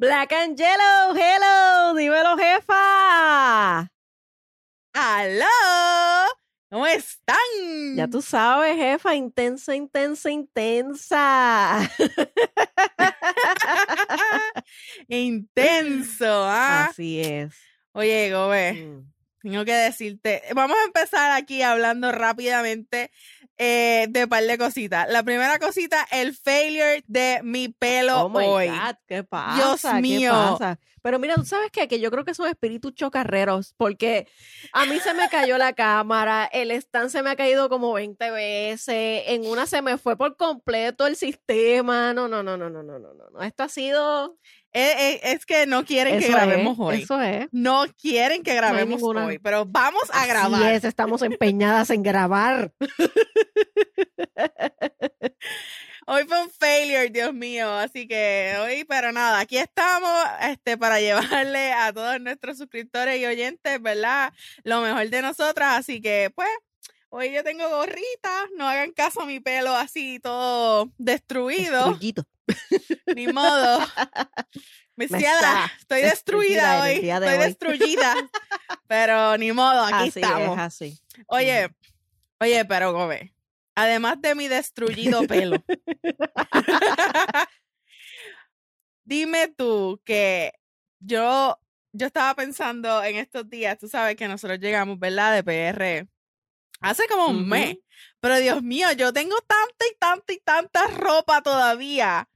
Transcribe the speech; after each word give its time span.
Black 0.00 0.32
and 0.32 0.58
Yellow, 0.58 1.14
hello, 1.14 1.92
dímelo, 1.94 2.34
jefa. 2.38 3.86
¡Aló! 4.94 5.44
¿Cómo 6.70 6.86
están? 6.86 7.36
Ya 7.96 8.08
tú 8.08 8.22
sabes, 8.22 8.76
jefa, 8.78 9.14
intensa, 9.14 9.76
intensa, 9.76 10.30
intensa. 10.30 11.90
Intenso, 15.08 16.44
¿ah? 16.46 16.86
Así 16.86 17.20
es. 17.20 17.54
Oye, 17.92 18.30
Gobe, 18.32 18.72
Mm. 18.72 19.12
Tengo 19.42 19.64
que 19.64 19.72
decirte, 19.72 20.42
vamos 20.54 20.76
a 20.78 20.84
empezar 20.84 21.30
aquí 21.32 21.62
hablando 21.62 22.12
rápidamente 22.12 23.10
eh, 23.58 24.06
de 24.10 24.24
un 24.24 24.30
par 24.30 24.42
de 24.44 24.58
cositas. 24.58 25.08
La 25.10 25.22
primera 25.22 25.58
cosita, 25.58 26.06
el 26.12 26.34
failure 26.34 27.04
de 27.06 27.40
mi 27.42 27.68
pelo 27.68 28.26
Oh 28.26 28.28
my 28.30 28.44
hoy. 28.44 28.68
God, 28.68 28.96
¿qué 29.06 29.22
pasa? 29.24 29.54
Dios 29.56 29.82
¿Qué 29.82 30.00
mío. 30.00 30.32
pasa? 30.32 30.78
Pero 31.02 31.18
mira, 31.18 31.34
¿tú 31.34 31.44
sabes 31.46 31.70
qué? 31.72 31.88
Que 31.88 31.98
yo 31.98 32.10
creo 32.10 32.24
que 32.26 32.34
son 32.34 32.48
espíritus 32.48 32.94
chocarreros, 32.94 33.74
porque 33.78 34.28
a 34.72 34.84
mí 34.84 34.98
se 35.00 35.14
me 35.14 35.28
cayó 35.30 35.56
la 35.56 35.72
cámara, 35.72 36.44
el 36.52 36.70
stand 36.72 37.08
se 37.08 37.22
me 37.22 37.30
ha 37.30 37.36
caído 37.36 37.70
como 37.70 37.94
20 37.94 38.30
veces, 38.30 39.22
en 39.26 39.46
una 39.46 39.66
se 39.66 39.80
me 39.80 39.96
fue 39.96 40.18
por 40.18 40.36
completo 40.36 41.06
el 41.06 41.16
sistema. 41.16 42.12
No, 42.12 42.28
no, 42.28 42.42
no, 42.42 42.58
no, 42.58 42.68
no, 42.68 42.82
no, 42.82 42.98
no. 42.98 43.14
no. 43.14 43.42
Esto 43.42 43.62
ha 43.62 43.68
sido. 43.70 44.36
Eh, 44.72 44.92
eh, 44.98 45.20
es 45.24 45.44
que 45.46 45.66
no 45.66 45.84
quieren 45.84 46.20
que 46.20 46.28
grabemos 46.28 46.74
es, 46.74 46.80
hoy. 46.80 47.02
Eso 47.02 47.20
es. 47.20 47.48
No 47.50 47.86
quieren 48.00 48.42
que 48.42 48.54
grabemos 48.54 49.02
hoy, 49.02 49.38
pero 49.38 49.66
vamos 49.66 50.04
a 50.12 50.20
Así 50.20 50.28
grabar. 50.28 50.72
es, 50.72 50.84
estamos 50.84 51.22
empeñadas 51.22 51.90
en 51.90 52.02
grabar. 52.02 52.72
Hoy 56.12 56.24
fue 56.26 56.42
un 56.42 56.50
failure, 56.50 57.08
Dios 57.10 57.32
mío. 57.32 57.72
Así 57.72 58.08
que 58.08 58.56
hoy, 58.60 58.84
pero 58.84 59.12
nada, 59.12 59.38
aquí 59.38 59.58
estamos 59.58 60.10
este, 60.42 60.76
para 60.76 60.98
llevarle 60.98 61.72
a 61.72 61.92
todos 61.92 62.20
nuestros 62.20 62.58
suscriptores 62.58 63.20
y 63.20 63.26
oyentes, 63.26 63.80
¿verdad? 63.80 64.32
Lo 64.64 64.80
mejor 64.80 65.08
de 65.08 65.22
nosotras. 65.22 65.78
Así 65.78 66.00
que, 66.00 66.32
pues, 66.34 66.48
hoy 67.10 67.32
yo 67.32 67.44
tengo 67.44 67.68
gorrita. 67.68 68.48
No 68.56 68.66
hagan 68.68 68.90
caso 68.90 69.20
a 69.20 69.26
mi 69.26 69.38
pelo 69.38 69.72
así 69.76 70.18
todo 70.18 70.90
destruido. 70.98 71.90
Destruyito. 71.90 72.24
Ni 73.16 73.26
modo. 73.28 73.80
Mesiada, 74.96 75.70
estoy 75.78 76.02
destruida 76.02 76.82
hoy. 76.82 77.00
de 77.00 77.10
Estoy 77.10 77.28
hoy. 77.28 77.38
destruida. 77.38 78.14
Pero 78.86 79.36
ni 79.38 79.52
modo, 79.52 79.82
aquí 79.84 80.08
Así 80.08 80.20
estamos. 80.20 80.56
es, 80.58 80.62
así. 80.64 81.00
Oye, 81.28 81.70
oye, 82.40 82.64
pero 82.64 82.92
Gobe, 82.92 83.32
además 83.74 84.20
de 84.20 84.34
mi 84.34 84.48
destruido 84.48 85.22
pelo, 85.26 85.56
dime 89.04 89.48
tú 89.48 90.00
que 90.04 90.52
yo, 90.98 91.58
yo 91.92 92.06
estaba 92.06 92.34
pensando 92.34 93.02
en 93.04 93.16
estos 93.16 93.48
días, 93.48 93.78
tú 93.78 93.88
sabes 93.88 94.16
que 94.16 94.28
nosotros 94.28 94.58
llegamos, 94.58 94.98
¿verdad? 94.98 95.34
De 95.34 95.44
PR 95.44 96.08
hace 96.80 97.06
como 97.08 97.26
un 97.26 97.48
mes, 97.48 97.76
pero 98.20 98.36
Dios 98.38 98.62
mío, 98.62 98.90
yo 98.92 99.12
tengo 99.12 99.36
tanta 99.42 99.86
y 99.90 99.96
tanta 99.98 100.32
y 100.32 100.38
tanta 100.40 100.86
ropa 100.88 101.42
todavía, 101.42 102.28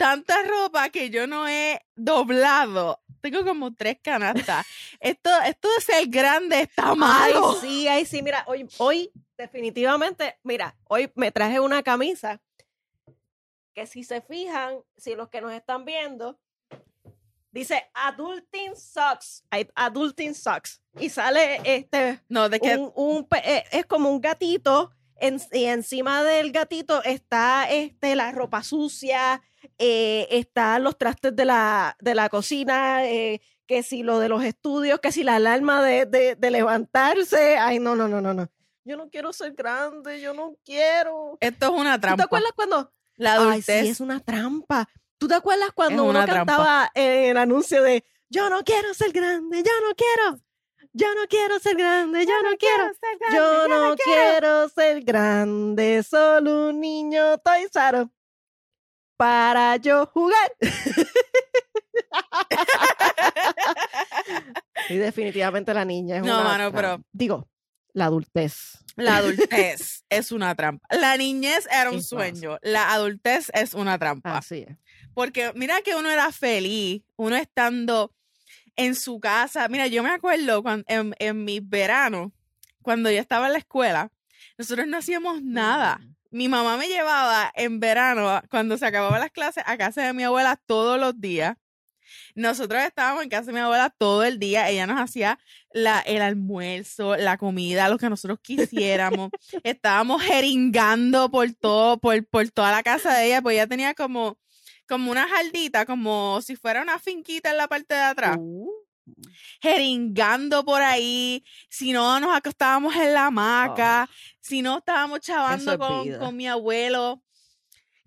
tanta 0.00 0.42
ropa 0.44 0.88
que 0.88 1.10
yo 1.10 1.26
no 1.26 1.46
he 1.46 1.78
doblado. 1.94 3.02
Tengo 3.20 3.44
como 3.44 3.74
tres 3.74 3.98
canastas. 4.02 4.66
Esto, 4.98 5.28
esto 5.44 5.68
de 5.74 5.80
ser 5.82 6.06
grande 6.08 6.60
está 6.62 6.92
Ay, 6.92 6.96
malo. 6.96 7.52
sí, 7.60 7.86
ay, 7.86 8.06
sí, 8.06 8.22
mira, 8.22 8.42
hoy, 8.46 8.66
hoy 8.78 9.12
definitivamente, 9.36 10.38
mira, 10.42 10.74
hoy 10.88 11.12
me 11.16 11.30
traje 11.30 11.60
una 11.60 11.82
camisa 11.82 12.40
que 13.74 13.86
si 13.86 14.02
se 14.04 14.22
fijan, 14.22 14.78
si 14.96 15.14
los 15.14 15.28
que 15.28 15.42
nos 15.42 15.52
están 15.52 15.84
viendo, 15.84 16.40
dice 17.50 17.90
Adulting 17.92 18.74
Socks, 18.76 19.44
ay, 19.50 19.68
Adulting 19.74 20.34
Socks, 20.34 20.80
y 20.98 21.10
sale 21.10 21.60
este, 21.64 22.20
No, 22.28 22.48
de 22.48 22.58
que 22.58 22.74
un, 22.76 22.90
un 22.94 23.28
eh, 23.44 23.64
es 23.70 23.84
como 23.84 24.08
un 24.10 24.20
gatito, 24.22 24.92
en- 25.16 25.40
y 25.52 25.64
encima 25.66 26.22
del 26.24 26.52
gatito 26.52 27.02
está 27.04 27.70
este, 27.70 28.16
la 28.16 28.32
ropa 28.32 28.62
sucia, 28.62 29.42
eh, 29.78 30.26
están 30.30 30.84
los 30.84 30.96
trastes 30.98 31.34
de 31.34 31.44
la, 31.44 31.96
de 32.00 32.14
la 32.14 32.28
cocina, 32.28 33.04
eh, 33.06 33.40
que 33.66 33.82
si 33.82 34.02
lo 34.02 34.18
de 34.18 34.28
los 34.28 34.42
estudios, 34.42 35.00
que 35.00 35.12
si 35.12 35.22
la 35.22 35.36
alarma 35.36 35.82
de, 35.82 36.06
de, 36.06 36.34
de 36.36 36.50
levantarse, 36.50 37.56
ay, 37.58 37.78
no, 37.78 37.94
no, 37.94 38.08
no, 38.08 38.20
no, 38.20 38.34
no. 38.34 38.48
Yo 38.84 38.96
no 38.96 39.08
quiero 39.10 39.32
ser 39.32 39.52
grande, 39.52 40.20
yo 40.20 40.34
no 40.34 40.56
quiero. 40.64 41.36
esto 41.40 41.66
es 41.66 41.72
una 41.72 41.94
¿Tú 41.96 42.00
trampa. 42.00 42.16
te 42.16 42.22
acuerdas 42.24 42.52
cuando? 42.56 42.92
La 43.16 43.34
Ay, 43.34 43.38
adultez. 43.38 43.82
sí, 43.82 43.88
es 43.88 44.00
una 44.00 44.20
trampa. 44.20 44.88
¿Tú 45.18 45.28
te 45.28 45.34
acuerdas 45.34 45.70
cuando 45.74 46.04
uno 46.04 46.24
trampa. 46.24 46.34
cantaba 46.34 46.90
el 46.94 47.36
anuncio 47.36 47.82
de 47.82 48.04
Yo 48.30 48.48
no 48.48 48.62
quiero 48.64 48.94
ser 48.94 49.12
grande, 49.12 49.58
yo 49.62 49.72
no 49.86 49.94
quiero, 49.94 50.40
yo 50.92 51.14
no 51.14 51.26
quiero 51.28 51.58
ser 51.58 51.76
grande, 51.76 52.24
yo 52.24 52.42
no 52.42 52.56
quiero, 52.56 52.90
yo 53.34 53.68
no 53.68 53.96
quiero 53.96 54.68
ser 54.70 55.02
grande, 55.02 56.02
solo 56.02 56.68
un 56.70 56.80
niño 56.80 57.36
Toy 57.38 57.66
Us 57.66 58.08
para 59.20 59.76
yo 59.76 60.06
jugar. 60.06 60.50
y 64.88 64.96
definitivamente 64.96 65.74
la 65.74 65.84
niña 65.84 66.16
es 66.16 66.22
No, 66.22 66.40
una 66.40 66.48
mano, 66.48 66.72
pero- 66.72 67.02
digo, 67.12 67.46
la 67.92 68.06
adultez. 68.06 68.78
La 68.96 69.18
adultez 69.18 70.04
es 70.08 70.32
una 70.32 70.54
trampa. 70.54 70.88
La 70.90 71.18
niñez 71.18 71.68
era 71.70 71.90
un 71.90 72.02
sueño. 72.02 72.56
La 72.62 72.94
adultez 72.94 73.50
es 73.52 73.74
una 73.74 73.98
trampa. 73.98 74.38
Así 74.38 74.64
es. 74.66 74.78
Porque 75.12 75.52
mira 75.54 75.82
que 75.82 75.94
uno 75.96 76.08
era 76.10 76.32
feliz, 76.32 77.02
uno 77.16 77.36
estando 77.36 78.14
en 78.74 78.94
su 78.94 79.20
casa. 79.20 79.68
Mira, 79.68 79.86
yo 79.86 80.02
me 80.02 80.12
acuerdo 80.12 80.62
cuando, 80.62 80.86
en, 80.88 81.14
en 81.18 81.44
mis 81.44 81.60
veranos, 81.68 82.32
cuando 82.80 83.10
yo 83.10 83.20
estaba 83.20 83.48
en 83.48 83.52
la 83.52 83.58
escuela, 83.58 84.10
nosotros 84.56 84.86
no 84.86 84.96
hacíamos 84.96 85.42
nada. 85.42 85.98
Mm. 85.98 86.14
Mi 86.30 86.48
mamá 86.48 86.76
me 86.76 86.86
llevaba 86.86 87.50
en 87.54 87.80
verano, 87.80 88.40
cuando 88.50 88.78
se 88.78 88.86
acababan 88.86 89.20
las 89.20 89.32
clases, 89.32 89.64
a 89.66 89.76
casa 89.76 90.02
de 90.02 90.12
mi 90.12 90.22
abuela 90.22 90.60
todos 90.66 90.98
los 90.98 91.20
días. 91.20 91.56
Nosotros 92.34 92.82
estábamos 92.82 93.22
en 93.22 93.28
casa 93.28 93.46
de 93.46 93.52
mi 93.52 93.60
abuela 93.60 93.90
todo 93.90 94.24
el 94.24 94.38
día. 94.38 94.68
Ella 94.68 94.86
nos 94.86 95.00
hacía 95.00 95.38
la, 95.72 96.00
el 96.00 96.22
almuerzo, 96.22 97.16
la 97.16 97.36
comida, 97.36 97.88
lo 97.88 97.98
que 97.98 98.08
nosotros 98.08 98.38
quisiéramos. 98.40 99.30
estábamos 99.64 100.22
jeringando 100.22 101.30
por 101.30 101.52
todo, 101.54 101.98
por, 101.98 102.24
por 102.26 102.48
toda 102.50 102.72
la 102.72 102.82
casa 102.82 103.16
de 103.16 103.26
ella, 103.26 103.42
pues 103.42 103.54
ella 103.54 103.66
tenía 103.66 103.94
como, 103.94 104.38
como 104.88 105.10
una 105.10 105.28
jardita, 105.28 105.86
como 105.86 106.40
si 106.42 106.56
fuera 106.56 106.82
una 106.82 106.98
finquita 106.98 107.50
en 107.50 107.56
la 107.56 107.68
parte 107.68 107.94
de 107.94 108.00
atrás 108.00 108.36
Uh, 108.38 108.70
jeringando 109.60 110.64
por 110.64 110.82
ahí, 110.82 111.44
si 111.68 111.92
no 111.92 112.18
nos 112.20 112.34
acostábamos 112.36 112.94
en 112.96 113.14
la 113.14 113.26
hamaca, 113.26 114.08
Oh. 114.10 114.14
si 114.40 114.62
no 114.62 114.78
estábamos 114.78 115.20
chavando 115.20 115.72
es 115.72 115.78
con, 115.78 116.12
con 116.18 116.36
mi 116.36 116.48
abuelo. 116.48 117.22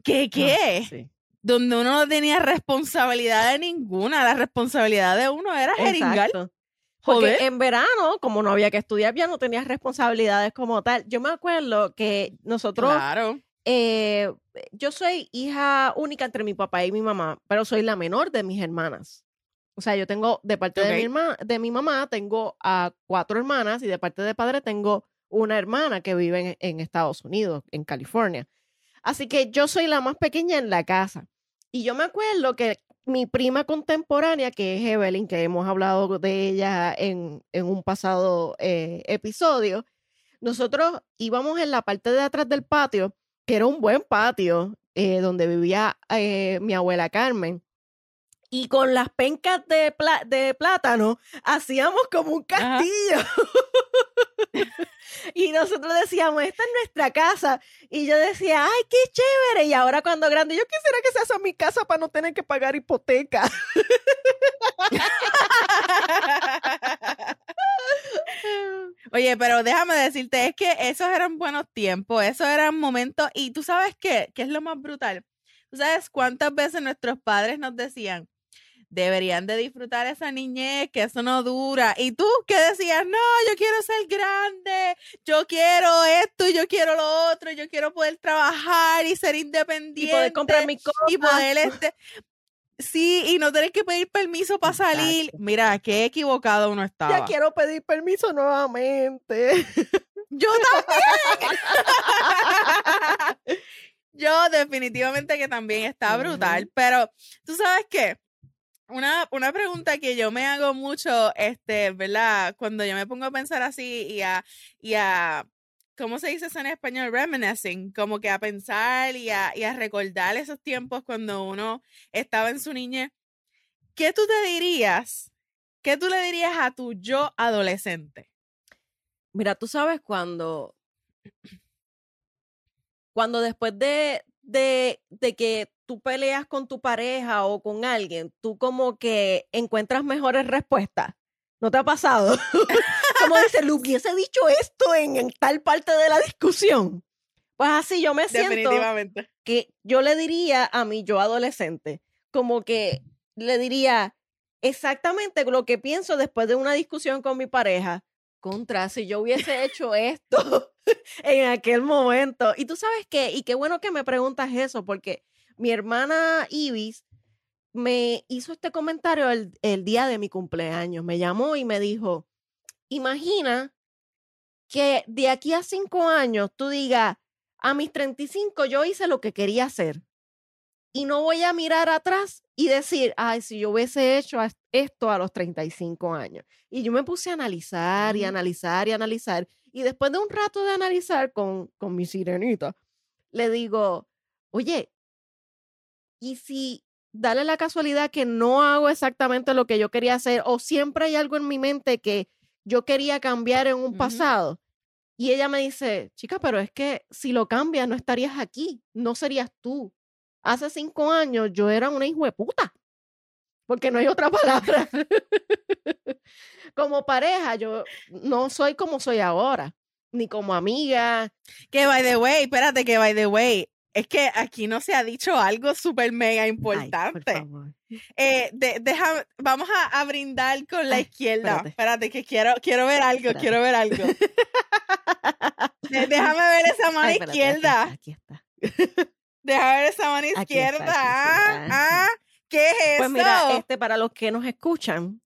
¿Qué 0.03 0.29
qué? 0.29 0.85
sí. 0.89 1.09
Donde 1.41 1.75
uno 1.75 1.91
no 1.91 2.07
tenía 2.07 2.39
responsabilidad 2.39 3.51
de 3.51 3.59
ninguna, 3.59 4.23
la 4.23 4.33
responsabilidad 4.33 5.17
de 5.17 5.29
uno 5.29 5.53
era 5.55 5.75
jeringar. 5.75 6.29
Exacto. 6.29 6.51
Porque 7.03 7.35
en 7.45 7.57
verano, 7.59 8.17
como 8.21 8.41
no 8.41 8.49
había 8.51 8.71
que 8.71 8.77
estudiar, 8.77 9.13
ya 9.13 9.27
no 9.27 9.37
tenías 9.37 9.65
responsabilidades 9.67 10.53
como 10.53 10.81
tal. 10.83 11.03
Yo 11.07 11.19
me 11.19 11.29
acuerdo 11.29 11.93
que 11.95 12.33
nosotros, 12.43 12.93
Claro. 12.93 13.39
eh, 13.65 14.31
yo 14.71 14.91
soy 14.93 15.27
hija 15.33 15.91
única 15.97 16.23
entre 16.23 16.45
mi 16.45 16.53
papá 16.53 16.85
y 16.85 16.93
mi 16.93 17.01
mamá, 17.01 17.39
pero 17.49 17.65
soy 17.65 17.81
la 17.81 17.97
menor 17.97 18.31
de 18.31 18.43
mis 18.43 18.61
hermanas. 18.63 19.25
O 19.75 19.81
sea, 19.81 19.95
yo 19.95 20.05
tengo, 20.07 20.39
de 20.43 20.57
parte 20.57 20.81
de, 20.81 20.87
mi 20.95 21.03
herma- 21.03 21.37
de 21.43 21.59
mi 21.59 21.71
mamá, 21.71 22.07
tengo 22.07 22.55
a 22.63 22.91
cuatro 23.07 23.37
hermanas 23.39 23.81
y 23.83 23.87
de 23.87 23.97
parte 23.97 24.21
de 24.21 24.35
padre 24.35 24.61
tengo 24.61 25.05
una 25.29 25.57
hermana 25.57 26.01
que 26.01 26.13
vive 26.15 26.39
en, 26.51 26.57
en 26.59 26.79
Estados 26.79 27.25
Unidos, 27.25 27.63
en 27.71 27.83
California. 27.83 28.47
Así 29.01 29.27
que 29.27 29.49
yo 29.49 29.67
soy 29.67 29.87
la 29.87 29.99
más 29.99 30.15
pequeña 30.17 30.57
en 30.59 30.69
la 30.69 30.83
casa. 30.83 31.27
Y 31.71 31.83
yo 31.83 31.95
me 31.95 32.03
acuerdo 32.03 32.55
que 32.55 32.77
mi 33.05 33.25
prima 33.25 33.63
contemporánea, 33.63 34.51
que 34.51 34.77
es 34.77 34.85
Evelyn, 34.85 35.27
que 35.27 35.41
hemos 35.43 35.67
hablado 35.67 36.19
de 36.19 36.49
ella 36.49 36.93
en, 36.95 37.43
en 37.51 37.65
un 37.65 37.81
pasado 37.83 38.55
eh, 38.59 39.01
episodio, 39.07 39.83
nosotros 40.39 41.01
íbamos 41.17 41.59
en 41.59 41.71
la 41.71 41.81
parte 41.81 42.11
de 42.11 42.21
atrás 42.21 42.47
del 42.47 42.63
patio, 42.63 43.15
que 43.45 43.55
era 43.55 43.65
un 43.65 43.81
buen 43.81 44.01
patio, 44.07 44.75
eh, 44.95 45.19
donde 45.19 45.47
vivía 45.47 45.97
eh, 46.09 46.59
mi 46.61 46.73
abuela 46.75 47.09
Carmen. 47.09 47.61
Y 48.55 48.67
con 48.67 48.93
las 48.93 49.09
pencas 49.09 49.65
de, 49.65 49.91
pla- 49.91 50.21
de 50.27 50.53
plátano 50.53 51.19
hacíamos 51.43 52.03
como 52.11 52.33
un 52.33 52.43
castillo. 52.43 53.17
y 55.33 55.51
nosotros 55.51 55.91
decíamos, 56.01 56.43
esta 56.43 56.61
es 56.61 56.69
nuestra 56.75 57.09
casa. 57.09 57.59
Y 57.89 58.05
yo 58.05 58.15
decía, 58.15 58.63
ay, 58.63 58.81
qué 58.91 58.97
chévere. 59.11 59.65
Y 59.65 59.73
ahora 59.73 60.03
cuando 60.03 60.29
grande, 60.29 60.55
yo 60.55 60.61
quisiera 60.65 60.97
que 61.03 61.11
se 61.11 61.17
haga 61.33 61.39
mi 61.43 61.55
casa 61.55 61.83
para 61.85 61.99
no 61.99 62.09
tener 62.09 62.35
que 62.35 62.43
pagar 62.43 62.75
hipoteca. 62.75 63.41
Oye, 69.13 69.35
pero 69.35 69.63
déjame 69.63 69.95
decirte, 69.95 70.45
es 70.45 70.53
que 70.55 70.75
esos 70.79 71.07
eran 71.09 71.39
buenos 71.39 71.65
tiempos, 71.73 72.23
esos 72.23 72.45
eran 72.45 72.79
momentos, 72.79 73.29
y 73.33 73.49
tú 73.49 73.63
sabes 73.63 73.95
qué, 73.99 74.31
qué 74.35 74.43
es 74.43 74.49
lo 74.49 74.61
más 74.61 74.79
brutal. 74.79 75.25
¿Tú 75.71 75.77
sabes 75.77 76.11
cuántas 76.11 76.53
veces 76.53 76.83
nuestros 76.83 77.17
padres 77.19 77.57
nos 77.57 77.75
decían, 77.75 78.29
deberían 78.93 79.47
de 79.47 79.57
disfrutar 79.57 80.07
esa 80.07 80.31
niñez, 80.31 80.89
que 80.91 81.03
eso 81.03 81.23
no 81.23 81.43
dura. 81.43 81.95
Y 81.97 82.11
tú 82.13 82.27
que 82.47 82.55
decías, 82.55 83.05
no, 83.05 83.17
yo 83.49 83.55
quiero 83.57 83.81
ser 83.81 84.07
grande, 84.07 84.95
yo 85.25 85.45
quiero 85.47 86.03
esto 86.23 86.47
y 86.47 86.53
yo 86.53 86.67
quiero 86.67 86.95
lo 86.95 87.31
otro, 87.31 87.51
yo 87.51 87.67
quiero 87.69 87.93
poder 87.93 88.17
trabajar 88.17 89.05
y 89.05 89.15
ser 89.15 89.35
independiente. 89.35 90.01
Y 90.01 90.07
poder 90.07 90.33
comprar 90.33 90.65
mi 90.65 90.77
cosas. 90.77 91.09
Y 91.09 91.17
poder 91.17 91.57
este... 91.57 91.95
Sí, 92.79 93.23
y 93.27 93.37
no 93.37 93.51
tener 93.51 93.71
que 93.71 93.83
pedir 93.83 94.09
permiso 94.09 94.59
para 94.59 94.73
salir. 94.73 95.31
Mira, 95.37 95.77
qué 95.79 96.05
equivocado 96.05 96.71
uno 96.71 96.83
estaba. 96.83 97.19
Ya 97.19 97.23
quiero 97.23 97.53
pedir 97.53 97.83
permiso 97.83 98.33
nuevamente. 98.33 99.65
Yo 100.29 100.49
también. 100.71 101.59
Yo 104.13 104.49
definitivamente 104.49 105.37
que 105.37 105.47
también 105.47 105.85
está 105.85 106.15
brutal, 106.17 106.69
pero 106.73 107.09
tú 107.45 107.55
sabes 107.55 107.87
qué, 107.89 108.17
una, 108.89 109.27
una, 109.31 109.51
pregunta 109.53 109.97
que 109.97 110.15
yo 110.15 110.31
me 110.31 110.45
hago 110.45 110.73
mucho, 110.73 111.33
este, 111.35 111.91
¿verdad? 111.91 112.55
Cuando 112.57 112.85
yo 112.85 112.95
me 112.95 113.07
pongo 113.07 113.25
a 113.25 113.31
pensar 113.31 113.61
así 113.61 114.07
y 114.09 114.21
a, 114.21 114.43
y 114.79 114.93
a 114.95 115.47
¿cómo 115.97 116.19
se 116.19 116.29
dice 116.29 116.47
eso 116.47 116.59
en 116.59 116.67
español? 116.67 117.11
Reminiscing, 117.11 117.91
como 117.91 118.19
que 118.19 118.29
a 118.29 118.39
pensar 118.39 119.15
y 119.15 119.29
a, 119.29 119.53
y 119.55 119.63
a 119.63 119.73
recordar 119.73 120.37
esos 120.37 120.59
tiempos 120.59 121.03
cuando 121.03 121.43
uno 121.43 121.81
estaba 122.11 122.49
en 122.49 122.59
su 122.59 122.73
niñez. 122.73 123.11
¿Qué 123.95 124.11
tú 124.13 124.21
te 124.27 124.47
dirías? 124.47 125.31
¿Qué 125.81 125.97
tú 125.97 126.07
le 126.09 126.21
dirías 126.21 126.53
a 126.59 126.71
tu 126.71 126.93
yo 126.93 127.33
adolescente? 127.37 128.31
Mira, 129.33 129.55
tú 129.55 129.67
sabes 129.67 130.01
cuando 130.01 130.75
cuando 133.13 133.41
después 133.41 133.77
de, 133.77 134.23
de, 134.41 135.01
de, 135.09 135.35
que 135.35 135.71
tú 135.85 135.99
peleas 135.99 136.45
con 136.45 136.67
tu 136.67 136.79
pareja 136.79 137.45
o 137.45 137.61
con 137.61 137.85
alguien, 137.85 138.33
tú 138.41 138.57
como 138.57 138.97
que 138.97 139.47
encuentras 139.51 140.03
mejores 140.03 140.47
respuestas. 140.47 141.11
¿No 141.61 141.71
te 141.71 141.77
ha 141.77 141.83
pasado? 141.83 142.37
como 143.19 143.37
dice, 143.41 143.63
le 143.63 143.71
hubiese 143.71 144.13
dicho 144.15 144.41
esto 144.59 144.93
en, 144.95 145.31
tal 145.39 145.61
parte 145.61 145.91
de 145.93 146.09
la 146.09 146.19
discusión. 146.19 147.03
Pues 147.55 147.69
así 147.69 148.01
yo 148.01 148.13
me 148.13 148.27
siento 148.27 148.49
Definitivamente. 148.49 149.29
que 149.45 149.69
yo 149.83 150.01
le 150.01 150.15
diría 150.15 150.69
a 150.71 150.83
mi 150.83 151.03
yo 151.03 151.19
adolescente, 151.19 152.01
como 152.31 152.63
que 152.63 153.01
le 153.35 153.57
diría 153.57 154.15
exactamente 154.61 155.45
lo 155.45 155.65
que 155.65 155.77
pienso 155.77 156.17
después 156.17 156.47
de 156.47 156.55
una 156.55 156.73
discusión 156.73 157.21
con 157.21 157.37
mi 157.37 157.47
pareja 157.47 158.03
contra, 158.41 158.89
si 158.89 159.07
yo 159.07 159.21
hubiese 159.21 159.63
hecho 159.63 159.95
esto 159.95 160.73
en 161.23 161.47
aquel 161.47 161.81
momento. 161.81 162.53
Y 162.57 162.65
tú 162.65 162.75
sabes 162.75 163.05
qué, 163.09 163.31
y 163.31 163.43
qué 163.43 163.55
bueno 163.55 163.79
que 163.79 163.91
me 163.91 164.03
preguntas 164.03 164.51
eso, 164.51 164.83
porque 164.85 165.23
mi 165.57 165.71
hermana 165.71 166.47
Ibis 166.49 167.03
me 167.73 168.25
hizo 168.27 168.53
este 168.53 168.71
comentario 168.71 169.29
el, 169.29 169.57
el 169.61 169.83
día 169.83 170.07
de 170.07 170.19
mi 170.19 170.29
cumpleaños. 170.29 171.03
Me 171.03 171.17
llamó 171.17 171.55
y 171.55 171.65
me 171.65 171.79
dijo, 171.79 172.27
imagina 172.89 173.73
que 174.67 175.03
de 175.07 175.29
aquí 175.29 175.53
a 175.53 175.63
cinco 175.63 176.07
años 176.07 176.51
tú 176.55 176.69
digas, 176.69 177.17
a 177.59 177.73
mis 177.73 177.91
35 177.91 178.65
yo 178.65 178.83
hice 178.85 179.07
lo 179.07 179.21
que 179.21 179.33
quería 179.33 179.65
hacer. 179.65 180.01
Y 180.91 181.05
no 181.05 181.23
voy 181.23 181.41
a 181.43 181.53
mirar 181.53 181.89
atrás 181.89 182.43
y 182.55 182.67
decir, 182.67 183.13
ay, 183.17 183.41
si 183.41 183.59
yo 183.59 183.71
hubiese 183.71 184.17
hecho 184.17 184.37
esto 184.71 185.09
a 185.09 185.17
los 185.17 185.31
35 185.31 186.13
años. 186.13 186.45
Y 186.69 186.83
yo 186.83 186.91
me 186.91 187.03
puse 187.03 187.31
a 187.31 187.33
analizar 187.33 188.15
y 188.15 188.25
analizar 188.25 188.87
y 188.87 188.91
analizar. 188.91 189.47
Y 189.71 189.81
después 189.81 190.11
de 190.11 190.19
un 190.19 190.29
rato 190.29 190.63
de 190.63 190.71
analizar 190.71 191.31
con, 191.31 191.71
con 191.77 191.95
mi 191.95 192.05
sirenita, 192.05 192.75
le 193.31 193.49
digo, 193.49 194.07
oye, 194.51 194.91
¿y 196.23 196.37
si 196.37 196.83
dale 197.11 197.43
la 197.43 197.57
casualidad 197.57 198.09
que 198.09 198.25
no 198.25 198.63
hago 198.63 198.89
exactamente 198.89 199.53
lo 199.53 199.67
que 199.67 199.77
yo 199.77 199.91
quería 199.91 200.15
hacer 200.15 200.41
o 200.45 200.59
siempre 200.59 201.05
hay 201.05 201.15
algo 201.15 201.37
en 201.37 201.47
mi 201.47 201.59
mente 201.59 201.99
que 201.99 202.29
yo 202.65 202.85
quería 202.85 203.19
cambiar 203.19 203.67
en 203.67 203.75
un 203.75 203.97
pasado? 203.97 204.59
Y 205.17 205.31
ella 205.31 205.47
me 205.47 205.59
dice, 205.59 206.11
chica, 206.15 206.39
pero 206.39 206.59
es 206.59 206.71
que 206.71 207.05
si 207.11 207.33
lo 207.33 207.47
cambias 207.47 207.87
no 207.87 207.95
estarías 207.95 208.39
aquí, 208.39 208.81
no 208.93 209.15
serías 209.15 209.51
tú 209.61 209.93
hace 210.43 210.69
cinco 210.69 211.11
años 211.11 211.49
yo 211.51 211.69
era 211.69 211.89
una 211.89 212.05
hijo 212.05 212.25
de 212.25 212.31
puta. 212.31 212.73
Porque 213.65 213.89
no 213.89 213.99
hay 213.99 214.07
otra 214.07 214.29
palabra. 214.31 214.89
como 216.75 217.05
pareja, 217.05 217.55
yo 217.55 217.83
no 218.09 218.49
soy 218.49 218.75
como 218.75 218.99
soy 218.99 219.19
ahora, 219.19 219.73
ni 220.11 220.27
como 220.27 220.53
amiga. 220.53 221.29
Que 221.71 221.87
by 221.87 222.03
the 222.03 222.17
way, 222.17 222.43
espérate, 222.43 222.83
que 222.83 222.97
by 222.97 223.15
the 223.15 223.25
way, 223.25 223.69
es 223.93 224.07
que 224.07 224.31
aquí 224.33 224.67
no 224.67 224.81
se 224.81 224.95
ha 224.95 225.03
dicho 225.03 225.37
algo 225.37 225.75
súper 225.75 226.11
mega 226.11 226.47
importante. 226.47 227.45
eh, 228.17 228.49
deja, 228.53 229.25
vamos 229.37 229.69
a, 229.91 230.03
brindar 230.05 230.65
con 230.67 230.89
la 230.89 230.99
izquierda. 230.99 231.61
Espérate. 231.65 232.09
que 232.09 232.23
quiero, 232.23 232.53
quiero 232.61 232.87
ver 232.87 233.01
algo, 233.01 233.33
quiero 233.39 233.61
ver 233.61 233.75
algo. 233.75 234.03
Déjame 235.89 236.39
ver 236.39 236.65
esa 236.65 236.91
mano 236.91 237.11
izquierda. 237.11 237.83
aquí 237.83 238.11
está. 238.11 238.43
Deja 239.43 239.75
ver 239.75 239.85
esa 239.85 240.09
mano 240.09 240.27
izquierda. 240.27 240.93
¿ah? 240.95 241.67
¿Ah? 241.69 242.07
¿Qué 242.49 242.69
es 242.69 242.75
eso? 242.77 242.97
Pues 242.97 243.09
mira, 243.11 243.57
este, 243.57 243.77
para 243.77 243.97
los 243.97 244.11
que 244.11 244.31
nos 244.31 244.45
escuchan, 244.45 245.21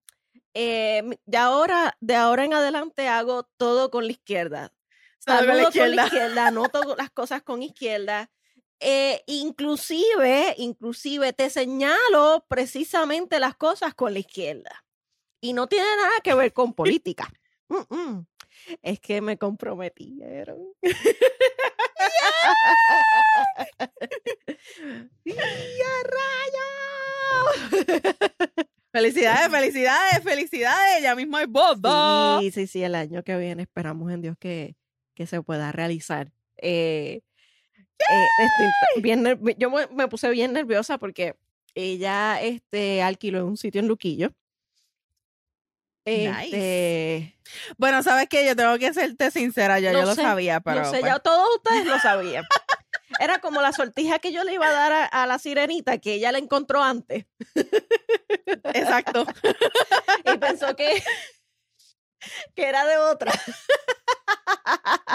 eh, 0.52 1.02
de, 1.24 1.38
ahora, 1.38 1.96
de 2.00 2.16
ahora 2.16 2.44
en 2.44 2.52
adelante 2.52 3.08
hago 3.08 3.44
todo 3.56 3.90
con 3.90 4.06
la 4.06 4.12
izquierda. 4.12 4.72
Saludo 5.18 5.46
con 5.46 5.56
la 5.56 5.62
izquierda, 5.62 5.86
con 5.86 5.96
la 5.96 6.06
izquierda 6.06 6.46
anoto 6.48 6.96
las 6.96 7.10
cosas 7.10 7.42
con 7.42 7.62
izquierda. 7.62 8.30
Eh, 8.80 9.22
inclusive, 9.26 10.54
inclusive 10.58 11.32
te 11.32 11.50
señalo 11.50 12.44
precisamente 12.48 13.40
las 13.40 13.56
cosas 13.56 13.94
con 13.94 14.12
la 14.12 14.20
izquierda. 14.20 14.84
Y 15.40 15.52
no 15.52 15.66
tiene 15.66 15.88
nada 15.96 16.20
que 16.22 16.34
ver 16.34 16.52
con 16.52 16.74
política. 16.74 17.32
Mm, 17.68 17.94
mm. 17.94 18.26
Es 18.82 19.00
que 19.00 19.20
me 19.20 19.38
comprometieron. 19.38 20.58
¡Ya 25.24 25.34
rayo! 26.04 26.68
Felicidades, 28.90 29.50
felicidades, 29.50 30.22
felicidades. 30.24 31.02
Ya 31.02 31.14
mismo 31.14 31.36
hay 31.36 31.46
boda. 31.46 32.40
Sí, 32.40 32.50
sí, 32.50 32.66
sí. 32.66 32.82
El 32.82 32.94
año 32.94 33.22
que 33.22 33.36
viene 33.36 33.62
esperamos 33.62 34.10
en 34.10 34.22
Dios 34.22 34.36
que, 34.38 34.76
que 35.14 35.26
se 35.26 35.42
pueda 35.42 35.70
realizar. 35.72 36.32
Eh, 36.56 37.20
eh, 37.98 39.00
bien, 39.02 39.24
yo 39.58 39.70
me 39.70 40.08
puse 40.08 40.30
bien 40.30 40.52
nerviosa 40.52 40.98
porque 40.98 41.36
ella 41.74 42.40
este, 42.40 43.02
alquiló 43.02 43.46
un 43.46 43.56
sitio 43.56 43.80
en 43.80 43.88
Luquillo 43.88 44.32
este... 46.08 47.38
Bueno, 47.76 48.02
sabes 48.02 48.28
que 48.28 48.46
yo 48.46 48.56
tengo 48.56 48.78
que 48.78 48.92
serte 48.92 49.30
sincera, 49.30 49.80
yo, 49.80 49.92
yo 49.92 50.02
lo 50.02 50.14
sabía, 50.14 50.60
pero. 50.60 50.82
No 50.82 50.90
sé, 50.90 51.00
pues 51.00 51.12
ya 51.12 51.18
todos 51.18 51.48
ustedes 51.56 51.86
lo 51.86 51.98
sabían. 52.00 52.44
Era 53.20 53.38
como 53.38 53.62
la 53.62 53.72
sortija 53.72 54.18
que 54.18 54.32
yo 54.32 54.44
le 54.44 54.52
iba 54.54 54.66
a 54.66 54.72
dar 54.72 55.08
a, 55.10 55.26
la 55.26 55.38
sirenita 55.38 55.98
que 55.98 56.14
ella 56.14 56.30
la 56.30 56.38
encontró 56.38 56.82
antes. 56.82 57.24
Exacto. 58.74 59.26
y 60.32 60.38
pensó 60.38 60.76
que, 60.76 61.02
que 62.54 62.66
era 62.66 62.84
de 62.84 62.98
otra. 62.98 63.32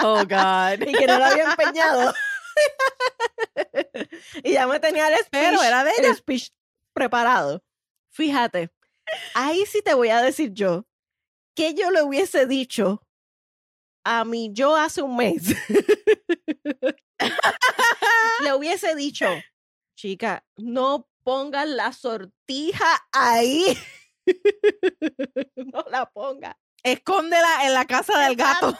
Oh, 0.02 0.24
God. 0.24 0.86
Y 0.86 0.92
que 0.92 1.06
no 1.06 1.18
la 1.18 1.28
había 1.28 1.44
empeñado. 1.44 2.12
y 4.44 4.52
ya 4.52 4.66
me 4.66 4.80
tenía 4.80 5.08
el 5.08 5.24
speech, 5.24 5.62
era 5.62 5.84
de 5.84 5.90
ella. 5.98 6.08
el 6.08 6.16
speech 6.16 6.50
preparado. 6.92 7.62
Fíjate, 8.10 8.70
ahí 9.34 9.64
sí 9.66 9.82
te 9.82 9.94
voy 9.94 10.10
a 10.10 10.22
decir 10.22 10.52
yo 10.52 10.86
que 11.54 11.74
yo 11.74 11.90
le 11.90 12.02
hubiese 12.02 12.46
dicho 12.46 13.00
a 14.04 14.24
mí 14.24 14.50
yo 14.52 14.76
hace 14.76 15.02
un 15.02 15.16
mes. 15.16 15.42
le 18.42 18.52
hubiese 18.54 18.94
dicho, 18.94 19.26
chica, 19.96 20.44
no 20.56 21.08
pongas 21.24 21.68
la 21.68 21.92
sortija 21.92 22.86
ahí. 23.12 23.64
no 25.56 25.84
la 25.90 26.06
ponga. 26.10 26.58
Escóndela 26.84 27.64
en 27.64 27.72
la 27.72 27.86
casa 27.86 28.18
del 28.20 28.36
gato. 28.36 28.76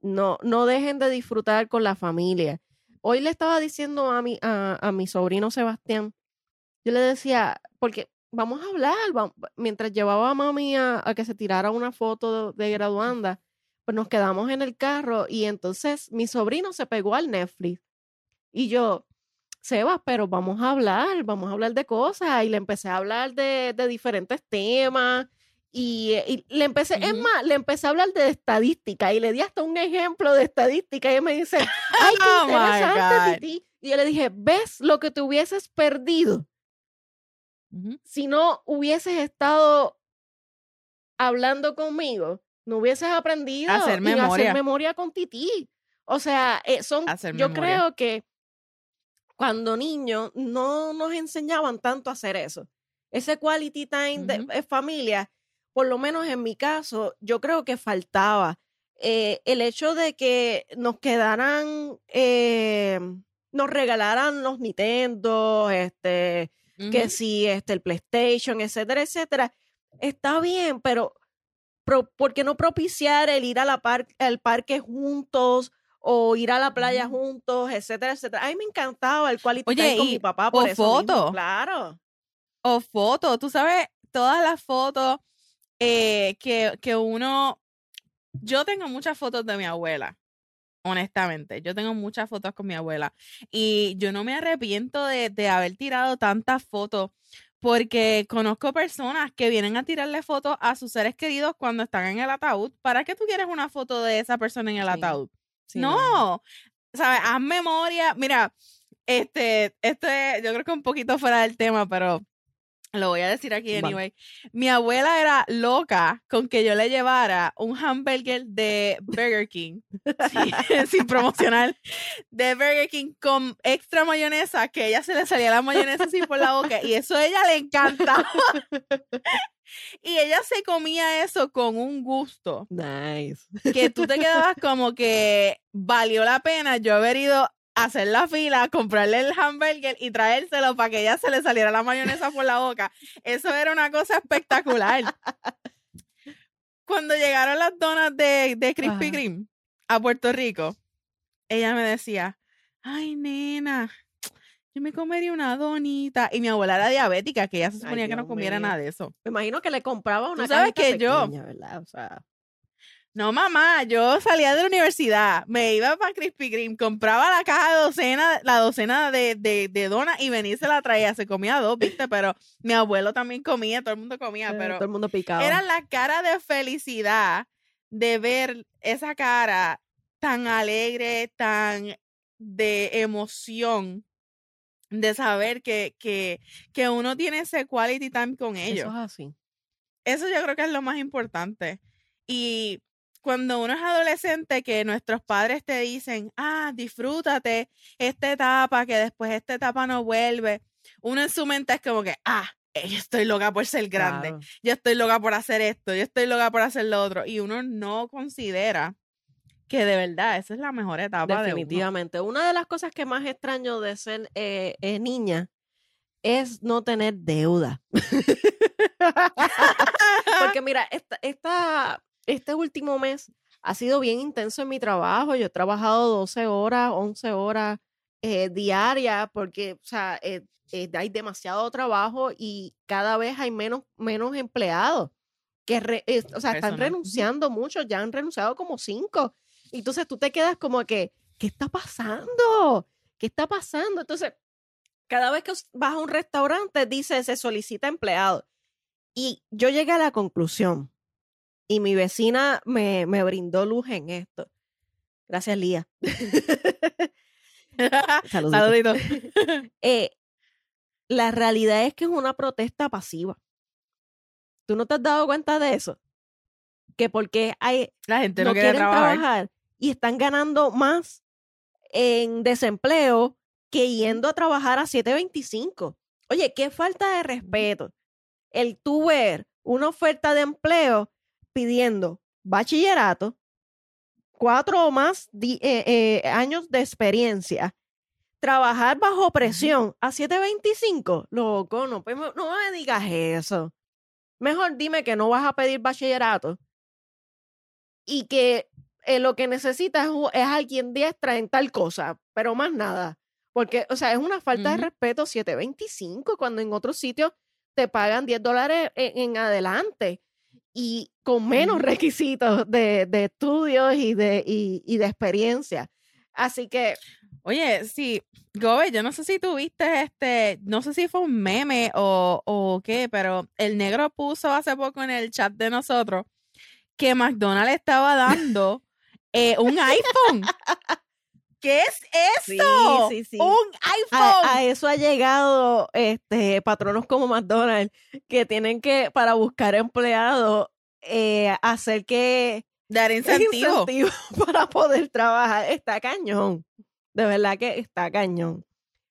no, 0.01 0.37
no 0.43 0.65
dejen 0.65 0.99
de 0.99 1.09
disfrutar 1.09 1.67
con 1.67 1.83
la 1.83 1.95
familia. 1.95 2.59
Hoy 3.01 3.21
le 3.21 3.29
estaba 3.29 3.59
diciendo 3.59 4.11
a 4.11 4.21
mi, 4.21 4.37
a, 4.41 4.91
mi 4.93 5.07
sobrino 5.07 5.51
Sebastián, 5.51 6.13
yo 6.83 6.91
le 6.91 6.99
decía, 6.99 7.61
porque 7.79 8.09
vamos 8.31 8.61
a 8.61 8.69
hablar, 8.69 8.95
mientras 9.55 9.91
llevaba 9.91 10.29
a 10.29 10.33
mami 10.33 10.75
a, 10.75 11.03
que 11.15 11.25
se 11.25 11.35
tirara 11.35 11.71
una 11.71 11.91
foto 11.91 12.51
de, 12.51 12.65
de 12.65 12.71
graduanda, 12.71 13.39
pues 13.85 13.95
nos 13.95 14.07
quedamos 14.07 14.49
en 14.49 14.61
el 14.61 14.75
carro 14.75 15.25
y 15.29 15.45
entonces 15.45 16.11
mi 16.11 16.27
sobrino 16.27 16.73
se 16.73 16.85
pegó 16.85 17.15
al 17.15 17.31
Netflix 17.31 17.81
y 18.51 18.69
yo, 18.69 19.05
Sebas, 19.61 20.01
pero 20.05 20.27
vamos 20.27 20.61
a 20.61 20.71
hablar, 20.71 21.23
vamos 21.23 21.49
a 21.49 21.53
hablar 21.53 21.73
de 21.73 21.85
cosas 21.85 22.43
y 22.43 22.49
le 22.49 22.57
empecé 22.57 22.89
a 22.89 22.97
hablar 22.97 23.33
de, 23.33 23.73
de 23.75 23.87
diferentes 23.87 24.41
temas 24.43 25.27
y, 25.71 26.13
eh, 26.13 26.23
y 26.27 26.45
le 26.49 26.65
empecé, 26.65 26.95
es 26.95 27.15
más, 27.15 27.43
le 27.43 27.53
empecé 27.55 27.87
a 27.87 27.91
hablar 27.91 28.09
de 28.13 28.29
estadística 28.29 29.13
y 29.13 29.19
le 29.19 29.31
di 29.33 29.41
hasta 29.41 29.61
un 29.63 29.77
ejemplo 29.77 30.33
de 30.33 30.43
estadística 30.43 31.11
y 31.11 31.15
él 31.15 31.21
me 31.21 31.33
dice, 31.33 31.57
ay, 31.57 32.15
qué 32.15 32.23
Oh 32.25 32.43
interesante. 32.45 33.39
Titi. 33.39 33.67
Y 33.81 33.89
yo 33.91 33.97
le 33.97 34.05
dije, 34.05 34.29
¿ves 34.33 34.79
lo 34.79 34.99
que 34.99 35.11
te 35.11 35.21
hubieses 35.21 35.69
perdido? 35.69 36.47
Si 38.03 38.27
no 38.27 38.63
hubieses 38.65 39.17
estado 39.19 39.99
hablando 41.19 41.75
conmigo, 41.75 42.41
no 42.65 42.77
hubieses 42.77 43.09
aprendido 43.09 43.71
Hacer 43.71 43.99
y 43.99 44.01
memoria. 44.01 44.43
hacer 44.45 44.53
memoria 44.53 44.93
con 44.93 45.11
Titi. 45.11 45.69
O 46.05 46.19
sea, 46.19 46.61
eh, 46.65 46.81
son, 46.81 47.07
Hacer 47.07 47.35
yo 47.35 47.49
memoria. 47.49 47.77
creo 47.79 47.95
que 47.95 48.23
cuando 49.35 49.77
niños 49.77 50.31
no 50.33 50.93
nos 50.93 51.11
enseñaban 51.13 51.79
tanto 51.79 52.09
a 52.09 52.13
hacer 52.13 52.35
eso. 52.35 52.67
Ese 53.11 53.37
quality 53.37 53.85
time 53.85 54.19
de 54.25 54.47
eh, 54.53 54.63
familia, 54.63 55.29
por 55.77 55.85
lo 55.85 55.99
menos 55.99 56.25
en 56.25 56.41
mi 56.41 56.55
caso, 56.55 57.13
yo 57.19 57.39
creo 57.39 57.63
que 57.63 57.77
faltaba. 57.77 58.57
Eh, 58.99 59.41
el 59.45 59.61
hecho 59.61 59.93
de 59.93 60.15
que 60.15 60.65
nos 60.75 60.97
quedaran, 60.99 61.99
eh, 62.07 62.99
nos 63.51 63.69
regalaran 63.69 64.41
los 64.41 64.57
Nintendo, 64.59 65.69
este, 65.69 66.51
que 66.91 67.09
si 67.09 67.45
este, 67.45 67.73
el 67.73 67.81
PlayStation, 67.83 68.59
etcétera, 68.59 69.03
etcétera, 69.03 69.53
está 69.99 70.39
bien, 70.39 70.81
pero 70.81 71.13
pro- 71.83 72.09
¿por 72.15 72.33
qué 72.33 72.43
no 72.43 72.57
propiciar 72.57 73.29
el 73.29 73.43
ir 73.43 73.59
a 73.59 73.65
la 73.65 73.77
par- 73.77 74.07
al 74.17 74.39
parque 74.39 74.79
juntos 74.79 75.71
o 75.99 76.35
ir 76.35 76.49
a 76.51 76.57
la 76.57 76.73
playa 76.73 77.05
juntos, 77.07 77.69
etcétera, 77.71 78.13
etcétera? 78.13 78.43
A 78.43 78.49
mí 78.49 78.55
me 78.55 78.63
encantaba 78.63 79.29
el 79.29 79.39
quality 79.39 79.63
Oye, 79.69 79.83
time 79.83 79.95
con 79.97 80.07
y- 80.07 80.11
mi 80.13 80.19
papá 80.19 80.49
o 80.51 80.61
mismo, 80.63 80.75
foto. 80.75 81.31
claro. 81.33 81.99
O 82.63 82.79
fotos, 82.81 83.37
tú 83.37 83.51
sabes, 83.51 83.85
todas 84.11 84.41
las 84.41 84.63
fotos 84.63 85.17
eh, 85.79 86.35
que, 86.39 86.77
que 86.81 86.95
uno... 86.95 87.61
Yo 88.41 88.65
tengo 88.65 88.87
muchas 88.87 89.17
fotos 89.17 89.45
de 89.45 89.57
mi 89.57 89.65
abuela, 89.65 90.15
honestamente. 90.83 91.61
Yo 91.61 91.73
tengo 91.73 91.93
muchas 91.93 92.29
fotos 92.29 92.53
con 92.53 92.67
mi 92.67 92.75
abuela. 92.75 93.13
Y 93.49 93.95
yo 93.97 94.11
no 94.11 94.23
me 94.23 94.35
arrepiento 94.35 95.05
de, 95.05 95.29
de 95.29 95.49
haber 95.49 95.75
tirado 95.75 96.17
tantas 96.17 96.63
fotos 96.63 97.11
porque 97.59 98.25
conozco 98.29 98.71
personas 98.73 99.31
que 99.35 99.49
vienen 99.49 99.77
a 99.77 99.83
tirarle 99.83 100.21
fotos 100.21 100.55
a 100.59 100.75
sus 100.75 100.91
seres 100.91 101.15
queridos 101.15 101.53
cuando 101.57 101.83
están 101.83 102.05
en 102.05 102.19
el 102.19 102.29
ataúd. 102.29 102.71
¿Para 102.81 103.03
qué 103.03 103.15
tú 103.15 103.23
quieres 103.25 103.47
una 103.47 103.69
foto 103.69 104.03
de 104.03 104.19
esa 104.19 104.37
persona 104.37 104.69
en 104.69 104.77
el 104.77 104.85
Sí, 104.85 104.91
ataúd? 104.91 105.29
Sí, 105.65 105.79
no, 105.79 106.43
¿sabes? 106.93 107.19
Haz 107.23 107.41
memoria. 107.41 108.13
Mira, 108.13 108.53
este, 109.07 109.75
este, 109.81 110.41
yo 110.43 110.53
creo 110.53 110.63
que 110.63 110.71
un 110.71 110.83
poquito 110.83 111.17
fuera 111.17 111.41
del 111.41 111.57
tema, 111.57 111.87
pero 111.87 112.21
lo 112.93 113.09
voy 113.09 113.21
a 113.21 113.29
decir 113.29 113.53
aquí 113.53 113.75
anyway. 113.75 114.13
Mi 114.51 114.69
abuela 114.69 115.19
era 115.21 115.45
loca 115.47 116.23
con 116.29 116.47
que 116.47 116.63
yo 116.63 116.75
le 116.75 116.89
llevara 116.89 117.53
un 117.57 117.77
hamburger 117.77 118.45
de 118.45 118.97
Burger 119.01 119.47
King, 119.47 119.81
sí, 120.31 120.51
sin 120.87 121.07
promocionar, 121.07 121.75
de 122.31 122.55
Burger 122.55 122.87
King 122.89 123.13
con 123.19 123.55
extra 123.63 124.05
mayonesa, 124.05 124.67
que 124.67 124.87
ella 124.87 125.03
se 125.03 125.13
le 125.13 125.25
salía 125.25 125.51
la 125.51 125.61
mayonesa 125.61 126.05
así 126.05 126.21
por 126.21 126.39
la 126.39 126.53
boca, 126.53 126.83
y 126.83 126.93
eso 126.93 127.15
a 127.15 127.25
ella 127.25 127.43
le 127.45 127.57
encantaba. 127.57 128.27
y 130.01 130.17
ella 130.17 130.39
se 130.43 130.63
comía 130.63 131.23
eso 131.23 131.51
con 131.51 131.77
un 131.77 132.03
gusto 132.03 132.67
Nice. 132.69 133.47
que 133.73 133.89
tú 133.89 134.07
te 134.07 134.17
quedabas 134.17 134.55
como 134.61 134.95
que 134.95 135.59
valió 135.73 136.23
la 136.23 136.39
pena 136.39 136.77
yo 136.77 136.95
haber 136.95 137.17
ido 137.17 137.49
hacer 137.77 138.07
la 138.07 138.27
fila, 138.27 138.67
comprarle 138.69 139.19
el 139.19 139.33
hamburger 139.39 139.95
y 139.99 140.11
traérselo 140.11 140.75
para 140.75 140.89
que 140.89 141.01
ella 141.01 141.17
se 141.17 141.29
le 141.29 141.41
saliera 141.41 141.71
la 141.71 141.83
mayonesa 141.83 142.31
por 142.31 142.43
la 142.43 142.59
boca. 142.59 142.91
Eso 143.23 143.53
era 143.53 143.71
una 143.71 143.91
cosa 143.91 144.17
espectacular. 144.17 145.03
Cuando 146.85 147.15
llegaron 147.15 147.59
las 147.59 147.77
donas 147.77 148.15
de, 148.15 148.55
de 148.57 148.73
Krispy. 148.73 149.11
Kreme 149.11 149.45
a 149.89 149.99
Puerto 149.99 150.31
Rico, 150.33 150.75
ella 151.49 151.73
me 151.73 151.81
decía, 151.83 152.37
ay, 152.81 153.15
nena, 153.15 153.89
yo 154.73 154.81
me 154.81 154.91
comería 154.91 155.31
una 155.31 155.55
donita. 155.55 156.29
Y 156.31 156.41
mi 156.41 156.47
abuela 156.49 156.75
era 156.75 156.89
diabética, 156.89 157.47
que 157.47 157.57
ella 157.57 157.71
se 157.71 157.77
Ay, 157.77 157.81
suponía 157.81 158.07
que 158.07 158.15
no 158.15 158.27
comiera 158.27 158.59
mío. 158.59 158.67
nada 158.67 158.77
de 158.79 158.87
eso. 158.89 159.13
Me 159.23 159.29
imagino 159.29 159.61
que 159.61 159.71
le 159.71 159.81
compraba 159.81 160.31
una 160.31 160.47
sabes 160.47 160.73
cajita 160.73 160.97
que 160.97 161.03
yo-. 161.03 161.23
O 161.23 161.85
sea, 161.85 162.21
No, 163.13 163.31
mamá, 163.33 163.81
yo 163.83 164.21
salía 164.21 164.53
de 164.53 164.61
la 164.61 164.67
universidad, 164.67 165.43
me 165.47 165.73
iba 165.73 165.97
para 165.97 166.13
Krispy 166.13 166.51
Kreme, 166.51 166.77
compraba 166.77 167.35
la 167.35 167.43
caja 167.43 167.75
de 167.75 167.81
docena, 167.81 168.39
la 168.43 168.59
docena 168.59 169.11
de, 169.11 169.33
de, 169.33 169.69
de 169.69 169.89
donas 169.89 170.19
y 170.21 170.29
venía 170.29 170.53
y 170.53 170.57
se 170.57 170.67
la 170.67 170.83
traía. 170.83 171.15
Se 171.15 171.25
comía 171.25 171.59
dos, 171.59 171.79
¿viste? 171.79 172.07
Pero 172.07 172.35
mi 172.61 172.73
abuelo 172.73 173.13
también 173.13 173.41
comía, 173.41 173.81
todo 173.81 173.95
el 173.95 173.99
mundo 173.99 174.19
comía, 174.19 174.51
eh, 174.51 174.55
pero 174.57 174.75
todo 174.75 174.85
el 174.85 174.91
mundo 174.91 175.09
picado. 175.09 175.41
era 175.41 175.63
la 175.63 175.83
cara 175.87 176.21
de 176.21 176.39
felicidad 176.39 177.47
de 177.89 178.19
ver 178.19 178.67
esa 178.81 179.15
cara 179.15 179.81
tan 180.19 180.45
alegre, 180.45 181.31
tan 181.35 181.95
de 182.37 183.01
emoción, 183.01 184.05
de 184.89 185.13
saber 185.15 185.61
que, 185.63 185.95
que, 185.97 186.39
que 186.71 186.89
uno 186.89 187.17
tiene 187.17 187.39
ese 187.39 187.65
quality 187.65 188.09
time 188.09 188.35
con 188.35 188.57
ellos. 188.57 188.87
Eso 188.87 188.89
es 188.89 188.95
así. 188.95 189.33
Eso 190.05 190.27
yo 190.29 190.43
creo 190.43 190.55
que 190.55 190.63
es 190.63 190.71
lo 190.71 190.81
más 190.81 190.97
importante. 190.97 191.79
Y 192.27 192.81
cuando 193.27 193.59
uno 193.61 193.73
es 193.73 193.81
adolescente, 193.81 194.63
que 194.63 194.85
nuestros 194.85 195.21
padres 195.21 195.61
te 195.65 195.81
dicen, 195.81 196.31
ah, 196.37 196.71
disfrútate 196.73 197.69
esta 197.97 198.31
etapa, 198.31 198.85
que 198.85 198.95
después 198.95 199.33
esta 199.33 199.55
etapa 199.55 199.85
no 199.85 200.05
vuelve, 200.05 200.61
uno 201.01 201.21
en 201.21 201.29
su 201.29 201.45
mente 201.45 201.73
es 201.73 201.81
como 201.81 202.03
que, 202.03 202.15
ah, 202.23 202.49
eh, 202.73 202.87
yo 202.87 202.97
estoy 202.97 203.25
loca 203.25 203.51
por 203.51 203.65
ser 203.65 203.89
grande, 203.89 204.29
Claro. 204.29 204.43
yo 204.63 204.71
estoy 204.71 204.95
loca 204.95 205.19
por 205.19 205.33
hacer 205.33 205.59
esto, 205.59 205.93
yo 205.93 206.03
estoy 206.03 206.25
loca 206.25 206.49
por 206.51 206.61
hacer 206.61 206.85
lo 206.85 207.03
otro. 207.03 207.25
Y 207.25 207.41
uno 207.41 207.63
no 207.63 208.07
considera 208.07 208.95
que 209.67 209.83
de 209.83 209.97
verdad 209.97 210.37
esa 210.37 210.53
es 210.53 210.61
la 210.61 210.71
mejor 210.71 211.01
etapa 211.01 211.27
de 211.27 211.33
uno. 211.33 211.43
Definitivamente. 211.57 212.21
Una 212.21 212.47
de 212.47 212.53
las 212.53 212.65
cosas 212.65 212.91
que 212.93 213.05
más 213.05 213.25
extraño 213.25 213.81
de 213.81 213.97
ser 213.97 214.29
eh, 214.35 214.75
eh, 214.79 214.99
niña 214.99 215.49
es 216.23 216.63
no 216.63 216.81
tener 216.81 217.15
deuda. 217.17 217.81
Porque 220.39 220.61
mira, 220.61 220.87
esta, 220.91 221.17
esta- 221.21 222.01
este 222.27 222.53
último 222.55 222.99
mes 222.99 223.31
ha 223.63 223.73
sido 223.75 223.99
bien 223.99 224.19
intenso 224.19 224.61
en 224.61 224.69
mi 224.69 224.79
trabajo. 224.79 225.35
Yo 225.35 225.47
he 225.47 225.49
trabajado 225.49 226.09
12 226.09 226.47
horas, 226.47 226.91
11 226.93 227.31
horas 227.31 227.79
eh, 228.21 228.49
diarias 228.49 229.29
porque, 229.33 229.73
o 229.73 229.79
sea, 229.85 230.19
eh, 230.21 230.43
eh, 230.71 230.89
hay 230.93 231.09
demasiado 231.09 231.69
trabajo 231.71 232.29
y 232.37 232.75
cada 232.85 233.17
vez 233.17 233.39
hay 233.39 233.51
menos, 233.51 233.83
menos 233.97 234.35
empleados. 234.35 235.09
Que 235.65 235.79
re- 235.81 236.03
o 236.07 236.39
sea, 236.41 236.51
están 236.51 236.61
Personal. 236.61 236.79
Renunciando 236.79 237.49
muchos, 237.49 237.85
ya 237.87 237.99
han 237.99 238.11
renunciado 238.13 238.55
como 238.55 238.77
cinco. 238.77 239.35
Y 239.71 239.79
Entonces 239.79 240.07
tú 240.07 240.17
te 240.17 240.31
quedas 240.31 240.57
como 240.57 240.85
que, 240.85 241.11
¿qué 241.37 241.47
está 241.47 241.67
pasando? 241.67 242.87
¿Qué 243.17 243.25
está 243.27 243.47
pasando? 243.47 244.01
Entonces, 244.01 244.33
cada 245.07 245.31
vez 245.31 245.43
que 245.43 245.53
vas 245.73 245.93
a 245.93 245.99
un 245.99 246.09
restaurante, 246.09 246.85
dice, 246.85 247.23
se 247.23 247.35
solicita 247.37 247.87
empleado. 247.87 248.45
Y 249.15 249.43
yo 249.51 249.69
llegué 249.69 249.91
a 249.93 249.97
la 249.97 250.11
conclusión, 250.11 250.91
y 251.67 251.79
mi 251.79 251.95
vecina 251.95 252.61
me, 252.65 253.05
me 253.05 253.23
brindó 253.23 253.65
luz 253.65 253.87
en 253.89 254.09
esto. 254.09 254.49
Gracias, 255.27 255.57
Lía. 255.57 255.87
Saluditos. 258.29 258.59
Saluditos. 258.59 258.97
Eh, 259.81 260.11
la 261.07 261.31
realidad 261.31 261.83
es 261.85 261.93
que 261.93 262.05
es 262.05 262.09
una 262.09 262.33
protesta 262.33 262.89
pasiva. 262.89 263.37
¿Tú 264.65 264.75
no 264.75 264.85
te 264.85 264.95
has 264.95 265.03
dado 265.03 265.25
cuenta 265.25 265.59
de 265.59 265.73
eso? 265.73 265.99
Que 266.97 267.09
porque 267.09 267.53
hay, 267.59 267.93
La 268.07 268.19
gente 268.19 268.43
no 268.43 268.49
no, 268.49 268.53
quiere 268.53 268.77
trabajar 268.77 269.49
y 269.79 269.91
están 269.91 270.17
ganando 270.17 270.71
más 270.71 271.23
en 271.91 272.43
desempleo 272.43 273.37
que 273.69 273.95
yendo 273.95 274.27
a 274.27 274.33
trabajar 274.33 274.79
a 274.79 274.83
7.25. 274.83 275.95
Oye, 276.29 276.53
qué 276.53 276.69
falta 276.69 277.17
de 277.17 277.23
respeto. 277.23 277.93
El 278.49 278.77
tú 278.77 279.05
ver 279.05 279.47
una 279.63 279.87
oferta 279.87 280.33
de 280.33 280.41
empleo 280.41 281.09
pidiendo 281.57 282.21
bachillerato, 282.43 283.35
cuatro 284.31 284.85
o 284.85 284.91
más 284.91 285.27
di- 285.31 285.57
eh, 285.63 286.21
eh, 286.23 286.27
años 286.29 286.69
de 286.69 286.81
experiencia, 286.81 287.75
trabajar 288.39 288.99
bajo 288.99 289.31
presión 289.31 289.95
a 289.99 290.11
7.25. 290.11 291.25
Loco, 291.31 291.87
no, 291.87 292.03
pues, 292.03 292.15
no 292.15 292.51
me 292.51 292.77
digas 292.77 293.03
eso. 293.09 293.73
Mejor 294.39 294.77
dime 294.77 295.03
que 295.03 295.15
no 295.15 295.29
vas 295.29 295.47
a 295.47 295.53
pedir 295.53 295.79
bachillerato 295.79 296.59
y 298.05 298.27
que 298.27 298.69
eh, 299.07 299.17
lo 299.19 299.35
que 299.35 299.47
necesitas 299.47 300.07
es, 300.33 300.43
alguien 300.43 300.93
diestra 300.93 301.37
en 301.37 301.49
tal 301.49 301.71
cosa, 301.71 302.19
pero 302.35 302.53
más 302.53 302.71
nada. 302.71 303.17
Porque, 303.51 303.87
o 303.89 303.95
sea, 303.95 304.11
es 304.11 304.19
una 304.19 304.39
falta 304.41 304.69
de 304.71 304.77
respeto 304.77 305.25
725 305.25 306.37
cuando 306.37 306.61
en 306.61 306.71
otros 306.71 306.97
sitios 306.97 307.31
te 307.75 307.87
pagan 307.87 308.27
10 308.27 308.43
dólares 308.43 308.91
en, 308.93 309.17
en 309.17 309.37
adelante 309.37 310.21
y 310.79 311.09
con 311.23 311.49
menos 311.49 311.81
requisitos 311.81 312.69
de, 312.69 313.07
de 313.07 313.25
estudios 313.25 313.95
y 313.95 314.13
de, 314.13 314.43
y, 314.45 314.83
y 314.85 314.97
de 314.97 315.05
experiencia. 315.05 315.87
Así 316.33 316.67
que, 316.67 316.93
Oye, 317.47 317.85
sí, 317.85 318.21
Gobe, 318.53 318.91
yo 318.91 319.01
no 319.01 319.13
sé 319.13 319.23
si 319.23 319.39
tú 319.39 319.55
viste 319.55 320.01
este, 320.01 320.59
no 320.63 320.81
sé 320.81 320.93
si 320.93 321.07
fue 321.07 321.21
un 321.21 321.41
meme 321.41 321.91
o, 321.95 322.41
o 322.45 322.81
qué, 322.83 323.07
pero 323.09 323.47
el 323.55 323.77
negro 323.77 324.09
puso 324.09 324.51
hace 324.51 324.75
poco 324.75 325.01
en 325.01 325.11
el 325.11 325.31
chat 325.31 325.53
de 325.53 325.69
nosotros 325.69 326.25
que 326.97 327.15
McDonald's 327.15 327.75
estaba 327.75 328.15
dando 328.17 328.83
eh, 329.31 329.55
un 329.59 329.79
iPhone. 329.79 330.41
¿Qué 331.59 331.79
es 331.81 332.01
Sí, 332.43 332.57
eso? 332.57 333.09
sí, 333.09 333.23
sí. 333.25 333.37
Un 333.39 333.55
a, 333.81 333.91
iPhone. 333.93 334.49
a 334.49 334.63
eso 334.63 334.87
ha 334.87 334.95
llegado 334.95 335.89
este, 335.93 336.61
patronos 336.61 337.05
como 337.07 337.27
McDonald's 337.27 337.91
que 338.27 338.45
tienen 338.45 338.79
que, 338.79 339.09
para 339.11 339.33
buscar 339.33 339.73
empleados, 339.75 340.67
eh, 341.01 341.55
hacer 341.61 342.05
que 342.05 342.65
Dar 342.89 343.11
incentivo. 343.51 343.81
incentivo 343.81 344.09
para 344.45 344.67
poder 344.69 345.09
trabajar. 345.09 345.69
Está 345.71 345.99
cañón. 345.99 346.63
De 347.13 347.25
verdad 347.25 347.57
que 347.57 347.79
está 347.79 348.11
cañón. 348.11 348.65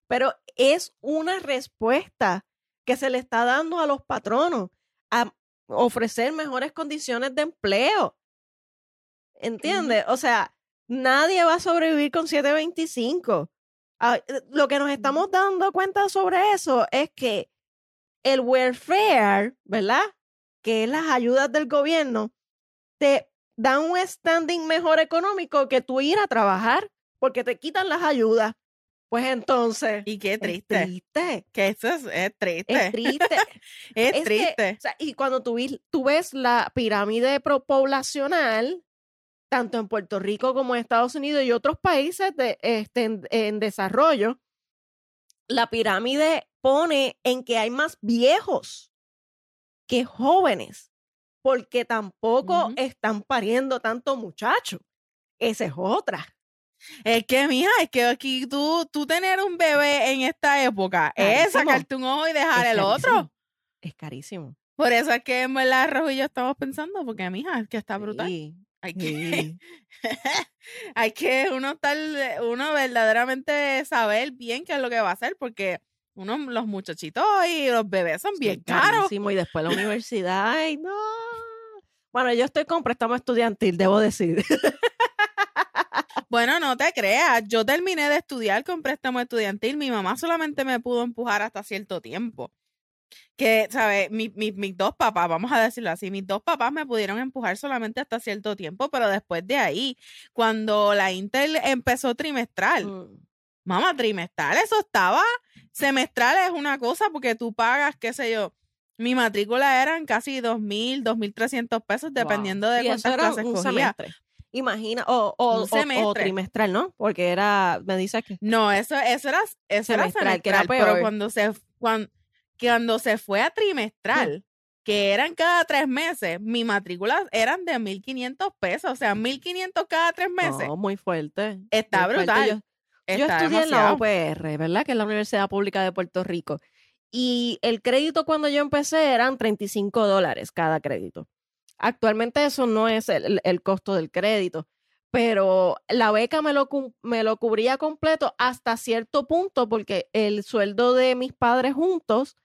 Pero 0.08 0.32
es 0.54 0.94
una 1.00 1.40
respuesta 1.40 2.46
que 2.86 2.96
se 2.96 3.10
le 3.10 3.18
está 3.18 3.44
dando 3.44 3.80
a 3.80 3.86
los 3.86 4.00
patronos 4.02 4.70
a 5.10 5.32
ofrecer 5.66 6.32
mejores 6.32 6.72
condiciones 6.72 7.34
de 7.34 7.42
empleo. 7.42 8.16
¿Entiendes? 9.34 10.04
O 10.08 10.16
sea, 10.16 10.55
nadie 10.88 11.44
va 11.44 11.54
a 11.54 11.60
sobrevivir 11.60 12.10
con 12.10 12.28
725. 12.28 13.50
Ah, 13.98 14.16
eh, 14.28 14.40
Lo 14.50 14.68
que 14.68 14.78
nos 14.78 14.90
estamos 14.90 15.30
dando 15.30 15.72
cuenta 15.72 16.08
sobre 16.08 16.52
eso 16.52 16.86
es 16.90 17.10
que 17.14 17.48
el 18.24 18.40
welfare, 18.40 19.54
¿verdad? 19.64 20.02
Que 20.62 20.84
es 20.84 20.90
las 20.90 21.06
ayudas 21.06 21.50
del 21.52 21.66
gobierno, 21.66 22.32
te 22.98 23.28
dan 23.56 23.80
un 23.90 23.96
standing 23.98 24.66
mejor 24.66 25.00
económico 25.00 25.68
que 25.68 25.80
tú 25.80 26.00
ir 26.00 26.18
a 26.18 26.26
trabajar 26.26 26.90
porque 27.18 27.44
te 27.44 27.58
quitan 27.58 27.88
las 27.88 28.02
ayudas. 28.02 28.52
Pues 29.08 29.24
entonces, 29.26 30.02
Y 30.04 30.18
qué 30.18 30.34
es 30.34 30.40
triste. 30.40 30.84
triste. 30.84 31.46
Que 31.52 31.68
eso 31.68 31.86
es, 31.88 32.04
es 32.12 32.32
triste. 32.36 32.74
Es 32.86 32.92
triste. 32.92 33.36
Es 33.94 34.08
Es 34.08 34.12
que, 34.14 34.24
triste. 34.24 34.70
o 34.78 34.80
sea, 34.80 34.96
y 34.98 35.14
cuando 35.14 35.42
tú, 35.44 35.56
tú 35.90 36.04
ves 36.04 36.34
la 36.34 36.70
pirámide 36.74 37.38
poblacional, 37.40 38.82
tanto 39.56 39.78
en 39.78 39.88
Puerto 39.88 40.18
Rico 40.18 40.52
como 40.52 40.74
en 40.74 40.82
Estados 40.82 41.14
Unidos 41.14 41.42
y 41.42 41.50
otros 41.50 41.78
países 41.80 42.36
de, 42.36 42.58
este, 42.60 43.04
en, 43.04 43.22
en 43.30 43.58
desarrollo, 43.58 44.38
la 45.48 45.70
pirámide 45.70 46.46
pone 46.60 47.18
en 47.24 47.42
que 47.42 47.56
hay 47.56 47.70
más 47.70 47.96
viejos 48.02 48.92
que 49.88 50.04
jóvenes, 50.04 50.92
porque 51.40 51.86
tampoco 51.86 52.70
están 52.76 53.22
pariendo 53.22 53.80
tanto 53.80 54.14
muchacho. 54.16 54.78
Esa 55.38 55.64
es 55.64 55.72
otra. 55.74 56.26
Es 57.02 57.24
que, 57.24 57.48
mija, 57.48 57.70
es 57.80 57.88
que 57.88 58.04
aquí 58.04 58.46
tú, 58.46 58.86
tú 58.92 59.06
tener 59.06 59.40
un 59.40 59.56
bebé 59.56 60.12
en 60.12 60.20
esta 60.20 60.62
época 60.62 61.14
es 61.16 61.52
Carísimo. 61.52 61.64
sacarte 61.64 61.96
un 61.96 62.04
ojo 62.04 62.28
y 62.28 62.34
dejar 62.34 62.66
Es 62.66 62.72
el 62.72 62.80
otro. 62.80 63.32
Es 63.80 63.94
carísimo. 63.94 64.54
Por 64.76 64.92
eso 64.92 65.12
es 65.12 65.24
que 65.24 65.42
en 65.42 65.54
verdad 65.54 65.88
Rojo 65.90 66.10
y 66.10 66.18
yo 66.18 66.24
estamos 66.26 66.54
pensando, 66.56 67.06
porque 67.06 67.30
mija, 67.30 67.58
es 67.60 67.68
que 67.68 67.78
está 67.78 67.96
brutal. 67.96 68.26
Sí, 68.26 68.54
Hay 68.86 68.94
que, 68.94 69.08
sí. 70.02 70.10
hay 70.94 71.10
que 71.10 71.48
uno 71.52 71.72
estar, 71.72 71.96
uno 72.42 72.72
verdaderamente 72.72 73.84
saber 73.84 74.30
bien 74.30 74.64
qué 74.64 74.74
es 74.74 74.80
lo 74.80 74.88
que 74.88 75.00
va 75.00 75.10
a 75.10 75.14
hacer, 75.14 75.36
porque 75.38 75.80
uno, 76.14 76.38
los 76.38 76.66
muchachitos 76.66 77.24
y 77.48 77.68
los 77.68 77.88
bebés 77.88 78.22
son 78.22 78.34
bien 78.38 78.62
caros. 78.62 79.10
Y 79.10 79.34
después 79.34 79.64
la 79.64 79.70
universidad, 79.70 80.50
ay, 80.50 80.76
no. 80.76 80.94
Bueno, 82.12 82.32
yo 82.32 82.44
estoy 82.44 82.64
con 82.64 82.84
préstamo 82.84 83.16
estudiantil, 83.16 83.76
debo 83.76 83.98
decir. 83.98 84.44
Bueno, 86.28 86.60
no 86.60 86.76
te 86.76 86.92
creas, 86.92 87.42
yo 87.46 87.64
terminé 87.64 88.08
de 88.08 88.16
estudiar 88.16 88.62
con 88.64 88.82
préstamo 88.82 89.20
estudiantil, 89.20 89.76
mi 89.76 89.90
mamá 89.90 90.16
solamente 90.16 90.64
me 90.64 90.80
pudo 90.80 91.02
empujar 91.02 91.42
hasta 91.42 91.62
cierto 91.62 92.00
tiempo. 92.00 92.52
Que, 93.36 93.68
¿sabes? 93.70 94.10
Mi- 94.10 94.32
mi- 94.34 94.52
mis 94.52 94.76
dos 94.76 94.94
papás, 94.96 95.28
vamos 95.28 95.52
a 95.52 95.60
decirlo 95.60 95.90
así, 95.90 96.10
mis 96.10 96.26
dos 96.26 96.42
papás 96.42 96.72
me 96.72 96.86
pudieron 96.86 97.18
empujar 97.18 97.56
solamente 97.56 98.00
hasta 98.00 98.18
cierto 98.20 98.56
tiempo, 98.56 98.88
pero 98.88 99.08
después 99.08 99.46
de 99.46 99.56
ahí, 99.58 99.96
cuando 100.32 100.94
la 100.94 101.12
Intel 101.12 101.56
empezó 101.64 102.14
trimestral, 102.14 102.86
Mm, 102.86 103.18
mamá, 103.64 103.94
trimestral, 103.94 104.56
eso 104.58 104.78
estaba, 104.80 105.22
semestral 105.72 106.36
es 106.46 106.50
una 106.50 106.78
cosa 106.78 107.06
porque 107.12 107.34
tú 107.34 107.52
pagas, 107.52 107.96
qué 107.98 108.12
sé 108.12 108.32
yo, 108.32 108.54
mi 108.98 109.14
matrícula 109.14 109.82
eran 109.82 110.06
casi 110.06 110.40
dos 110.40 110.58
mil, 110.60 111.04
dos 111.04 111.18
mil 111.18 111.34
trescientos 111.34 111.82
pesos, 111.86 112.10
wow. 112.12 112.22
dependiendo 112.22 112.70
de 112.70 112.84
cuántas 112.84 113.14
clases 113.14 113.44
un 113.44 113.52
cogía. 113.54 113.70
semestre. 113.70 114.14
Imagina, 114.52 115.04
o, 115.06 115.34
o, 115.36 115.54
Un 115.56 115.60
o- 115.60 115.62
o 115.64 115.66
semestre. 115.66 116.22
trimestral, 116.22 116.72
¿no? 116.72 116.94
Porque 116.96 117.28
era, 117.28 117.82
me 117.84 117.98
dices 117.98 118.24
que 118.24 118.38
No, 118.40 118.72
eso, 118.72 118.96
eso 118.96 119.28
era, 119.28 119.40
eso 119.68 119.92
era 119.92 120.04
Semestral, 120.04 120.40
que 120.40 120.48
era 120.48 120.58
semestral, 120.60 120.66
pero 120.68 120.84
peor. 120.92 121.00
cuando 121.00 121.28
se, 121.28 121.52
cuando, 121.78 122.08
cuando 122.58 122.98
se 122.98 123.18
fue 123.18 123.40
a 123.42 123.50
trimestral, 123.50 124.44
que 124.84 125.12
eran 125.12 125.34
cada 125.34 125.64
tres 125.64 125.88
meses, 125.88 126.40
mi 126.40 126.64
matrícula 126.64 127.26
eran 127.32 127.64
de 127.64 127.72
1.500 127.78 128.54
pesos, 128.60 128.90
o 128.92 128.96
sea, 128.96 129.14
1.500 129.14 129.86
cada 129.88 130.12
tres 130.12 130.30
meses. 130.30 130.68
no, 130.68 130.76
muy 130.76 130.96
fuerte. 130.96 131.58
Está 131.70 132.06
muy 132.06 132.16
brutal. 132.16 132.48
Yo, 132.48 132.54
yo 133.16 133.24
Está 133.24 133.38
estudié 133.44 133.62
en 133.64 133.70
la. 133.70 133.92
UPR, 133.94 134.56
¿verdad? 134.58 134.84
Que 134.84 134.92
es 134.92 134.98
la 134.98 135.04
Universidad 135.04 135.48
Pública 135.48 135.82
de 135.82 135.92
Puerto 135.92 136.22
Rico. 136.24 136.58
Y 137.10 137.58
el 137.62 137.82
crédito 137.82 138.24
cuando 138.24 138.48
yo 138.48 138.60
empecé 138.60 139.12
eran 139.12 139.38
35 139.38 140.06
dólares 140.06 140.52
cada 140.52 140.80
crédito. 140.80 141.28
Actualmente 141.78 142.44
eso 142.44 142.66
no 142.66 142.88
es 142.88 143.08
el, 143.08 143.40
el- 143.44 143.62
costo 143.62 143.94
del 143.94 144.10
crédito, 144.10 144.66
pero 145.10 145.76
la 145.88 146.10
beca 146.10 146.42
me 146.42 146.52
lo, 146.52 146.68
me 147.02 147.22
lo 147.22 147.36
cubría 147.36 147.76
completo 147.76 148.34
hasta 148.38 148.76
cierto 148.76 149.26
punto 149.26 149.68
porque 149.68 150.08
el 150.12 150.42
sueldo 150.42 150.94
de 150.94 151.14
mis 151.14 151.32
padres 151.32 151.74
juntos 151.74 152.36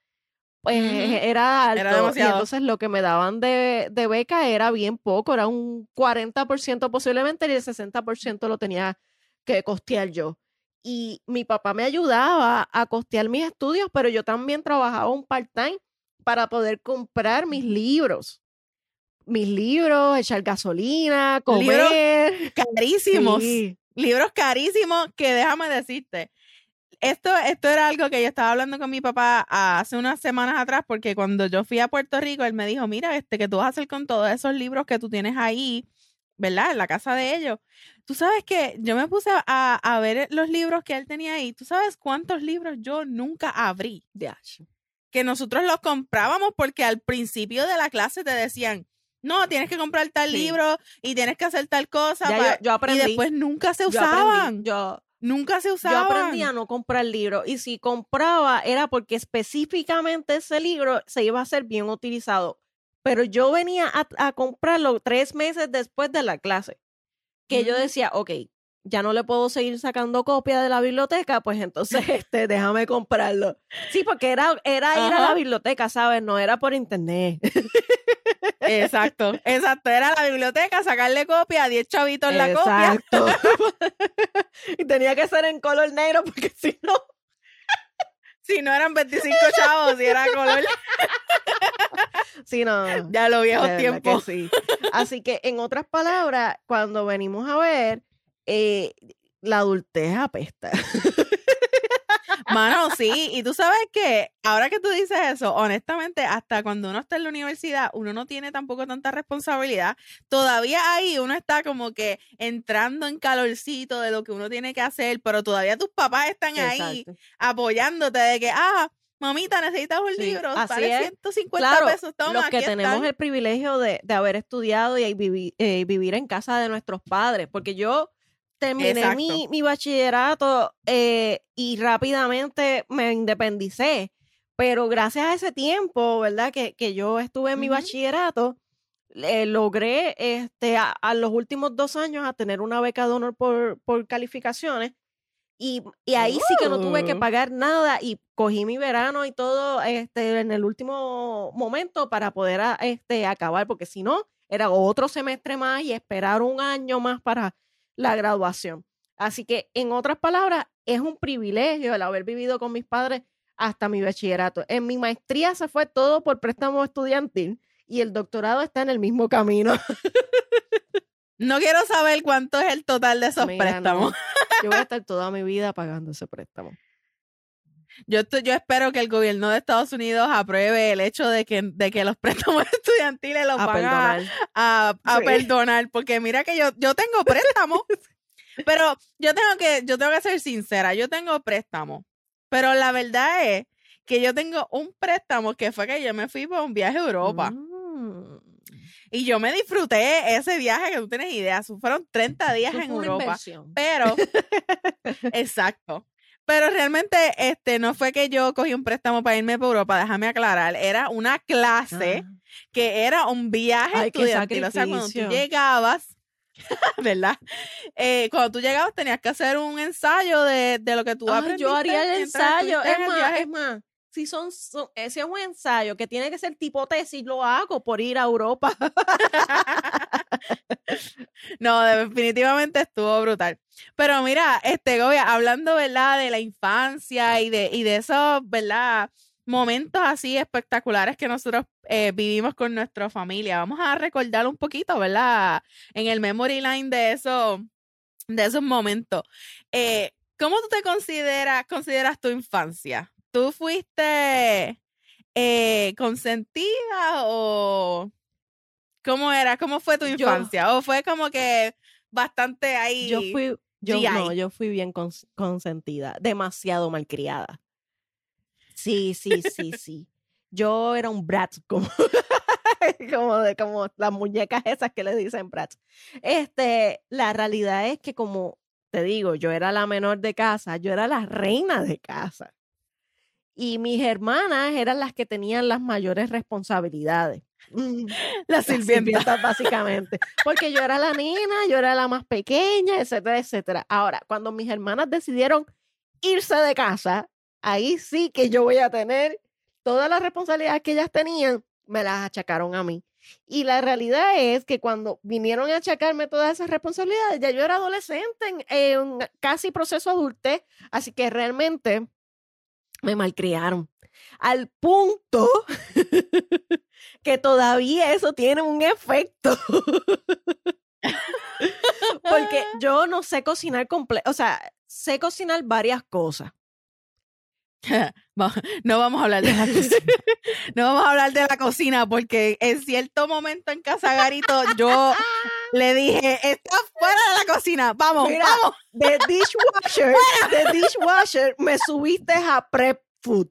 pues 0.62 0.76
Ujú. 0.84 1.18
era 1.22 1.72
alto. 1.72 2.14
y 2.16 2.22
entonces 2.22 2.62
lo 2.62 2.78
que 2.78 2.88
me 2.90 3.02
daban 3.02 3.40
de, 3.40 3.90
de 3.92 4.08
beca 4.08 4.48
era 4.48 4.72
bien 4.72 4.98
poco, 4.98 5.34
era 5.34 5.48
un 5.48 5.88
40% 5.96 6.90
posiblemente 6.92 7.48
y 7.48 7.52
el 7.52 7.62
60% 7.64 8.48
lo 8.48 8.58
tenía 8.58 9.00
que 9.46 9.64
costear 9.64 10.10
yo. 10.10 10.38
Y 10.84 11.22
mi 11.28 11.44
papá 11.46 11.74
me 11.74 11.84
ayudaba 11.84 12.68
a 12.72 12.86
costear 12.88 13.30
mis 13.30 13.46
estudios, 13.46 13.90
pero 13.94 14.10
yo 14.10 14.24
también 14.24 14.64
trabajaba 14.64 15.10
un 15.10 15.24
part-time 15.24 15.78
para 16.24 16.48
poder 16.48 16.80
comprar 16.82 17.46
mis 17.48 17.64
libros. 17.64 18.42
Mis 19.26 19.48
libros, 19.48 20.18
echar 20.18 20.42
gasolina, 20.42 21.36
Libros 21.36 21.44
comer. 21.44 22.54
Carísimos. 22.54 23.42
Sí. 23.44 23.78
Libros 23.94 24.32
carísimos 24.34 25.08
que 25.16 25.34
déjame 25.34 25.70
decirte. 25.70 26.32
Esto, 27.02 27.36
esto 27.36 27.68
era 27.68 27.88
algo 27.88 28.10
que 28.12 28.22
yo 28.22 28.28
estaba 28.28 28.52
hablando 28.52 28.78
con 28.78 28.90
mi 28.90 29.02
papá 29.02 29.46
hace 29.50 29.98
unas 29.98 30.20
semanas 30.20 30.56
atrás, 30.60 30.82
porque 30.88 31.16
cuando 31.16 31.48
yo 31.48 31.64
fui 31.64 31.80
a 31.80 31.88
Puerto 31.88 32.22
Rico, 32.22 32.44
él 32.44 32.54
me 32.54 32.68
dijo, 32.68 32.88
mira, 32.88 33.16
este, 33.18 33.38
que 33.40 33.48
tú 33.48 33.58
vas 33.58 33.66
a 33.66 33.70
hacer 33.70 33.88
con 33.88 34.06
todos 34.06 34.30
esos 34.30 34.54
libros 34.54 34.86
que 34.86 35.00
tú 35.00 35.10
tienes 35.10 35.36
ahí, 35.36 35.84
¿verdad? 36.38 36.72
En 36.72 36.78
la 36.78 36.86
casa 36.88 37.16
de 37.16 37.36
ellos. 37.36 37.58
Tú 38.06 38.14
sabes 38.14 38.44
que 38.44 38.76
yo 38.80 38.96
me 38.96 39.08
puse 39.08 39.32
a, 39.48 39.76
a 39.82 40.00
ver 40.00 40.28
los 40.30 40.50
libros 40.50 40.84
que 40.84 40.96
él 40.96 41.08
tenía 41.08 41.34
ahí. 41.34 41.54
¿Tú 41.54 41.66
sabes 41.66 41.98
cuántos 41.98 42.44
libros 42.44 42.76
yo 42.80 43.04
nunca 43.06 43.50
abrí? 43.50 44.06
Diache. 44.14 44.68
Que 45.10 45.24
nosotros 45.24 45.64
los 45.64 45.78
comprábamos 45.80 46.52
porque 46.56 46.84
al 46.84 47.00
principio 47.00 47.66
de 47.66 47.78
la 47.78 47.90
clase 47.90 48.24
te 48.24 48.32
decían, 48.32 48.86
no, 49.24 49.48
tienes 49.50 49.70
que 49.70 49.78
comprar 49.78 50.08
tal 50.10 50.30
Sí. 50.32 50.38
libro 50.38 50.78
y 51.02 51.16
tienes 51.16 51.36
que 51.38 51.46
hacer 51.46 51.68
tal 51.68 51.88
cosa. 51.90 52.30
Ya 52.30 52.38
pa-". 52.38 52.56
yo, 52.58 52.58
yo 52.62 52.74
aprendí. 52.74 53.02
y 53.02 53.06
después 53.08 53.32
nunca 53.32 53.74
se 53.74 53.84
yo 53.84 53.90
aprendí, 54.02 54.06
usaban. 54.08 54.64
yo, 54.64 55.04
Nunca 55.22 55.62
se 55.62 55.70
Yo 55.70 55.76
usaban. 55.76 56.06
aprendí 56.06 56.42
a 56.42 56.52
no 56.52 56.68
comprar 56.68 57.06
libros 57.06 57.48
y 57.48 57.58
si 57.60 57.80
compraba 57.80 58.60
era 58.62 58.88
porque 58.88 59.16
específicamente 59.16 60.36
ese 60.36 60.60
libro 60.60 61.02
se 61.08 61.24
iba 61.24 61.40
a 61.40 61.46
ser 61.46 61.64
bien 61.64 61.90
utilizado. 61.90 62.60
Pero 63.04 63.24
yo 63.24 63.52
venía 63.52 63.88
a, 63.88 64.08
a 64.18 64.34
comprarlo 64.34 65.00
tres 65.00 65.34
meses 65.34 65.72
después 65.72 66.12
de 66.12 66.24
la 66.24 66.38
clase. 66.38 66.80
Que 67.48 67.64
yo 67.64 67.76
decía, 67.78 68.10
ok, 68.14 68.32
ya 68.84 69.04
no 69.04 69.14
le 69.14 69.24
puedo 69.24 69.50
seguir 69.50 69.78
sacando 69.80 70.24
copia 70.24 70.62
de 70.62 70.70
la 70.70 70.82
biblioteca, 70.82 71.42
pues 71.42 71.62
entonces 71.62 72.04
este, 72.10 72.48
déjame 72.48 72.86
comprarlo. 72.88 73.58
Sí, 73.92 74.04
porque 74.04 74.32
era, 74.32 74.56
era 74.64 75.08
ir 75.08 75.14
a 75.14 75.20
la 75.20 75.34
biblioteca, 75.34 75.90
¿sabes? 75.90 76.24
No 76.24 76.40
era 76.40 76.58
por 76.58 76.74
internet. 76.74 77.40
Exacto, 78.62 79.34
exacto. 79.46 79.90
Era 79.90 80.14
la 80.16 80.30
biblioteca, 80.30 80.84
sacarle 80.84 81.26
copia 81.26 81.66
a 81.66 81.70
10 81.70 81.88
chavitos 81.88 82.34
la 82.34 82.54
copia. 82.54 82.94
Exacto. 82.94 83.26
y 84.78 84.86
tenía 84.86 85.16
que 85.16 85.28
ser 85.28 85.46
en 85.46 85.60
color 85.60 85.92
negro 85.94 86.24
porque 86.24 86.50
si 86.56 86.80
no, 86.82 86.94
Si 88.42 88.62
no 88.62 88.74
eran 88.74 88.94
25 88.94 89.36
chavos, 89.56 89.98
si 89.98 90.06
era 90.06 90.26
color. 90.34 90.60
Sí, 92.46 92.66
no. 92.66 93.12
Ya 93.12 93.30
lo 93.30 93.42
viejo 93.42 93.64
de 93.64 93.70
verdad 93.70 93.96
que 93.96 94.02
tiempo. 94.02 94.22
sí. 94.22 94.50
Así 94.94 95.22
que, 95.22 95.40
en 95.44 95.60
otras 95.60 95.86
palabras, 95.86 96.56
cuando 96.66 97.06
venimos 97.06 97.48
a 97.48 97.58
ver, 97.58 98.04
eh, 98.46 98.94
la 99.42 99.60
adultez 99.60 100.18
apesta. 100.18 100.72
Mano, 102.48 102.90
sí, 102.92 103.30
y 103.34 103.44
tú 103.44 103.54
sabes 103.54 103.80
que 103.92 104.32
ahora 104.44 104.70
que 104.70 104.80
tú 104.80 104.90
dices 104.90 105.18
eso, 105.34 105.54
honestamente, 105.56 106.24
hasta 106.24 106.64
cuando 106.64 106.90
uno 106.90 107.00
está 107.00 107.16
en 107.18 107.24
la 107.24 107.30
universidad, 107.30 107.90
uno 107.94 108.14
no 108.14 108.26
tiene 108.26 108.52
tampoco 108.52 108.88
tanta 108.88 109.12
responsabilidad. 109.12 109.98
Todavía 110.30 110.80
ahí 110.96 111.20
uno 111.20 111.34
está 111.34 111.64
como 111.64 111.92
que 111.94 112.20
entrando 112.38 113.08
en 113.08 113.20
calorcito 113.20 114.02
de 114.02 114.12
lo 114.12 114.24
que 114.24 114.32
uno 114.32 114.50
tiene 114.50 114.74
que 114.74 114.82
hacer, 114.82 115.22
pero 115.22 115.44
todavía 115.44 115.78
tus 115.78 115.90
papás 115.90 116.30
están 116.30 116.58
ahí 116.60 117.06
apoyándote 117.40 118.20
de 118.20 118.40
que, 118.40 118.50
ah, 118.52 118.90
mamita, 119.20 119.62
necesitas 119.62 120.00
un 120.00 120.14
Sí, 120.16 120.22
libro, 120.24 120.50
así 120.50 120.70
vale 120.70 120.88
es. 120.94 121.00
150 121.10 121.68
Claro, 121.70 121.86
pesos, 121.88 122.14
toma, 122.18 122.34
los 122.34 122.46
que 122.50 122.58
aquí 122.58 122.66
tenemos 122.66 122.94
están. 122.96 123.06
el 123.06 123.16
privilegio 123.16 123.78
de, 123.78 124.00
de 124.04 124.14
haber 124.14 124.36
estudiado 124.36 124.98
y 124.98 125.04
vivi- 125.14 125.54
eh, 125.58 125.86
vivir 125.86 126.16
en 126.16 126.28
casa 126.28 126.60
de 126.60 126.70
nuestros 126.70 127.02
padres, 127.04 127.48
porque 127.52 127.76
yo 127.76 128.10
terminé 128.62 128.94
mi, 129.16 129.48
mi 129.50 129.62
bachillerato 129.62 130.74
eh, 130.86 131.40
y 131.56 131.78
rápidamente 131.78 132.86
me 132.90 133.12
independicé, 133.14 134.12
pero 134.56 134.88
gracias 134.88 135.26
a 135.26 135.34
ese 135.34 135.52
tiempo, 135.52 136.20
¿verdad? 136.20 136.52
Que, 136.54 136.74
que 136.74 136.94
yo 136.94 137.20
estuve 137.20 137.52
en 137.54 137.60
mi 137.60 137.68
bachillerato, 137.70 138.58
eh, 139.10 139.46
logré 139.46 140.16
este, 140.18 140.78
a, 140.78 140.92
a 140.92 141.14
los 141.14 141.32
últimos 141.32 141.76
dos 141.76 141.96
años 141.96 142.26
a 142.26 142.34
tener 142.34 142.62
una 142.62 142.80
beca 142.82 143.08
de 143.08 143.14
honor 143.14 143.36
por, 143.36 143.80
por 143.84 144.08
calificaciones. 144.08 144.94
Y, 145.58 145.84
y 146.06 146.16
ahí 146.16 146.34
sí 146.48 146.56
que 146.60 146.70
no 146.70 146.80
tuve 146.82 147.04
que 147.06 147.16
pagar 147.20 147.52
nada 147.52 148.00
y 148.02 148.20
cogí 148.36 148.66
mi 148.66 148.78
verano 148.80 149.26
y 149.26 149.32
todo 149.32 149.82
este, 149.84 150.40
en 150.40 150.52
el 150.52 150.66
último 150.66 151.52
momento 151.54 152.10
para 152.10 152.32
poder 152.32 152.62
a- 152.62 152.76
este, 152.82 153.28
acabar, 153.28 153.68
porque 153.68 153.86
si 153.86 154.02
no, 154.02 154.24
era 154.50 154.72
otro 154.72 155.08
semestre 155.08 155.58
más 155.58 155.84
y 155.84 155.94
esperar 155.94 156.42
un 156.42 156.60
año 156.62 157.00
más 157.00 157.22
para 157.22 157.56
la 157.96 158.16
graduación. 158.16 158.86
Así 159.18 159.46
que, 159.46 159.70
en 159.74 159.92
otras 159.92 160.18
palabras, 160.18 160.66
es 160.86 161.00
un 161.00 161.18
privilegio 161.18 161.94
el 161.94 162.02
haber 162.02 162.24
vivido 162.24 162.58
con 162.60 162.72
mis 162.72 162.86
padres 162.86 163.22
hasta 163.56 163.90
mi 163.90 164.02
bachillerato. 164.02 164.66
En 164.68 164.88
mi 164.88 164.98
maestría 164.98 165.54
se 165.54 165.68
fue 165.68 165.86
todo 165.86 166.24
por 166.24 166.40
préstamo 166.40 166.84
estudiantil 166.84 167.62
y 167.86 168.02
el 168.02 168.14
doctorado 168.14 168.62
está 168.62 168.82
en 168.82 168.90
el 168.90 168.98
mismo 169.00 169.30
camino. 169.30 169.74
No 171.38 171.58
quiero 171.60 171.86
saber 171.88 172.22
cuánto 172.24 172.60
es 172.60 172.72
el 172.72 172.86
total 172.86 173.20
de 173.20 173.28
esos 173.28 173.48
Mira, 173.48 173.66
no. 173.66 173.72
préstamos. 173.72 174.14
Yo 174.64 174.70
voy 174.70 174.78
a 174.80 174.82
estar 174.84 175.04
toda 175.04 175.32
mi 175.32 175.44
vida 175.44 175.74
pagando 175.74 176.12
ese 176.12 176.28
préstamo. 176.28 176.72
Yo, 178.08 178.22
yo 178.44 178.54
espero 178.54 178.92
que 178.92 179.00
el 179.00 179.08
gobierno 179.08 179.50
de 179.50 179.58
Estados 179.58 179.94
Unidos 179.94 180.28
apruebe 180.32 180.92
el 180.92 181.00
hecho 181.02 181.28
de 181.30 181.46
que, 181.46 181.62
de 181.64 181.92
que 181.92 182.04
los 182.04 182.16
préstamos 182.18 182.64
estudiantiles 182.74 183.46
los 183.46 183.60
A 183.60 183.66
van 183.66 183.70
a, 183.70 183.74
perdonar. 183.74 184.22
a, 184.54 184.94
a 185.04 185.18
Sí. 185.20 185.26
perdonar, 185.26 185.90
porque 185.90 186.20
mira 186.20 186.44
que 186.44 186.58
yo, 186.58 186.70
yo 186.78 186.94
tengo 186.96 187.24
préstamos, 187.26 187.82
pero 188.66 188.96
yo 189.20 189.34
tengo 189.34 189.58
que, 189.60 189.82
yo 189.86 189.98
tengo 189.98 190.12
que 190.12 190.22
ser 190.22 190.40
sincera, 190.40 190.94
yo 190.94 191.08
tengo 191.10 191.40
préstamos, 191.42 192.04
pero 192.50 192.74
la 192.74 192.92
verdad 192.92 193.44
es 193.50 193.66
que 194.06 194.20
yo 194.22 194.34
tengo 194.34 194.68
un 194.72 194.94
préstamo 195.00 195.54
que 195.54 195.72
fue 195.72 195.88
que 195.88 196.04
yo 196.04 196.14
me 196.14 196.28
fui 196.28 196.48
para 196.48 196.64
un 196.64 196.74
viaje 196.74 196.98
a 196.98 197.02
Europa 197.06 197.52
Mm. 197.52 198.40
y 199.12 199.26
yo 199.26 199.40
me 199.40 199.54
disfruté 199.54 200.36
ese 200.36 200.58
viaje 200.58 200.92
que 200.92 200.98
tú 200.98 201.08
tienes 201.08 201.32
idea, 201.34 201.62
fueron 201.80 202.08
30 202.12 202.52
días 202.54 202.74
en 202.74 202.90
Europa, 202.92 203.24
inversión. 203.24 203.72
pero, 203.76 204.16
exacto. 205.34 206.06
Pero 206.46 206.70
realmente, 206.70 207.18
este, 207.38 207.80
no 207.80 207.94
fue 207.94 208.12
que 208.12 208.28
yo 208.30 208.54
cogí 208.54 208.74
un 208.74 208.84
préstamo 208.84 209.24
para 209.24 209.38
irme 209.38 209.58
para 209.58 209.68
Europa, 209.68 210.00
déjame 210.00 210.28
aclarar, 210.28 210.76
era 210.76 211.10
una 211.10 211.40
clase 211.40 212.24
Ah. 212.26 212.30
que 212.72 213.04
era 213.06 213.28
un 213.28 213.52
viaje 213.52 213.96
Ay, 213.96 214.08
estudiantil. 214.08 214.64
O 214.66 214.72
sea, 214.72 214.86
cuando 214.88 215.08
tú 215.08 215.20
llegabas, 215.30 216.16
¿verdad? 216.98 217.38
Eh, 217.96 218.28
cuando 218.32 218.52
tú 218.52 218.60
llegabas 218.60 218.94
tenías 218.94 219.20
que 219.22 219.30
hacer 219.30 219.58
un 219.58 219.80
ensayo 219.80 220.42
de, 220.44 220.80
de 220.82 220.96
lo 220.96 221.04
que 221.06 221.16
tú 221.16 221.30
aprendiste. 221.30 221.62
yo 221.64 221.76
haría 221.76 222.04
el 222.16 222.22
ensayo. 222.24 222.82
Es 222.84 223.00
más, 223.08 223.40
es 223.40 223.48
más, 223.48 223.80
si 224.10 224.26
son, 224.28 224.52
son- 224.52 224.90
si 224.96 225.20
es 225.20 225.26
un 225.26 225.40
ensayo 225.40 225.96
que 225.96 226.06
tiene 226.08 226.30
que 226.30 226.38
ser 226.38 226.56
tipo 226.56 226.86
tesis, 226.88 227.24
lo 227.24 227.44
hago 227.44 227.82
por 227.84 228.02
ir 228.02 228.18
a 228.18 228.24
Europa. 228.24 228.76
No, 231.60 231.82
definitivamente 231.82 232.82
estuvo 232.82 233.22
brutal. 233.22 233.60
Pero 233.96 234.22
mira, 234.24 234.60
este 234.64 235.00
Gobia, 235.00 235.34
hablando, 235.34 235.76
¿verdad? 235.76 236.20
De 236.20 236.30
la 236.30 236.40
infancia 236.40 237.42
y 237.42 237.50
de, 237.50 237.70
y 237.72 237.84
de 237.84 237.98
esos, 237.98 238.42
¿verdad? 238.46 239.10
Momentos 239.46 240.02
así 240.04 240.38
espectaculares 240.38 241.18
que 241.18 241.28
nosotros 241.28 241.66
eh, 241.90 242.12
vivimos 242.14 242.54
con 242.56 242.74
nuestra 242.76 243.10
familia. 243.10 243.60
Vamos 243.60 243.80
a 243.80 243.96
recordar 243.96 244.48
un 244.48 244.58
poquito, 244.58 244.98
¿verdad? 245.00 245.64
En 245.94 246.08
el 246.08 246.20
memory 246.20 246.62
line 246.62 246.90
de 246.90 247.14
esos, 247.14 247.60
de 248.28 248.46
esos 248.46 248.62
momentos. 248.62 249.24
Eh, 249.72 250.12
¿Cómo 250.38 250.58
tú 250.62 250.68
te 250.70 250.82
consideras, 250.82 251.66
consideras 251.68 252.20
tu 252.20 252.30
infancia? 252.30 253.12
¿Tú 253.32 253.52
fuiste 253.52 254.82
eh, 255.36 255.94
consentida 255.98 257.24
o 257.26 258.12
cómo 259.04 259.32
era? 259.32 259.58
¿Cómo 259.58 259.80
fue 259.80 259.98
tu 259.98 260.06
Yo- 260.06 260.14
infancia? 260.14 260.76
¿O 260.76 260.82
fue 260.82 261.04
como 261.04 261.30
que 261.30 261.76
bastante 262.10 262.76
ahí? 262.76 263.10
Yo 263.10 263.22
fui, 263.32 263.56
yo 263.82 263.98
GI. 264.00 264.08
no, 264.08 264.34
yo 264.34 264.50
fui 264.50 264.70
bien 264.70 264.94
cons- 264.94 265.28
consentida, 265.36 266.18
demasiado 266.22 266.90
malcriada. 266.90 267.60
Sí, 268.76 269.14
sí, 269.14 269.42
sí, 269.42 269.74
sí. 269.74 270.08
Yo 270.50 270.96
era 270.96 271.10
un 271.10 271.26
brat, 271.26 271.56
como, 271.68 271.88
como, 273.10 273.38
de, 273.40 273.56
como 273.56 273.88
las 273.98 274.12
muñecas 274.12 274.62
esas 274.66 274.92
que 274.92 275.04
le 275.04 275.16
dicen 275.16 275.50
brats. 275.50 275.80
Este, 276.22 277.02
la 277.10 277.32
realidad 277.34 277.88
es 277.88 278.00
que 278.00 278.14
como 278.14 278.58
te 278.92 279.04
digo, 279.04 279.36
yo 279.36 279.52
era 279.52 279.72
la 279.72 279.88
menor 279.88 280.20
de 280.20 280.34
casa, 280.34 280.76
yo 280.78 280.92
era 280.92 281.08
la 281.08 281.26
reina 281.26 281.82
de 281.84 281.98
casa. 282.00 282.54
Y 283.56 283.78
mis 283.78 284.02
hermanas 284.02 284.74
eran 284.74 285.00
las 285.00 285.14
que 285.14 285.26
tenían 285.26 285.68
las 285.68 285.80
mayores 285.80 286.30
responsabilidades. 286.30 287.44
Mm, 287.70 288.06
La 288.48 288.62
sirvienta. 288.62 289.38
básicamente. 289.38 290.20
Porque 290.44 290.72
yo 290.72 290.82
era 290.82 290.98
la 290.98 291.14
nena, 291.14 291.68
yo 291.70 291.78
era 291.78 291.96
la 291.96 292.08
más 292.08 292.26
pequeña, 292.26 293.00
etcétera, 293.00 293.38
etcétera. 293.40 293.86
Ahora, 293.88 294.22
cuando 294.28 294.52
mis 294.52 294.70
hermanas 294.70 295.10
decidieron 295.10 295.66
irse 296.22 296.56
de 296.56 296.74
casa, 296.74 297.30
ahí 297.62 297.98
sí 297.98 298.30
que 298.30 298.50
yo 298.50 298.64
voy 298.64 298.78
a 298.78 298.90
tener 298.90 299.40
todas 299.84 300.10
las 300.10 300.22
responsabilidades 300.22 300.82
que 300.82 300.92
ellas 300.94 301.12
tenían, 301.12 301.64
me 301.86 302.04
las 302.04 302.26
achacaron 302.26 302.76
a 302.76 302.84
mí. 302.84 303.04
Y 303.48 303.64
la 303.66 303.82
realidad 303.82 304.34
es 304.38 304.66
que 304.66 304.80
cuando 304.80 305.20
vinieron 305.22 305.70
a 305.70 305.76
achacarme 305.78 306.28
todas 306.28 306.54
esas 306.54 306.70
responsabilidades, 306.70 307.40
ya 307.40 307.52
yo 307.52 307.64
era 307.64 307.76
adolescente, 307.76 308.48
en, 308.48 308.66
en 308.70 309.20
casi 309.40 309.72
proceso 309.72 310.10
adultez, 310.10 310.64
así 310.90 311.12
que 311.12 311.30
realmente 311.30 312.08
me 313.04 313.16
malcriaron. 313.16 313.90
Al 314.40 314.68
punto 314.80 315.50
que 317.24 317.38
todavía 317.38 318.14
eso 318.14 318.34
tiene 318.34 318.62
un 318.62 318.82
efecto. 318.82 319.58
Porque 322.22 322.64
yo 322.80 323.08
no 323.08 323.24
sé 323.24 323.44
cocinar 323.44 323.88
completo, 323.88 324.30
o 324.30 324.34
sea, 324.34 324.62
sé 324.88 325.20
cocinar 325.20 325.64
varias 325.64 326.04
cosas. 326.04 326.52
No 328.84 329.00
vamos 329.00 329.22
a 329.22 329.26
hablar 329.26 329.44
de 329.44 329.54
la 329.54 329.68
cocina. 329.68 330.14
No 330.76 330.84
vamos 330.84 331.06
a 331.06 331.10
hablar 331.12 331.34
de 331.34 331.42
la 331.42 331.58
cocina 331.58 332.08
porque 332.08 332.58
en 332.60 332.82
cierto 332.82 333.28
momento 333.28 333.72
en 333.72 333.82
Casa 333.82 334.14
Garito 334.14 334.64
yo 334.78 335.14
le 335.74 335.94
dije, 335.94 336.40
estás 336.44 336.82
fuera 336.98 337.20
de 337.32 337.46
la 337.46 337.54
cocina, 337.54 337.94
vamos, 337.94 338.30
Mira, 338.30 338.46
vamos. 338.46 338.76
De 338.92 339.18
dishwasher, 339.28 340.16
de 340.50 340.72
dishwasher, 340.72 341.56
me 341.58 341.78
subiste 341.78 342.34
a 342.34 342.68
prep 342.70 343.02
food. 343.22 343.50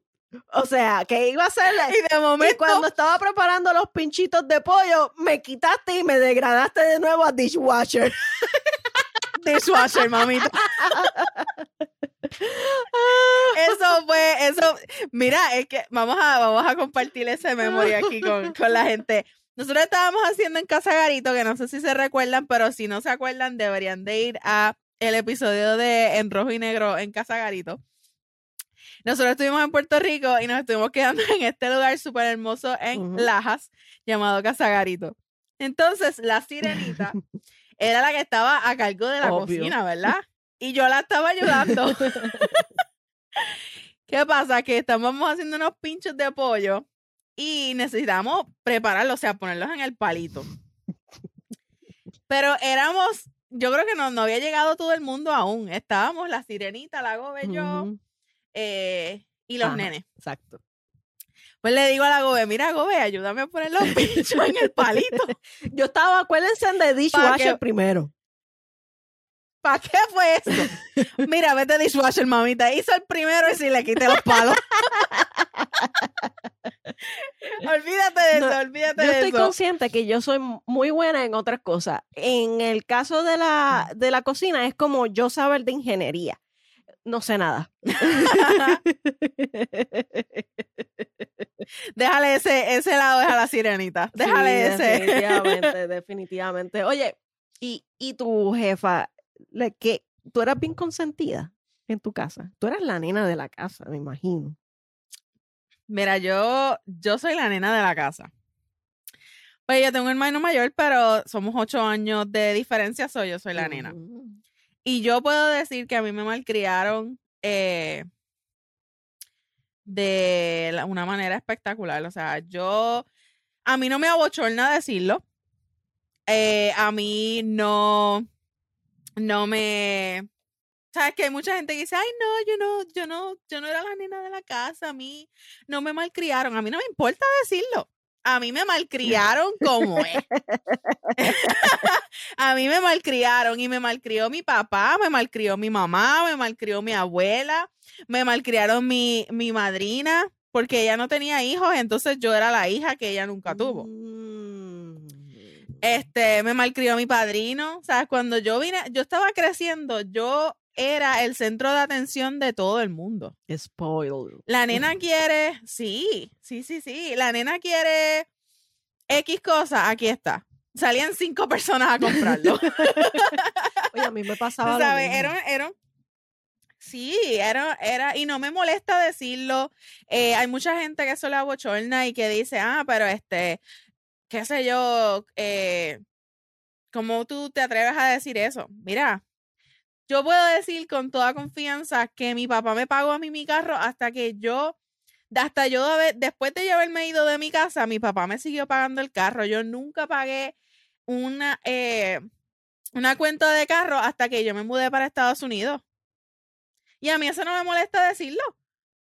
O 0.52 0.64
sea, 0.64 1.04
que 1.06 1.28
iba 1.28 1.44
a 1.44 1.48
hacer 1.48 1.74
Y 1.88 2.14
de 2.14 2.18
Y 2.18 2.20
momento, 2.20 2.56
cuando 2.58 2.86
estaba 2.86 3.18
preparando 3.18 3.72
los 3.72 3.88
pinchitos 3.92 4.46
de 4.46 4.60
pollo, 4.60 5.12
me 5.16 5.42
quitaste 5.42 5.98
y 5.98 6.04
me 6.04 6.18
degradaste 6.18 6.80
de 6.82 7.00
nuevo 7.00 7.24
a 7.24 7.32
dishwasher. 7.32 8.12
dishwasher, 9.44 10.08
mamita. 10.08 10.50
Eso 12.30 14.06
fue, 14.06 14.48
eso, 14.48 14.76
mira, 15.10 15.56
es 15.56 15.66
que 15.66 15.84
vamos 15.90 16.16
a, 16.20 16.38
vamos 16.38 16.64
a 16.64 16.76
compartir 16.76 17.28
ese 17.28 17.56
memoria 17.56 17.98
aquí 17.98 18.20
con, 18.20 18.54
con 18.54 18.72
la 18.72 18.84
gente. 18.84 19.26
Nosotros 19.56 19.82
estábamos 19.82 20.22
haciendo 20.30 20.60
en 20.60 20.66
Casa 20.66 20.94
Garito, 20.94 21.34
que 21.34 21.44
no 21.44 21.56
sé 21.56 21.66
si 21.66 21.80
se 21.80 21.92
recuerdan, 21.92 22.46
pero 22.46 22.70
si 22.72 22.88
no 22.88 23.00
se 23.00 23.10
acuerdan, 23.10 23.58
deberían 23.58 24.04
de 24.04 24.20
ir 24.20 24.38
a 24.44 24.74
el 25.00 25.14
episodio 25.14 25.76
de 25.76 26.18
En 26.18 26.30
Rojo 26.30 26.52
y 26.52 26.58
Negro 26.58 26.98
en 26.98 27.10
Casa 27.10 27.36
Garito. 27.36 27.82
Nosotros 29.04 29.32
estuvimos 29.32 29.62
en 29.62 29.70
Puerto 29.70 29.98
Rico 29.98 30.40
y 30.40 30.46
nos 30.46 30.60
estuvimos 30.60 30.90
quedando 30.90 31.22
en 31.36 31.42
este 31.42 31.70
lugar 31.70 31.98
súper 31.98 32.26
hermoso 32.26 32.76
en. 32.80 33.16
Lajas, 33.16 33.70
llamado 34.06 34.42
Casa 34.42 34.68
Garito. 34.68 35.16
Entonces, 35.58 36.18
la 36.18 36.40
sirenita 36.40 37.12
era 37.78 38.02
la 38.02 38.10
que 38.10 38.20
estaba 38.20 38.68
a 38.68 38.76
cargo 38.76 39.08
de 39.08 39.20
la 39.20 39.32
Obvio. 39.32 39.58
cocina, 39.58 39.84
¿verdad? 39.84 40.20
Y 40.58 40.72
yo 40.72 40.88
la 40.88 41.00
estaba 41.00 41.30
ayudando. 41.30 41.94
¿Qué 44.06 44.26
pasa? 44.26 44.62
Que 44.62 44.78
estábamos 44.78 45.30
haciendo 45.30 45.56
unos 45.56 45.72
pinchos 45.80 46.16
de 46.16 46.32
pollo 46.32 46.86
y 47.36 47.72
necesitamos 47.76 48.46
prepararlos, 48.62 49.14
o 49.14 49.16
sea, 49.16 49.34
ponerlos 49.34 49.70
en 49.70 49.80
el 49.80 49.96
palito. 49.96 50.44
Pero 52.26 52.54
éramos, 52.60 53.30
yo 53.48 53.72
creo 53.72 53.86
que 53.86 53.94
no, 53.94 54.10
no 54.10 54.22
había 54.22 54.38
llegado 54.38 54.76
todo 54.76 54.92
el 54.92 55.00
mundo 55.00 55.32
aún. 55.32 55.68
Estábamos 55.68 56.28
la 56.28 56.42
sirenita, 56.42 57.02
la 57.02 57.16
gobe, 57.16 57.48
yo. 57.48 57.94
Eh, 58.54 59.26
y 59.46 59.58
los 59.58 59.68
Ajá, 59.68 59.76
nenes. 59.76 60.04
Exacto. 60.16 60.60
Pues 61.60 61.74
le 61.74 61.88
digo 61.88 62.04
a 62.04 62.08
la 62.10 62.22
gobe, 62.22 62.46
mira 62.46 62.72
gobe, 62.72 62.96
ayúdame 62.96 63.42
a 63.42 63.46
poner 63.46 63.70
los 63.70 63.82
bichos 63.94 64.32
en 64.48 64.56
el 64.62 64.70
palito. 64.72 65.26
Yo 65.72 65.84
estaba, 65.86 66.20
acuérdense 66.20 66.72
de 66.72 66.94
dishwasher 66.94 67.58
primero. 67.58 68.12
¿Para 69.62 69.78
qué 69.78 69.98
fue 70.10 70.36
eso? 70.36 70.50
Mira, 71.28 71.52
vete 71.54 71.76
dishwasher, 71.76 72.24
mamita. 72.24 72.72
Hizo 72.72 72.94
el 72.94 73.02
primero 73.02 73.46
y 73.52 73.56
si 73.56 73.68
le 73.68 73.84
quité 73.84 74.06
los 74.06 74.22
palos. 74.22 74.56
olvídate 77.60 78.20
de 78.34 78.40
No, 78.40 78.48
eso, 78.50 78.58
olvídate 78.60 79.02
Yo 79.04 79.08
de 79.08 79.12
estoy 79.14 79.28
eso. 79.30 79.38
consciente 79.38 79.90
que 79.90 80.06
yo 80.06 80.20
soy 80.22 80.38
muy 80.66 80.90
buena 80.90 81.24
en 81.24 81.34
otras 81.34 81.60
cosas. 81.62 82.00
En 82.14 82.60
el 82.62 82.84
caso 82.86 83.22
de 83.22 83.36
la, 83.36 83.90
de 83.96 84.10
la 84.10 84.22
cocina 84.22 84.66
es 84.66 84.74
como 84.74 85.06
yo 85.06 85.28
saber 85.30 85.64
de 85.64 85.72
ingeniería. 85.72 86.40
No 87.04 87.20
sé 87.20 87.38
nada. 87.38 87.70
Déjale 91.94 92.34
ese, 92.34 92.74
ese 92.76 92.90
lado, 92.96 93.20
deja 93.20 93.36
la 93.36 93.46
sirenita. 93.46 94.10
Déjale 94.14 94.50
Sí, 94.50 94.72
ese. 94.74 94.82
Definitivamente, 95.06 95.86
definitivamente. 95.88 96.84
Oye, 96.84 97.16
¿y, 97.60 97.84
y 97.98 98.14
tu 98.14 98.52
jefa, 98.54 99.10
le- 99.50 99.72
que 99.72 100.04
tú 100.32 100.40
eras 100.42 100.58
bien 100.58 100.74
consentida 100.74 101.52
en 101.88 102.00
tu 102.00 102.12
casa? 102.12 102.50
Tú 102.58 102.66
eras 102.66 102.80
la 102.82 102.98
nena 102.98 103.26
de 103.26 103.36
la 103.36 103.48
casa, 103.48 103.84
me 103.86 103.96
imagino. 103.96 104.56
Mira, 105.86 106.18
yo, 106.18 106.78
yo 106.86 107.18
soy 107.18 107.34
la 107.34 107.48
nena 107.48 107.74
de 107.76 107.82
la 107.82 107.94
casa. 107.94 108.32
Pues 109.66 109.84
yo 109.84 109.92
tengo 109.92 110.04
un 110.06 110.10
hermano 110.10 110.40
mayor, 110.40 110.72
pero 110.74 111.22
somos 111.26 111.54
ocho 111.56 111.80
años 111.80 112.30
de 112.30 112.54
diferencia, 112.54 113.08
soy 113.08 113.30
yo 113.30 113.38
soy 113.38 113.54
la 113.54 113.68
nena. 113.68 113.92
Ujú. 113.92 114.26
Y 114.84 115.02
yo 115.02 115.22
puedo 115.22 115.48
decir 115.48 115.86
que 115.86 115.96
a 115.96 116.02
mí 116.02 116.12
me 116.12 116.24
malcriaron 116.24 117.18
eh, 117.42 118.04
de 119.84 120.80
una 120.86 121.06
manera 121.06 121.36
espectacular. 121.36 122.04
O 122.04 122.10
sea, 122.10 122.38
yo, 122.40 123.06
a 123.64 123.76
mí 123.76 123.88
no 123.88 123.98
me 123.98 124.08
abochorna 124.08 124.72
decirlo. 124.72 125.24
Eh, 126.26 126.72
a 126.76 126.92
mí 126.92 127.42
no, 127.44 128.26
no 129.16 129.46
me, 129.46 130.28
sabes 130.92 131.14
que 131.14 131.24
hay 131.24 131.30
mucha 131.30 131.56
gente 131.56 131.74
que 131.74 131.80
dice, 131.80 131.96
ay 131.96 132.08
no, 132.20 132.26
yo 132.46 132.56
no, 132.58 132.84
yo 132.94 133.06
no, 133.06 133.34
yo 133.48 133.60
no 133.60 133.66
era 133.66 133.82
la 133.82 133.94
nena 133.96 134.22
de 134.22 134.30
la 134.30 134.42
casa, 134.42 134.90
a 134.90 134.92
mí 134.92 135.28
no 135.66 135.80
me 135.80 135.92
malcriaron. 135.92 136.56
A 136.56 136.62
mí 136.62 136.70
no 136.70 136.78
me 136.78 136.84
importa 136.88 137.24
decirlo. 137.42 137.88
A 138.22 138.38
mí 138.40 138.52
me 138.52 138.64
malcriaron 138.64 139.52
como 139.64 139.98
es. 140.00 140.24
a 142.36 142.54
mí 142.54 142.68
me 142.68 142.80
malcriaron 142.80 143.58
y 143.58 143.68
me 143.68 143.80
malcrió 143.80 144.28
mi 144.30 144.42
papá, 144.42 144.98
me 145.00 145.08
malcrió 145.10 145.56
mi 145.56 145.70
mamá, 145.70 146.24
me 146.26 146.36
malcrió 146.36 146.82
mi 146.82 146.92
abuela, 146.92 147.70
me 148.08 148.24
malcriaron 148.24 148.86
mi, 148.86 149.26
mi 149.30 149.52
madrina, 149.52 150.30
porque 150.52 150.82
ella 150.82 150.96
no 150.96 151.08
tenía 151.08 151.42
hijos, 151.42 151.74
entonces 151.74 152.18
yo 152.20 152.34
era 152.34 152.50
la 152.50 152.68
hija 152.68 152.96
que 152.96 153.10
ella 153.10 153.26
nunca 153.26 153.54
tuvo. 153.54 153.86
Mm. 153.86 154.40
Este, 155.80 156.42
me 156.42 156.54
malcrió 156.54 156.96
mi 156.96 157.06
padrino. 157.06 157.80
¿Sabes? 157.82 158.08
Cuando 158.08 158.38
yo 158.38 158.58
vine, 158.58 158.78
yo 158.90 159.02
estaba 159.02 159.30
creciendo, 159.34 160.00
yo 160.02 160.56
era 160.74 161.24
el 161.24 161.34
centro 161.34 161.72
de 161.72 161.80
atención 161.80 162.38
de 162.38 162.52
todo 162.52 162.80
el 162.80 162.90
mundo. 162.90 163.36
Spoiled. 163.54 164.40
La 164.46 164.66
nena 164.66 164.94
quiere, 164.96 165.60
sí, 165.66 166.32
sí, 166.40 166.62
sí, 166.62 166.80
sí. 166.80 167.14
La 167.16 167.32
nena 167.32 167.58
quiere 167.58 168.28
X 169.08 169.40
cosa, 169.40 169.90
aquí 169.90 170.06
está. 170.08 170.46
Salían 170.74 171.14
cinco 171.14 171.48
personas 171.48 171.90
a 171.90 171.98
comprarlo. 171.98 172.54
Oye, 173.94 174.04
a 174.04 174.10
mí 174.10 174.22
me 174.22 174.36
pasaba 174.36 174.72
Tú 174.74 174.78
lo 174.78 174.84
sabes, 174.84 175.08
mismo. 175.10 175.18
era, 175.18 175.40
era, 175.40 175.72
sí, 176.78 177.16
era, 177.34 177.74
era, 177.80 178.16
y 178.16 178.24
no 178.24 178.38
me 178.38 178.50
molesta 178.52 179.00
decirlo. 179.00 179.72
Eh, 180.08 180.34
hay 180.36 180.46
mucha 180.46 180.80
gente 180.80 181.04
que 181.04 181.10
eso 181.12 181.28
le 181.28 181.36
abochorna 181.36 182.06
y 182.06 182.12
que 182.12 182.28
dice, 182.28 182.60
ah, 182.60 182.84
pero 182.86 183.04
este, 183.06 183.60
qué 184.28 184.44
sé 184.44 184.64
yo, 184.64 185.26
eh, 185.34 185.98
¿cómo 186.92 187.24
tú 187.24 187.50
te 187.50 187.60
atreves 187.62 187.96
a 187.98 188.06
decir 188.06 188.38
eso? 188.38 188.68
Mira, 188.84 189.24
yo 190.10 190.24
puedo 190.24 190.44
decir 190.56 190.88
con 190.88 191.12
toda 191.12 191.34
confianza 191.34 192.08
que 192.08 192.34
mi 192.34 192.48
papá 192.48 192.74
me 192.74 192.88
pagó 192.88 193.12
a 193.12 193.20
mí 193.20 193.30
mi 193.30 193.46
carro 193.46 193.76
hasta 193.76 194.10
que 194.10 194.34
yo, 194.36 194.76
hasta 195.32 195.68
yo, 195.68 195.86
después 196.16 196.52
de 196.52 196.66
yo 196.66 196.74
haberme 196.74 197.06
ido 197.06 197.24
de 197.26 197.38
mi 197.38 197.52
casa, 197.52 197.86
mi 197.86 198.00
papá 198.00 198.26
me 198.26 198.36
siguió 198.38 198.66
pagando 198.66 199.00
el 199.02 199.12
carro. 199.12 199.44
Yo 199.44 199.62
nunca 199.62 200.08
pagué 200.08 200.56
una, 201.04 201.60
eh, 201.62 202.18
una 202.92 203.14
cuenta 203.14 203.52
de 203.52 203.68
carro 203.68 203.98
hasta 203.98 204.28
que 204.28 204.42
yo 204.42 204.52
me 204.52 204.64
mudé 204.64 204.90
para 204.90 205.06
Estados 205.06 205.44
Unidos. 205.44 205.80
Y 206.98 207.10
a 207.10 207.18
mí 207.18 207.28
eso 207.28 207.44
no 207.44 207.56
me 207.56 207.62
molesta 207.62 208.08
decirlo. 208.08 208.42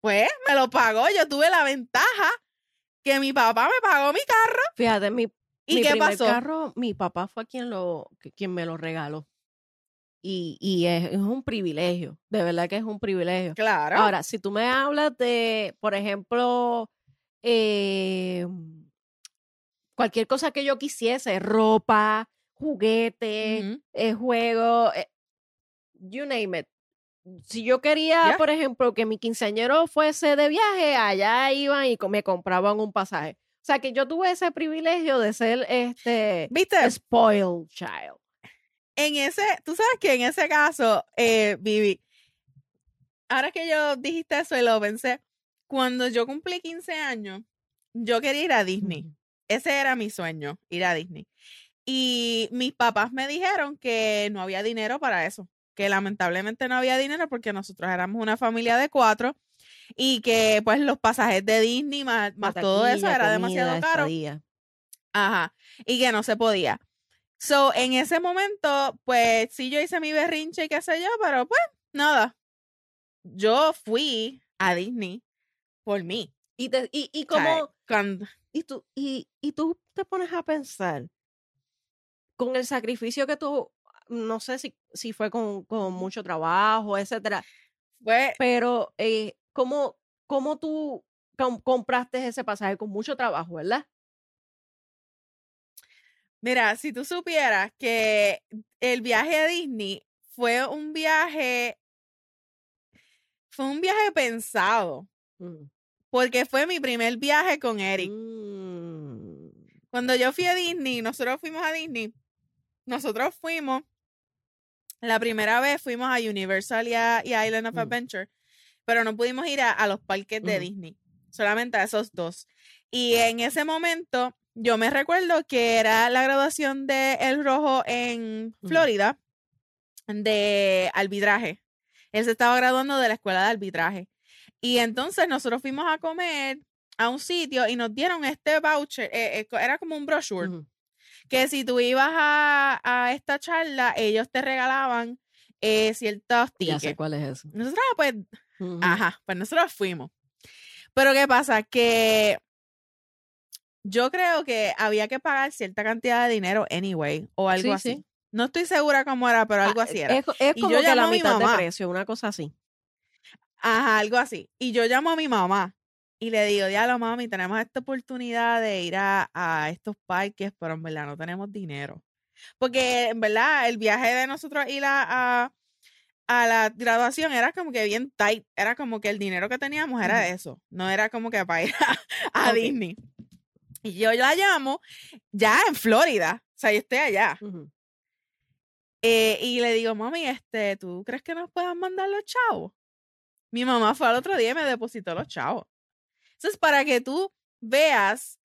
Pues 0.00 0.30
me 0.48 0.54
lo 0.54 0.70
pagó. 0.70 1.04
Yo 1.14 1.28
tuve 1.28 1.50
la 1.50 1.64
ventaja 1.64 2.30
que 3.02 3.20
mi 3.20 3.34
papá 3.34 3.66
me 3.66 3.86
pagó 3.86 4.10
mi 4.14 4.20
carro. 4.20 4.62
Fíjate, 4.74 5.10
mi, 5.10 5.24
¿Y 5.66 5.74
mi 5.74 5.82
qué 5.82 5.90
primer 5.90 6.12
pasó? 6.12 6.24
carro, 6.24 6.72
mi 6.76 6.94
papá 6.94 7.28
fue 7.28 7.44
quien, 7.44 7.68
lo, 7.68 8.08
quien 8.34 8.54
me 8.54 8.64
lo 8.64 8.78
regaló. 8.78 9.28
Y, 10.26 10.56
y 10.58 10.87
es, 10.87 11.12
es 11.12 11.18
un 11.18 11.42
privilegio, 11.42 12.18
de 12.30 12.42
verdad 12.42 12.66
que 12.66 12.78
es 12.78 12.82
un 12.82 12.98
privilegio. 12.98 13.54
Claro. 13.54 13.98
Ahora, 13.98 14.22
si 14.22 14.38
tú 14.38 14.50
me 14.50 14.64
hablas 14.64 15.14
de, 15.18 15.76
por 15.80 15.94
ejemplo, 15.94 16.90
eh, 17.42 18.46
cualquier 19.94 20.26
cosa 20.26 20.50
que 20.50 20.64
yo 20.64 20.78
quisiese, 20.78 21.38
ropa, 21.40 22.30
juguete, 22.54 23.60
Ujú. 23.74 23.82
eh, 23.92 24.14
juego, 24.14 24.94
eh, 24.94 25.10
you 25.92 26.24
name 26.24 26.60
it. 26.60 26.66
Si 27.42 27.62
yo 27.62 27.82
quería, 27.82 28.34
por 28.38 28.48
ejemplo, 28.48 28.94
que 28.94 29.04
mi 29.04 29.18
quinceañero 29.18 29.87
fuese 29.87 30.37
de 30.37 30.48
viaje, 30.48 30.96
allá 30.96 31.52
iban 31.52 31.84
y 31.84 31.98
me 32.08 32.22
compraban 32.22 32.80
un 32.80 32.94
pasaje. 32.94 33.37
O 33.56 33.66
sea, 33.66 33.78
que 33.78 33.92
yo 33.92 34.08
tuve 34.08 34.30
ese 34.30 34.50
privilegio 34.52 35.18
de 35.18 35.34
ser 35.34 35.66
este 35.68 36.48
¿Viste? 36.50 36.90
spoiled 36.90 37.68
child. 37.68 38.23
En 38.96 39.16
ese, 39.16 39.42
tú 39.64 39.74
sabes 39.74 39.98
que 40.00 40.14
en 40.14 40.22
ese 40.22 40.48
caso, 40.48 41.04
eh, 41.16 41.57
Vivi, 41.61 42.00
ahora 43.28 43.50
que 43.50 43.68
yo 43.68 43.96
dijiste 43.96 44.38
eso 44.38 44.57
y 44.57 44.62
lo 44.62 44.80
pensé, 44.80 45.20
cuando 45.66 46.09
yo 46.09 46.26
cumplí 46.26 46.61
15 46.61 46.92
años, 46.92 47.42
yo 47.92 48.20
quería 48.20 48.44
ir 48.44 48.52
a 48.52 48.64
Disney. 48.64 49.07
Ese 49.48 49.72
era 49.78 49.96
mi 49.96 50.11
sueño, 50.11 50.59
ir 50.68 50.85
a 50.85 50.94
Disney. 50.94 51.26
Y 51.85 52.48
mis 52.52 52.72
papás 52.72 53.12
me 53.12 53.28
dijeron 53.28 53.76
que 53.76 54.28
no 54.33 54.40
había 54.40 54.62
dinero 54.62 54.98
para 54.98 55.26
eso, 55.26 55.48
que 55.74 55.88
lamentablemente 55.88 56.68
no 56.68 56.76
había 56.76 56.96
dinero 56.96 57.28
porque 57.28 57.52
nosotros 57.52 57.90
éramos 57.90 58.22
una 58.22 58.37
familia 58.37 58.76
de 58.76 58.88
cuatro 58.88 59.37
y 59.96 60.20
que 60.20 60.62
pues 60.64 60.80
los 60.80 60.98
pasajes 60.98 61.44
de 61.44 61.61
Disney 61.61 62.04
más, 62.04 62.33
todo 62.61 62.87
eso 62.87 63.07
era 63.07 63.16
comida, 63.16 63.33
demasiado 63.33 63.80
caro. 63.80 64.02
estadía. 64.04 64.42
Ajá, 65.12 65.54
y 65.85 65.98
que 65.98 66.11
no 66.11 66.22
se 66.22 66.37
podía. 66.37 66.80
So, 67.48 67.72
en 67.74 67.92
ese 67.92 68.20
momento, 68.20 68.98
pues 69.04 69.52
sí, 69.52 69.70
yo 69.70 69.80
hice 69.80 70.00
mi 70.00 70.12
berrinche 70.12 70.64
y 70.64 70.68
qué 70.68 70.80
sé 70.80 71.00
yo, 71.00 71.09
pero 71.22 71.46
pues 71.46 71.61
nada. 71.92 72.37
Yo 73.24 73.72
fui 73.74 74.42
a 74.59 74.74
Disney 74.74 75.22
por 75.85 76.04
mí. 76.04 76.35
Y, 76.59 76.70
te- 76.70 76.90
y, 76.92 77.11
y 77.12 77.26
como, 77.26 77.70
cuando- 77.88 78.26
y 78.52 78.64
tú, 78.64 78.85
y, 78.94 79.28
y 79.42 79.52
tú 79.52 79.78
te 79.94 80.04
pones 80.04 80.33
a 80.33 80.42
pensar 80.44 81.09
con 82.37 82.57
el 82.57 82.66
sacrificio 82.66 83.26
que 83.26 83.37
tú, 83.37 83.70
no 84.09 84.40
sé 84.40 84.59
si, 84.59 84.76
si 84.92 85.12
fue 85.12 85.30
con, 85.30 85.64
con 85.64 85.92
mucho 85.92 86.22
trabajo, 86.22 86.98
etcétera, 86.98 87.44
fue, 88.02 88.35
pero 88.38 88.94
eh, 88.98 89.37
¿cómo, 89.52 89.98
cómo 90.26 90.59
tú 90.59 91.04
com- 91.38 91.61
compraste 91.61 92.26
ese 92.26 92.44
pasaje 92.44 92.76
con 92.76 92.90
mucho 92.90 93.16
trabajo, 93.16 93.54
verdad? 93.57 93.87
Mira, 96.44 96.76
si 96.76 96.92
tú 96.92 97.04
supieras 97.04 97.72
que 97.78 98.42
el 98.80 99.00
viaje 99.00 99.36
a 99.38 99.46
Disney 99.46 100.02
fue 100.34 100.66
un 100.66 100.92
viaje, 100.92 101.78
fue 103.50 103.64
un 103.66 103.80
viaje 103.80 104.12
pensado, 104.12 105.08
Mm. 105.38 105.64
porque 106.10 106.44
fue 106.46 106.66
mi 106.66 106.80
primer 106.80 107.16
viaje 107.16 107.58
con 107.58 107.80
Eric. 107.80 108.10
Mm. 108.10 109.48
Cuando 109.90 110.14
yo 110.16 110.32
fui 110.32 110.44
a 110.46 110.54
Disney, 110.54 111.02
nosotros 111.02 111.40
fuimos 111.40 111.64
a 111.64 111.72
Disney, 111.72 112.12
nosotros 112.86 113.34
fuimos, 113.34 113.82
la 115.00 115.18
primera 115.20 115.60
vez 115.60 115.80
fuimos 115.80 116.08
a 116.08 116.18
Universal 116.28 116.88
y, 116.88 116.94
a, 116.94 117.22
y 117.24 117.28
Island 117.34 117.66
of 117.68 117.74
Mm. 117.74 117.78
Adventure, 117.78 118.28
pero 118.84 119.02
no 119.04 119.16
pudimos 119.16 119.46
ir 119.46 119.60
a, 119.60 119.70
a 119.72 119.86
los 119.86 120.00
parques 120.00 120.42
de. 120.42 120.58
Disney, 120.60 120.96
solamente 121.30 121.76
a 121.78 121.84
esos 121.84 122.12
dos. 122.12 122.46
Y 122.90 123.14
en 123.14 123.40
ese 123.40 123.64
momento, 123.64 124.36
yo 124.55 124.79
me 124.79 124.90
recuerdo 124.90 125.44
que 125.46 125.77
era 125.79 126.09
la 126.11 126.23
graduación 126.23 126.87
de 126.87 127.15
El 127.21 127.44
Rojo 127.44 127.83
en. 127.87 128.57
Florida 128.67 129.19
de 130.07 130.90
arbitraje. 130.94 131.63
Él 132.13 132.25
se 132.25 132.33
estaba 132.33 132.57
graduando 132.57 132.98
de 132.98 133.09
la 133.09 133.15
escuela 133.15 133.42
de 133.44 133.50
arbitraje. 133.50 134.09
Y 134.61 134.79
entonces 134.79 135.29
nosotros 135.29 135.61
fuimos 135.63 135.85
a 135.88 135.98
comer 135.98 136.59
a 136.98 137.09
un 137.09 137.19
sitio 137.19 137.67
y 137.69 137.77
nos 137.77 137.94
dieron 137.94 138.25
este 138.25 138.61
voucher, 138.61 139.11
eh, 139.13 139.40
eh, 139.40 139.48
era 139.61 139.79
como 139.79 139.96
un 139.96 140.07
brochure, 140.07 140.63
que 141.29 141.48
si 141.48 141.65
tú 141.65 141.81
ibas 141.81 142.11
a, 142.13 142.81
a 142.85 143.13
esta 143.15 143.38
charla, 143.38 143.94
ellos 143.96 144.29
te 144.31 144.42
regalaban 144.42 145.19
eh, 145.61 145.92
ciertos 145.94 146.50
Ya 146.61 146.75
sé 146.79 146.81
tickets. 146.88 146.96
cuál 146.96 147.15
es 147.15 147.23
eso. 147.38 147.48
Nosotros, 147.52 147.85
pues, 147.96 148.15
Ujú. 148.61 148.79
Ajá, 148.83 149.21
pues 149.27 149.37
nosotros 149.37 149.73
fuimos. 149.73 150.11
Pero 150.94 151.13
¿qué 151.13 151.27
pasa? 151.27 151.63
Que 151.65 152.38
yo 153.85 154.10
creo 154.10 154.44
que 154.44 154.72
había 154.78 155.06
que 155.08 155.20
pagar 155.20 155.52
cierta 155.52 155.85
cantidad 155.85 156.26
de 156.26 156.35
dinero 156.35 156.66
anyway, 156.70 157.28
o 157.37 157.48
algo 157.48 157.68
Sí, 157.68 157.70
así. 157.70 157.88
sí. 157.96 158.04
No 158.32 158.46
estoy 158.46 158.66
segura 158.66 159.04
cómo 159.04 159.28
era, 159.28 159.46
pero 159.46 159.62
algo 159.62 159.80
Ah, 159.80 159.85
así 159.85 160.00
era. 160.00 160.16
Es, 160.16 160.24
es 160.40 160.56
Y 160.56 160.60
como 160.60 160.72
yo 160.72 160.80
que 160.80 160.87
la 160.88 160.94
llamo 160.96 161.06
a 161.08 161.10
mi 161.10 161.16
mitad 161.18 161.38
de 161.38 161.44
precio, 161.56 161.88
una 161.88 162.04
cosa 162.04 162.28
así. 162.28 162.52
Ajá, 163.58 163.98
algo 163.98 164.16
así. 164.18 164.50
Y 164.58 164.72
yo 164.72 164.85
llamo 164.87 165.10
a 165.10 165.16
mi 165.16 165.28
mamá 165.28 165.74
y 166.18 166.30
le 166.30 166.44
digo, 166.46 166.66
diablo, 166.66 166.98
mami, 166.98 167.28
tenemos 167.28 167.58
esta 167.60 167.80
oportunidad 167.80 168.60
de 168.60 168.82
ir 168.82 168.96
a, 168.96 169.30
a 169.32 169.70
estos 169.70 169.96
parques, 170.06 170.52
pero 170.58 170.74
en 170.74 170.82
verdad 170.82 171.06
no 171.06 171.16
tenemos 171.16 171.50
dinero. 171.52 172.02
Porque 172.58 173.08
en 173.10 173.20
verdad 173.20 173.68
el 173.68 173.78
viaje 173.78 174.12
de 174.14 174.26
nosotros 174.26 174.66
ir 174.68 174.85
a, 174.85 175.04
a, 175.44 175.52
a 176.26 176.46
la 176.46 176.70
graduación 176.74 177.32
era 177.32 177.52
como 177.52 177.70
que 177.72 177.85
bien 177.85 178.10
tight. 178.16 178.44
Era 178.56 178.74
como 178.74 179.00
que 179.00 179.10
el 179.10 179.18
dinero 179.18 179.48
que 179.48 179.58
teníamos 179.58 180.02
era 180.02 180.26
eso. 180.28 180.60
No 180.70 180.90
era 180.90 181.08
como 181.08 181.30
que 181.30 181.44
para 181.46 181.62
ir 181.62 181.72
a. 182.35 182.52
Disney. 182.52 182.96
Y 183.85 183.92
yo 183.98 184.12
la 184.12 184.35
llamo 184.35 184.80
ya 185.30 185.58
en 185.68 185.74
Florida. 185.74 186.42
O 186.42 186.52
sea, 186.58 186.72
yo 186.72 186.78
estoy 186.78 186.98
allá. 186.98 187.38
Eh, 189.02 189.38
y 189.42 189.60
le 189.60 189.74
digo, 189.74 189.94
mami, 189.94 190.24
este, 190.26 190.76
¿tú 190.78 191.04
crees 191.04 191.22
que 191.22 191.35
nos 191.35 191.50
puedan 191.52 191.78
mandar 191.78 192.08
los 192.08 192.24
chavos? 192.24 192.72
Mi 193.52 193.64
mamá 193.66 193.94
fue 193.94 194.06
al 194.08 194.16
otro 194.16 194.37
día 194.37 194.50
y 194.52 194.54
me 194.54 194.64
depositó 194.64 195.14
los 195.14 195.28
chavos. 195.28 195.66
Entonces, 196.32 196.58
para 196.58 196.85
que 196.85 197.00
tú 197.02 197.30
veas 197.60 198.38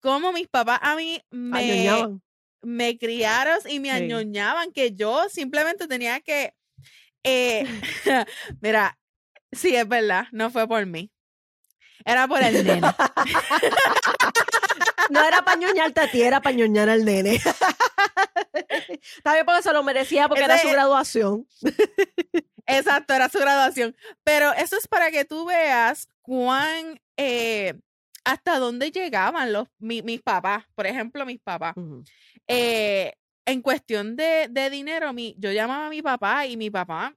cómo 0.00 0.32
mis 0.32 0.48
papás 0.48 0.78
a 0.82 0.94
mí 0.96 1.20
me, 1.30 1.58
Añoñaban. 1.58 2.22
me 2.60 2.98
criaron 2.98 3.58
y 3.68 3.80
me 3.80 3.88
Sí. 3.88 3.94
añoñaban, 4.04 4.72
que 4.72 4.92
yo 4.94 5.28
simplemente 5.30 5.88
tenía 5.88 6.20
que, 6.20 6.54
eh, 7.24 7.64
mira, 8.60 8.98
sí, 9.50 9.74
es 9.74 9.88
verdad, 9.88 10.26
no 10.32 10.50
fue 10.50 10.68
por 10.68 10.84
mí. 10.84 11.10
Era 12.04 12.28
por 12.28 12.42
el 12.42 12.64
nene. 12.64 12.82
No 15.10 15.22
era 15.24 15.42
para 15.44 15.56
ñoñarte 15.58 16.00
a 16.00 16.10
ti, 16.10 16.22
era 16.22 16.40
para 16.40 16.56
ñoñar 16.56 16.88
al 16.88 17.04
nene. 17.04 17.40
Está 19.16 19.34
bien 19.34 19.46
porque 19.46 19.62
se 19.62 19.72
lo 19.72 19.82
merecía 19.82 20.28
porque 20.28 20.44
era 20.44 20.54
su 20.58 20.68
graduación. 20.74 21.46
Exacto, 22.66 23.14
era 23.14 23.28
su 23.28 23.38
graduación. 23.38 23.96
Pero 24.24 24.52
eso 24.52 24.76
es 24.76 24.86
para 24.88 25.10
que 25.10 25.24
tú 25.24 25.46
veas 25.46 26.08
cuán, 26.22 27.00
eh, 27.16 27.74
hasta 28.24 28.58
dónde 28.58 28.90
llegaban 28.90 29.52
los, 29.52 29.68
mi- 29.78 30.02
mis 30.02 30.22
papás, 30.22 30.64
por 30.74 30.86
ejemplo, 30.86 31.26
mis 31.26 31.40
papás. 31.40 31.74
Eh, 32.48 33.12
en 33.46 33.60
cuestión 33.62 34.14
de, 34.16 34.48
de 34.50 34.70
dinero, 34.70 35.12
mi, 35.12 35.34
yo 35.38 35.50
llamaba 35.50 35.86
a 35.86 35.90
mi 35.90 36.02
papá 36.02 36.46
y 36.46 36.56
mi 36.56 36.70
papá 36.70 37.16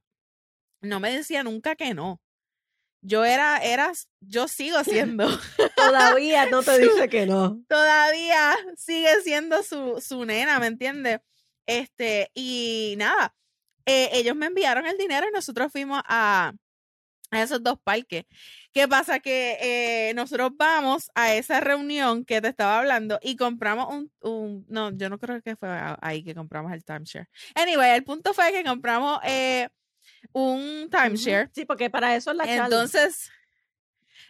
no 0.82 1.00
me 1.00 1.12
decía 1.12 1.44
nunca 1.44 1.76
que 1.76 1.94
no. 1.94 2.20
Yo 3.08 3.24
era, 3.26 3.58
era, 3.58 3.92
yo 4.22 4.48
sigo 4.48 4.84
siendo, 4.84 5.28
Todavía 5.76 6.46
no 6.48 6.64
te 6.64 6.78
dice 6.80 7.08
que 7.10 7.26
no. 7.26 7.62
todavía 7.68 8.56
sigue 8.78 9.22
siendo 9.24 9.62
su, 9.64 10.02
su 10.02 10.26
nena, 10.26 10.60
¿me 10.60 10.68
entiendes? 10.68 11.20
Este, 11.68 12.32
y 12.34 12.96
nada, 12.98 13.36
eh, 13.86 14.10
ellos 14.14 14.36
me 14.36 14.48
enviaron 14.48 14.86
el 14.86 14.98
dinero 14.98 15.28
y 15.28 15.32
nosotros 15.32 15.72
fuimos 15.72 16.02
a, 16.08 16.54
a 17.32 17.42
esos 17.42 17.62
dos 17.62 17.78
parques. 17.84 18.26
¿Qué 18.72 18.88
pasa? 18.88 19.20
Que 19.20 19.58
eh, 19.62 20.14
nosotros 20.16 20.52
vamos 20.56 21.10
a 21.16 21.34
esa 21.34 21.60
reunión 21.60 22.26
que 22.26 22.42
te 22.42 22.48
estaba 22.50 22.80
hablando 22.80 23.20
y 23.22 23.36
compramos 23.36 23.88
un, 23.94 24.12
un- 24.22 24.66
no, 24.68 24.92
yo 24.96 25.10
no 25.10 25.18
creo 25.18 25.42
que 25.42 25.56
fue 25.56 25.70
ahí 26.02 26.24
que 26.24 26.36
compramos 26.36 26.72
el 26.74 26.84
timeshare. 26.84 27.28
Anyway, 27.56 27.92
el 27.96 28.04
punto 28.04 28.34
fue 28.34 28.52
que 28.52 28.64
compramos 28.64 29.20
eh, 29.24 29.70
un 30.34 30.90
timeshare. 30.90 31.50
Sí, 31.54 31.66
porque 31.66 31.90
para 31.90 32.16
eso 32.16 32.32
es 32.32 32.38
la. 32.38 32.44
Entonces, 32.46 33.32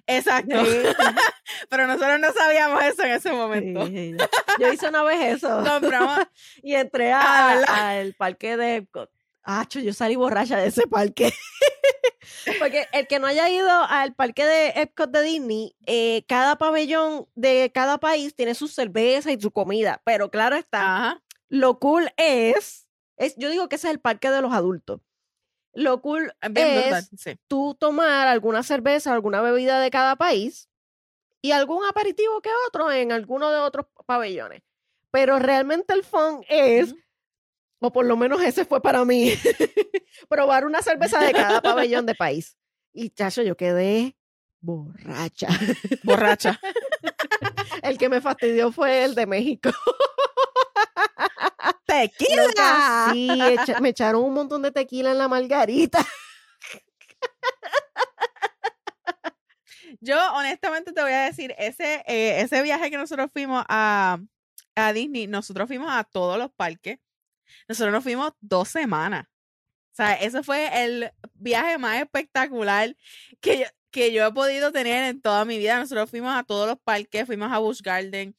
exacto. 0.07 0.65
Sí, 0.65 0.77
Pero 1.69 1.87
nosotros 1.87 2.19
no 2.19 2.31
sabíamos 2.33 2.83
eso 2.83 3.03
en 3.03 3.11
ese 3.11 3.31
momento. 3.31 3.87
sí. 3.87 4.15
Yo 4.59 4.71
hice 4.71 4.87
una 4.89 5.03
vez 5.03 5.35
eso. 5.37 5.63
Compramos, 5.67 6.19
Y 6.63 6.75
entré 6.75 7.11
Ah, 7.13 7.89
al 7.97 8.13
parque 8.13 8.57
de 8.57 8.75
Epcot. 8.77 9.09
Acho, 9.43 9.79
yo 9.79 9.93
salí 9.93 10.15
borracha 10.15 10.57
de 10.57 10.67
ese 10.67 10.87
parque. 10.87 11.31
Porque 12.59 12.87
el 12.91 13.05
que 13.07 13.19
no 13.19 13.27
haya 13.27 13.47
ido 13.49 13.69
al 13.69 14.15
parque 14.15 14.43
de 14.45 14.69
Epcot 14.75 15.11
de 15.11 15.21
Disney, 15.21 15.75
eh, 15.85 16.23
cada 16.27 16.55
pabellón 16.57 17.27
de 17.35 17.71
cada 17.73 17.99
país 17.99 18.35
tiene 18.35 18.55
su 18.55 18.67
cerveza 18.67 19.31
y 19.31 19.39
su 19.39 19.51
comida. 19.51 20.01
Pero 20.03 20.31
claro 20.31 20.55
está, 20.55 20.97
ajá, 20.97 21.23
lo 21.49 21.77
cool 21.79 22.11
es, 22.17 22.87
es, 23.17 23.35
yo 23.37 23.49
digo 23.51 23.69
que 23.69 23.75
ese 23.75 23.87
es 23.87 23.93
el 23.93 23.99
parque 23.99 24.31
de 24.31 24.41
los 24.41 24.51
adultos. 24.53 25.01
Lo 25.75 26.01
cool 26.01 26.33
bien 26.51 26.81
brutal, 26.81 27.03
es 27.11 27.21
sí. 27.21 27.37
tú 27.47 27.75
tomar 27.77 28.27
alguna 28.27 28.63
cerveza, 28.63 29.13
alguna 29.13 29.41
bebida 29.41 29.79
de 29.79 29.91
cada 29.91 30.15
país 30.15 30.69
y 31.41 31.51
algún 31.51 31.85
aperitivo 31.85 32.41
que 32.41 32.49
otro 32.67 32.91
en 32.91 33.11
alguno 33.11 33.51
de 33.51 33.57
otros 33.57 33.85
pabellones. 34.05 34.63
Pero 35.11 35.37
realmente 35.37 35.93
el 35.93 36.03
fun 36.03 36.43
es, 36.49 36.95
o 37.79 37.91
por 37.91 38.05
lo 38.05 38.15
menos 38.15 38.41
ese 38.41 38.65
fue 38.65 38.81
para 38.81 39.03
mí, 39.05 39.33
probar 40.29 40.65
una 40.65 40.81
cerveza 40.81 41.19
de 41.19 41.33
cada 41.33 41.61
pabellón 41.61 42.05
de 42.05 42.15
país. 42.15 42.57
Y 42.93 43.09
chacho, 43.09 43.43
yo 43.43 43.57
quedé 43.57 44.17
borracha. 44.61 45.49
Borracha. 46.03 46.59
El 47.83 47.97
que 47.97 48.09
me 48.09 48.21
fastidió 48.21 48.71
fue 48.71 49.03
el 49.03 49.13
de 49.13 49.25
México. 49.27 49.69
Loca, 52.03 52.09
¡Tequila! 52.17 53.09
sí, 53.13 53.29
echa- 53.41 53.79
me 53.81 53.89
echaron 53.89 54.23
un 54.23 54.33
montón 54.33 54.61
de 54.61 54.71
tequila 54.71 55.11
en 55.11 55.17
la 55.17 55.27
margarita. 55.27 56.05
Yo, 60.01 60.17
honestamente, 60.33 60.91
te 60.91 61.01
voy 61.01 61.11
a 61.13 61.23
decir, 61.25 61.55
ese, 61.57 62.03
eh, 62.07 62.41
ese 62.41 62.61
viaje 62.61 62.89
que 62.91 62.97
nosotros 62.97 63.29
fuimos 63.31 63.63
a, 63.69 64.19
a 64.75 64.93
Disney, 64.93 65.27
nosotros 65.27 65.67
fuimos 65.67 65.89
a 65.91 66.03
todos 66.03 66.37
los 66.37 66.51
parques. 66.51 66.99
Nosotros 67.67 67.91
nos 67.93 68.03
fuimos 68.03 68.31
dos 68.41 68.67
semanas. 68.69 69.25
O 69.91 69.95
sea, 69.95 70.13
ese 70.15 70.43
fue 70.43 70.83
el 70.83 71.11
viaje 71.33 71.77
más 71.77 72.01
espectacular 72.01 72.95
que 73.39 73.59
yo, 73.59 73.65
que 73.91 74.11
yo 74.11 74.25
he 74.27 74.31
podido 74.33 74.71
tener 74.71 75.05
en 75.05 75.21
toda 75.21 75.45
mi 75.45 75.57
vida. 75.57 75.79
Nosotros 75.79 76.09
fuimos 76.09 76.35
a 76.35 76.43
todos 76.43 76.67
los 76.67 76.77
parques, 76.83 77.25
fuimos 77.25 77.51
a 77.51 77.59
Busch 77.59 77.81
Garden, 77.81 78.35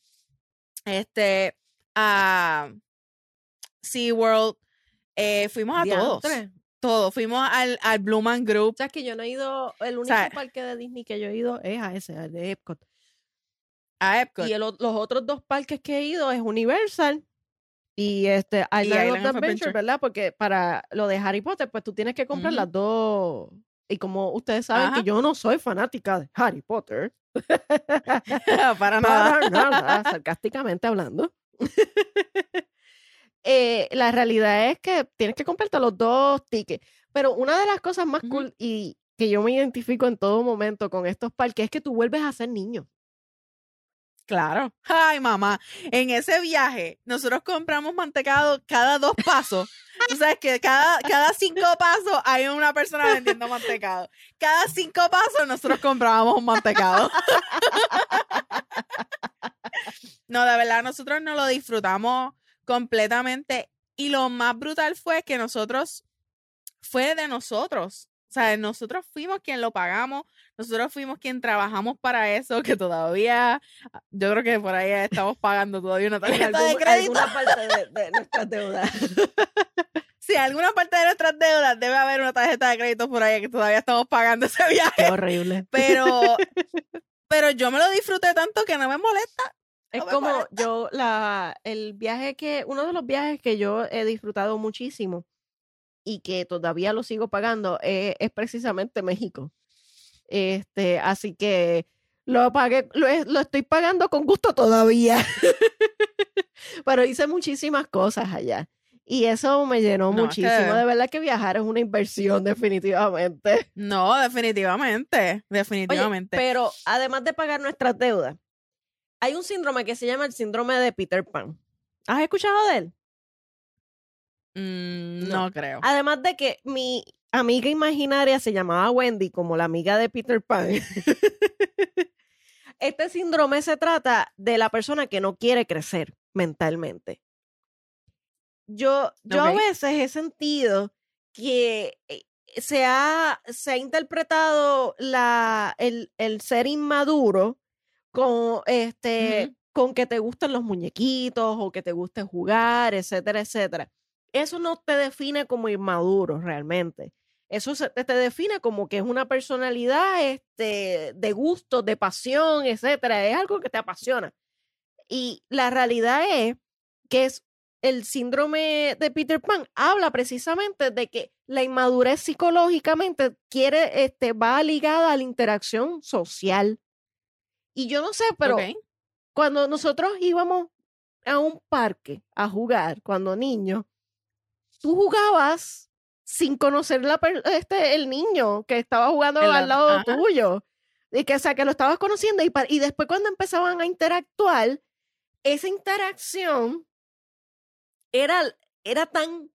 este, 0.84 1.56
a 1.94 2.70
SeaWorld, 3.86 4.56
eh, 5.16 5.48
fuimos 5.48 5.78
a 5.78 5.84
todos. 5.84 6.22
Diantre. 6.22 6.52
Todos. 6.80 7.14
Fuimos 7.14 7.48
al, 7.50 7.78
al 7.82 7.98
Blue 8.00 8.22
Man 8.22 8.44
Group. 8.44 8.74
O 8.74 8.76
sea, 8.76 8.86
es 8.86 8.92
que 8.92 9.02
yo 9.02 9.16
no 9.16 9.22
he 9.22 9.28
ido, 9.30 9.74
el 9.80 9.98
único 9.98 10.14
sea, 10.14 10.30
parque 10.30 10.62
de 10.62 10.76
Disney 10.76 11.04
que 11.04 11.18
yo 11.18 11.28
he 11.28 11.36
ido 11.36 11.60
es 11.62 11.80
a 11.80 11.94
ese, 11.94 12.16
al 12.16 12.32
de 12.32 12.50
Epcot. 12.52 12.78
A 13.98 14.20
Epcot. 14.20 14.46
Y 14.46 14.52
el 14.52 14.60
los 14.60 14.76
otros 14.80 15.24
dos 15.24 15.42
parques 15.42 15.80
que 15.80 15.98
he 15.98 16.02
ido 16.02 16.30
es 16.30 16.40
Universal 16.40 17.24
y 17.96 18.26
este 18.26 18.66
Island, 18.70 18.86
Island 18.86 19.08
of 19.08 19.30
of 19.30 19.36
Adventure, 19.36 19.38
Adventure. 19.38 19.72
¿verdad? 19.72 20.00
Porque 20.00 20.32
para 20.32 20.84
lo 20.90 21.06
de 21.06 21.16
Harry 21.16 21.40
Potter, 21.40 21.70
pues 21.70 21.82
tú 21.82 21.94
tienes 21.94 22.14
que 22.14 22.26
comprar 22.26 22.52
las 22.52 22.70
dos. 22.70 23.48
Y 23.88 23.96
como 23.96 24.32
ustedes 24.32 24.66
saben 24.66 24.88
Ajá. 24.88 24.96
que 24.96 25.04
yo 25.04 25.22
no 25.22 25.34
soy 25.34 25.58
fanática 25.58 26.20
de 26.20 26.28
Harry 26.34 26.60
Potter, 26.60 27.14
Para 28.78 29.00
nada. 29.00 29.30
para 29.30 29.50
nada, 29.50 30.02
sarcásticamente 30.10 30.86
hablando. 30.86 31.32
eh, 33.46 33.88
la 33.92 34.10
realidad 34.10 34.70
es 34.70 34.78
que 34.80 35.08
tienes 35.16 35.36
que 35.36 35.44
comprarte 35.44 35.78
los 35.78 35.96
dos 35.96 36.44
tickets. 36.50 36.86
Pero 37.12 37.32
una 37.32 37.58
de 37.58 37.66
las 37.66 37.80
cosas 37.80 38.04
más 38.06 38.22
cool 38.28 38.54
y 38.58 38.98
que 39.16 39.30
yo 39.30 39.40
me 39.42 39.52
identifico 39.52 40.06
en 40.06 40.18
todo 40.18 40.42
momento 40.42 40.90
con 40.90 41.06
estos 41.06 41.32
parques 41.32 41.64
es 41.64 41.70
que 41.70 41.80
tú 41.80 41.94
vuelves 41.94 42.22
a 42.22 42.32
ser 42.32 42.48
niño. 42.50 42.86
Claro. 44.26 44.74
Ay, 44.82 45.20
mamá. 45.20 45.60
En 45.92 46.10
ese 46.10 46.40
viaje, 46.40 46.98
nosotros 47.04 47.42
compramos 47.44 47.94
mantecado 47.94 48.60
cada 48.66 48.98
dos 48.98 49.14
pasos. 49.24 49.70
Tú 50.08 50.16
sabes 50.16 50.38
que 50.40 50.58
cada, 50.58 50.98
cada 51.02 51.32
cinco 51.32 51.62
pasos 51.78 52.20
hay 52.24 52.48
una 52.48 52.74
persona 52.74 53.14
vendiendo 53.14 53.46
mantecado. 53.46 54.10
Cada 54.36 54.66
cinco 54.66 55.00
pasos 55.08 55.46
nosotros 55.46 55.78
comprábamos 55.78 56.36
un 56.36 56.44
mantecado. 56.44 57.10
No, 60.28 60.44
de 60.44 60.56
verdad, 60.56 60.82
nosotros 60.82 61.22
nos 61.22 61.36
lo 61.36 61.46
disfrutamos 61.46 62.34
completamente. 62.66 63.70
Y 63.96 64.10
lo 64.10 64.28
más 64.28 64.58
brutal 64.58 64.96
fue 64.96 65.22
que 65.22 65.38
nosotros, 65.38 66.04
fue 66.82 67.14
de 67.14 67.28
nosotros. 67.28 68.08
O 68.28 68.32
sea, 68.36 68.54
nosotros 68.58 69.06
fuimos 69.10 69.40
quien 69.40 69.62
lo 69.62 69.70
pagamos, 69.70 70.24
nosotros 70.58 70.92
fuimos 70.92 71.18
quien 71.18 71.40
trabajamos 71.40 71.96
para 71.98 72.30
eso, 72.32 72.62
que 72.62 72.76
todavía, 72.76 73.62
ah, 73.92 74.00
yo 74.10 74.30
creo 74.32 74.42
que 74.42 74.60
por 74.60 74.74
ahí 74.74 74.90
estamos 74.90 75.38
pagando 75.38 75.80
todavía 75.80 76.08
una 76.08 76.16
En 76.16 76.20
tarjeta 76.22 76.62
de 76.62 76.76
crédito. 76.76 77.18
alguna 77.18 77.32
parte 77.32 77.60
de, 77.68 77.86
de 78.02 78.10
nuestras 78.10 78.50
deudas. 78.50 78.90
Sí, 80.18 80.34
alguna 80.34 80.72
parte 80.72 80.96
de 80.96 81.04
nuestras 81.04 81.38
deudas 81.38 81.78
debe 81.78 81.96
haber 81.96 82.20
una 82.20 82.32
tarjeta 82.32 82.68
de 82.70 82.78
crédito 82.78 83.08
por 83.08 83.22
ahí 83.22 83.40
que 83.42 83.48
todavía 83.48 83.78
estamos 83.78 84.08
pagando 84.08 84.46
ese 84.46 84.60
viaje. 84.68 85.04
Qué 85.04 85.08
horrible. 85.12 85.66
Pero, 85.70 86.36
pero 87.28 87.50
yo 87.52 87.70
me 87.70 87.78
lo 87.78 87.88
disfruté 87.90 88.34
tanto 88.34 88.64
que 88.64 88.76
no 88.76 88.88
me 88.88 88.98
molesta. 88.98 89.54
Es 89.92 90.00
No 90.04 90.10
como 90.10 90.28
yo, 90.50 90.88
la, 90.92 91.56
el 91.64 91.92
viaje 91.94 92.34
que, 92.36 92.64
uno 92.66 92.86
de 92.86 92.92
los 92.92 93.06
viajes 93.06 93.40
que 93.40 93.56
yo 93.58 93.84
he 93.90 94.04
disfrutado 94.04 94.58
muchísimo 94.58 95.24
y 96.04 96.20
que 96.20 96.44
todavía 96.44 96.92
lo 96.92 97.02
sigo 97.02 97.28
pagando 97.28 97.78
eh, 97.82 98.14
es 98.18 98.30
precisamente 98.30 99.02
México. 99.02 99.52
Este, 100.28 100.98
así 100.98 101.34
que 101.34 101.86
lo 102.24 102.52
pagué, 102.52 102.88
lo, 102.94 103.06
lo 103.26 103.40
estoy 103.40 103.62
pagando 103.62 104.08
con 104.08 104.24
gusto 104.26 104.52
todavía. 104.54 105.18
Pero 106.84 107.04
hice 107.04 107.26
muchísimas 107.26 107.86
cosas 107.86 108.32
allá. 108.32 108.68
Y 109.08 109.26
eso 109.26 109.64
me 109.66 109.80
llenó 109.82 110.12
No, 110.12 110.24
es 110.28 110.34
que- 110.34 110.42
muchísimo. 110.42 110.74
De 110.74 110.84
verdad 110.84 111.08
que 111.08 111.20
viajar 111.20 111.56
es 111.56 111.62
una 111.62 111.78
inversión, 111.78 112.42
definitivamente. 112.42 113.70
No, 113.74 114.14
definitivamente, 114.16 115.30
Oye, 115.32 115.42
definitivamente. 115.48 116.36
pero 116.36 116.72
además 116.84 117.22
de 117.22 117.32
pagar 117.32 117.60
nuestras 117.60 117.96
deudas, 117.96 118.34
hay 119.26 119.34
un 119.34 119.42
síndrome 119.42 119.84
que 119.84 119.96
se 119.96 120.06
llama 120.06 120.24
el 120.24 120.32
síndrome 120.32 120.74
de 120.74 120.92
Peter 120.92 121.24
Pan. 121.24 121.58
¿Has 122.06 122.22
escuchado 122.22 122.68
de 122.68 122.76
él? 122.78 122.92
Mm, 124.54 125.28
no. 125.28 125.44
no. 125.44 125.52
creo. 125.52 125.80
Además 125.82 126.22
de 126.22 126.36
que 126.36 126.60
mi 126.62 127.04
amiga 127.32 127.68
imaginaria 127.68 128.38
se 128.38 128.52
llamaba 128.52 128.90
Wendy, 128.90 129.30
como 129.30 129.56
la 129.56 129.64
amiga 129.64 129.98
de 129.98 130.08
Peter 130.08 130.40
Pan. 130.40 130.68
este 132.78 133.08
síndrome 133.08 133.62
se 133.62 133.76
trata 133.76 134.32
de 134.36 134.58
la 134.58 134.70
persona 134.70 135.08
que 135.08 135.20
no 135.20 135.36
quiere 135.36 135.66
crecer 135.66 136.14
mentalmente. 136.32 137.20
Yo, 138.68 139.12
yo 139.24 139.42
a 139.42 139.52
veces 139.52 139.90
he 139.90 140.08
sentido 140.08 140.92
que 141.32 141.98
eh, 142.08 142.22
se 142.56 142.84
ha, 142.84 143.40
se 143.46 143.72
ha 143.72 143.76
interpretado 143.76 144.94
la, 144.98 145.74
el, 145.78 146.12
el 146.16 146.40
ser 146.40 146.66
inmaduro 146.68 147.58
con, 148.16 148.62
este, 148.66 149.52
con 149.72 149.94
que 149.94 150.06
te 150.06 150.18
gustan 150.18 150.52
los 150.52 150.62
muñequitos 150.62 151.56
o 151.60 151.70
que 151.72 151.82
te 151.82 151.92
guste 151.92 152.22
jugar, 152.22 152.94
etcétera, 152.94 153.40
etcétera. 153.40 153.90
Eso 154.32 154.58
no 154.58 154.76
te 154.84 154.96
define 154.96 155.46
como 155.46 155.68
inmaduro 155.68 156.40
realmente. 156.40 157.12
Eso 157.50 157.74
se- 157.74 157.90
te, 157.90 158.04
te 158.04 158.14
define 158.14 158.60
como 158.60 158.88
que 158.88 158.98
es 158.98 159.02
una 159.04 159.28
personalidad 159.28 160.24
este, 160.30 161.12
de 161.14 161.32
gusto, 161.32 161.82
de 161.82 161.96
pasión, 161.96 162.64
etcétera. 162.66 163.26
Es 163.28 163.36
algo 163.36 163.60
que 163.60 163.70
te 163.70 163.78
apasiona. 163.78 164.32
Y 165.08 165.42
la 165.48 165.70
realidad 165.70 166.22
es 166.30 166.56
que 167.08 167.26
es 167.26 167.44
el 167.82 168.04
síndrome 168.04 168.96
de 168.98 169.10
Peter 169.10 169.40
Pan 169.40 169.66
habla 169.76 170.10
precisamente 170.10 170.90
de 170.90 171.08
que 171.08 171.32
la 171.46 171.62
inmadurez 171.62 172.20
psicológicamente 172.20 173.36
quiere, 173.50 174.04
este, 174.04 174.32
va 174.32 174.62
ligada 174.62 175.12
a 175.12 175.16
la 175.16 175.22
interacción 175.22 176.02
social. 176.02 176.80
Y 177.78 177.88
yo 177.88 178.00
no 178.00 178.14
sé, 178.14 178.24
pero 178.38 178.56
cuando 179.34 179.68
nosotros 179.68 180.12
íbamos 180.20 180.68
a 181.26 181.38
un 181.38 181.60
parque 181.68 182.22
a 182.34 182.48
jugar 182.48 183.02
cuando 183.02 183.36
niños, 183.36 183.84
tú 184.80 184.94
jugabas 184.96 185.90
sin 186.24 186.56
conocer 186.56 187.02
la 187.02 187.20
este, 187.52 187.94
el 187.94 188.08
niño 188.08 188.64
que 188.64 188.78
estaba 188.78 189.10
jugando 189.10 189.40
El 189.42 189.50
al 189.50 189.64
ad- 189.64 189.68
lado 189.68 189.88
ajá. 189.90 190.04
tuyo. 190.16 190.64
Y 191.12 191.24
que, 191.24 191.34
o 191.34 191.38
sea, 191.38 191.54
que 191.54 191.66
lo 191.66 191.70
estabas 191.72 191.98
conociendo 191.98 192.42
y, 192.42 192.50
y 192.68 192.78
después 192.78 193.06
cuando 193.08 193.28
empezaban 193.28 193.78
a 193.82 193.84
interactuar, 193.86 194.80
esa 195.42 195.68
interacción 195.68 196.86
era, 198.10 198.40
era 198.84 199.04
tan 199.04 199.50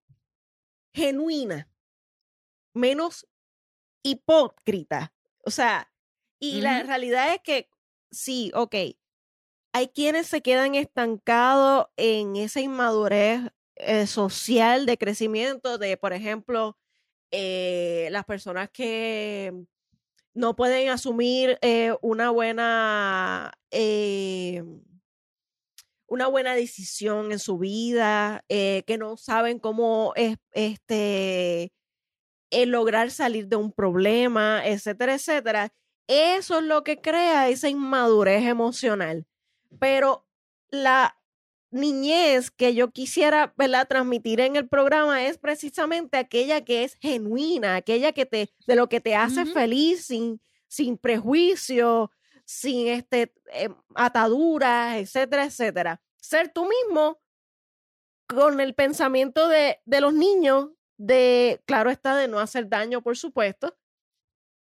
genuina, 0.93 1.67
menos 2.75 3.27
hipócrita. 4.03 5.11
O 5.43 5.49
sea, 5.49 5.91
y 6.39 6.61
la 6.61 6.83
realidad 6.83 7.33
es 7.33 7.41
que 7.41 7.70
sí, 8.11 8.51
ok, 8.55 8.75
hay 9.73 9.87
quienes 9.89 10.27
se 10.27 10.41
quedan 10.41 10.75
estancados 10.75 11.87
en 11.97 12.35
esa 12.35 12.61
inmadurez 12.61 13.41
eh, 13.75 14.07
social 14.07 14.85
de 14.85 14.97
crecimiento 14.97 15.77
de, 15.77 15.97
por 15.97 16.13
ejemplo, 16.13 16.77
eh, 17.31 18.09
las 18.11 18.25
personas 18.25 18.69
que 18.71 19.53
no 20.33 20.55
pueden 20.55 20.89
asumir 20.89 21.57
eh, 21.61 21.93
una 22.01 22.31
buena 22.31 23.53
una 26.07 26.27
buena 26.27 26.53
decisión 26.55 27.31
en 27.31 27.39
su 27.39 27.57
vida, 27.57 28.43
que 28.49 28.97
no 28.99 29.15
saben 29.17 29.59
cómo 29.59 30.11
es, 30.15 30.37
este, 30.51 31.71
lograr 32.51 33.11
salir 33.11 33.47
de 33.47 33.55
un 33.57 33.71
problema, 33.71 34.61
etcétera, 34.65 35.15
etcétera. 35.15 35.73
Eso 36.07 36.59
es 36.59 36.63
lo 36.63 36.83
que 36.83 36.99
crea 36.99 37.49
esa 37.49 37.69
inmadurez 37.69 38.43
emocional. 38.45 39.25
Pero 39.79 40.27
la 40.69 41.15
niñez 41.71 42.51
que 42.51 42.75
yo 42.75 42.91
quisiera 42.91 43.53
¿verdad? 43.57 43.87
transmitir 43.87 44.41
en 44.41 44.55
el 44.57 44.67
programa 44.67 45.25
es 45.25 45.37
precisamente 45.37 46.17
aquella 46.17 46.61
que 46.61 46.83
es 46.83 46.95
genuina, 46.95 47.77
aquella 47.77 48.11
que 48.11 48.25
te, 48.25 48.49
de 48.67 48.75
lo 48.75 48.89
que 48.89 48.99
te 48.99 49.15
hace 49.15 49.45
feliz 49.45 50.05
sin, 50.05 50.41
sin 50.67 50.97
prejuicio, 50.97 52.11
sin 52.45 52.87
este, 52.87 53.33
eh, 53.53 53.69
ataduras, 53.95 54.97
etcétera, 54.97 55.45
etcétera. 55.45 56.01
Ser 56.17 56.51
tú 56.51 56.67
mismo 56.67 57.21
con 58.27 58.59
el 58.59 58.73
pensamiento 58.75 59.47
de, 59.47 59.79
de 59.85 60.01
los 60.01 60.13
niños, 60.13 60.69
de, 60.97 61.61
claro 61.65 61.89
está, 61.89 62.15
de 62.15 62.27
no 62.27 62.39
hacer 62.39 62.67
daño, 62.69 63.01
por 63.01 63.17
supuesto, 63.17 63.75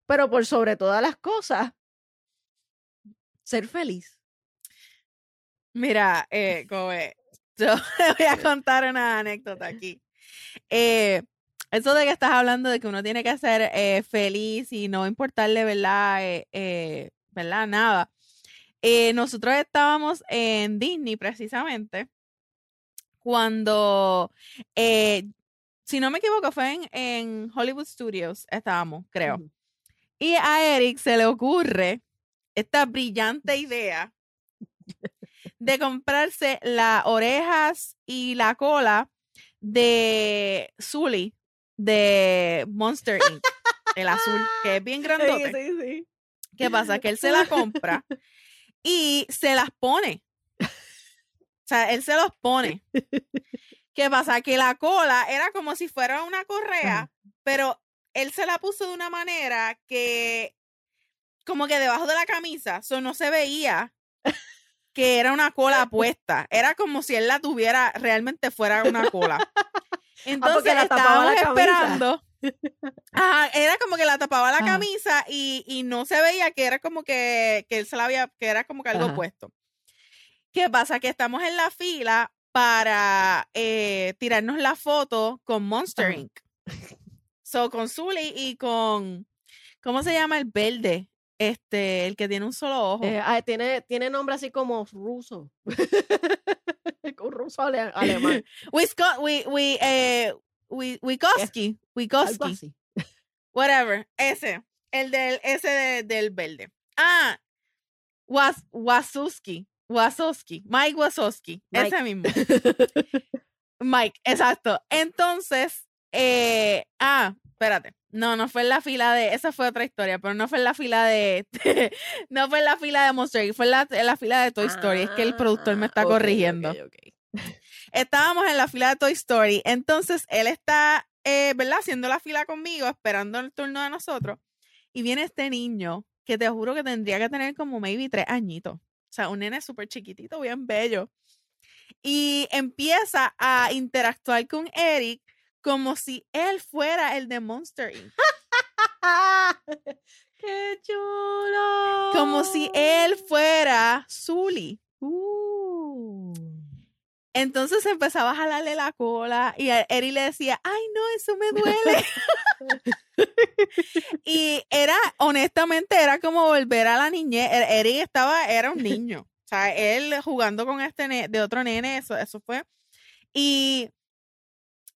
pero 0.05 0.29
por 0.29 0.45
sobre 0.45 0.75
todas 0.75 1.01
las 1.01 1.17
cosas, 1.17 1.71
ser 3.43 3.67
feliz. 3.67 4.19
Mira, 5.73 6.27
eh, 6.31 6.65
Kobe, 6.67 7.15
yo 7.57 7.75
le 7.75 8.13
voy 8.17 8.25
a 8.27 8.41
contar 8.41 8.89
una 8.89 9.19
anécdota 9.19 9.67
aquí. 9.67 10.01
Eh, 10.69 11.21
eso 11.71 11.93
de 11.93 12.05
que 12.05 12.11
estás 12.11 12.31
hablando 12.31 12.69
de 12.69 12.79
que 12.79 12.87
uno 12.87 13.03
tiene 13.03 13.23
que 13.23 13.37
ser 13.37 13.69
eh, 13.73 14.03
feliz 14.03 14.71
y 14.71 14.87
no 14.87 15.07
importarle, 15.07 15.65
¿verdad? 15.65 16.23
Eh, 16.23 16.47
eh, 16.51 17.09
¿Verdad? 17.31 17.67
Nada. 17.67 18.11
Nosotros 19.15 19.55
estábamos 19.55 20.23
en 20.29 20.77
Disney 20.77 21.15
precisamente 21.15 22.07
cuando, 23.25 24.31
eh, 24.75 25.27
si 25.83 25.99
no 25.99 26.11
me 26.11 26.19
equivoco, 26.19 26.51
fue 26.51 26.73
en, 26.75 26.89
en 26.91 27.51
Hollywood 27.55 27.85
Studios, 27.85 28.45
estábamos, 28.51 29.03
creo. 29.09 29.41
Y 30.19 30.35
a 30.35 30.75
Eric 30.75 30.97
se 30.97 31.17
le 31.17 31.25
ocurre 31.25 32.01
esta 32.55 32.85
brillante 32.85 33.57
idea 33.57 34.13
de 35.59 35.79
comprarse 35.79 36.59
las 36.61 37.05
orejas 37.05 37.97
y 38.05 38.35
la 38.35 38.55
cola 38.55 39.09
de 39.59 40.73
Zully 40.81 41.33
de 41.77 42.65
Monster 42.69 43.19
Inc. 43.31 43.43
El 43.95 44.07
azul, 44.07 44.41
que 44.63 44.77
es 44.77 44.83
bien 44.83 45.01
grandote. 45.03 45.51
Sí, 45.51 45.77
sí. 45.81 46.07
¿Qué 46.57 46.69
pasa? 46.69 46.99
Que 46.99 47.09
él 47.09 47.17
se 47.17 47.31
la 47.31 47.45
compra 47.45 48.05
y 48.83 49.25
se 49.29 49.55
las 49.55 49.69
pone. 49.79 50.23
O 50.61 51.67
sea, 51.67 51.91
él 51.91 52.03
se 52.03 52.15
los 52.15 52.29
pone. 52.41 52.83
¿Qué 53.93 54.09
pasa? 54.09 54.41
Que 54.41 54.57
la 54.57 54.75
cola 54.75 55.25
era 55.29 55.51
como 55.51 55.75
si 55.75 55.87
fuera 55.87 56.23
una 56.23 56.45
correa, 56.45 57.11
pero 57.43 57.81
él 58.15 58.31
se 58.33 58.45
la 58.47 58.57
puso 58.57 58.87
de 58.87 58.93
una 58.93 59.09
manera 59.11 59.77
que 59.87 60.55
como 61.45 61.67
que 61.67 61.77
debajo 61.77 62.07
de 62.07 62.15
la 62.15 62.25
camisa, 62.25 62.77
eso 62.77 63.01
no 63.01 63.13
se 63.13 63.29
veía 63.29 63.93
que 64.93 65.19
era 65.19 65.33
una 65.33 65.51
cola 65.51 65.85
puesta. 65.91 66.47
Era 66.49 66.73
como 66.73 67.03
si 67.03 67.15
él 67.15 67.27
la 67.27 67.39
tuviera, 67.39 67.91
realmente 67.91 68.49
fuera 68.49 68.83
una 68.83 69.11
cola. 69.11 69.51
Entonces 70.25 70.73
la 70.73 70.87
tapaba 70.87 71.25
la 71.25 71.33
estábamos 71.33 71.61
camisa. 71.61 71.81
esperando. 71.83 72.23
Ajá, 73.11 73.47
era 73.53 73.77
como 73.77 73.97
que 73.97 74.05
la 74.05 74.17
tapaba 74.17 74.49
la 74.51 74.57
Ajá. 74.57 74.65
camisa 74.65 75.25
y, 75.27 75.63
y 75.67 75.83
no 75.83 76.05
se 76.05 76.19
veía 76.21 76.51
que 76.51 76.65
era 76.65 76.79
como 76.79 77.03
que, 77.03 77.65
que 77.69 77.79
él 77.79 77.85
se 77.85 77.97
la 77.97 78.05
había, 78.05 78.31
que 78.39 78.47
era 78.47 78.63
como 78.63 78.81
que 78.81 78.89
algo 78.89 79.05
Ajá. 79.05 79.15
puesto. 79.15 79.51
¿Qué 80.51 80.69
pasa? 80.69 80.99
Que 81.01 81.09
estamos 81.09 81.43
en 81.43 81.57
la 81.57 81.69
fila 81.69 82.31
para 82.53 83.49
eh, 83.53 84.13
tirarnos 84.17 84.57
la 84.57 84.75
foto 84.75 85.41
con 85.43 85.63
Monster. 85.63 86.11
Inc. 86.17 86.31
So, 87.55 87.69
con 87.69 87.87
Zully 87.87 88.33
y 88.35 88.57
con, 88.57 89.25
¿cómo 89.81 90.03
se 90.03 90.11
llama 90.11 90.37
el 90.37 90.43
verde? 90.43 91.09
Este, 91.39 92.05
el 92.05 92.17
que 92.17 92.27
tiene 92.27 92.45
un 92.45 92.51
solo 92.51 92.95
ojo. 92.95 93.05
Eh, 93.05 93.21
ah, 93.23 93.41
tiene, 93.43 93.79
tiene 93.79 94.09
nombre 94.09 94.35
así 94.35 94.51
como 94.51 94.83
ruso. 94.91 95.49
Un 97.23 97.31
ruso 97.31 97.61
ale- 97.61 97.79
alemán. 97.93 98.43
Wisko- 98.73 99.19
we, 99.21 99.45
we, 99.47 99.77
eh, 99.79 100.33
we, 100.67 100.99
Wikoski, 101.01 101.79
whatever, 103.53 104.05
ese, 104.17 104.61
el 104.91 105.11
del, 105.11 105.39
ese 105.41 105.69
de- 105.69 106.03
del 106.03 106.31
verde. 106.31 106.73
Ah, 106.97 107.39
Was, 108.27 108.65
Wasuski, 108.73 109.65
Wasowski, 109.89 110.61
Mike 110.65 110.95
Wasowski, 110.97 111.61
Mike. 111.71 111.87
ese 111.87 112.03
mismo. 112.03 112.23
Mike, 113.79 114.19
exacto. 114.25 114.77
Entonces, 114.89 115.87
eh, 116.11 116.85
ah, 116.99 117.33
espérate, 117.55 117.93
No, 118.09 118.35
no 118.35 118.47
fue 118.49 118.63
en 118.63 118.69
la 118.69 118.81
fila 118.81 119.13
de. 119.13 119.33
Esa 119.33 119.51
fue 119.51 119.67
otra 119.67 119.83
historia, 119.85 120.19
pero 120.19 120.33
no 120.33 120.47
fue 120.47 120.57
en 120.57 120.63
la 120.65 120.73
fila 120.73 121.05
de. 121.05 121.47
no 122.29 122.49
fue 122.49 122.59
en 122.59 122.65
la 122.65 122.77
fila 122.77 123.05
de 123.05 123.13
Monster 123.13 123.45
Inc., 123.45 123.55
fue 123.55 123.65
en 123.65 123.71
la, 123.71 123.87
en 123.89 124.05
la 124.05 124.17
fila 124.17 124.43
de 124.43 124.51
Toy 124.51 124.67
Story. 124.67 125.01
es 125.03 125.09
que 125.11 125.23
el 125.23 125.35
productor 125.35 125.75
me 125.77 125.85
está 125.87 126.01
Ah, 126.01 126.05
corrigiendo. 126.05 126.73
Estábamos 127.91 128.45
en 128.47 128.57
la 128.57 128.67
fila 128.67 128.89
de 128.89 128.95
Toy 128.97 129.13
Story. 129.13 129.61
Entonces 129.65 130.25
él 130.29 130.47
está, 130.47 131.07
eh, 131.23 131.53
¿verdad? 131.55 131.79
Haciendo 131.79 132.07
la 132.07 132.19
fila 132.19 132.45
conmigo, 132.45 132.87
esperando 132.87 133.39
el 133.39 133.51
turno 133.53 133.81
de 133.83 133.89
nosotros. 133.89 134.37
Y 134.93 135.01
viene 135.01 135.23
este 135.23 135.49
niño 135.49 136.05
que 136.25 136.37
te 136.37 136.47
juro 136.49 136.73
que 136.73 136.83
tendría 136.83 137.19
que 137.19 137.29
tener 137.29 137.53
como 137.55 137.79
maybe 137.79 138.09
tres 138.09 138.25
añitos. 138.27 138.75
O 138.75 138.81
sea, 139.15 139.29
un 139.29 139.39
nene 139.39 139.61
súper 139.61 139.87
chiquitito, 139.87 140.39
bien 140.41 140.67
bello. 140.67 141.09
Y 142.01 142.47
empieza 142.51 143.33
a 143.37 143.71
interactuar 143.71 144.45
con 144.47 144.69
Eric 144.73 145.21
como 145.65 145.95
si 145.95 146.23
él 146.31 146.61
fuera 146.61 147.17
el 147.17 147.27
de 147.27 147.39
Monster 147.39 147.91
Inc. 147.95 148.13
¡Qué 150.37 150.79
chulo! 150.83 152.11
Como 152.13 152.43
si 152.43 152.69
él 152.75 153.17
fuera 153.17 154.05
Zully. 154.07 154.79
Uh. 154.99 156.35
Entonces 157.33 157.83
empezaba 157.87 158.29
a 158.31 158.35
jalarle 158.35 158.75
la 158.75 158.91
cola 158.91 159.55
y 159.57 159.71
a 159.71 159.87
Eri 159.89 160.11
le 160.11 160.21
decía, 160.21 160.61
ay 160.63 160.81
no, 160.93 161.01
eso 161.17 161.35
me 161.35 161.49
duele. 161.59 162.05
y 164.23 164.61
era, 164.69 164.95
honestamente, 165.17 165.99
era 165.99 166.19
como 166.19 166.43
volver 166.43 166.85
a 166.85 166.97
la 166.97 167.09
niñez. 167.09 167.51
E- 167.51 167.79
Eri 167.79 168.01
estaba, 168.01 168.45
era 168.45 168.69
un 168.69 168.83
niño. 168.83 169.21
O 169.21 169.47
sea, 169.47 169.75
él 169.75 170.13
jugando 170.21 170.67
con 170.67 170.79
este 170.79 171.27
de 171.27 171.41
otro 171.41 171.63
nene, 171.63 171.97
eso, 171.97 172.15
eso 172.15 172.39
fue. 172.39 172.63
Y 173.33 173.89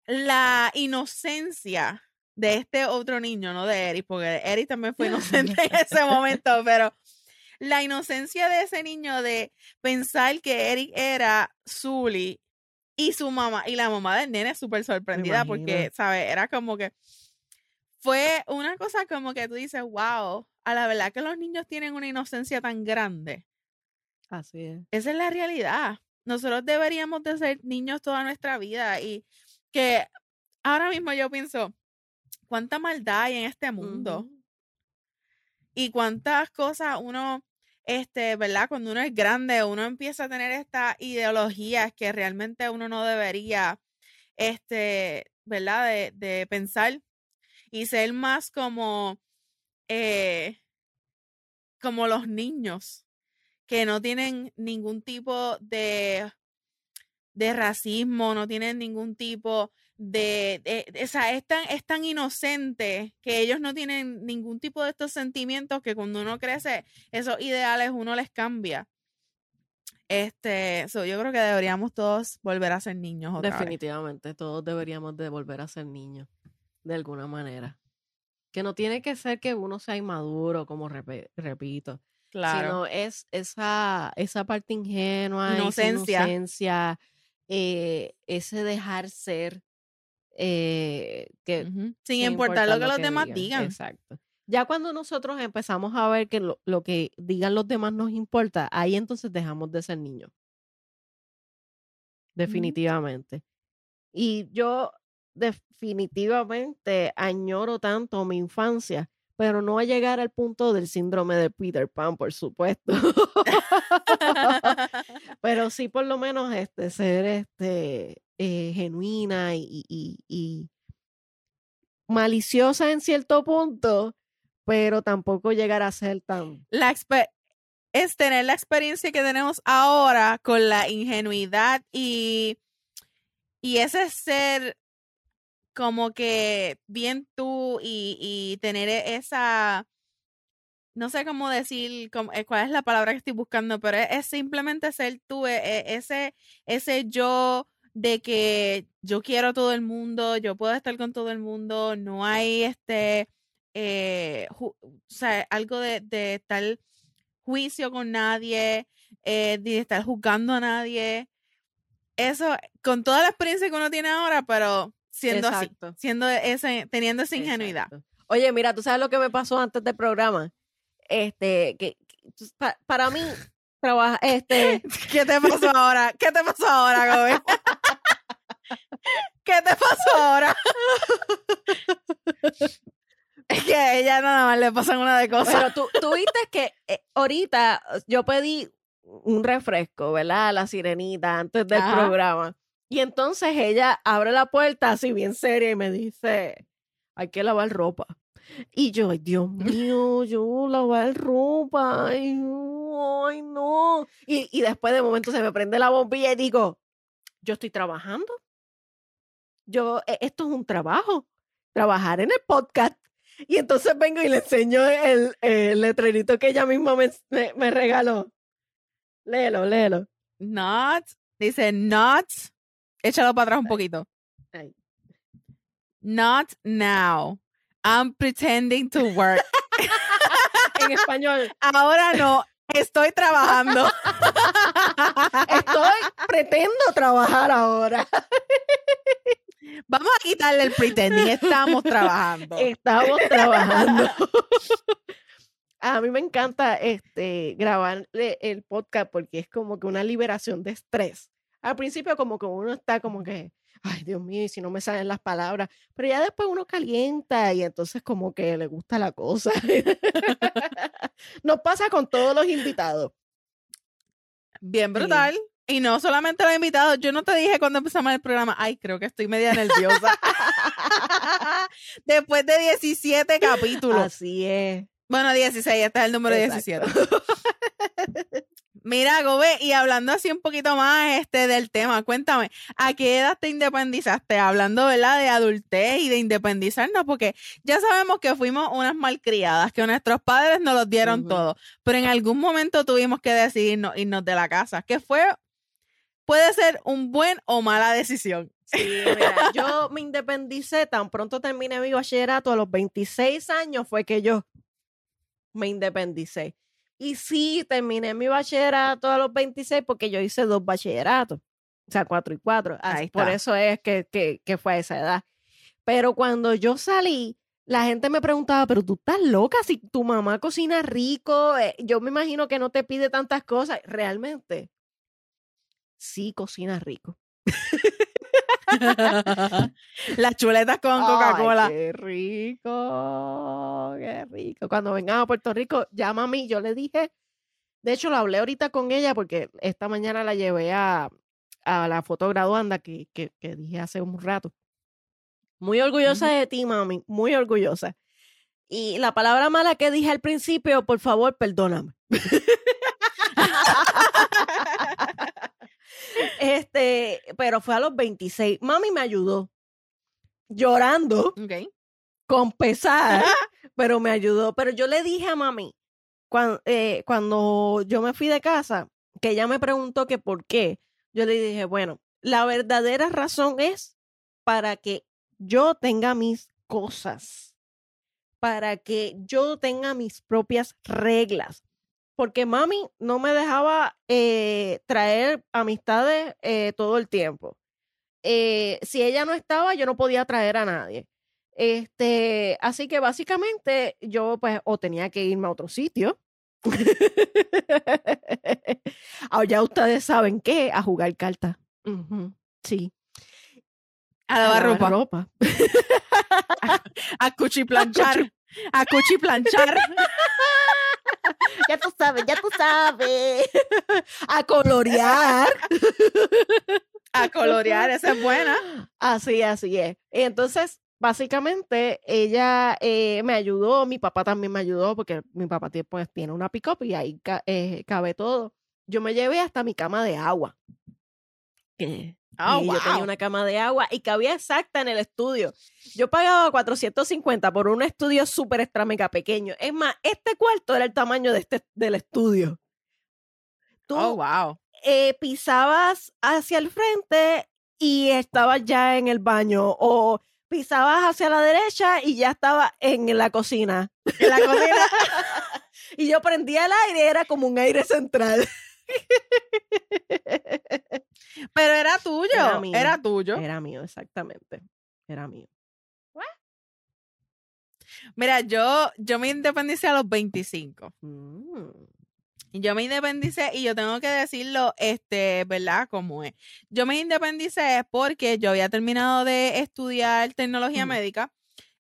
la 0.08 0.70
inocencia 0.74 2.02
de 2.34 2.54
este 2.54 2.86
otro 2.86 3.20
niño, 3.20 3.52
no 3.52 3.66
de 3.66 3.90
Eri, 3.90 4.02
porque 4.02 4.40
Eri 4.42 4.64
también 4.64 4.94
fue 4.94 5.08
inocente 5.08 5.54
en 5.62 5.74
ese 5.86 6.04
momento, 6.04 6.62
pero 6.64 6.96
la 7.58 7.82
inocencia 7.82 8.48
de 8.48 8.62
ese 8.62 8.82
niño 8.82 9.22
de 9.22 9.52
pensar 9.82 10.40
que 10.40 10.72
Eric 10.72 10.92
era 10.94 11.54
Zully 11.68 12.40
y 12.96 13.12
su 13.12 13.30
mamá, 13.30 13.64
y 13.66 13.76
la 13.76 13.90
mamá 13.90 14.16
del 14.18 14.30
nene 14.30 14.54
súper 14.54 14.82
sorprendida 14.82 15.44
porque. 15.44 15.90
¿sabes? 15.92 16.30
Era 16.30 16.48
como 16.48 16.76
que 16.76 16.92
fue 17.98 18.42
una 18.46 18.76
cosa 18.76 19.04
como 19.06 19.34
que 19.34 19.46
tú 19.46 19.54
dices, 19.54 19.82
wow, 19.82 20.46
a 20.64 20.74
la 20.74 20.86
verdad 20.86 21.12
que 21.12 21.20
los 21.20 21.36
niños 21.36 21.66
tienen 21.66 21.94
una 21.94 22.06
inocencia 22.06 22.60
tan 22.60 22.82
grande. 22.82 23.46
Así 24.30 24.64
es. 24.64 24.80
Esa 24.90 25.10
es 25.10 25.16
la 25.16 25.30
realidad. 25.30 25.98
Nosotros 26.24 26.64
deberíamos 26.64 27.22
de 27.22 27.36
ser 27.36 27.64
niños 27.64 28.00
toda 28.00 28.22
nuestra 28.22 28.58
vida 28.58 29.00
y 29.00 29.24
que 29.72 30.06
ahora 30.62 30.90
mismo 30.90 31.12
yo 31.12 31.30
pienso, 31.30 31.74
¿cuánta 32.48 32.78
maldad 32.78 33.22
hay 33.22 33.36
en 33.36 33.44
este 33.44 33.72
mundo? 33.72 34.28
Y 35.74 35.90
cuántas 35.90 36.50
cosas 36.50 36.98
uno, 37.00 37.44
este, 37.84 38.36
¿verdad? 38.36 38.68
Cuando 38.68 38.92
uno 38.92 39.00
es 39.00 39.14
grande, 39.14 39.62
uno 39.64 39.84
empieza 39.84 40.24
a 40.24 40.28
tener 40.28 40.50
estas 40.52 40.96
ideologías 40.98 41.92
que 41.94 42.12
realmente 42.12 42.68
uno 42.70 42.88
no 42.88 43.04
debería, 43.04 43.80
este, 44.36 45.26
¿verdad? 45.44 45.86
De, 45.86 46.12
de 46.14 46.46
pensar 46.46 47.00
y 47.70 47.86
ser 47.86 48.12
más 48.12 48.50
como, 48.50 49.20
eh, 49.88 50.60
como 51.80 52.08
los 52.08 52.26
niños 52.28 53.06
que 53.66 53.84
no 53.84 54.00
tienen 54.00 54.52
ningún 54.56 55.02
tipo 55.02 55.58
de, 55.60 56.32
de 57.38 57.52
racismo, 57.52 58.34
no 58.34 58.46
tienen 58.48 58.78
ningún 58.78 59.14
tipo 59.14 59.70
de, 59.96 60.60
de- 60.64 60.86
de- 60.92 61.04
o 61.04 61.06
sea, 61.06 61.32
es 61.34 61.44
tan, 61.46 61.64
es 61.70 61.84
tan 61.84 62.04
inocente 62.04 63.14
que 63.20 63.40
ellos 63.40 63.60
no 63.60 63.72
tienen 63.74 64.24
ningún 64.26 64.58
tipo 64.60 64.82
de 64.82 64.90
estos 64.90 65.12
sentimientos 65.12 65.80
que 65.82 65.94
cuando 65.94 66.20
uno 66.22 66.38
crece, 66.38 66.84
esos 67.12 67.40
ideales 67.40 67.90
uno 67.90 68.14
les 68.16 68.30
cambia. 68.30 68.86
Este, 70.08 70.86
so, 70.88 71.04
yo 71.04 71.18
creo 71.20 71.32
que 71.32 71.38
deberíamos 71.38 71.92
todos 71.92 72.38
volver 72.42 72.72
a 72.72 72.80
ser 72.80 72.96
niños 72.96 73.34
otra 73.34 73.50
vez. 73.50 73.58
Definitivamente, 73.58 74.34
todos 74.34 74.64
deberíamos 74.64 75.16
de 75.16 75.28
volver 75.28 75.60
a 75.60 75.68
ser 75.68 75.86
niños, 75.86 76.26
de 76.82 76.94
alguna 76.94 77.26
manera. 77.26 77.78
Que 78.50 78.62
no 78.62 78.74
tiene 78.74 79.02
que 79.02 79.14
ser 79.16 79.38
que 79.38 79.54
uno 79.54 79.78
sea 79.78 79.96
inmaduro, 79.96 80.64
como 80.66 80.88
repito, 80.88 82.00
Claro. 82.30 82.68
sino 82.68 82.86
es 82.86 83.26
esa, 83.30 84.12
esa 84.16 84.44
parte 84.44 84.72
ingenua, 84.74 85.48
esa 85.54 85.88
Inocencia. 85.88 86.98
Eh, 87.48 88.14
ese 88.26 88.62
dejar 88.62 89.10
ser, 89.10 89.62
eh, 90.36 91.28
que. 91.44 91.70
Sin, 92.04 92.24
importar 92.24 92.68
lo 92.68 92.78
que 92.78 92.86
los 92.86 92.98
demás 92.98 93.28
digan. 93.34 93.64
Exacto. 93.64 94.18
Ya 94.46 94.64
cuando 94.64 94.92
nosotros 94.92 95.40
empezamos 95.40 95.94
a 95.94 96.08
ver 96.08 96.28
que 96.28 96.40
lo, 96.40 96.60
lo 96.64 96.82
que 96.82 97.10
digan 97.18 97.54
los 97.54 97.68
demás 97.68 97.92
nos 97.92 98.10
importa, 98.10 98.68
ahí 98.72 98.94
entonces 98.96 99.32
dejamos 99.32 99.70
de 99.70 99.82
ser 99.82 99.98
niños. 99.98 100.30
Definitivamente. 102.34 103.42
Y 104.12 104.48
yo 104.52 104.92
definitivamente 105.34 107.12
añoro 107.16 107.78
tanto 107.78 108.24
mi 108.24 108.36
infancia, 108.36 109.10
pero 109.38 109.62
no 109.62 109.78
a 109.78 109.84
llegar 109.84 110.18
al 110.18 110.30
punto 110.30 110.72
del 110.72 110.88
síndrome 110.88 111.36
de 111.36 111.48
Peter 111.48 111.88
Pan, 111.88 112.16
por 112.16 112.32
supuesto. 112.32 112.92
pero 115.40 115.70
sí 115.70 115.88
por 115.88 116.06
lo 116.06 116.18
menos 116.18 116.52
este 116.52 116.90
ser 116.90 117.24
este 117.24 118.20
eh, 118.36 118.72
genuina 118.74 119.54
y, 119.54 120.68
maliciosa 122.08 122.90
en 122.90 123.00
cierto 123.00 123.44
punto, 123.44 124.16
pero 124.64 125.02
tampoco 125.02 125.52
llegar 125.52 125.82
a 125.82 125.92
ser 125.92 126.20
tan 126.20 126.66
la 126.70 126.92
es 127.92 128.16
tener 128.16 128.44
la 128.44 128.54
experiencia 128.54 129.12
que 129.12 129.22
tenemos 129.22 129.62
ahora 129.64 130.40
con 130.42 130.68
la 130.68 130.88
ingenuidad 130.88 131.82
y, 131.92 132.58
y 133.62 133.78
ese 133.78 134.10
ser 134.10 134.76
como 135.78 136.12
que 136.12 136.76
bien 136.88 137.28
tú 137.36 137.78
y, 137.82 138.58
tener 138.62 138.88
e- 138.90 139.14
esa, 139.16 139.86
no 140.94 141.10
sé 141.10 141.24
cómo 141.24 141.48
decir, 141.48 142.10
cómo- 142.10 142.32
eh, 142.32 142.44
cuál 142.44 142.64
es 142.66 142.70
la 142.70 142.82
palabra 142.82 143.12
que 143.12 143.18
estoy 143.18 143.32
buscando, 143.34 143.78
pero 143.80 143.96
es, 143.98 144.08
es 144.10 144.26
simplemente 144.26 144.90
ser 144.92 145.20
tú, 145.26 145.46
e- 145.46 145.56
e- 145.56 145.94
ese, 145.96 146.34
ese 146.66 147.04
yo 147.08 147.68
de 147.94 148.20
que 148.20 148.86
yo 149.02 149.22
quiero 149.22 149.48
a 149.48 149.52
todo 149.52 149.72
el 149.72 149.80
mundo, 149.82 150.36
yo 150.36 150.56
puedo 150.56 150.74
estar 150.74 150.96
con 150.96 151.12
todo 151.12 151.30
el 151.30 151.38
mundo, 151.38 151.96
no 151.96 152.24
hay 152.24 152.64
este, 152.64 153.28
eh, 153.74 154.48
algo 155.50 155.78
de, 155.80 156.00
de 156.00 156.34
estar 156.36 156.78
juicio 157.44 157.90
con 157.90 158.12
nadie, 158.12 158.88
eh, 159.24 159.58
de 159.60 159.78
estar 159.78 160.04
juzgando 160.04 160.54
a 160.54 160.60
nadie. 160.60 161.28
Eso, 162.16 162.56
con 162.82 163.04
toda 163.04 163.22
la 163.22 163.28
experiencia 163.28 163.70
que 163.70 163.76
uno 163.76 163.90
tiene 163.90 164.08
ahora, 164.10 164.42
pero 164.42 164.94
siendo 165.18 165.48
Exacto. 165.48 165.86
así, 165.88 165.96
siendo 165.98 166.28
ese, 166.28 166.86
teniendo 166.90 167.22
esa 167.22 167.36
ingenuidad. 167.36 167.84
Exacto. 167.84 168.04
Oye, 168.28 168.52
mira, 168.52 168.74
tú 168.74 168.82
sabes 168.82 169.00
lo 169.00 169.08
que 169.08 169.18
me 169.18 169.30
pasó 169.30 169.58
antes 169.58 169.82
del 169.82 169.96
programa. 169.96 170.50
Este, 171.08 171.76
que, 171.78 171.96
que 172.06 172.30
tú- 172.36 172.44
pa- 172.58 172.78
para 172.86 173.08
mí, 173.10 173.22
trabaja, 173.80 174.18
este, 174.22 174.82
¿Qué 175.12 175.24
te 175.24 175.40
pasó 175.40 175.70
ahora? 175.74 176.12
¿Qué 176.18 176.30
te 176.30 176.44
pasó 176.44 176.68
ahora, 176.68 177.16
Gobe? 177.16 177.40
¿Qué 179.44 179.54
te 179.64 179.74
pasó 179.76 180.16
ahora? 180.18 180.54
es 183.48 183.64
que 183.64 183.74
a 183.74 183.94
ella 183.96 184.20
nada 184.20 184.44
más 184.46 184.58
le 184.58 184.70
pasan 184.72 184.98
una 184.98 185.18
de 185.18 185.28
cosas. 185.30 185.54
pero 185.54 185.72
tú, 185.72 185.88
tú 186.00 186.14
viste 186.14 186.38
que 186.50 186.72
eh, 186.86 187.00
ahorita 187.14 187.82
yo 188.06 188.24
pedí 188.24 188.70
un 189.02 189.42
refresco, 189.42 190.12
¿verdad? 190.12 190.48
A 190.48 190.52
la 190.52 190.66
sirenita 190.66 191.38
antes 191.38 191.66
del 191.66 191.80
Ajá. 191.80 191.94
programa. 191.96 192.54
Y 192.88 193.00
entonces 193.00 193.50
ella 193.56 194.00
abre 194.04 194.32
la 194.32 194.46
puerta 194.46 194.90
así 194.90 195.12
bien 195.12 195.34
seria 195.34 195.70
y 195.70 195.76
me 195.76 195.90
dice, 195.90 196.66
hay 197.14 197.28
que 197.28 197.42
lavar 197.42 197.68
ropa. 197.70 198.06
Y 198.72 198.92
yo, 198.92 199.10
ay, 199.10 199.18
Dios 199.18 199.50
mío, 199.50 200.24
yo 200.24 200.68
lavar 200.68 201.14
ropa, 201.14 202.06
ay, 202.08 202.30
ay, 202.30 203.42
no. 203.42 204.06
Y, 204.26 204.48
y 204.50 204.62
después 204.62 204.94
de 204.94 205.02
momento 205.02 205.30
se 205.32 205.42
me 205.42 205.52
prende 205.52 205.78
la 205.78 205.90
bombilla 205.90 206.32
y 206.32 206.36
digo, 206.36 206.78
yo 207.42 207.54
estoy 207.54 207.70
trabajando. 207.70 208.32
Yo, 209.66 210.00
e- 210.06 210.18
esto 210.22 210.46
es 210.48 210.54
un 210.54 210.64
trabajo, 210.64 211.26
trabajar 211.74 212.20
en 212.20 212.30
el 212.30 212.40
podcast. 212.46 212.96
Y 213.46 213.56
entonces 213.58 213.96
vengo 213.98 214.22
y 214.22 214.28
le 214.28 214.36
enseño 214.38 214.84
el, 214.88 215.36
el 215.42 215.80
letrerito 215.82 216.38
que 216.38 216.48
ella 216.48 216.64
misma 216.64 216.96
me, 216.96 217.10
me, 217.28 217.52
me 217.54 217.70
regaló. 217.70 218.32
Léelo, 219.24 219.66
léelo. 219.66 220.06
Not, 220.38 221.04
dice 221.38 221.70
not, 221.70 222.24
échalo 223.02 223.34
para 223.34 223.44
atrás 223.44 223.60
un 223.60 223.66
poquito. 223.66 224.06
Ay. 224.52 224.74
Not 226.00 226.52
now. 226.64 227.38
I'm 227.84 228.14
pretending 228.14 228.90
to 228.90 229.04
work. 229.14 229.42
En 230.80 230.92
español, 230.92 231.50
Ahora 231.60 232.12
no, 232.12 232.44
estoy 232.68 233.10
trabajando. 233.12 233.86
estoy, 235.48 235.98
pretendo 236.28 236.84
trabajar 236.94 237.50
ahora. 237.50 238.06
Vamos 239.88 240.08
a 240.16 240.22
quitarle 240.22 240.64
el 240.64 240.72
pretending. 240.72 241.28
Estamos 241.28 241.82
trabajando. 241.82 242.56
Estamos 242.58 243.18
trabajando. 243.28 244.10
A 245.80 246.00
mí 246.00 246.10
me 246.10 246.18
encanta 246.18 246.76
este, 246.76 247.54
grabar 247.58 248.08
eh, 248.12 248.38
el 248.40 248.62
podcast 248.62 249.10
porque 249.10 249.38
es 249.40 249.48
como 249.48 249.78
que 249.78 249.86
una 249.86 250.02
liberación 250.02 250.62
de 250.62 250.72
estrés. 250.72 251.30
Al 251.62 251.76
principio 251.76 252.16
como 252.16 252.38
que 252.38 252.46
uno 252.46 252.72
está 252.72 253.00
como 253.00 253.22
que, 253.22 253.52
ay 253.82 254.02
Dios 254.04 254.20
mío, 254.20 254.44
y 254.44 254.48
si 254.48 254.60
no 254.60 254.70
me 254.70 254.80
salen 254.80 255.08
las 255.08 255.20
palabras, 255.20 255.68
pero 255.94 256.08
ya 256.08 256.20
después 256.20 256.48
uno 256.48 256.66
calienta 256.66 257.52
y 257.52 257.62
entonces 257.62 258.02
como 258.02 258.32
que 258.32 258.56
le 258.56 258.66
gusta 258.66 258.98
la 258.98 259.12
cosa. 259.12 259.50
Nos 261.42 261.60
pasa 261.60 261.88
con 261.90 262.08
todos 262.08 262.34
los 262.34 262.46
invitados. 262.46 263.12
Bien 264.60 264.92
brutal. 264.92 265.38
Y 265.70 265.80
no 265.80 266.00
solamente 266.00 266.44
los 266.44 266.54
invitados, 266.54 266.98
yo 266.98 267.12
no 267.12 267.24
te 267.24 267.34
dije 267.36 267.58
cuando 267.58 267.78
empezamos 267.78 268.10
el 268.14 268.22
programa, 268.22 268.56
ay, 268.58 268.78
creo 268.78 268.98
que 268.98 269.04
estoy 269.04 269.28
media 269.28 269.52
nerviosa. 269.52 270.18
Después 272.06 272.46
de 272.46 272.58
17 272.58 273.38
capítulos. 273.38 273.98
Así 274.00 274.46
es. 274.46 274.86
Bueno, 275.08 275.30
16, 275.32 275.86
este 275.86 275.98
es 275.98 276.04
el 276.06 276.12
número 276.12 276.36
Exacto. 276.36 276.86
17. 276.86 278.46
Mira, 278.82 279.22
Gobe, 279.22 279.58
y 279.60 279.72
hablando 279.72 280.12
así 280.12 280.30
un 280.30 280.40
poquito 280.40 280.76
más 280.76 281.20
este 281.20 281.46
del 281.46 281.70
tema, 281.70 282.02
cuéntame, 282.02 282.50
¿a 282.76 282.94
qué 282.94 283.18
edad 283.18 283.38
te 283.40 283.48
independizaste? 283.48 284.38
Hablando, 284.38 284.86
¿verdad? 284.86 285.18
De 285.18 285.28
adultez 285.28 286.00
y 286.00 286.08
de 286.08 286.18
independizarnos, 286.18 287.04
porque 287.04 287.34
ya 287.62 287.80
sabemos 287.80 288.18
que 288.20 288.34
fuimos 288.34 288.68
unas 288.72 288.94
malcriadas, 288.94 289.72
que 289.72 289.86
nuestros 289.86 290.20
padres 290.22 290.60
nos 290.60 290.74
los 290.74 290.88
dieron 290.88 291.26
todo, 291.26 291.56
pero 291.82 291.98
en 291.98 292.06
algún 292.06 292.38
momento 292.38 292.84
tuvimos 292.84 293.20
que 293.20 293.32
decidirnos 293.32 293.96
irnos 293.96 294.24
de 294.24 294.34
la 294.34 294.48
casa, 294.48 294.82
que 294.82 295.00
fue, 295.00 295.22
puede 296.24 296.52
ser 296.52 296.80
un 296.84 297.10
buen 297.10 297.38
o 297.44 297.62
mala 297.62 297.92
decisión. 297.92 298.52
Sí, 298.64 298.78
mira, 299.06 299.50
yo 299.54 299.88
me 299.90 300.02
independicé, 300.02 300.86
tan 300.86 301.08
pronto 301.08 301.40
terminé 301.40 301.80
mi 301.80 301.92
bachillerato, 301.92 302.52
a 302.52 302.56
los 302.56 302.70
26 302.70 303.48
años 303.50 303.88
fue 303.88 304.04
que 304.04 304.20
yo 304.20 304.44
me 305.54 305.68
independicé. 305.68 306.54
Y 306.98 307.14
sí, 307.14 307.64
terminé 307.68 308.12
mi 308.14 308.26
bachillerato 308.28 309.08
a 309.10 309.18
los 309.18 309.32
26 309.32 309.84
porque 309.86 310.10
yo 310.10 310.20
hice 310.20 310.42
dos 310.46 310.64
bachilleratos, 310.64 311.38
o 311.38 311.92
sea, 311.92 312.04
cuatro 312.04 312.34
y 312.34 312.38
cuatro. 312.38 312.76
Ahí 312.82 313.04
Así- 313.04 313.10
Por 313.10 313.28
eso 313.28 313.54
es 313.54 313.78
que, 313.80 314.06
que, 314.10 314.40
que 314.44 314.58
fue 314.58 314.74
a 314.74 314.78
esa 314.78 314.98
edad. 314.98 315.22
Pero 315.84 316.14
cuando 316.14 316.54
yo 316.54 316.76
salí, 316.76 317.38
la 317.64 317.84
gente 317.84 318.10
me 318.10 318.20
preguntaba, 318.20 318.66
pero 318.66 318.82
tú 318.82 318.94
estás 318.94 319.20
loca 319.22 319.58
si 319.64 319.78
tu 319.78 320.02
mamá 320.04 320.38
cocina 320.38 320.82
rico, 320.82 321.56
eh, 321.56 321.74
yo 321.78 322.00
me 322.00 322.10
imagino 322.10 322.48
que 322.48 322.58
no 322.58 322.70
te 322.70 322.82
pide 322.84 323.10
tantas 323.10 323.44
cosas. 323.44 323.80
Realmente, 323.84 324.70
sí 325.96 326.32
cocina 326.34 326.78
rico. 326.78 327.16
Las 330.16 330.36
chuletas 330.36 330.78
con 330.78 331.00
Coca-Cola. 331.00 331.68
qué 331.68 331.92
rico, 331.92 333.94
qué 333.98 334.24
rico. 334.30 334.68
Cuando 334.68 334.92
vengan 334.92 335.20
a 335.20 335.26
Puerto 335.26 335.52
Rico, 335.52 335.86
llama 335.90 336.24
a 336.24 336.26
mí. 336.26 336.48
Yo 336.48 336.60
le 336.60 336.74
dije, 336.74 337.10
de 337.82 337.92
hecho, 337.92 338.10
lo 338.10 338.16
hablé 338.16 338.38
ahorita 338.38 338.70
con 338.70 338.92
ella 338.92 339.14
porque 339.14 339.50
esta 339.60 339.88
mañana 339.88 340.24
la 340.24 340.34
llevé 340.34 340.72
a, 340.72 341.10
a 341.64 341.88
la 341.88 342.02
fotograduanda 342.02 342.78
que, 342.78 343.08
que, 343.12 343.32
que 343.40 343.56
dije 343.56 343.80
hace 343.80 344.00
un 344.00 344.20
rato. 344.20 344.52
Muy 345.58 345.80
orgullosa 345.80 346.28
de 346.28 346.46
ti, 346.46 346.64
mami, 346.64 347.02
muy 347.06 347.34
orgullosa. 347.34 347.96
Y 348.68 348.98
la 348.98 349.12
palabra 349.12 349.50
mala 349.50 349.74
que 349.76 349.90
dije 349.90 350.10
al 350.10 350.20
principio, 350.20 350.84
por 350.84 351.00
favor, 351.00 351.36
perdóname. 351.36 351.92
este, 356.40 357.22
pero 357.36 357.60
fue 357.60 357.74
a 357.74 357.80
los 357.80 357.94
26. 357.94 358.58
Mami 358.60 358.90
me 358.90 359.00
ayudó 359.00 359.50
llorando 360.48 361.34
con 362.26 362.52
pesar, 362.52 363.24
pero 363.74 364.00
me 364.00 364.10
ayudó. 364.10 364.54
Pero 364.54 364.70
yo 364.70 364.86
le 364.86 365.02
dije 365.02 365.28
a 365.28 365.36
mami, 365.36 365.74
cuando, 366.28 366.62
cuando 367.06 367.82
yo 367.86 368.02
me 368.02 368.14
fui 368.14 368.28
de 368.28 368.40
casa, 368.40 368.88
que 369.20 369.30
ella 369.30 369.46
me 369.46 369.58
preguntó 369.58 370.06
que 370.06 370.18
por 370.18 370.44
qué, 370.44 370.78
yo 371.12 371.26
le 371.26 371.34
dije, 371.34 371.64
bueno, 371.64 372.00
la 372.20 372.44
verdadera 372.44 373.08
razón 373.08 373.60
es 373.60 373.96
para 374.44 374.76
que 374.76 375.04
yo 375.38 375.74
tenga 375.74 376.14
mis 376.14 376.50
cosas, 376.66 377.54
para 378.40 378.76
que 378.76 379.16
yo 379.18 379.58
tenga 379.58 379.94
mis 379.94 380.22
propias 380.22 380.76
reglas. 380.84 381.64
Porque 382.18 382.46
mami 382.46 382.84
no 382.98 383.20
me 383.20 383.32
dejaba 383.32 383.96
eh, 384.08 384.80
traer 384.86 385.44
amistades 385.52 386.34
eh, 386.42 386.72
todo 386.76 386.98
el 386.98 387.08
tiempo. 387.08 387.56
Eh, 388.24 388.80
si 388.82 389.04
ella 389.04 389.24
no 389.24 389.34
estaba, 389.34 389.74
yo 389.74 389.86
no 389.86 389.96
podía 389.96 390.24
traer 390.24 390.56
a 390.56 390.64
nadie. 390.64 391.06
Este, 391.52 392.58
así 392.60 392.88
que 392.88 392.98
básicamente 392.98 393.96
yo 394.00 394.36
pues 394.38 394.58
o 394.64 394.78
tenía 394.78 395.10
que 395.10 395.26
irme 395.26 395.46
a 395.46 395.52
otro 395.52 395.68
sitio. 395.68 396.18
Ah, 399.30 399.44
ya 399.44 399.62
ustedes 399.62 400.04
saben 400.04 400.40
qué, 400.40 400.72
a 400.72 400.82
jugar 400.82 401.16
cartas. 401.16 401.56
Sí. 402.64 402.92
A 404.26 404.40
lavar 404.40 404.64
ropa. 404.64 404.90
ropa. 404.90 405.28
A 407.20 407.30
cuchiplanchar. 407.30 408.32
A 408.72 408.84
cuchiplanchar. 408.86 409.78
Ya 411.68 411.78
tú 411.78 411.92
sabes, 411.96 412.24
ya 412.26 412.36
tú 412.40 412.48
sabes. 412.56 413.48
A 414.28 414.42
colorear. 414.44 415.48
A 417.12 417.28
colorear. 417.28 417.90
Esa 417.90 418.12
es 418.12 418.22
buena. 418.22 418.90
Así, 418.98 419.42
así 419.42 419.76
es. 419.78 419.96
Y 420.12 420.20
entonces, 420.22 420.80
básicamente, 420.98 422.00
ella 422.06 422.76
eh, 422.80 423.22
me 423.24 423.34
ayudó, 423.34 423.86
mi 423.86 423.98
papá 423.98 424.24
también 424.24 424.52
me 424.52 424.60
ayudó, 424.60 424.94
porque 424.96 425.22
mi 425.32 425.46
papá 425.46 425.70
pues, 425.88 426.08
tiene 426.12 426.32
una 426.32 426.48
pick-up 426.48 426.82
y 426.82 426.94
ahí 426.94 427.18
ca- 427.20 427.42
eh, 427.46 427.84
cabe 427.86 428.14
todo. 428.14 428.54
Yo 428.86 429.00
me 429.00 429.14
llevé 429.14 429.40
hasta 429.40 429.62
mi 429.64 429.74
cama 429.74 430.04
de 430.04 430.16
agua. 430.16 430.56
Que- 431.78 432.16
Oh, 432.38 432.60
y 432.62 432.66
yo 432.66 432.80
tenía 432.80 433.02
una 433.02 433.16
cama 433.16 433.44
de 433.44 433.58
agua 433.58 433.88
y 433.90 434.00
cabía 434.00 434.34
exacta 434.34 434.80
en 434.80 434.88
el 434.88 434.98
estudio. 434.98 435.52
Yo 435.94 436.08
pagaba 436.08 436.50
450 436.50 437.52
por 437.52 437.68
un 437.68 437.82
estudio 437.82 438.26
súper 438.26 438.60
extra 438.60 438.84
mega 438.84 439.08
pequeño. 439.08 439.54
Es 439.58 439.72
más, 439.72 439.94
este 440.02 440.36
cuarto 440.36 440.74
era 440.76 440.84
el 440.84 440.92
tamaño 440.92 441.32
de 441.32 441.40
este, 441.40 441.64
del 441.74 441.94
estudio. 441.96 442.58
Tú 443.86 443.96
Oh, 443.96 444.16
wow. 444.16 444.58
eh, 444.84 445.14
pisabas 445.20 446.12
hacia 446.22 446.58
el 446.58 446.70
frente 446.70 447.48
y 447.78 448.10
estabas 448.10 448.62
ya 448.64 448.98
en 448.98 449.08
el 449.08 449.18
baño 449.18 449.74
o 449.78 450.20
pisabas 450.48 451.04
hacia 451.04 451.30
la 451.30 451.40
derecha 451.40 452.02
y 452.02 452.16
ya 452.16 452.32
estaba 452.32 452.74
en 452.80 453.16
la 453.16 453.30
cocina. 453.30 453.90
En 454.18 454.28
la 454.30 454.36
cocina. 454.38 454.76
Y 455.96 456.10
yo 456.10 456.20
prendía 456.20 456.66
el 456.66 456.72
aire, 456.88 457.08
era 457.08 457.24
como 457.24 457.46
un 457.46 457.58
aire 457.58 457.82
central. 457.82 458.46
Pero 461.52 461.74
era 461.74 461.98
tuyo. 461.98 462.28
Era 462.34 462.60
mío. 462.60 462.76
Era 462.76 463.00
tuyo. 463.00 463.36
Era 463.36 463.60
mío, 463.60 463.82
exactamente. 463.82 464.60
Era 465.06 465.28
mío. 465.28 465.46
Mira, 468.16 468.40
yo, 468.40 468.90
yo 468.98 469.18
me 469.18 469.28
independicé 469.28 469.88
a 469.88 469.94
los 469.94 470.08
25. 470.08 470.92
Mm. 471.00 471.68
Yo 472.52 472.74
me 472.74 472.82
independicé 472.82 473.50
y 473.54 473.62
yo 473.62 473.74
tengo 473.74 474.00
que 474.00 474.08
decirlo, 474.08 474.74
este, 474.78 475.44
¿verdad? 475.46 475.88
Como 475.88 476.24
es. 476.24 476.32
Yo 476.70 476.86
me 476.86 476.98
independicé 476.98 477.84
porque 477.90 478.38
yo 478.38 478.50
había 478.50 478.68
terminado 478.68 479.24
de 479.24 479.58
estudiar 479.60 480.32
tecnología 480.34 480.84
Ujú. 480.84 480.88
médica. 480.88 481.32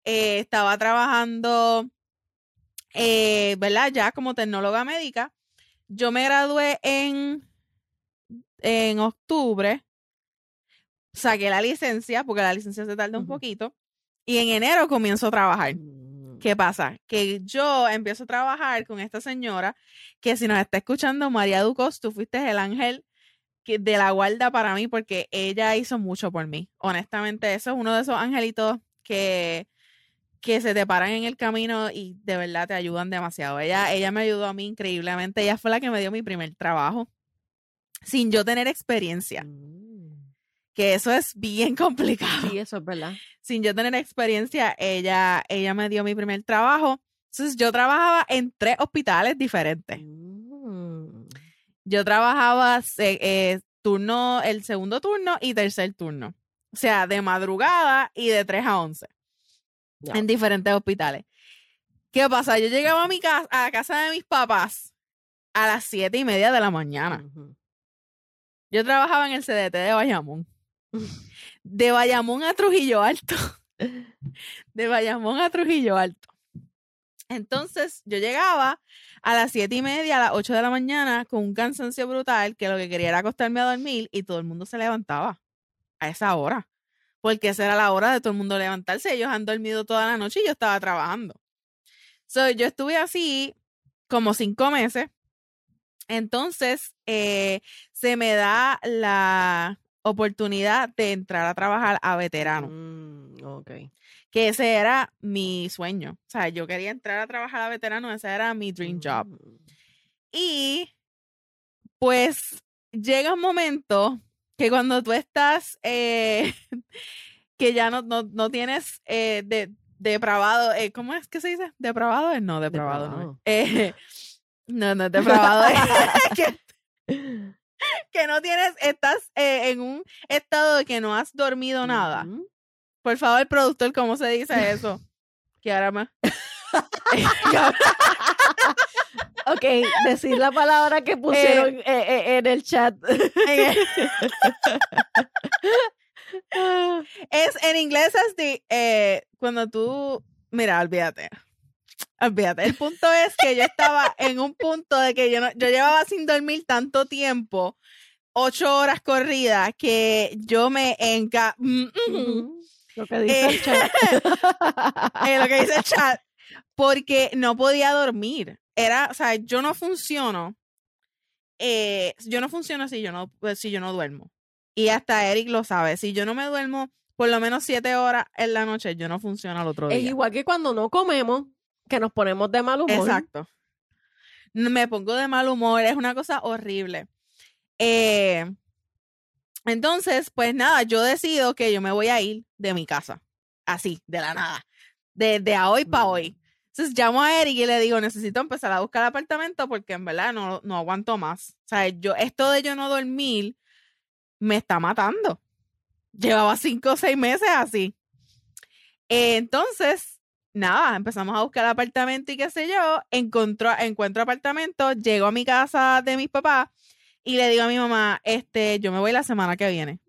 eh, 0.06 0.40
estaba 0.40 0.78
trabajando, 0.78 1.90
eh, 2.94 3.56
¿verdad? 3.58 3.90
Ya 3.94 4.12
como 4.12 4.34
tecnóloga 4.36 4.84
médica. 4.84 5.32
Yo 5.88 6.12
me 6.12 6.26
gradué 6.26 6.78
en, 6.82 7.48
en 8.64 9.00
octubre. 9.00 9.84
Saqué 11.14 11.50
la 11.52 11.62
licencia, 11.62 12.24
porque 12.24 12.42
la 12.42 12.54
licencia 12.54 12.86
se 12.86 12.96
tarda 12.96 13.20
un 13.20 13.28
poquito. 13.28 13.76
Y 14.26 14.38
en 14.40 14.48
enero 14.50 14.88
comienzo 14.88 15.28
a 15.28 15.32
trabajar. 15.32 15.76
Mm. 15.76 16.40
¿Qué 16.40 16.56
pasa? 16.56 16.98
Que 17.08 17.42
yo 17.44 17.88
empiezo 17.88 18.24
a 18.24 18.28
trabajar 18.28 18.86
con 18.88 19.00
esta 19.00 19.22
señora 19.22 19.76
que 20.20 20.36
si 20.36 20.48
nos 20.48 20.58
está 20.58 20.78
escuchando, 20.78 21.30
María 21.30 21.62
Ducos, 21.62 22.00
tú 22.00 22.12
fuiste 22.12 22.50
el 22.50 22.58
ángel 22.58 23.06
que- 23.64 23.80
de 23.80 23.98
la 23.98 24.12
guarda 24.12 24.50
para 24.52 24.74
mí 24.76 24.88
porque 24.88 25.28
ella 25.32 25.76
hizo 25.76 26.00
mucho 26.00 26.32
por 26.32 26.48
mí. 26.48 26.70
Honestamente, 26.80 27.54
eso 27.54 27.72
es 27.72 27.78
uno 27.78 27.94
de 27.94 28.02
esos 28.02 28.16
angelitos 28.16 28.78
que, 29.04 29.68
que 30.42 30.60
se 30.62 30.74
te 30.74 30.86
paran 30.88 31.12
en 31.12 31.24
el 31.26 31.38
camino 31.38 31.92
y 31.92 32.18
de 32.24 32.38
verdad 32.38 32.68
te 32.68 32.74
ayudan 32.74 33.10
demasiado. 33.10 33.60
Ella, 33.60 33.94
ella 33.94 34.12
me 34.12 34.22
ayudó 34.22 34.48
a 34.48 34.54
mí 34.54 34.66
increíblemente. 34.66 35.44
Ella 35.44 35.58
fue 35.58 35.70
la 35.72 35.80
que 35.80 35.92
me 35.92 36.00
dio 36.00 36.12
mi 36.12 36.24
primer 36.24 36.56
trabajo 36.56 37.08
sin 38.04 38.32
yo 38.32 38.44
tener 38.46 38.68
experiencia, 38.68 39.44
Mm. 39.44 40.34
que 40.74 40.94
eso 40.96 41.12
es 41.12 41.34
bien 41.36 41.76
complicado 41.76 42.50
Sí, 42.50 42.58
eso 42.58 42.78
es 42.78 42.86
verdad. 42.86 43.14
sin 43.42 43.64
yo 43.64 43.74
tener 43.76 43.94
experiencia, 43.96 44.76
ella, 44.78 45.44
ella 45.50 45.74
me 45.74 45.90
dio 45.90 46.04
mi 46.04 46.16
primer 46.16 46.44
trabajo. 46.44 47.00
Entonces 47.32 47.56
yo 47.56 47.72
trabajaba 47.72 48.26
en 48.30 48.54
tres 48.58 48.76
hospitales 48.80 49.38
diferentes. 49.38 50.00
Mm. 50.02 51.28
Yo 51.86 52.06
trabajaba 52.06 52.82
eh, 53.00 53.60
turno, 53.82 54.42
el 54.44 54.64
segundo 54.64 55.02
turno 55.02 55.38
y 55.42 55.54
tercer 55.54 55.94
turno. 55.94 56.34
O 56.72 56.78
sea, 56.78 57.06
de 57.08 57.22
madrugada 57.22 58.12
y 58.16 58.30
de 58.30 58.46
3 58.46 58.66
a 58.66 58.80
11 58.80 59.08
Ya. 60.00 60.14
en 60.14 60.26
diferentes 60.28 60.74
hospitales. 60.74 61.26
¿Qué 62.12 62.28
pasa? 62.30 62.58
Yo 62.60 62.68
llegaba 62.68 63.04
a 63.04 63.08
mi 63.08 63.20
casa, 63.20 63.48
a 63.52 63.64
la 63.66 63.72
casa 63.72 63.98
de 64.04 64.12
mis 64.12 64.24
papás 64.24 64.94
a 65.56 65.68
las 65.68 65.84
siete 65.84 66.18
y 66.18 66.26
media 66.26 66.52
de 66.52 66.60
la 66.60 66.72
mañana. 66.72 67.24
Yo 68.74 68.84
trabajaba 68.84 69.28
en 69.28 69.34
el 69.34 69.44
CDT 69.44 69.72
de 69.72 69.94
Bayamón. 69.94 70.48
De 71.64 71.92
Bayamón 71.92 72.42
a 72.42 72.56
Trujillo 72.56 73.04
Alto. 73.04 73.36
De 74.74 74.88
Bayamón 74.88 75.40
a 75.40 75.52
Trujillo 75.52 75.96
Alto. 75.96 76.28
Entonces, 77.30 78.02
yo 78.06 78.18
llegaba 78.18 78.82
a 79.22 79.36
las 79.36 79.52
siete 79.52 79.76
y 79.76 79.84
media, 79.84 80.18
a 80.18 80.22
las 80.22 80.32
8 80.34 80.54
de 80.56 80.62
la 80.64 80.72
mañana, 80.72 81.24
con 81.26 81.44
un 81.44 81.54
cansancio 81.54 82.08
brutal, 82.08 82.56
que 82.56 82.68
lo 82.68 82.78
que 82.78 82.90
quería 82.90 83.10
era 83.10 83.20
acostarme 83.20 83.60
a 83.60 83.66
dormir 83.66 84.10
y 84.12 84.24
todo 84.24 84.40
el 84.40 84.44
mundo 84.44 84.66
se 84.66 84.80
levantaba 84.80 85.40
a 86.00 86.10
esa 86.10 86.34
hora. 86.36 86.68
Porque 87.22 87.50
esa 87.50 87.66
era 87.66 87.76
la 87.76 87.92
hora 87.92 88.12
de 88.12 88.22
todo 88.22 88.32
el 88.32 88.38
mundo 88.38 88.58
levantarse. 88.58 89.14
Ellos 89.14 89.30
han 89.30 89.46
dormido 89.46 89.86
toda 89.86 90.08
la 90.08 90.18
noche 90.18 90.40
y 90.42 90.46
yo 90.48 90.52
estaba 90.54 90.80
trabajando. 90.80 91.40
So, 92.26 92.50
yo 92.50 92.66
estuve 92.66 92.98
así 92.98 93.54
como 94.08 94.34
cinco 94.34 94.72
meses. 94.72 95.12
Entonces, 96.08 96.94
eh, 97.06 97.62
se 98.04 98.18
me 98.18 98.34
da 98.34 98.82
la 98.84 99.80
oportunidad 100.02 100.90
de 100.90 101.14
entrar 101.14 101.46
a 101.46 101.54
trabajar 101.54 102.00
a 102.02 102.18
veterano, 102.18 102.68
Mm, 102.68 103.46
ok. 103.46 103.72
que 104.30 104.50
ese 104.50 104.74
era 104.74 105.14
mi 105.22 105.70
sueño. 105.70 106.18
O 106.20 106.30
sea, 106.30 106.50
yo 106.50 106.68
quería 106.68 106.92
entrar 106.92 107.20
a 107.20 107.28
trabajar 107.28 107.62
a 107.62 107.70
veterano, 107.70 108.12
ese 108.12 108.28
era 108.28 108.54
mi 108.54 108.74
dream 108.74 109.00
job. 109.02 109.28
Mm. 109.28 109.58
Y 110.34 110.94
pues 111.98 112.62
llega 112.92 113.36
un 113.36 113.40
momento 113.40 114.20
que 114.58 114.70
cuando 114.70 115.02
tú 115.02 115.14
estás, 115.14 115.80
eh, 115.82 116.54
que 117.58 117.72
ya 117.72 117.90
no, 117.90 118.02
no, 118.02 118.24
no 118.24 118.50
tienes 118.50 119.02
eh, 119.06 119.44
de, 119.46 119.72
depravado, 119.98 120.74
eh, 120.74 120.92
¿cómo 120.92 121.14
es 121.14 121.30
que 121.30 121.40
se 121.40 121.48
dice? 121.48 121.72
¿Depravado? 121.78 122.38
No, 122.42 122.60
depravado, 122.60 123.08
no. 123.08 123.40
no, 124.68 124.94
no 124.94 125.06
es 125.06 125.12
depravado. 125.14 125.64
que, 126.36 127.54
que 128.12 128.28
no 128.28 128.42
tienes, 128.42 128.74
estás 128.82 129.32
eh, 129.36 129.70
en 129.72 129.82
un 129.82 130.04
estado 130.28 130.78
de 130.78 130.86
que 130.86 131.02
no 131.02 131.16
has 131.16 131.34
dormido 131.34 131.88
nada. 131.88 132.26
Por 133.02 133.18
favor, 133.18 133.48
productor, 133.48 133.92
¿cómo 133.94 134.18
se 134.18 134.28
dice 134.28 134.54
eso? 134.72 135.00
Que 135.62 135.74
ahora 135.74 135.92
más. 135.92 136.10
Ok, 139.46 139.66
decir 140.06 140.38
la 140.38 140.52
palabra 140.52 141.02
que 141.02 141.18
pusieron 141.18 141.76
eh, 141.80 141.84
eh, 141.86 142.38
en 142.38 142.48
el 142.48 142.64
chat. 142.64 142.96
es 147.30 147.64
en 147.64 147.76
inglés 147.78 148.16
es 148.16 148.36
de 148.36 148.64
eh, 148.70 149.24
cuando 149.38 149.68
tú 149.68 150.24
mira 150.50 150.80
olvídate 150.80 151.30
olvídate 152.20 152.64
el 152.66 152.76
punto 152.76 153.12
es 153.12 153.36
que 153.38 153.56
yo 153.56 153.64
estaba 153.64 154.14
en 154.18 154.40
un 154.40 154.54
punto 154.54 155.00
de 155.00 155.14
que 155.14 155.32
yo 155.32 155.42
no, 155.42 155.52
yo 155.56 155.70
llevaba 155.70 156.04
sin 156.06 156.26
dormir 156.26 156.66
tanto 156.66 157.06
tiempo 157.06 157.78
ocho 158.34 158.78
horas 158.78 159.02
corridas 159.02 159.72
que 159.78 160.36
yo 160.38 160.70
me 160.70 160.96
enca 161.00 161.56
mm, 161.58 161.84
mm. 162.08 162.64
Lo 162.96 163.08
que 163.08 163.20
dice 163.22 163.40
Eh, 163.40 163.50
el 163.50 163.62
chat. 163.64 163.92
eh, 165.28 165.40
lo 165.40 165.48
que 165.48 165.62
dice 165.62 165.76
el 165.78 165.84
chat 165.84 166.22
porque 166.76 167.32
no 167.36 167.56
podía 167.56 167.92
dormir 167.92 168.60
era 168.76 169.08
o 169.12 169.14
sea 169.14 169.36
yo 169.36 169.62
no 169.62 169.74
funciono 169.74 170.56
eh, 171.60 172.14
yo 172.26 172.42
no 172.42 172.50
funciono 172.50 172.88
si 172.88 173.02
yo 173.02 173.12
no 173.12 173.32
pues, 173.40 173.60
si 173.60 173.72
yo 173.72 173.80
no 173.80 173.94
duermo 173.94 174.32
y 174.76 174.90
hasta 174.90 175.28
Eric 175.28 175.50
lo 175.50 175.64
sabe 175.64 175.98
si 175.98 176.14
yo 176.14 176.26
no 176.26 176.34
me 176.34 176.46
duermo 176.46 176.90
por 177.16 177.30
lo 177.30 177.40
menos 177.40 177.64
siete 177.64 177.96
horas 177.96 178.26
en 178.36 178.54
la 178.54 178.66
noche 178.66 178.96
yo 178.96 179.08
no 179.08 179.20
funciono 179.20 179.60
al 179.60 179.68
otro 179.68 179.88
día 179.88 179.98
Es 179.98 180.04
igual 180.04 180.32
que 180.32 180.44
cuando 180.44 180.74
no 180.74 180.90
comemos, 180.90 181.46
que 181.94 182.00
nos 182.00 182.12
ponemos 182.12 182.52
de 182.52 182.64
mal 182.64 182.82
humor. 182.82 183.08
Exacto. 183.08 183.48
Me 184.54 184.88
pongo 184.88 185.14
de 185.14 185.28
mal 185.28 185.48
humor, 185.48 185.82
es 185.82 185.96
una 185.96 186.16
cosa 186.16 186.40
horrible. 186.40 187.08
Eh, 187.80 188.52
entonces, 189.66 190.30
pues 190.30 190.54
nada, 190.54 190.84
yo 190.84 191.02
decido 191.02 191.56
que 191.56 191.72
yo 191.72 191.82
me 191.82 191.92
voy 191.92 192.08
a 192.08 192.20
ir 192.22 192.44
de 192.58 192.74
mi 192.74 192.86
casa, 192.86 193.22
así, 193.66 194.02
de 194.08 194.20
la 194.20 194.34
nada, 194.34 194.66
de, 195.14 195.40
de 195.40 195.56
a 195.56 195.70
hoy 195.70 195.86
para 195.86 196.06
Mm. 196.06 196.08
hoy. 196.08 196.38
Entonces 196.68 196.98
llamo 196.98 197.22
a 197.22 197.40
Eric 197.42 197.56
y 197.56 197.66
le 197.68 197.80
digo, 197.80 198.02
necesito 198.02 198.40
empezar 198.42 198.72
a 198.72 198.80
buscar 198.80 199.04
apartamento 199.04 199.68
porque 199.68 199.94
en 199.94 200.06
verdad 200.06 200.34
no, 200.34 200.60
no 200.64 200.76
aguanto 200.78 201.18
más. 201.20 201.52
O 201.66 201.68
sea, 201.68 201.88
yo, 201.88 202.16
esto 202.16 202.50
de 202.50 202.64
yo 202.64 202.76
no 202.76 202.90
dormir 202.90 203.56
me 204.40 204.58
está 204.58 204.80
matando. 204.80 205.40
Llevaba 206.12 206.58
cinco 206.58 206.94
o 206.94 206.98
seis 206.98 207.16
meses 207.16 207.48
así. 207.56 207.96
Eh, 209.08 209.38
entonces, 209.38 210.20
nada, 210.54 210.96
empezamos 210.96 211.38
a 211.38 211.44
buscar 211.44 211.66
apartamento 211.66 212.32
y 212.32 212.38
qué 212.38 212.50
sé 212.50 212.68
yo, 212.68 213.02
encontró, 213.12 213.72
encuentro 213.78 214.24
apartamento, 214.24 214.94
llego 214.94 215.26
a 215.26 215.32
mi 215.32 215.46
casa 215.46 216.02
de 216.04 216.18
mis 216.18 216.30
papás 216.30 216.70
y 217.24 217.38
le 217.38 217.50
digo 217.50 217.64
a 217.64 217.68
mi 217.68 217.78
mamá, 217.78 218.22
este, 218.24 218.80
yo 218.80 218.92
me 218.92 219.00
voy 219.00 219.12
la 219.12 219.24
semana 219.24 219.56
que 219.56 219.70
viene. 219.70 220.00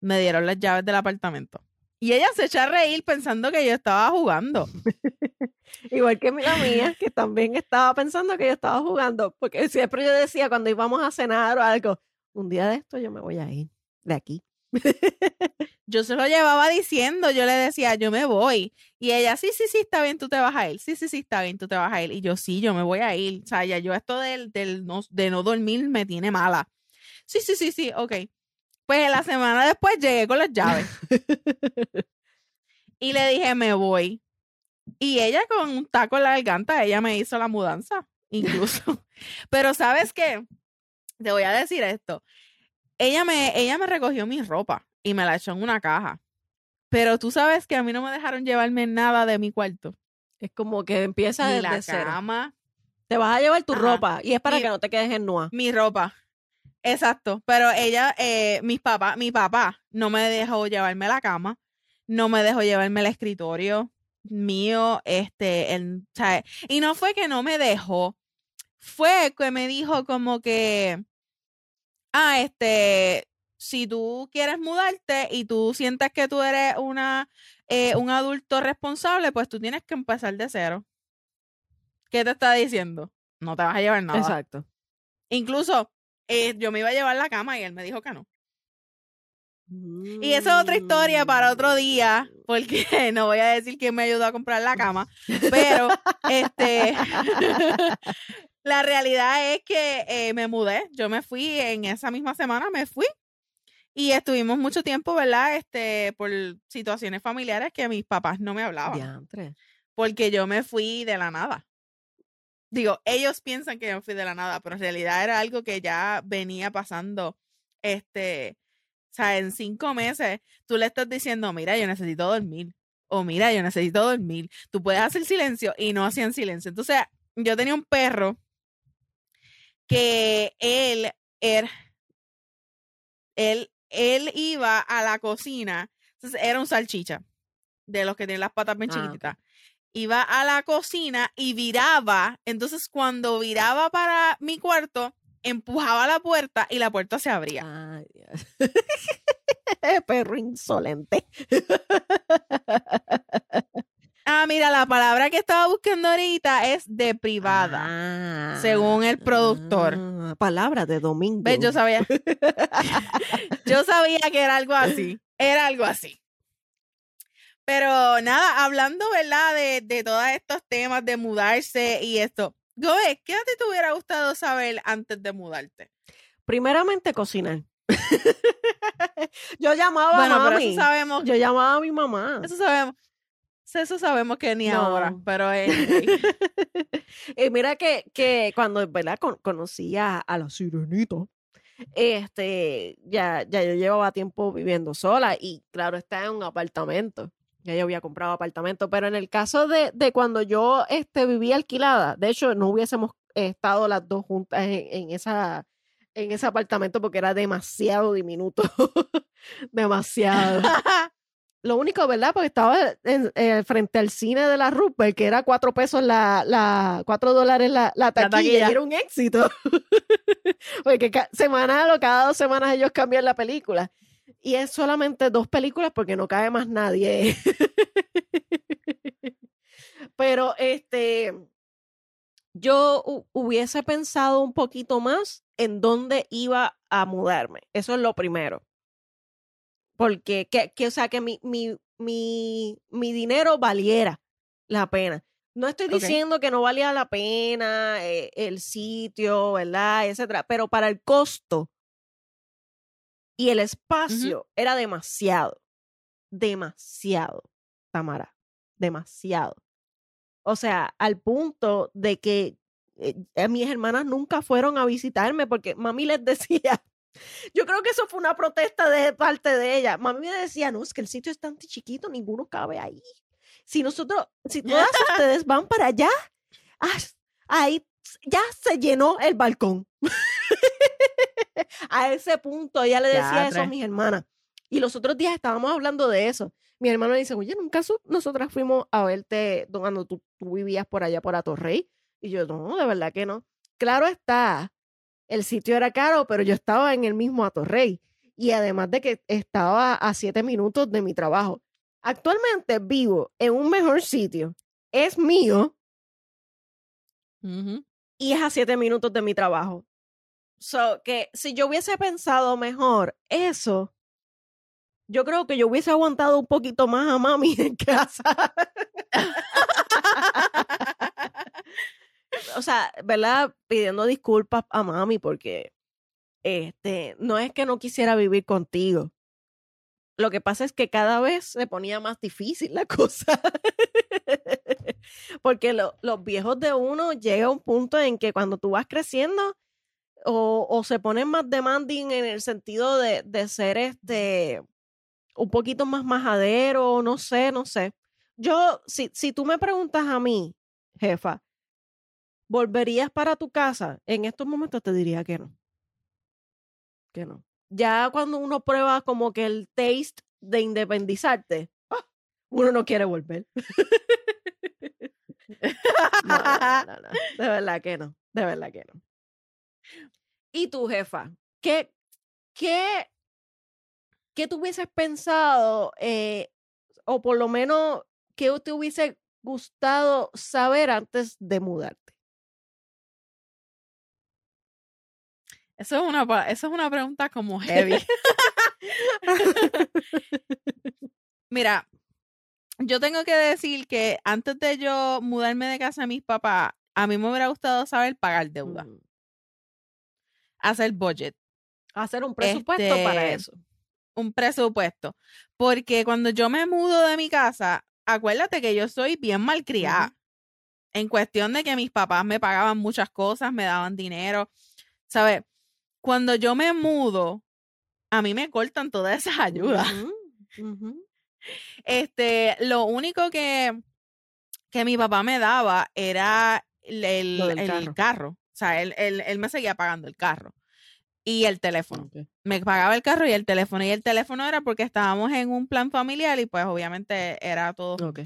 Me 0.00 0.18
dieron 0.18 0.46
las 0.46 0.58
llaves 0.58 0.84
del 0.84 0.94
apartamento. 0.94 1.60
Y 2.00 2.12
ella 2.14 2.26
se 2.34 2.46
echa 2.46 2.64
a 2.64 2.68
reír 2.68 3.04
pensando 3.04 3.52
que 3.52 3.64
yo 3.64 3.72
estaba 3.74 4.10
jugando. 4.10 4.68
Igual 5.90 6.18
que 6.18 6.32
la 6.32 6.56
mía, 6.56 6.96
que 6.98 7.10
también 7.10 7.54
estaba 7.54 7.94
pensando 7.94 8.36
que 8.36 8.46
yo 8.46 8.52
estaba 8.52 8.80
jugando, 8.80 9.36
porque 9.38 9.68
siempre 9.68 10.04
yo 10.04 10.12
decía 10.12 10.48
cuando 10.48 10.70
íbamos 10.70 11.02
a 11.02 11.10
cenar 11.10 11.58
o 11.58 11.62
algo, 11.62 12.00
un 12.32 12.48
día 12.48 12.68
de 12.68 12.76
esto 12.76 12.98
yo 12.98 13.10
me 13.10 13.20
voy 13.20 13.38
a 13.38 13.50
ir 13.50 13.68
de 14.02 14.14
aquí. 14.14 14.42
Yo 15.86 16.04
se 16.04 16.14
lo 16.16 16.26
llevaba 16.26 16.68
diciendo, 16.68 17.30
yo 17.30 17.44
le 17.44 17.52
decía, 17.52 17.94
yo 17.96 18.10
me 18.10 18.24
voy. 18.24 18.72
Y 18.98 19.12
ella, 19.12 19.36
sí, 19.36 19.50
sí, 19.54 19.64
sí, 19.70 19.78
está 19.78 20.02
bien, 20.02 20.16
tú 20.16 20.28
te 20.28 20.38
vas 20.38 20.54
a 20.56 20.70
ir. 20.70 20.80
Sí, 20.80 20.96
sí, 20.96 21.08
sí, 21.08 21.18
está 21.18 21.42
bien, 21.42 21.58
tú 21.58 21.68
te 21.68 21.76
vas 21.76 21.92
a 21.92 22.02
ir. 22.02 22.12
Y 22.12 22.20
yo, 22.22 22.36
sí, 22.36 22.60
yo 22.60 22.72
me 22.72 22.82
voy 22.82 23.00
a 23.00 23.14
ir. 23.14 23.42
O 23.44 23.46
sea, 23.46 23.64
ya 23.64 23.78
yo 23.78 23.92
esto 23.92 24.18
del, 24.18 24.50
del 24.52 24.86
no, 24.86 25.02
de 25.10 25.30
no 25.30 25.42
dormir 25.42 25.88
me 25.88 26.06
tiene 26.06 26.30
mala. 26.30 26.68
Sí, 27.26 27.40
sí, 27.40 27.56
sí, 27.56 27.72
sí, 27.72 27.92
ok. 27.94 28.12
Pues 28.86 29.10
la 29.10 29.22
semana 29.22 29.66
después 29.66 29.98
llegué 29.98 30.26
con 30.26 30.38
las 30.38 30.50
llaves. 30.52 30.86
y 32.98 33.12
le 33.12 33.28
dije, 33.30 33.54
me 33.54 33.74
voy. 33.74 34.22
Y 34.98 35.20
ella 35.20 35.42
con 35.48 35.70
un 35.70 35.86
taco 35.86 36.16
en 36.16 36.24
la 36.24 36.30
garganta, 36.30 36.84
ella 36.84 37.00
me 37.00 37.16
hizo 37.18 37.38
la 37.38 37.48
mudanza, 37.48 38.06
incluso. 38.30 38.82
Pero 39.50 39.74
¿sabes 39.74 40.12
qué? 40.12 40.44
Te 41.22 41.32
voy 41.32 41.44
a 41.44 41.52
decir 41.52 41.82
esto. 41.82 42.24
Ella 43.02 43.24
me, 43.24 43.58
ella 43.58 43.78
me 43.78 43.86
recogió 43.86 44.26
mi 44.26 44.42
ropa 44.42 44.86
y 45.02 45.12
me 45.14 45.24
la 45.24 45.34
echó 45.36 45.50
en 45.52 45.62
una 45.62 45.80
caja. 45.80 46.20
Pero 46.88 47.18
tú 47.18 47.30
sabes 47.32 47.66
que 47.66 47.74
a 47.74 47.82
mí 47.82 47.92
no 47.92 48.00
me 48.02 48.10
dejaron 48.12 48.44
llevarme 48.44 48.86
nada 48.86 49.26
de 49.26 49.38
mi 49.40 49.50
cuarto. 49.50 49.96
Es 50.38 50.50
como 50.52 50.84
que 50.84 51.02
empieza 51.02 51.46
Ni 51.46 51.54
desde 51.54 51.62
la 51.62 51.82
cero. 51.82 52.04
cama, 52.04 52.54
Te 53.08 53.16
vas 53.16 53.36
a 53.36 53.40
llevar 53.40 53.62
tu 53.64 53.72
Ajá. 53.72 53.82
ropa 53.82 54.20
y 54.22 54.32
es 54.34 54.40
para 54.40 54.56
Mi- 54.56 54.62
que 54.62 54.68
no 54.68 54.78
te 54.78 54.88
quedes 54.88 55.10
en 55.10 55.26
nua. 55.26 55.48
mi 55.52 55.72
ropa. 55.72 56.14
Exacto. 56.82 57.42
Pero 57.44 57.70
ella, 57.72 58.14
eh, 58.18 58.60
mis 58.62 58.80
papás, 58.80 59.16
mi 59.16 59.32
papá 59.32 59.80
no 59.90 60.08
me 60.10 60.20
dejó 60.28 60.66
llevarme 60.68 61.08
la 61.08 61.20
cama, 61.20 61.58
no 62.06 62.28
me 62.28 62.42
dejó 62.42 62.62
llevarme 62.62 63.00
el 63.00 63.06
escritorio 63.06 63.90
mío, 64.24 65.00
este, 65.04 65.74
el, 65.74 66.06
y 66.68 66.78
no 66.80 66.94
fue 66.94 67.14
que 67.14 67.26
no 67.26 67.42
me 67.42 67.58
dejó, 67.58 68.16
fue 68.78 69.34
que 69.36 69.50
me 69.50 69.66
dijo 69.66 70.04
como 70.04 70.40
que, 70.40 71.02
ah, 72.12 72.40
este, 72.40 73.28
si 73.56 73.86
tú 73.86 74.28
quieres 74.32 74.58
mudarte 74.58 75.28
y 75.30 75.44
tú 75.44 75.72
sientes 75.74 76.10
que 76.12 76.28
tú 76.28 76.42
eres 76.42 76.74
una, 76.78 77.28
eh, 77.68 77.94
un 77.96 78.10
adulto 78.10 78.60
responsable, 78.60 79.32
pues 79.32 79.48
tú 79.48 79.60
tienes 79.60 79.82
que 79.84 79.94
empezar 79.94 80.36
de 80.36 80.48
cero. 80.48 80.84
¿Qué 82.10 82.24
te 82.24 82.30
está 82.30 82.52
diciendo? 82.54 83.10
No 83.40 83.56
te 83.56 83.62
vas 83.62 83.76
a 83.76 83.80
llevar 83.80 84.02
nada. 84.02 84.18
Exacto. 84.18 84.66
Incluso 85.28 85.90
eh, 86.28 86.54
yo 86.58 86.70
me 86.72 86.80
iba 86.80 86.88
a 86.88 86.92
llevar 86.92 87.16
la 87.16 87.28
cama 87.28 87.58
y 87.58 87.62
él 87.62 87.72
me 87.72 87.84
dijo 87.84 88.02
que 88.02 88.12
no. 88.12 88.26
Y 90.20 90.34
esa 90.34 90.56
es 90.56 90.62
otra 90.62 90.76
historia 90.76 91.24
para 91.24 91.50
otro 91.50 91.74
día, 91.74 92.28
porque 92.46 92.84
no 93.14 93.26
voy 93.26 93.38
a 93.38 93.46
decir 93.46 93.78
quién 93.78 93.94
me 93.94 94.02
ayudó 94.02 94.26
a 94.26 94.32
comprar 94.32 94.60
la 94.60 94.76
cama, 94.76 95.08
pero 95.50 95.88
este 96.28 96.94
la 98.64 98.82
realidad 98.82 99.52
es 99.52 99.62
que 99.64 100.04
eh, 100.08 100.32
me 100.34 100.48
mudé, 100.48 100.88
yo 100.92 101.08
me 101.08 101.22
fui 101.22 101.58
en 101.58 101.84
esa 101.84 102.10
misma 102.10 102.34
semana, 102.34 102.70
me 102.70 102.86
fui 102.86 103.06
y 103.94 104.12
estuvimos 104.12 104.58
mucho 104.58 104.82
tiempo, 104.82 105.14
¿verdad? 105.14 105.56
Este, 105.56 106.14
por 106.16 106.30
situaciones 106.68 107.22
familiares 107.22 107.72
que 107.72 107.88
mis 107.88 108.04
papás 108.04 108.40
no 108.40 108.54
me 108.54 108.62
hablaban, 108.62 108.98
Diantre. 108.98 109.54
porque 109.94 110.30
yo 110.30 110.46
me 110.46 110.62
fui 110.62 111.04
de 111.04 111.18
la 111.18 111.30
nada. 111.30 111.66
Digo, 112.70 113.00
ellos 113.04 113.42
piensan 113.42 113.78
que 113.78 113.88
yo 113.88 113.96
me 113.96 114.00
fui 114.00 114.14
de 114.14 114.24
la 114.24 114.34
nada, 114.34 114.60
pero 114.60 114.76
en 114.76 114.80
realidad 114.80 115.22
era 115.22 115.40
algo 115.40 115.62
que 115.62 115.80
ya 115.82 116.22
venía 116.24 116.70
pasando, 116.70 117.36
este, 117.82 118.56
o 119.10 119.14
sea, 119.14 119.36
en 119.36 119.52
cinco 119.52 119.92
meses 119.92 120.40
tú 120.66 120.78
le 120.78 120.86
estás 120.86 121.06
diciendo, 121.06 121.52
mira, 121.52 121.76
yo 121.76 121.86
necesito 121.86 122.28
dormir. 122.28 122.74
O 123.08 123.24
mira, 123.24 123.52
yo 123.52 123.62
necesito 123.62 124.02
dormir. 124.02 124.48
Tú 124.70 124.82
puedes 124.82 125.02
hacer 125.02 125.26
silencio 125.26 125.74
y 125.76 125.92
no 125.92 126.06
hacían 126.06 126.32
silencio. 126.32 126.70
Entonces, 126.70 126.96
yo 127.36 127.54
tenía 127.58 127.74
un 127.74 127.84
perro 127.84 128.38
que 129.86 130.54
él, 130.58 131.10
er- 131.40 131.70
él, 133.36 133.70
él 133.90 134.30
iba 134.34 134.78
a 134.80 135.02
la 135.02 135.18
cocina 135.18 135.90
Entonces 136.14 136.40
era 136.42 136.60
un 136.60 136.66
salchicha, 136.66 137.22
de 137.86 138.04
los 138.04 138.16
que 138.16 138.26
tienen 138.26 138.40
las 138.40 138.52
patas 138.52 138.76
bien 138.78 138.90
Ah, 138.90 138.94
chiquititas. 138.94 139.36
Iba 139.94 140.22
a 140.22 140.44
la 140.44 140.62
cocina 140.62 141.30
y 141.36 141.52
viraba. 141.52 142.40
Entonces, 142.46 142.88
cuando 142.88 143.38
viraba 143.40 143.90
para 143.90 144.38
mi 144.40 144.56
cuarto, 144.58 145.14
empujaba 145.42 146.06
la 146.06 146.18
puerta 146.20 146.66
y 146.70 146.78
la 146.78 146.90
puerta 146.90 147.18
se 147.18 147.28
abría. 147.28 147.62
Ay, 147.98 148.06
Dios. 148.14 148.46
Perro 150.06 150.38
insolente. 150.38 151.26
Ah, 154.34 154.46
mira, 154.48 154.70
la 154.70 154.86
palabra 154.86 155.28
que 155.28 155.36
estaba 155.36 155.66
buscando 155.66 156.08
ahorita 156.08 156.66
es 156.72 156.84
deprivada. 156.86 158.58
según 158.62 159.04
el 159.04 159.18
productor. 159.18 159.94
Ah, 159.98 160.34
palabra 160.38 160.86
de 160.86 161.00
domingo. 161.00 161.42
¿Ves? 161.42 161.58
Yo 161.60 161.70
sabía. 161.70 162.00
Yo 163.66 163.84
sabía 163.84 164.20
que 164.30 164.40
era 164.40 164.56
algo 164.56 164.72
así. 164.72 165.20
Era 165.36 165.66
algo 165.66 165.84
así. 165.84 166.22
Pero 167.66 168.22
nada, 168.22 168.64
hablando, 168.64 169.04
¿verdad? 169.10 169.54
De, 169.54 169.82
de 169.82 170.02
todos 170.02 170.24
estos 170.28 170.62
temas 170.66 171.04
de 171.04 171.18
mudarse 171.18 172.00
y 172.02 172.16
esto. 172.18 172.56
Gobe, 172.74 173.20
¿qué 173.24 173.34
a 173.34 173.38
ti 173.44 173.52
te 173.58 173.64
hubiera 173.68 173.92
gustado 173.92 174.34
saber 174.34 174.80
antes 174.84 175.22
de 175.22 175.32
mudarte? 175.32 175.90
Primeramente 176.46 177.12
cocinar. 177.12 177.60
Yo 179.58 179.74
llamaba 179.74 180.16
bueno, 180.16 180.36
a 180.36 180.38
pero 180.38 180.50
mami. 180.52 180.72
eso 180.72 180.80
sabemos. 180.80 181.24
Yo 181.24 181.34
llamaba 181.34 181.74
a 181.74 181.80
mi 181.80 181.92
mamá. 181.92 182.40
Eso 182.42 182.56
sabemos. 182.56 182.94
Eso 183.74 183.98
sabemos 183.98 184.36
que 184.38 184.54
ni 184.54 184.68
No. 184.68 184.80
ahora. 184.82 185.14
Pero 185.24 185.46
anyway. 185.48 186.06
y 187.36 187.50
mira 187.50 187.76
que, 187.76 188.04
que 188.12 188.52
cuando 188.54 188.86
¿verdad? 188.88 189.18
Con- 189.18 189.36
conocí 189.42 189.96
a, 189.96 190.18
a 190.18 190.38
la 190.38 190.48
sirenita, 190.50 191.16
este, 191.94 192.98
ya, 193.04 193.44
ya 193.48 193.62
yo 193.62 193.74
llevaba 193.74 194.12
tiempo 194.12 194.52
viviendo 194.52 194.94
sola 194.94 195.36
y 195.38 195.62
claro, 195.70 195.96
está 195.96 196.24
en 196.24 196.32
un 196.32 196.42
apartamento. 196.42 197.30
Ya 197.64 197.76
yo 197.76 197.84
había 197.84 198.00
comprado 198.00 198.32
apartamento, 198.32 198.90
pero 198.90 199.06
en 199.06 199.14
el 199.14 199.28
caso 199.28 199.68
de, 199.68 199.92
de 199.94 200.10
cuando 200.12 200.42
yo 200.42 200.84
este, 200.88 201.26
vivía 201.26 201.54
alquilada, 201.54 202.16
de 202.16 202.28
hecho 202.30 202.54
no 202.56 202.68
hubiésemos 202.68 203.12
estado 203.34 203.86
las 203.86 204.06
dos 204.08 204.24
juntas 204.26 204.64
en, 204.64 204.86
en 204.90 205.10
esa, 205.12 205.64
en 206.14 206.32
ese 206.32 206.44
apartamento 206.46 207.00
porque 207.00 207.18
era 207.18 207.34
demasiado 207.34 208.12
diminuto, 208.14 208.64
demasiado. 209.72 210.60
Lo 211.64 211.76
único, 211.76 212.06
¿verdad? 212.08 212.32
Porque 212.32 212.46
estaba 212.48 212.76
en- 213.04 213.30
eh, 213.36 213.62
frente 213.64 213.98
al 214.00 214.10
cine 214.10 214.46
de 214.48 214.56
la 214.56 214.70
Rupert, 214.70 215.16
que 215.16 215.26
era 215.26 215.44
cuatro 215.44 215.72
pesos 215.72 216.02
la, 216.02 216.42
la 216.46 217.02
cuatro 217.06 217.32
dólares 217.34 217.70
la, 217.70 217.92
la 217.94 218.10
taquilla, 218.10 218.40
y 218.42 218.46
taquilla. 218.46 218.68
era 218.70 218.82
un 218.82 218.92
éxito. 218.92 219.48
porque 220.84 221.10
semanal 221.32 221.90
o 221.92 222.00
cada 222.00 222.26
dos 222.26 222.36
semanas 222.36 222.74
ellos 222.74 222.90
cambian 222.92 223.24
la 223.24 223.34
película. 223.34 223.92
Y 224.40 224.56
es 224.56 224.72
solamente 224.72 225.30
dos 225.30 225.46
películas 225.46 225.92
porque 225.94 226.16
no 226.16 226.26
cae 226.26 226.50
más 226.50 226.66
nadie. 226.66 227.36
Pero 230.16 230.54
este, 230.58 231.32
yo 232.54 233.02
hu- 233.04 233.26
hubiese 233.32 233.82
pensado 233.82 234.40
un 234.40 234.52
poquito 234.52 235.00
más 235.00 235.44
en 235.56 235.80
dónde 235.80 236.26
iba 236.30 236.76
a 236.90 237.06
mudarme. 237.06 237.60
Eso 237.72 237.94
es 237.94 238.00
lo 238.00 238.14
primero. 238.14 238.62
Porque, 240.02 240.48
que, 240.48 240.72
que, 240.74 240.86
o 240.86 240.90
sea, 240.90 241.08
que 241.08 241.20
mi, 241.20 241.38
mi, 241.42 241.76
mi, 241.98 242.78
mi 242.90 243.12
dinero 243.12 243.58
valiera 243.58 244.20
la 244.68 244.88
pena. 244.88 245.24
No 245.54 245.68
estoy 245.68 245.88
diciendo 245.88 246.40
que 246.40 246.50
no 246.50 246.62
valía 246.62 246.92
la 246.92 247.08
pena 247.08 248.04
eh, 248.04 248.30
el 248.34 248.60
sitio, 248.60 249.52
¿verdad? 249.52 250.08
Etcétera. 250.08 250.44
Pero 250.44 250.68
para 250.68 250.88
el 250.88 251.02
costo 251.02 251.70
y 253.36 253.50
el 253.50 253.58
espacio 253.58 254.48
era 254.56 254.74
demasiado. 254.76 255.60
Demasiado, 256.30 257.50
Tamara. 257.92 258.34
Demasiado. 258.76 259.56
O 260.44 260.56
sea, 260.56 260.94
al 260.98 261.18
punto 261.20 261.90
de 261.92 262.18
que 262.18 262.56
eh, 262.96 263.48
mis 263.48 263.68
hermanas 263.68 264.04
nunca 264.04 264.42
fueron 264.42 264.78
a 264.78 264.84
visitarme 264.86 265.46
porque 265.46 265.74
mami 265.74 266.06
les 266.06 266.24
decía, 266.24 266.82
yo 267.54 267.66
creo 267.66 267.82
que 267.82 267.90
eso 267.90 268.06
fue 268.08 268.18
una 268.18 268.36
protesta 268.36 268.88
de 268.88 269.12
parte 269.12 269.56
de 269.56 269.76
ella. 269.76 269.98
Mami 269.98 270.28
me 270.28 270.36
decía, 270.36 270.70
no, 270.70 270.82
es 270.82 270.94
que 270.94 271.00
el 271.00 271.08
sitio 271.08 271.32
es 271.32 271.38
tan 271.38 271.56
chiquito, 271.56 272.08
ninguno 272.08 272.46
cabe 272.46 272.78
ahí. 272.78 273.02
Si 273.64 273.82
nosotros, 273.82 274.26
si 274.48 274.62
todas 274.62 274.88
ustedes 275.10 275.44
van 275.44 275.66
para 275.68 275.86
allá, 275.86 276.10
ah, 276.80 276.98
ahí 277.48 277.86
ya 278.26 278.40
se 278.60 278.78
llenó 278.78 279.18
el 279.20 279.34
balcón. 279.34 279.86
a 281.90 282.12
ese 282.12 282.38
punto 282.38 282.82
ella 282.82 283.00
le 283.00 283.08
decía 283.08 283.48
eso 283.48 283.60
a 283.60 283.66
mis 283.66 283.84
hermanas. 283.84 284.24
Y 284.68 284.80
los 284.80 284.96
otros 284.96 285.16
días 285.16 285.34
estábamos 285.34 285.70
hablando 285.70 286.08
de 286.08 286.28
eso. 286.28 286.52
Mi 286.78 286.88
hermano 286.88 287.14
dice, 287.14 287.34
oye, 287.34 287.54
nunca 287.54 287.80
nosotras 288.04 288.52
fuimos 288.52 288.86
a 288.90 289.04
verte 289.04 289.68
cuando 289.70 290.04
tú, 290.04 290.20
tú 290.38 290.54
vivías 290.54 290.86
por 290.86 291.04
allá 291.04 291.20
por 291.20 291.36
Atorrey. 291.36 291.88
Y 292.20 292.30
yo, 292.30 292.46
no, 292.46 292.76
de 292.76 292.86
verdad 292.86 293.12
que 293.12 293.26
no. 293.26 293.44
Claro 293.78 294.06
está, 294.06 294.72
el 295.32 295.44
sitio 295.44 295.76
era 295.76 295.90
caro, 295.90 296.26
pero 296.26 296.42
yo 296.42 296.52
estaba 296.52 296.92
en 296.92 297.04
el 297.04 297.14
mismo 297.14 297.44
Atorrey. 297.44 298.00
Y 298.36 298.50
además 298.50 298.90
de 298.90 299.00
que 299.00 299.22
estaba 299.28 299.94
a 299.94 300.12
siete 300.12 300.42
minutos 300.42 300.90
de 300.90 301.00
mi 301.00 301.14
trabajo. 301.14 301.62
Actualmente 302.02 302.78
vivo 302.78 303.32
en 303.38 303.54
un 303.54 303.70
mejor 303.70 304.02
sitio. 304.02 304.54
Es 304.90 305.16
mío 305.16 305.74
y 308.18 308.32
es 308.32 308.42
a 308.42 308.50
siete 308.50 308.76
minutos 308.76 309.12
de 309.12 309.22
mi 309.22 309.34
trabajo. 309.34 309.86
So, 310.58 311.00
que 311.02 311.30
si 311.32 311.54
yo 311.54 311.66
hubiese 311.66 311.96
pensado 311.96 312.56
mejor 312.56 313.16
eso, 313.28 313.92
yo 315.08 315.24
creo 315.24 315.46
que 315.46 315.56
yo 315.56 315.66
hubiese 315.66 315.90
aguantado 315.90 316.38
un 316.38 316.46
poquito 316.46 316.86
más 316.86 317.08
a 317.08 317.18
mami 317.18 317.54
en 317.58 317.74
casa. 317.74 318.22
o 322.56 322.61
¿verdad? 323.04 323.54
Pidiendo 323.68 324.04
disculpas 324.06 324.64
a 324.70 324.82
mami 324.82 325.18
porque 325.18 325.72
este, 326.44 327.16
no 327.20 327.38
es 327.38 327.52
que 327.52 327.66
no 327.66 327.78
quisiera 327.78 328.16
vivir 328.16 328.44
contigo. 328.44 329.12
Lo 330.18 330.30
que 330.30 330.40
pasa 330.40 330.64
es 330.64 330.72
que 330.72 330.90
cada 330.90 331.20
vez 331.20 331.44
se 331.46 331.66
ponía 331.66 331.98
más 332.00 332.20
difícil 332.20 332.74
la 332.74 332.84
cosa. 332.86 333.40
porque 335.42 335.72
lo- 335.72 335.94
los 336.02 336.22
viejos 336.24 336.58
de 336.60 336.72
uno 336.74 337.12
llega 337.12 337.46
a 337.46 337.50
un 337.50 337.60
punto 337.60 337.98
en 338.00 338.18
que 338.18 338.32
cuando 338.32 338.58
tú 338.58 338.70
vas 338.70 338.86
creciendo 338.88 339.42
o, 340.24 340.66
o 340.70 340.84
se 340.84 340.98
ponen 341.00 341.28
más 341.28 341.48
demanding 341.48 342.12
en 342.12 342.24
el 342.26 342.42
sentido 342.42 342.98
de, 342.98 343.22
de 343.24 343.48
ser 343.48 343.78
este 343.78 344.62
un 345.36 345.50
poquito 345.50 345.86
más 345.86 346.04
majadero, 346.04 347.02
no 347.02 347.18
sé, 347.18 347.52
no 347.52 347.66
sé. 347.66 347.92
Yo, 348.36 348.82
si, 348.86 349.10
si 349.14 349.32
tú 349.32 349.44
me 349.46 349.58
preguntas 349.58 350.06
a 350.08 350.20
mí, 350.20 350.54
jefa, 351.00 351.42
¿volverías 352.52 353.10
para 353.10 353.34
tu 353.34 353.50
casa? 353.50 353.98
En 354.06 354.26
estos 354.26 354.46
momentos 354.46 354.82
te 354.82 354.92
diría 354.92 355.24
que 355.24 355.38
no. 355.38 355.56
Que 357.14 357.24
no. 357.24 357.42
Ya 357.70 358.10
cuando 358.12 358.36
uno 358.36 358.60
prueba 358.60 359.00
como 359.00 359.32
que 359.32 359.46
el 359.46 359.68
taste 359.74 360.22
de 360.42 360.60
independizarte, 360.60 361.70
¡ah! 361.88 362.06
uno 362.50 362.70
no 362.70 362.84
quiere 362.84 363.06
volver. 363.06 363.46
No, 366.24 366.84
no. 366.84 367.08
De 367.38 367.48
verdad 367.48 367.80
que 367.80 367.96
no. 367.96 368.14
De 368.34 368.44
verdad 368.44 368.70
que 368.70 368.84
no. 368.92 369.00
¿Y 370.52 370.68
tu 370.68 370.86
jefa? 370.86 371.32
¿Qué, 371.62 371.90
qué, 372.52 373.10
qué 374.34 374.46
tú 374.46 374.58
hubieses 374.58 374.86
pensado, 374.94 375.92
eh, 375.98 376.50
o 377.06 377.22
por 377.22 377.38
lo 377.38 377.48
menos, 377.48 378.02
qué 378.36 378.50
te 378.60 378.72
hubiese 378.72 379.18
gustado 379.42 380.30
saber 380.34 380.90
antes 380.90 381.36
de 381.38 381.60
mudarte? 381.60 382.01
Eso 385.82 385.96
es 385.96 386.02
una, 386.02 386.22
eso 386.48 386.66
es 386.68 386.72
una 386.72 386.88
pregunta 386.88 387.28
como 387.28 387.58
heavy. 387.60 387.96
Mira, 391.50 391.88
yo 392.78 393.00
tengo 393.00 393.24
que 393.24 393.34
decir 393.34 393.86
que 393.88 394.18
antes 394.24 394.58
de 394.60 394.78
yo 394.78 395.18
mudarme 395.22 395.66
de 395.66 395.78
casa 395.80 396.04
a 396.04 396.06
mis 396.06 396.22
papás, 396.22 396.70
a 396.94 397.06
mí 397.08 397.18
me 397.18 397.28
hubiera 397.28 397.48
gustado 397.48 397.84
saber 397.86 398.16
pagar 398.16 398.50
deuda, 398.50 398.84
Mm. 398.84 398.98
hacer 400.60 400.92
budget, 400.92 401.34
Hacer 401.94 402.22
un 402.24 402.34
presupuesto 402.34 402.94
para 403.04 403.24
Este, 403.26 403.34
eso. 403.34 403.52
un 404.14 404.32
presupuesto. 404.32 405.14
Porque 405.56 406.04
cuando 406.04 406.30
yo 406.30 406.48
me 406.48 406.64
mudo 406.64 407.06
de 407.06 407.16
mi 407.18 407.28
casa, 407.28 407.84
acuérdate 408.06 408.62
que 408.62 408.74
yo 408.74 408.86
soy 408.88 409.16
bien 409.16 409.40
malcriada. 409.42 410.16
En 410.94 411.08
cuestión 411.08 411.52
de 411.52 411.64
que 411.64 411.74
mis 411.76 411.90
papás 411.90 412.24
me 412.24 412.38
pagaban 412.40 412.78
muchas 412.78 413.10
cosas, 413.10 413.52
me 413.52 413.64
daban 413.64 413.96
dinero. 413.96 414.48
¿Sabes? 415.08 415.42
Cuando 416.02 416.34
yo 416.34 416.54
me 416.54 416.72
mudo, 416.74 417.42
a 418.10 418.20
mí 418.20 418.34
me 418.34 418.50
cortan 418.50 418.90
todas 418.90 419.16
esas 419.16 419.38
ayudas. 419.40 419.88
Este, 421.84 422.56
lo 422.60 422.84
único 422.84 423.30
que, 423.30 423.80
que 424.70 424.84
mi 424.84 424.96
papá 424.96 425.22
me 425.22 425.38
daba 425.40 425.90
era 425.94 426.64
el, 426.82 427.02
el- 427.04 427.66
carro. 427.66 427.94
carro. 427.94 428.28
O 428.30 428.36
sea, 428.54 428.80
él, 428.82 428.94
él- 428.96 429.22
él 429.26 429.38
me 429.38 429.48
seguía 429.48 429.74
pagando 429.74 430.06
el 430.08 430.14
carro. 430.16 430.52
y 431.24 431.44
el 431.46 431.58
teléfono. 431.60 432.10
Me 432.44 432.60
pagaba 432.60 432.94
el 432.96 433.02
carro 433.02 433.26
y 433.26 433.32
el 433.32 433.44
teléfono. 433.46 433.82
Y 433.84 433.90
el 433.90 434.02
teléfono 434.02 434.46
era 434.46 434.60
porque 434.60 434.82
estábamos 434.82 435.32
en 435.32 435.50
un 435.50 435.66
plan 435.68 435.90
familiar 435.90 436.38
y 436.40 436.46
pues 436.46 436.64
obviamente 436.66 437.38
era 437.44 437.72
todo. 437.72 437.96
Ok. 438.08 438.20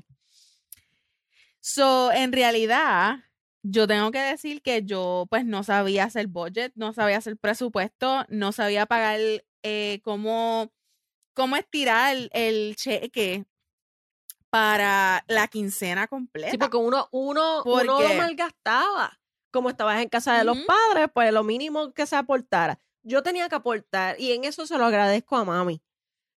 So, 1.61 2.11
en 2.13 2.33
realidad, 2.33 3.17
yo 3.69 3.87
tengo 3.87 4.11
que 4.11 4.21
decir 4.21 4.63
que 4.63 4.85
yo 4.85 5.27
pues 5.29 5.45
no 5.45 5.63
sabía 5.65 6.05
hacer 6.05 6.29
budget, 6.29 6.73
no 6.77 6.93
sabía 6.93 7.19
hacer 7.19 7.37
presupuesto, 7.37 8.25
no 8.29 8.53
sabía 8.53 8.87
pagar 8.87 9.19
eh, 9.63 10.01
cómo, 10.05 10.71
cómo 11.35 11.57
estirar 11.57 12.15
el, 12.17 12.31
el 12.33 12.77
cheque 12.77 13.45
para 14.51 15.25
la 15.29 15.49
quincena 15.49 16.07
completa. 16.07 16.51
Sí, 16.51 16.59
porque 16.59 16.77
uno, 16.77 17.09
uno, 17.11 17.63
¿Por 17.65 17.83
uno 17.83 18.01
lo 18.01 18.15
malgastaba. 18.15 19.19
Como 19.51 19.71
estabas 19.71 20.03
en 20.03 20.09
casa 20.09 20.37
de 20.37 20.45
los 20.45 20.59
padres, 20.59 21.09
pues 21.13 21.33
lo 21.33 21.43
mínimo 21.43 21.93
que 21.93 22.07
se 22.07 22.15
aportara. 22.17 22.79
Yo 23.03 23.23
tenía 23.23 23.49
que 23.49 23.55
aportar 23.55 24.21
y 24.21 24.33
en 24.33 24.45
eso 24.45 24.67
se 24.67 24.77
lo 24.77 24.85
agradezco 24.85 25.37
a 25.37 25.45
mami. 25.45 25.83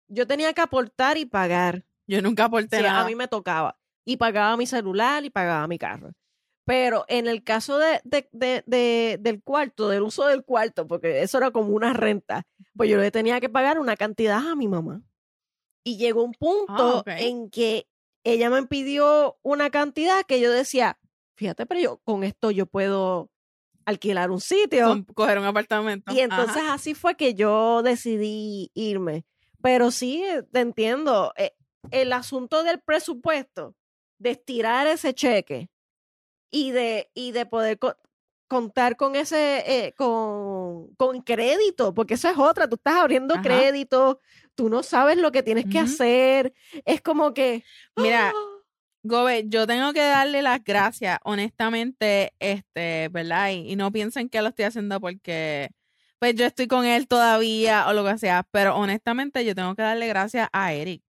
Yo 0.07 0.25
tenía 0.25 0.53
que 0.53 0.61
aportar 0.61 1.17
y 1.17 1.25
pagar. 1.25 1.85
Yo 2.07 2.21
nunca 2.21 2.45
aporté 2.45 2.77
Sí, 2.77 2.83
nada. 2.83 3.01
a 3.01 3.05
mí 3.05 3.15
me 3.15 3.27
tocaba. 3.27 3.77
Y 4.05 4.17
pagaba 4.17 4.55
mi 4.57 4.65
celular 4.65 5.23
y 5.25 5.29
pagaba 5.29 5.67
mi 5.67 5.77
carro. 5.77 6.11
Pero 6.69 7.03
en 7.07 7.27
el 7.27 7.43
caso 7.43 7.79
de, 7.79 7.99
de- 8.03 8.29
de- 8.31 8.63
de- 8.67 9.17
del 9.19 9.41
cuarto, 9.41 9.89
del 9.89 10.03
uso 10.03 10.27
del 10.27 10.43
cuarto, 10.43 10.85
porque 10.85 11.23
eso 11.23 11.39
era 11.39 11.49
como 11.49 11.69
una 11.73 11.93
renta, 11.93 12.43
pues 12.75 12.91
yo 12.91 12.97
le 12.99 13.09
tenía 13.09 13.39
que 13.39 13.49
pagar 13.49 13.79
una 13.79 13.95
cantidad 13.97 14.37
a 14.47 14.55
mi 14.55 14.67
mamá. 14.67 15.01
Y 15.83 15.97
llegó 15.97 16.23
un 16.23 16.33
punto 16.33 16.99
ok. 16.99 17.07
en 17.17 17.49
que 17.49 17.87
ella 18.23 18.51
me 18.51 18.67
pidió 18.67 19.39
una 19.41 19.71
cantidad 19.71 20.23
que 20.27 20.39
yo 20.39 20.51
decía, 20.51 20.99
fíjate, 21.37 21.65
pero 21.65 21.79
yo 21.81 21.97
con 22.03 22.23
esto 22.23 22.51
yo 22.51 22.67
puedo 22.67 23.31
alquilar 23.85 24.29
un 24.29 24.39
sitio. 24.39 24.85
Con- 24.89 25.05
coger 25.05 25.39
un 25.39 25.45
apartamento. 25.45 26.13
Y 26.13 26.19
entonces 26.19 26.57
Ajá. 26.57 26.75
así 26.75 26.93
fue 26.93 27.15
que 27.15 27.33
yo 27.33 27.81
decidí 27.81 28.69
irme. 28.75 29.25
Pero 29.63 29.89
sí, 29.89 30.23
eh, 30.23 30.43
te 30.43 30.59
entiendo. 30.59 31.33
eh, 31.35 31.53
El 31.89 32.13
asunto 32.13 32.61
del 32.63 32.79
presupuesto, 32.79 33.73
de 34.19 34.29
estirar 34.31 34.85
ese 34.85 35.15
cheque 35.15 35.71
y 36.51 36.71
de, 36.71 37.09
y 37.13 37.31
de 37.31 37.45
poder 37.45 37.77
co- 37.79 37.95
contar 38.47 38.97
con 38.97 39.15
ese, 39.15 39.63
eh, 39.67 39.93
con, 39.93 40.93
con 40.95 41.21
crédito, 41.21 41.93
porque 41.93 42.15
eso 42.15 42.29
es 42.29 42.37
otra, 42.37 42.67
tú 42.67 42.75
estás 42.75 42.95
abriendo 42.95 43.35
Ajá. 43.35 43.43
crédito, 43.43 44.19
tú 44.55 44.69
no 44.69 44.81
sabes 44.83 45.17
lo 45.17 45.31
que 45.31 45.43
tienes 45.43 45.65
que 45.65 45.79
hacer, 45.79 46.53
es 46.85 47.01
como 47.01 47.33
que... 47.33 47.63
Mira, 47.95 48.29
¡ah! 48.29 48.33
Gobe, 49.03 49.45
yo 49.47 49.65
tengo 49.65 49.93
que 49.93 50.01
darle 50.01 50.41
las 50.41 50.61
gracias, 50.63 51.19
honestamente, 51.23 52.33
este, 52.39 53.07
¿verdad? 53.09 53.51
Y, 53.51 53.71
y 53.71 53.75
no 53.77 53.91
piensen 53.91 54.27
que 54.29 54.41
lo 54.41 54.49
estoy 54.49 54.65
haciendo 54.65 54.99
porque, 54.99 55.69
pues 56.19 56.35
yo 56.35 56.45
estoy 56.45 56.67
con 56.67 56.85
él 56.85 57.07
todavía 57.07 57.87
o 57.87 57.93
lo 57.93 58.03
que 58.03 58.17
sea, 58.17 58.45
pero 58.51 58.75
honestamente 58.75 59.45
yo 59.45 59.55
tengo 59.55 59.75
que 59.75 59.83
darle 59.83 60.07
gracias 60.07 60.49
a 60.51 60.73
Eric. 60.73 61.01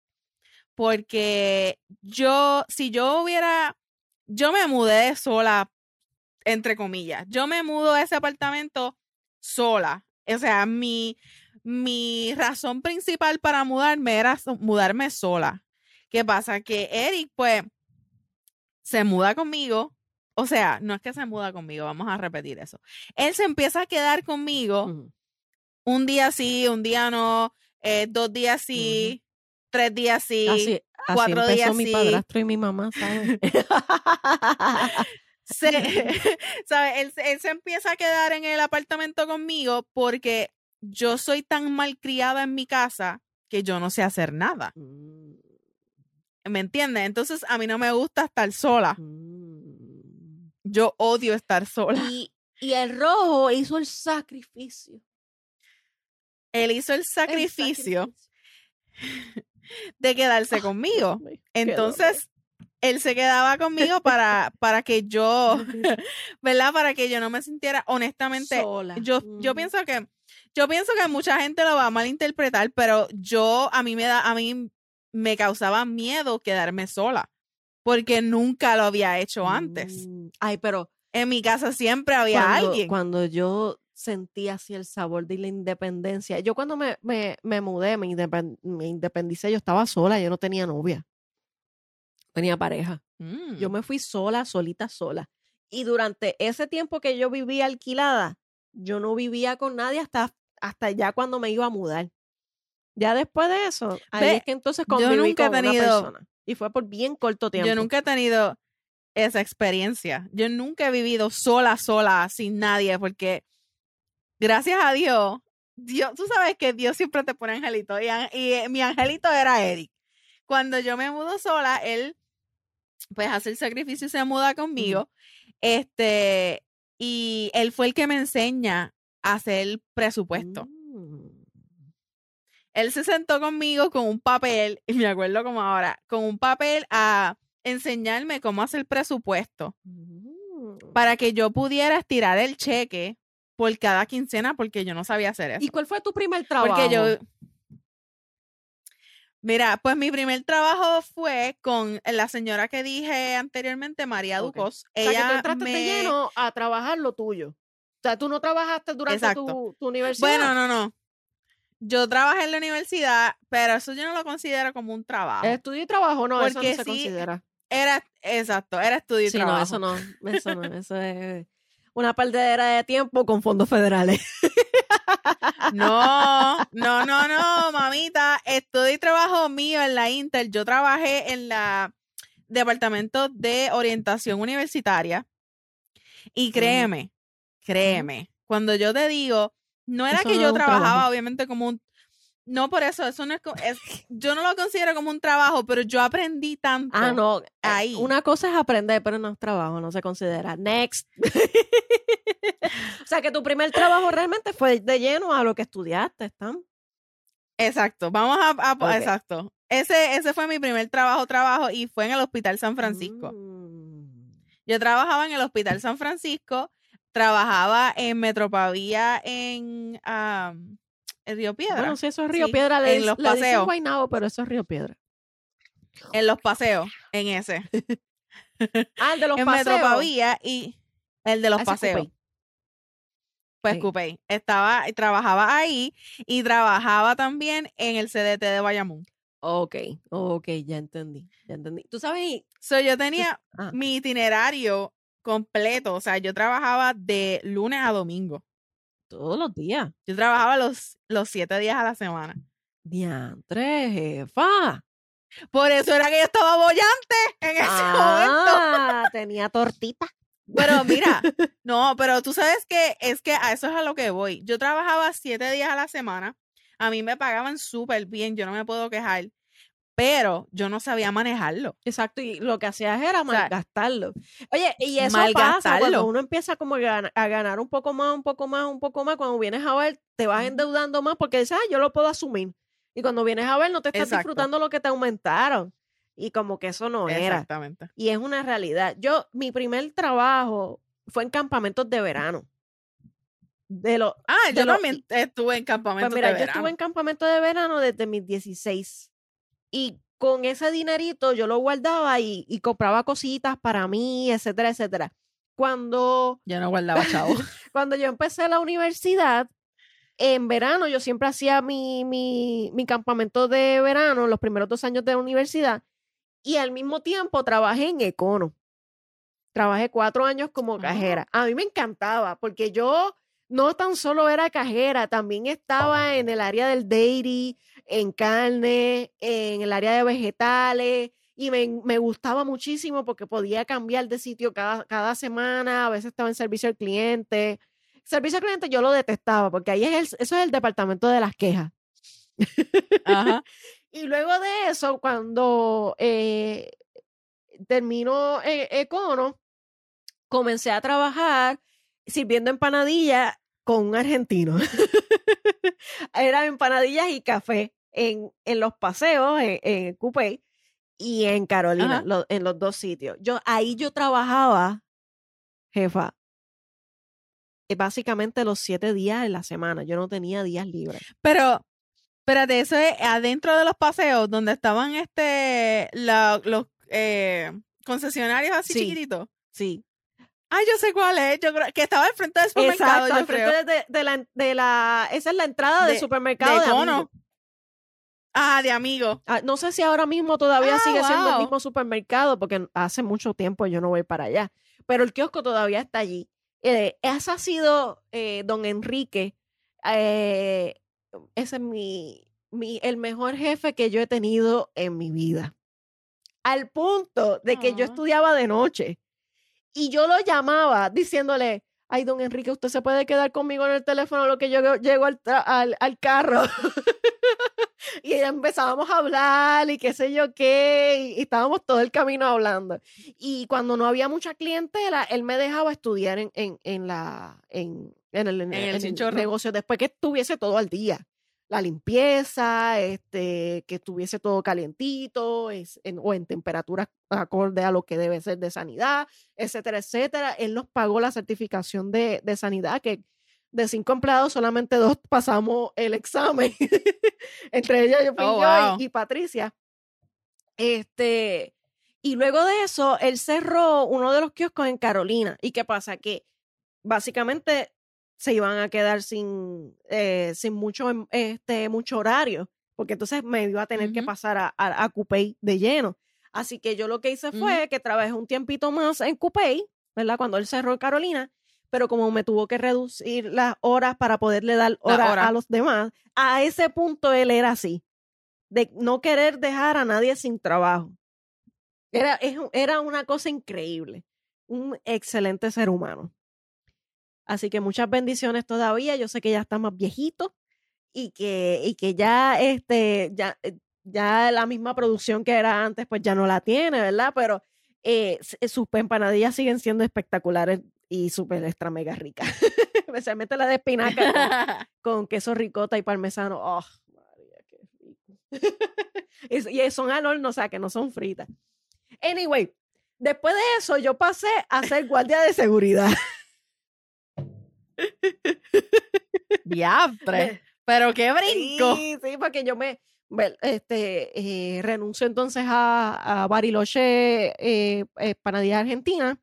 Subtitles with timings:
[0.74, 3.76] Porque yo, si yo hubiera,
[4.30, 5.70] yo me mudé sola,
[6.44, 8.96] entre comillas, yo me mudo a ese apartamento
[9.40, 10.06] sola.
[10.26, 11.16] O sea, mi,
[11.62, 15.64] mi razón principal para mudarme era mudarme sola.
[16.08, 16.60] ¿Qué pasa?
[16.60, 17.62] Que Eric, pues,
[18.82, 19.94] se muda conmigo.
[20.34, 22.80] O sea, no es que se muda conmigo, vamos a repetir eso.
[23.14, 25.10] Él se empieza a quedar conmigo
[25.84, 29.22] un día sí, un día no, eh, dos días sí,
[29.70, 30.48] tres días sí.
[30.48, 30.80] Así,
[31.12, 31.92] así cuatro empezó días mi sí.
[31.92, 33.38] padrastro y mi mamá, ¿sabes?
[35.44, 35.70] se,
[36.66, 37.00] ¿sabe?
[37.00, 40.50] Él, se- él se empieza a quedar en el apartamento conmigo porque
[40.80, 44.72] yo soy tan malcriada en mi casa que yo no sé hacer nada.
[44.76, 45.34] Mm,
[46.48, 47.04] ¿Me entiendes?
[47.04, 48.94] Entonces a mí no me gusta estar sola.
[48.98, 49.90] mm.
[50.62, 52.00] Yo odio estar sola.
[52.04, 55.00] Y, y el rojo hizo el sacrificio.
[56.52, 58.12] Él hizo el el sacrificio
[59.98, 61.20] de quedarse conmigo.
[61.54, 62.28] Entonces,
[62.80, 65.58] él se quedaba conmigo para, para que yo.
[66.42, 66.72] ¿verdad?
[66.72, 68.96] Para que yo no me sintiera, honestamente, sola.
[69.00, 70.06] yo, yo pienso que,
[70.54, 74.20] yo pienso que mucha gente lo va a malinterpretar, pero yo, a mí me da,
[74.20, 74.70] a mí
[75.12, 77.30] me causaba miedo quedarme sola,
[77.82, 80.06] porque nunca lo había hecho antes.
[80.06, 82.88] Mm, Ay, pero En mi casa siempre había cuando, alguien.
[82.88, 87.96] cuando yo sentí así el sabor de la independencia, yo cuando me, me, me mudé,
[87.96, 91.06] me, independ- me independicé, yo estaba sola, yo no tenía novia,
[92.32, 93.02] tenía pareja.
[93.58, 93.72] Yo Mm.
[93.72, 95.28] me fui sola, solita, sola.
[95.68, 98.38] Y durante ese tiempo que yo vivía alquilada,
[98.72, 102.08] yo no vivía con nadie hasta, hasta ya cuando me iba a mudar.
[102.96, 105.62] Ya después de eso, ahí Ve, es que entonces yo conviví nunca he con una
[105.70, 106.26] tenido- persona.
[106.46, 107.68] Y fue por bien corto tiempo.
[107.68, 108.56] Yo nunca he tenido
[109.14, 110.28] esa experiencia.
[110.32, 113.44] Yo nunca he vivido sola, sola, sin nadie, porque
[114.40, 115.38] gracias a Dios,
[115.76, 119.90] Dios, tú sabes que Dios siempre te pone angelito y, eh, mi angelito era Eric.
[120.46, 122.16] Cuando yo me mudo sola, él
[123.14, 125.08] pues hace el sacrificio y se muda conmigo.
[125.60, 126.62] Este,
[126.98, 130.66] y él fue el que me enseña a hacer presupuesto.
[130.66, 131.42] Mm.
[132.74, 136.84] Él se sentó conmigo con un papel, y me acuerdo como ahora, con un papel
[136.90, 140.92] a enseñarme cómo hacer presupuesto Mm.
[140.92, 143.16] para que yo pudiera estirar el cheque
[143.60, 145.62] por cada quincena porque yo no sabía hacer eso.
[145.62, 146.74] ¿Y cuál fue tu primer trabajo?
[146.74, 147.18] Porque yo
[149.42, 154.56] Mira, pues mi primer trabajo fue con la señora que dije anteriormente, María Ok.
[154.56, 154.84] Ducos.
[154.86, 157.48] O sea, que tú Ella entraste me- lleno a trabajar lo tuyo.
[157.50, 160.28] O sea, tú no trabajaste durante tu, tu universidad.
[160.28, 160.94] Bueno, no, no.
[161.80, 165.44] Yo trabajé en la universidad, pero eso yo no lo considero como un trabajo.
[165.46, 167.44] Estudio y trabajo, no, eso no se sí, considera.
[167.68, 169.78] Era, exacto, era estudio y Sí, trabajo.
[169.78, 171.46] no, eso no, eso no, eso es
[172.00, 174.20] una perdedera de tiempo con fondos federales.
[175.72, 178.40] No, no, no, no, mamita.
[178.44, 180.50] Estudio y trabajo mío en la Intel.
[180.50, 181.92] Yo trabajé en la
[182.48, 185.26] departamento de orientación universitaria.
[186.34, 187.12] Y créeme,
[187.64, 189.54] créeme, cuando yo te digo,
[189.86, 191.10] no era Eso que yo trabajaba, trabajo.
[191.10, 191.80] obviamente, como un.
[192.50, 195.82] No por eso, eso no es, es- Yo no lo considero como un trabajo, pero
[195.82, 196.98] yo aprendí tanto.
[196.98, 197.40] Ah, no.
[197.42, 197.94] eh, Ahí.
[197.94, 200.56] Una cosa es aprender, pero no es trabajo, no se considera.
[200.56, 201.06] Next.
[203.02, 206.58] o sea que tu primer trabajo realmente fue de lleno a lo que estudiaste, ¿están?
[207.56, 209.52] Exacto, vamos a, exacto.
[209.68, 213.30] Ese, ese fue mi primer trabajo, trabajo, y fue en el Hospital San Francisco.
[213.32, 214.32] Mm.
[214.66, 216.72] Yo trabajaba en el Hospital San Francisco,
[217.12, 220.00] trabajaba en Metropavía en,
[221.26, 222.80] en Río Piedra, Bueno, sí, eso es Río Sí, Piedra.
[222.80, 223.64] Le, en los le paseos.
[223.64, 224.96] Guaynabo, pero eso es Río Piedra.
[226.12, 227.62] en los paseos, en ese,
[228.98, 229.66] Ah, el de los en paseos.
[229.66, 230.76] Metropavía y
[231.24, 232.08] el de los Ah, paseos.
[233.62, 233.80] Pues Sí.
[233.80, 234.18] Coupey.
[234.28, 235.94] Estaba, trabajaba ahí
[236.26, 239.04] y trabajaba también en el CDT de Bayamón.
[239.42, 239.74] Ok,
[240.10, 241.84] ok, ya entendí, ya entendí.
[241.90, 247.80] Tú sabes, So, yo tenía ah, mi itinerario completo, o sea, yo trabajaba de lunes
[247.82, 248.44] a domingo.
[249.10, 249.90] Todos los días.
[250.06, 252.34] Yo trabajaba los, los siete días a la semana.
[252.82, 254.82] Diantre, jefa.
[255.50, 258.50] Por eso era que yo estaba bollante en ese momento.
[258.56, 260.06] Ah, tenía tortita.
[260.56, 261.20] Pero mira,
[261.64, 264.42] no, pero tú sabes que es que a eso es a lo que voy.
[264.44, 266.36] Yo trabajaba siete días a la semana.
[266.78, 269.28] A mí me pagaban súper bien, yo no me puedo quejar.
[270.02, 271.76] Pero yo no sabía manejarlo.
[271.84, 274.12] Exacto, y lo que hacías era malgastarlo.
[274.50, 278.14] Oye, y eso pasa cuando uno empieza como a gan- a ganar un poco más,
[278.14, 281.38] un poco más, un poco más, cuando vienes a ver, te vas endeudando más porque
[281.40, 282.54] dices, ah, yo lo puedo asumir.
[282.94, 284.18] Y cuando vienes a ver, no te estás Exacto.
[284.28, 285.72] disfrutando lo que te aumentaron.
[286.16, 287.18] Y como que eso no era.
[287.36, 287.88] Exactamente.
[287.94, 288.96] Y es una realidad.
[288.98, 292.46] Yo, mi primer trabajo fue en campamentos de verano.
[293.68, 296.58] De los Ah, de yo lo- también estuve en Pues campamentos mira, de yo verano.
[296.58, 299.10] estuve en campamento de verano desde mis 16.
[299.70, 305.12] Y con ese dinerito yo lo guardaba y, y compraba cositas para mí, etcétera, etcétera.
[305.56, 307.34] Cuando, Yo no guardaba chavo.
[307.72, 309.48] cuando yo empecé la universidad,
[310.18, 315.04] en verano yo siempre hacía mi, mi, mi campamento de verano, los primeros dos años
[315.04, 315.82] de la universidad,
[316.42, 318.54] y al mismo tiempo trabajé en Econo.
[319.52, 321.26] Trabajé cuatro años como cajera.
[321.32, 323.14] A mí me encantaba porque yo
[323.50, 329.60] no tan solo era cajera, también estaba en el área del dairy, en carne, en
[329.60, 334.84] el área de vegetales, y me, me gustaba muchísimo porque podía cambiar de sitio cada,
[334.84, 337.58] cada semana, a veces estaba en servicio al cliente.
[338.04, 341.20] Servicio al cliente yo lo detestaba porque ahí es el, eso es el departamento de
[341.20, 341.70] las quejas.
[343.04, 343.42] Ajá.
[343.92, 346.70] Y luego de eso, cuando eh,
[347.66, 349.40] terminó eh, Econo,
[350.28, 351.58] comencé a trabajar
[352.10, 353.34] sirviendo empanadillas
[353.64, 354.56] con un argentino.
[356.14, 360.42] Eran empanadillas y café en, en los paseos, en, en Coupé
[360.98, 363.16] y en Carolina, lo- en los dos sitios.
[363.20, 364.82] Yo, ahí yo trabajaba,
[365.72, 366.14] jefa,
[367.68, 369.82] eh, básicamente los siete días de la semana.
[369.84, 371.00] Yo no tenía días libres.
[371.22, 371.64] Pero,
[372.20, 377.52] espérate, eso es adentro de los paseos donde estaban este la- los eh,
[377.84, 378.80] concesionarios así Sí.
[378.80, 379.28] chiquititos.
[379.52, 379.84] Sí.
[380.50, 381.38] Ay, yo sé cuál es.
[381.40, 383.64] Yo creo que estaba al frente del supermercado, Exacto, yo creo.
[383.64, 386.92] de, de la, de la- esa es la entrada del De- supermercado de de, Cono.
[386.96, 387.10] Amigo.
[388.32, 389.22] Ah, de amigo.
[389.26, 393.02] Ah, no sé si ahora mismo todavía Ah, sigue siendo el mismo supermercado, porque hace
[393.02, 394.52] mucho tiempo yo no voy para allá,
[394.86, 396.28] pero el kiosco todavía está allí.
[396.62, 399.34] Eh, ese ha sido eh, don Enrique,
[399.84, 400.74] eh,
[401.34, 405.56] ese es mi, mi, el mejor jefe que yo he tenido en mi vida.
[406.44, 407.88] Al punto de que yo Ah.
[407.88, 408.98] estudiaba de noche
[409.72, 413.84] y yo lo llamaba diciéndole, ay, don Enrique, usted se puede quedar conmigo en el
[413.84, 416.42] teléfono lo que yo llego al, al, al carro.
[418.02, 422.26] y ya empezábamos a hablar y qué sé yo qué, y, estábamos todo el camino
[422.26, 422.80] hablando.
[423.18, 427.94] Y cuando no había mucha clientela, él me dejaba estudiar en, en, en la, en,
[428.12, 431.06] en el, el negocio después que estuviese todo al día.
[431.50, 437.82] La limpieza, este, que estuviese todo calientito es- en- o en temperaturas acorde a lo
[437.82, 440.32] que debe ser de sanidad, etcétera, etcétera.
[440.32, 443.02] Él nos pagó la certificación de, de sanidad, que
[443.50, 446.54] de cinco empleados solamente dos pasamos el examen.
[447.52, 449.52] Entre ellas yo, fui Oh, yo y- y, Patricia.
[450.56, 451.54] Este,
[452.02, 455.36] y luego de eso, él cerró uno de los kioscos en Carolina.
[455.42, 455.96] ¿Y qué pasa?
[455.96, 456.24] Que
[456.84, 457.72] básicamente
[458.20, 463.44] se iban a quedar sin, eh, sin mucho, em- este, mucho horario, porque entonces me
[463.44, 464.92] iba a tener que pasar a, a,
[465.40, 465.96] de lleno.
[466.30, 469.64] Así que yo lo que hice fue que trabajé un tiempito más en Coupey,
[469.96, 470.18] ¿verdad?
[470.18, 471.32] Cuando él cerró Carolina,
[471.70, 475.26] pero como me tuvo que reducir las horas para poderle dar horas hora.
[475.28, 477.82] a los demás, a ese punto él era así,
[478.50, 480.92] de no querer dejar a nadie sin trabajo.
[481.90, 482.20] Era,
[482.52, 484.04] era una cosa increíble,
[484.46, 486.12] un excelente ser humano.
[487.30, 488.96] Así que muchas bendiciones todavía.
[488.96, 490.34] Yo sé que ya está más viejito
[490.92, 495.86] y que, y que ya, este, ya, eh, ya la misma producción que era antes,
[495.86, 497.12] pues ya no la tiene, ¿verdad?
[497.14, 497.42] Pero
[497.84, 502.26] eh, s- sus empanadillas siguen siendo espectaculares y súper extra mega ricas.
[502.86, 506.40] especialmente la de espinaca con, con queso ricota y parmesano.
[506.42, 508.18] ¡Oh, María, qué rico!
[509.30, 511.28] y, y son al horno, o sea, que no son fritas.
[512.02, 512.52] Anyway,
[512.98, 515.90] después de eso yo pasé a ser guardia de seguridad.
[519.50, 520.42] Diabtre.
[520.64, 521.74] Pero qué brinco.
[521.76, 522.80] Sí, sí, porque yo me
[523.42, 524.12] este,
[524.58, 529.18] eh, renuncio entonces a, a Bariloche, eh, eh, Panadilla Argentina,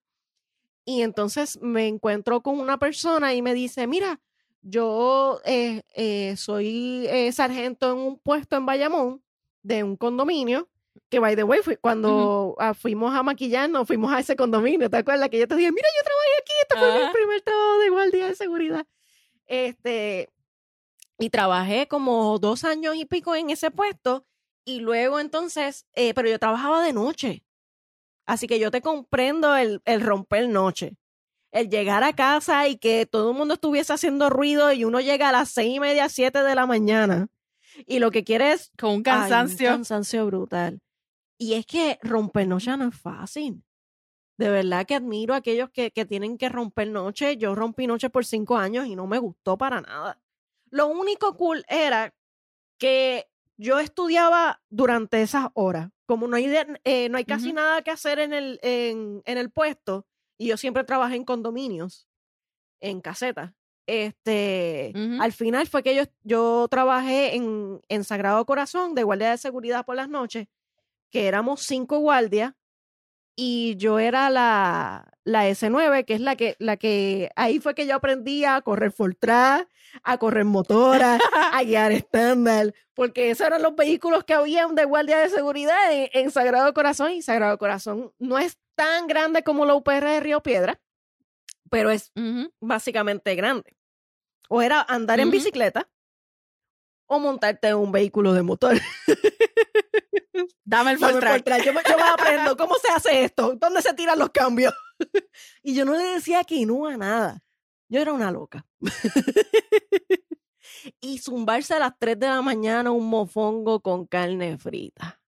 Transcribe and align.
y 0.83 1.01
entonces 1.03 1.57
me 1.61 1.87
encuentro 1.87 2.41
con 2.41 2.59
una 2.59 2.77
persona 2.77 3.33
y 3.33 3.41
me 3.41 3.53
dice, 3.53 3.87
mira, 3.87 4.19
yo 4.61 5.39
eh, 5.45 5.83
eh, 5.95 6.35
soy 6.37 7.07
sargento 7.31 7.91
en 7.91 7.97
un 7.97 8.19
puesto 8.19 8.57
en 8.57 8.65
Bayamón 8.65 9.23
de 9.63 9.83
un 9.83 9.95
condominio, 9.95 10.69
que 11.09 11.19
by 11.19 11.35
the 11.37 11.43
way, 11.43 11.61
fui- 11.61 11.77
cuando 11.77 12.55
ah, 12.59 12.73
fuimos 12.73 13.13
a 13.15 13.23
maquillarnos, 13.23 13.87
fuimos 13.87 14.11
a 14.11 14.19
ese 14.19 14.35
condominio, 14.35 14.89
¿te 14.89 14.97
acuerdas? 14.97 15.29
Que 15.29 15.39
yo 15.39 15.47
te 15.47 15.55
dije, 15.55 15.71
mira, 15.71 15.87
yo 15.97 16.03
trabajé 16.03 16.29
aquí, 16.41 16.53
este 16.63 16.77
fue 16.77 16.91
mi 16.99 17.03
Ajá. 17.03 17.11
primer 17.13 17.41
trabajo 17.41 17.79
de 17.79 17.89
guardia 17.89 18.27
de 18.27 18.35
seguridad. 18.35 18.85
Este, 19.47 20.29
y 21.17 21.29
trabajé 21.29 21.87
como 21.87 22.37
dos 22.39 22.63
años 22.63 22.95
y 22.95 23.05
pico 23.05 23.35
en 23.35 23.49
ese 23.49 23.71
puesto, 23.71 24.25
y 24.65 24.79
luego 24.81 25.19
entonces, 25.19 25.85
eh, 25.93 26.13
pero 26.13 26.29
yo 26.29 26.37
trabajaba 26.39 26.83
de 26.83 26.93
noche. 26.93 27.43
Así 28.25 28.47
que 28.47 28.59
yo 28.59 28.69
te 28.71 28.81
comprendo 28.81 29.55
el, 29.55 29.81
el 29.85 30.01
romper 30.01 30.49
noche. 30.49 30.97
El 31.53 31.69
llegar 31.69 32.03
a 32.03 32.13
casa 32.13 32.67
y 32.67 32.75
que 32.77 33.05
todo 33.05 33.31
el 33.31 33.37
mundo 33.37 33.53
estuviese 33.53 33.93
haciendo 33.93 34.29
ruido 34.29 34.73
y 34.73 34.83
uno 34.83 34.99
llega 34.99 35.29
a 35.29 35.31
las 35.31 35.49
seis 35.49 35.77
y 35.77 35.79
media, 35.79 36.09
siete 36.09 36.43
de 36.43 36.53
la 36.53 36.65
mañana. 36.65 37.27
Y 37.85 37.99
lo 37.99 38.11
que 38.11 38.25
quiere 38.25 38.51
es 38.51 38.71
Con 38.77 38.89
un 38.89 38.95
Ay, 38.95 38.97
un 38.97 39.03
cansancio. 39.03 39.69
cansancio 39.69 40.25
brutal. 40.25 40.81
Y 41.39 41.53
es 41.53 41.65
que 41.65 41.99
romper 42.01 42.47
noche 42.47 42.75
no 42.75 42.89
es 42.89 42.95
fácil. 42.99 43.63
De 44.37 44.49
verdad 44.49 44.85
que 44.85 44.95
admiro 44.95 45.33
a 45.33 45.37
aquellos 45.37 45.69
que, 45.71 45.91
que 45.91 46.05
tienen 46.05 46.37
que 46.37 46.49
romper 46.49 46.87
noche. 46.89 47.37
Yo 47.37 47.55
rompí 47.55 47.87
noche 47.87 48.09
por 48.09 48.23
cinco 48.25 48.55
años 48.57 48.85
y 48.87 48.95
no 48.95 49.07
me 49.07 49.17
gustó 49.19 49.57
para 49.57 49.81
nada. 49.81 50.19
Lo 50.69 50.87
único 50.87 51.35
cool 51.37 51.65
era 51.67 52.13
que 52.77 53.27
yo 53.57 53.79
estudiaba 53.79 54.61
durante 54.69 55.21
esas 55.21 55.47
horas. 55.55 55.89
Como 56.05 56.27
no 56.27 56.35
hay, 56.35 56.47
de- 56.47 56.79
eh, 56.83 57.09
no 57.09 57.17
hay 57.17 57.25
casi 57.25 57.51
nada 57.53 57.81
que 57.81 57.91
hacer 57.91 58.19
en 58.19 58.33
el, 58.33 58.59
en, 58.61 59.21
en 59.25 59.37
el 59.37 59.49
puesto, 59.49 60.05
y 60.37 60.47
yo 60.47 60.57
siempre 60.57 60.83
trabajé 60.83 61.15
en 61.15 61.25
condominios, 61.25 62.07
en 62.79 63.01
casetas. 63.01 63.53
Este, 63.87 64.91
al 65.21 65.31
final 65.33 65.65
fue 65.67 65.81
que 65.81 65.95
yo, 65.95 66.03
yo 66.23 66.67
trabajé 66.69 67.35
en, 67.35 67.81
en 67.89 68.03
Sagrado 68.03 68.45
Corazón 68.45 68.93
de 68.93 69.03
guardia 69.03 69.31
de 69.31 69.37
seguridad 69.37 69.85
por 69.85 69.95
las 69.95 70.09
noches, 70.09 70.47
que 71.09 71.27
éramos 71.27 71.61
cinco 71.61 71.97
guardias, 71.99 72.53
y 73.39 73.75
yo 73.77 73.99
era 73.99 74.31
la, 74.31 75.13
la 75.23 75.47
S9, 75.47 76.05
que 76.05 76.15
es 76.15 76.21
la 76.21 76.35
que, 76.35 76.55
la 76.57 76.75
que, 76.75 77.29
ahí 77.35 77.59
fue 77.59 77.75
que 77.75 77.85
yo 77.85 77.95
aprendí 77.95 78.43
a 78.45 78.59
correr 78.61 78.91
Fortran, 78.91 79.67
a 80.03 80.17
correr 80.17 80.43
motora, 80.43 81.19
a 81.53 81.63
guiar 81.63 81.91
estándar, 81.91 82.73
porque 82.95 83.29
esos 83.29 83.45
eran 83.45 83.61
los 83.61 83.75
vehículos 83.75 84.23
que 84.23 84.33
habían 84.33 84.73
de 84.73 84.85
guardia 84.85 85.19
de 85.19 85.29
seguridad 85.29 85.93
en, 85.93 86.09
en 86.13 86.31
Sagrado 86.31 86.73
Corazón, 86.73 87.11
y 87.11 87.21
Sagrado 87.21 87.59
Corazón 87.59 88.11
no 88.17 88.39
es 88.39 88.57
tan 88.75 89.05
grande 89.05 89.43
como 89.43 89.67
la 89.67 89.75
UPR 89.75 90.05
de 90.05 90.19
Río 90.19 90.41
Piedra, 90.41 90.81
pero 91.69 91.91
es 91.91 92.11
básicamente 92.59 93.35
grande. 93.35 93.77
O 94.49 94.63
era 94.63 94.81
andar 94.81 95.19
en 95.19 95.29
bicicleta 95.29 95.87
o 97.05 97.19
montarte 97.19 97.67
en 97.67 97.75
un 97.75 97.91
vehículo 97.91 98.33
de 98.33 98.41
motor. 98.41 98.77
Dame 100.69 100.91
el 100.91 100.99
full 100.99 101.17
track. 101.19 101.63
Yo, 101.63 101.71
me- 101.73 101.81
yo 101.89 101.95
me 101.95 102.03
aprendo 102.03 102.57
cómo 102.57 102.75
se 102.75 102.91
hace 102.91 103.23
esto, 103.23 103.55
dónde 103.55 103.81
se 103.81 103.93
tiran 103.93 104.19
los 104.19 104.31
cambios. 104.31 104.73
y 105.63 105.73
yo 105.73 105.85
no 105.85 105.93
le 105.95 106.03
decía 106.03 106.43
que 106.43 106.65
no 106.65 106.85
a 106.87 106.97
nada. 106.97 107.41
Yo 107.89 108.01
era 108.01 108.11
una 108.11 108.31
loca. 108.31 108.65
y 111.01 111.17
zumbarse 111.19 111.73
a 111.73 111.79
las 111.79 111.93
3 111.97 112.19
de 112.19 112.27
la 112.27 112.41
mañana 112.41 112.91
un 112.91 113.07
mofongo 113.09 113.81
con 113.81 114.05
carne 114.05 114.57
frita. 114.57 115.19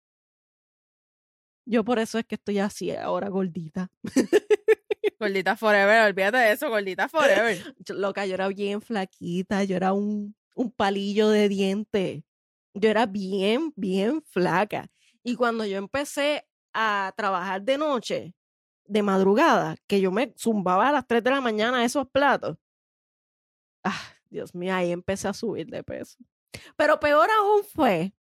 Yo 1.65 1.85
por 1.85 1.99
eso 1.99 2.19
es 2.19 2.25
que 2.25 2.37
estoy 2.37 2.59
así 2.59 2.91
ahora 2.91 3.29
gordita. 3.29 3.91
Gordita 5.21 5.57
forever, 5.57 6.07
olvídate 6.07 6.37
de 6.37 6.53
eso, 6.53 6.69
gordita 6.69 7.09
forever. 7.09 7.75
Yo- 7.85 7.95
loca, 7.95 8.25
yo 8.25 8.35
era 8.35 8.47
bien 8.49 8.81
flaquita, 8.81 9.65
yo 9.65 9.75
era 9.77 9.93
un, 9.93 10.37
un 10.55 10.71
palillo 10.71 11.29
de 11.29 11.49
diente. 11.49 12.25
Yo 12.75 12.89
era 12.89 13.07
bien, 13.07 13.73
bien 13.75 14.23
flaca. 14.23 14.89
Y 15.29 15.37
cuando 15.37 15.65
yo 15.65 15.77
empecé 15.79 16.47
a 16.73 17.13
trabajar 17.17 17.63
de 17.63 17.79
noche, 17.79 18.35
de 18.85 19.03
madrugada, 19.03 19.77
que 19.87 20.01
yo 20.01 20.11
me 20.11 20.33
zumbaba 20.39 20.89
a 20.89 20.93
las 20.93 21.07
3 21.07 21.23
de 21.23 21.31
la 21.31 21.41
mañana 21.41 21.85
esos 21.85 22.09
platos, 22.09 22.57
ah, 23.85 24.01
Dios 24.31 24.55
mío, 24.55 24.75
ahí 24.75 24.91
empecé 24.93 25.29
a 25.29 25.33
subir 25.35 25.67
de 25.67 25.83
peso. 25.83 26.19
Pero 26.77 26.99
peor 26.99 27.29
aún 27.31 27.63
fue 27.65 28.13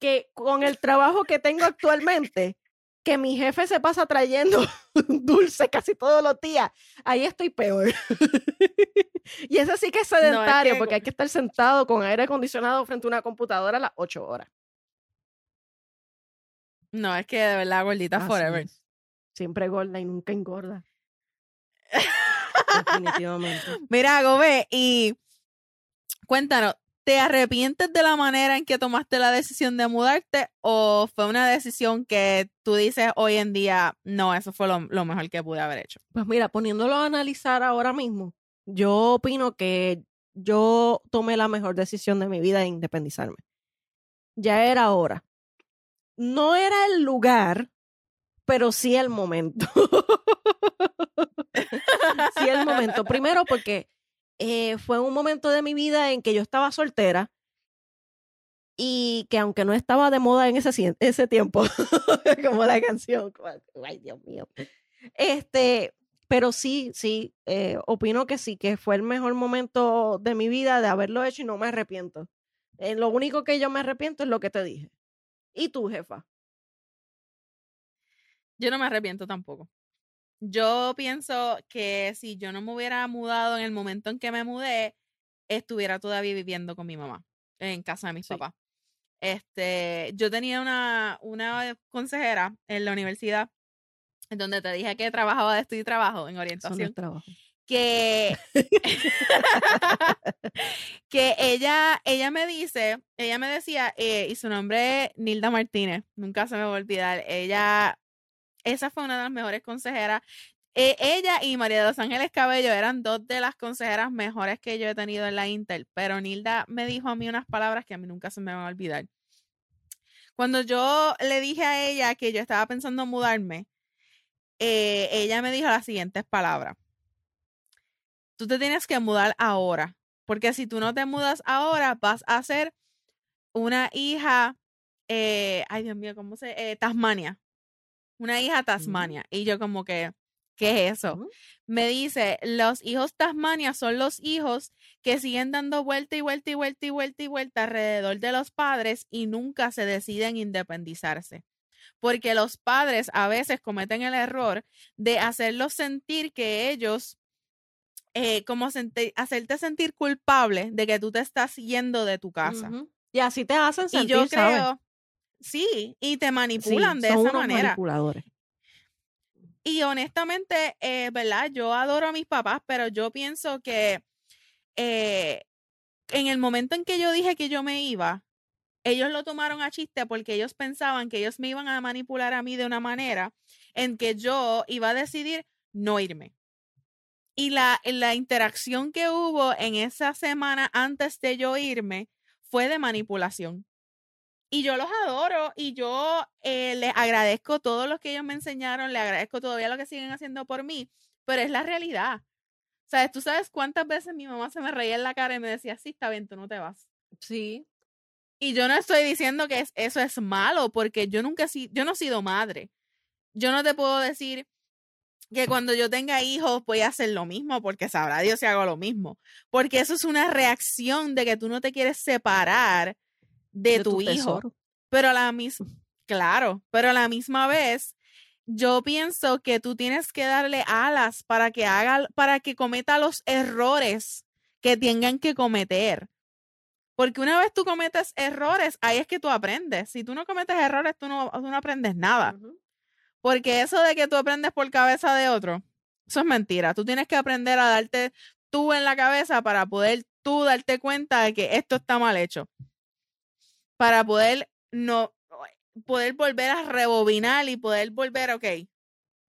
que 0.00 0.28
con 0.34 0.62
el 0.62 0.78
trabajo 0.78 1.24
que 1.24 1.38
tengo 1.38 1.64
actualmente, 1.64 2.56
que 3.04 3.18
mi 3.18 3.36
jefe 3.36 3.66
se 3.66 3.80
pasa 3.80 4.06
trayendo 4.06 4.58
dulce 5.08 5.68
casi 5.68 5.94
todos 5.94 6.22
los 6.22 6.40
días, 6.40 6.70
ahí 7.04 7.24
estoy 7.24 7.50
peor. 7.50 7.92
y 9.48 9.58
eso 9.58 9.76
sí 9.76 9.90
que 9.90 10.00
es 10.00 10.08
sedentario, 10.08 10.72
que- 10.74 10.78
porque 10.78 10.94
hay 10.96 11.00
que 11.00 11.10
estar 11.10 11.28
sentado 11.28 11.86
con 11.86 12.02
aire 12.02 12.24
acondicionado 12.24 12.84
frente 12.86 13.06
a 13.06 13.08
una 13.08 13.22
computadora 13.22 13.76
a 13.78 13.80
las 13.80 13.92
8 13.96 14.26
horas. 14.26 14.48
No, 16.94 17.16
es 17.16 17.26
que 17.26 17.40
de 17.40 17.56
verdad, 17.56 17.82
gordita 17.84 18.18
Así 18.18 18.26
forever. 18.28 18.66
es. 18.66 18.80
Siempre 19.34 19.66
gorda 19.66 19.98
y 19.98 20.04
nunca 20.04 20.32
engorda. 20.32 20.84
Definitivamente. 22.72 23.66
Mira, 23.88 24.22
Gobe, 24.22 24.68
y 24.70 25.18
cuéntanos, 26.28 26.76
¿te 27.02 27.18
arrepientes 27.18 27.92
de 27.92 28.02
la 28.04 28.14
manera 28.14 28.56
en 28.56 28.64
que 28.64 28.78
tomaste 28.78 29.18
la 29.18 29.32
decisión 29.32 29.76
de 29.76 29.88
mudarte 29.88 30.50
o 30.60 31.08
fue 31.12 31.26
una 31.26 31.48
decisión 31.48 32.04
que 32.04 32.48
tú 32.62 32.76
dices 32.76 33.10
hoy 33.16 33.34
en 33.38 33.52
día, 33.52 33.98
no, 34.04 34.32
eso 34.32 34.52
fue 34.52 34.68
lo, 34.68 34.78
lo 34.78 35.04
mejor 35.04 35.28
que 35.28 35.42
pude 35.42 35.58
haber 35.58 35.80
hecho? 35.80 35.98
Pues 36.12 36.26
mira, 36.28 36.48
poniéndolo 36.48 36.94
a 36.94 37.06
analizar 37.06 37.64
ahora 37.64 37.92
mismo, 37.92 38.34
yo 38.66 39.14
opino 39.14 39.56
que 39.56 40.04
yo 40.32 41.02
tomé 41.10 41.36
la 41.36 41.48
mejor 41.48 41.74
decisión 41.74 42.20
de 42.20 42.28
mi 42.28 42.38
vida 42.38 42.60
de 42.60 42.66
independizarme. 42.66 43.36
Ya 44.36 44.64
era 44.66 44.92
hora. 44.92 45.24
No 46.16 46.56
era 46.56 46.86
el 46.86 47.02
lugar, 47.02 47.70
pero 48.44 48.72
sí 48.72 48.96
el 48.96 49.08
momento. 49.08 49.66
sí 52.38 52.48
el 52.48 52.64
momento. 52.64 53.04
Primero 53.04 53.44
porque 53.44 53.88
eh, 54.38 54.78
fue 54.78 54.98
un 54.98 55.14
momento 55.14 55.50
de 55.50 55.62
mi 55.62 55.74
vida 55.74 56.12
en 56.12 56.22
que 56.22 56.34
yo 56.34 56.42
estaba 56.42 56.72
soltera 56.72 57.30
y 58.76 59.26
que 59.30 59.38
aunque 59.38 59.64
no 59.64 59.72
estaba 59.72 60.10
de 60.10 60.18
moda 60.18 60.48
en 60.48 60.56
ese, 60.56 61.26
tiempo, 61.28 61.64
como 62.44 62.64
la 62.64 62.80
canción, 62.80 63.32
ay 63.84 63.98
Dios 63.98 64.20
mío, 64.24 64.48
este, 65.14 65.94
pero 66.28 66.50
sí, 66.50 66.90
sí, 66.94 67.34
eh, 67.46 67.78
opino 67.86 68.26
que 68.26 68.38
sí, 68.38 68.56
que 68.56 68.76
fue 68.76 68.96
el 68.96 69.02
mejor 69.02 69.34
momento 69.34 70.18
de 70.20 70.34
mi 70.34 70.48
vida 70.48 70.80
de 70.80 70.88
haberlo 70.88 71.22
hecho 71.22 71.42
y 71.42 71.44
no 71.44 71.58
me 71.58 71.68
arrepiento. 71.68 72.26
Eh, 72.78 72.96
lo 72.96 73.08
único 73.08 73.44
que 73.44 73.60
yo 73.60 73.70
me 73.70 73.80
arrepiento 73.80 74.24
es 74.24 74.28
lo 74.28 74.40
que 74.40 74.50
te 74.50 74.64
dije. 74.64 74.90
¿Y 75.54 75.68
tú, 75.70 75.88
jefa? 75.88 76.26
Yo 78.58 78.70
no 78.70 78.78
me 78.78 78.86
arrepiento 78.86 79.26
tampoco. 79.26 79.68
Yo 80.40 80.94
pienso 80.96 81.58
que 81.68 82.14
si 82.16 82.36
yo 82.38 82.52
no 82.52 82.62
me 82.62 82.74
hubiera 82.74 83.06
mudado 83.08 83.58
en 83.58 83.64
el 83.64 83.72
momento 83.72 84.10
en 84.10 84.18
que 84.18 84.32
me 84.32 84.44
mudé, 84.44 84.96
estuviera 85.48 85.98
todavía 86.00 86.34
viviendo 86.34 86.76
con 86.76 86.86
mi 86.86 86.96
mamá 86.96 87.24
en 87.60 87.82
casa 87.82 88.08
de 88.08 88.14
mis 88.14 88.26
Sí. 88.26 88.26
papás. 88.26 88.52
Este, 89.22 90.12
yo 90.16 90.30
tenía 90.30 90.60
una, 90.62 91.18
una 91.22 91.76
consejera 91.90 92.56
en 92.68 92.84
la 92.86 92.92
universidad, 92.92 93.50
en 94.30 94.38
donde 94.38 94.62
te 94.62 94.72
dije 94.72 94.96
que 94.96 95.10
trabajaba 95.10 95.54
de 95.56 95.62
estudio 95.62 95.82
y 95.82 95.84
trabajo 95.84 96.28
en 96.28 96.38
Eso 96.62 96.74
no 96.76 96.84
orientación, 96.84 96.86
es 96.86 96.94
trabajo. 96.94 97.36
Que, 97.66 98.36
que 101.08 101.34
ella, 101.38 102.00
ella 102.04 102.30
me 102.30 102.46
dice, 102.46 102.98
ella 103.16 103.38
me 103.38 103.48
decía, 103.48 103.94
eh, 103.96 104.28
y 104.30 104.36
su 104.36 104.48
nombre 104.48 105.06
es 105.06 105.10
Nilda 105.16 105.50
Martínez, 105.50 106.04
nunca 106.16 106.46
se 106.46 106.56
me 106.56 106.62
va 106.62 106.68
a 106.68 106.72
olvidar, 106.72 107.24
ella, 107.26 107.98
esa 108.64 108.90
fue 108.90 109.04
una 109.04 109.16
de 109.16 109.24
las 109.24 109.32
mejores 109.32 109.62
consejeras. 109.62 110.22
Eh, 110.76 110.96
ella 110.98 111.38
y 111.42 111.56
María 111.56 111.82
de 111.82 111.88
los 111.88 111.98
Ángeles 112.00 112.30
Cabello 112.32 112.72
eran 112.72 113.02
dos 113.04 113.26
de 113.28 113.40
las 113.40 113.54
consejeras 113.54 114.10
mejores 114.10 114.58
que 114.58 114.78
yo 114.78 114.88
he 114.88 114.94
tenido 114.94 115.26
en 115.26 115.36
la 115.36 115.46
Intel, 115.48 115.86
pero 115.94 116.20
Nilda 116.20 116.64
me 116.68 116.86
dijo 116.86 117.08
a 117.08 117.16
mí 117.16 117.28
unas 117.28 117.46
palabras 117.46 117.84
que 117.86 117.94
a 117.94 117.98
mí 117.98 118.06
nunca 118.08 118.30
se 118.30 118.40
me 118.40 118.52
van 118.52 118.64
a 118.64 118.68
olvidar. 118.68 119.06
Cuando 120.36 120.62
yo 120.62 121.14
le 121.20 121.40
dije 121.40 121.64
a 121.64 121.88
ella 121.88 122.14
que 122.16 122.32
yo 122.32 122.40
estaba 122.40 122.66
pensando 122.66 123.04
en 123.04 123.08
mudarme, 123.08 123.66
eh, 124.58 125.08
ella 125.12 125.42
me 125.42 125.52
dijo 125.52 125.68
las 125.68 125.84
siguientes 125.84 126.24
palabras 126.24 126.76
tú 128.36 128.46
te 128.46 128.58
tienes 128.58 128.86
que 128.86 128.98
mudar 129.00 129.34
ahora, 129.38 129.96
porque 130.26 130.52
si 130.52 130.66
tú 130.66 130.80
no 130.80 130.94
te 130.94 131.06
mudas 131.06 131.42
ahora, 131.46 131.96
vas 132.00 132.24
a 132.26 132.42
ser 132.42 132.72
una 133.54 133.90
hija, 133.92 134.56
eh, 135.08 135.64
ay 135.68 135.84
Dios 135.84 135.96
mío, 135.96 136.14
¿cómo 136.14 136.36
se? 136.36 136.72
Eh, 136.72 136.76
Tasmania. 136.76 137.38
Una 138.18 138.40
hija 138.40 138.62
Mm. 138.62 138.64
Tasmania. 138.64 139.24
Y 139.30 139.44
yo 139.44 139.58
como 139.58 139.84
que, 139.84 140.12
¿qué 140.56 140.86
es 140.88 140.92
eso? 140.98 141.28
Me 141.66 141.88
dice, 141.88 142.38
los 142.42 142.82
hijos 142.84 143.14
Tasmania 143.14 143.74
son 143.74 143.98
los 143.98 144.20
hijos 144.22 144.72
que 145.02 145.18
siguen 145.20 145.50
dando 145.52 145.84
vuelta 145.84 146.16
y 146.16 146.20
vuelta 146.20 146.50
y 146.50 146.54
vuelta 146.54 146.86
y 146.86 146.90
vuelta 146.90 147.22
y 147.22 147.26
vuelta 147.28 147.64
alrededor 147.64 148.18
de 148.20 148.32
los 148.32 148.50
padres 148.50 149.06
y 149.10 149.26
nunca 149.26 149.72
se 149.72 149.84
deciden 149.86 150.36
independizarse. 150.36 151.44
Porque 152.00 152.34
los 152.34 152.56
padres 152.58 153.10
a 153.14 153.28
veces 153.28 153.60
cometen 153.60 154.02
el 154.02 154.14
error 154.14 154.64
de 154.96 155.18
hacerlos 155.18 155.74
sentir 155.74 156.32
que 156.32 156.70
ellos, 156.70 157.18
eh, 158.14 158.44
como 158.44 158.70
senti- 158.70 159.12
hacerte 159.16 159.58
sentir 159.58 159.94
culpable 159.94 160.70
de 160.72 160.86
que 160.86 160.98
tú 161.00 161.12
te 161.12 161.20
estás 161.20 161.56
yendo 161.56 162.04
de 162.04 162.18
tu 162.18 162.32
casa. 162.32 162.76
Y 163.12 163.20
así 163.20 163.44
te 163.44 163.54
hacen 163.54 163.88
Y 163.90 164.04
sentir, 164.04 164.06
yo 164.06 164.28
¿sabes? 164.28 164.68
creo, 164.68 164.80
sí, 165.40 165.96
y 166.00 166.18
te 166.18 166.32
Sí, 166.58 166.78
manipulan 166.78 167.00
de 167.00 167.12
son 167.12 167.14
esa 167.14 167.32
unos 167.32 167.46
manera. 167.46 167.82
manipuladores. 167.84 168.24
Y 169.62 169.82
honestamente, 169.82 170.76
eh, 170.80 171.10
¿verdad? 171.12 171.50
Yo 171.52 171.72
adoro 171.72 172.08
a 172.08 172.12
mis 172.12 172.26
papás, 172.26 172.60
pero 172.66 172.88
yo 172.88 173.10
pienso 173.10 173.60
que 173.60 174.02
eh, 174.76 175.42
en 176.10 176.28
el 176.28 176.38
momento 176.38 176.76
en 176.76 176.84
que 176.84 177.00
yo 177.00 177.12
dije 177.12 177.36
que 177.36 177.48
yo 177.48 177.62
me 177.62 177.82
iba, 177.84 178.24
ellos 178.84 179.10
lo 179.12 179.24
tomaron 179.24 179.62
a 179.62 179.70
chiste 179.70 180.06
porque 180.06 180.34
ellos 180.34 180.54
pensaban 180.54 181.08
que 181.10 181.18
ellos 181.18 181.40
me 181.40 181.48
iban 181.48 181.68
a 181.68 181.80
manipular 181.80 182.34
a 182.34 182.42
mí 182.42 182.56
de 182.56 182.66
una 182.66 182.80
manera 182.80 183.34
en 183.74 183.98
que 183.98 184.16
yo 184.16 184.64
iba 184.68 184.90
a 184.90 184.94
decidir 184.94 185.46
no 185.72 186.00
irme. 186.00 186.34
Y 187.36 187.50
la, 187.50 187.80
la 187.84 188.14
interacción 188.14 188.92
que 188.92 189.10
hubo 189.10 189.52
en 189.58 189.74
esa 189.74 190.14
semana 190.14 190.70
antes 190.72 191.18
de 191.20 191.36
yo 191.36 191.56
irme 191.56 192.08
fue 192.50 192.68
de 192.68 192.78
manipulación. 192.78 193.66
Y 194.50 194.62
yo 194.62 194.76
los 194.76 194.88
adoro 195.06 195.52
y 195.56 195.74
yo 195.74 196.26
eh, 196.42 196.76
les 196.76 196.92
agradezco 196.96 197.60
todo 197.60 197.86
lo 197.88 197.98
que 197.98 198.12
ellos 198.12 198.24
me 198.24 198.34
enseñaron, 198.34 198.92
les 198.92 199.02
agradezco 199.02 199.40
todavía 199.40 199.68
lo 199.68 199.76
que 199.76 199.86
siguen 199.86 200.12
haciendo 200.12 200.44
por 200.46 200.62
mí, 200.64 200.90
pero 201.24 201.42
es 201.42 201.50
la 201.50 201.62
realidad. 201.64 202.22
¿Sabes? 202.86 203.12
Tú 203.12 203.20
sabes 203.22 203.50
cuántas 203.50 203.86
veces 203.86 204.14
mi 204.14 204.26
mamá 204.26 204.50
se 204.50 204.60
me 204.60 204.72
reía 204.72 204.96
en 204.96 205.04
la 205.04 205.14
cara 205.14 205.34
y 205.36 205.40
me 205.40 205.48
decía, 205.48 205.76
sí, 205.78 205.90
está 205.90 206.10
bien, 206.10 206.28
tú 206.28 206.36
no 206.36 206.48
te 206.48 206.58
vas. 206.58 206.88
Sí. 207.20 207.66
Y 208.40 208.54
yo 208.54 208.68
no 208.68 208.74
estoy 208.76 209.04
diciendo 209.04 209.48
que 209.48 209.60
es- 209.60 209.72
eso 209.74 210.00
es 210.00 210.20
malo, 210.20 210.70
porque 210.70 211.08
yo 211.08 211.22
nunca 211.22 211.46
yo 211.72 211.84
no 211.84 211.92
he 211.92 211.96
sido 211.96 212.22
madre. 212.22 212.70
Yo 213.34 213.52
no 213.52 213.62
te 213.64 213.74
puedo 213.74 214.00
decir 214.00 214.46
que 215.32 215.46
cuando 215.46 215.74
yo 215.74 215.90
tenga 215.90 216.22
hijos 216.22 216.64
voy 216.64 216.80
a 216.80 216.88
hacer 216.88 217.10
lo 217.10 217.26
mismo, 217.26 217.60
porque 217.62 217.88
sabrá 217.88 218.20
Dios 218.20 218.40
si 218.40 218.46
hago 218.46 218.64
lo 218.64 218.76
mismo. 218.76 219.18
Porque 219.50 219.80
eso 219.80 219.94
es 219.94 220.04
una 220.04 220.30
reacción 220.30 221.14
de 221.14 221.24
que 221.24 221.36
tú 221.36 221.48
no 221.48 221.60
te 221.60 221.72
quieres 221.72 221.98
separar 221.98 222.96
de, 223.52 223.80
tu, 223.80 224.00
hijo. 224.00 224.12
tesoro. 224.12 224.54
Pero 224.88 225.10
a 225.10 225.12
la 225.12 225.32
misma, 225.32 225.66
claro, 226.06 226.62
pero 226.70 226.90
a 226.90 226.92
la 226.92 227.08
misma 227.08 227.46
vez, 227.46 227.96
yo 228.46 228.82
pienso 228.82 229.40
que 229.40 229.60
tú 229.60 229.74
tienes 229.74 230.12
que 230.12 230.24
darle 230.24 230.64
alas 230.66 231.22
para 231.22 231.50
que 231.50 231.66
haga, 231.66 232.06
para 232.14 232.40
que 232.40 232.54
cometa 232.54 232.98
los 232.98 233.22
errores 233.26 234.24
que 234.60 234.76
tengan 234.76 235.18
que 235.18 235.34
cometer. 235.34 236.08
Porque 236.96 237.20
una 237.20 237.40
vez 237.40 237.52
tú 237.52 237.64
cometes 237.64 238.12
errores, 238.14 238.78
ahí 238.80 238.98
es 238.98 239.06
que 239.06 239.18
tú 239.18 239.28
aprendes. 239.28 239.90
Si 239.90 240.04
tú 240.04 240.14
no 240.14 240.24
cometes 240.24 240.56
errores, 240.56 240.94
tú 240.98 241.08
no, 241.08 241.30
tú 241.32 241.42
no 241.42 241.56
aprendes 241.56 241.96
nada. 241.96 242.36
Porque 243.24 243.62
eso 243.62 243.80
de 243.82 243.94
que 243.94 244.06
tú 244.06 244.16
aprendes 244.16 244.52
por 244.52 244.70
cabeza 244.70 245.14
de 245.14 245.30
otro, 245.30 245.62
eso 246.06 246.20
es 246.20 246.26
mentira. 246.26 246.74
Tú 246.74 246.84
tienes 246.84 247.08
que 247.08 247.16
aprender 247.16 247.58
a 247.58 247.70
darte 247.70 248.12
tú 248.50 248.74
en 248.74 248.84
la 248.84 248.96
cabeza 248.96 249.40
para 249.40 249.64
poder 249.64 250.04
tú 250.20 250.44
darte 250.44 250.78
cuenta 250.78 251.22
de 251.22 251.32
que 251.32 251.56
esto 251.56 251.76
está 251.76 251.98
mal 251.98 252.18
hecho. 252.18 252.50
Para 253.78 254.04
poder 254.04 254.50
no 254.72 255.14
poder 255.86 256.12
volver 256.12 256.50
a 256.50 256.64
rebobinar 256.64 257.48
y 257.48 257.56
poder 257.56 257.90
volver, 257.92 258.30
ok, 258.32 258.44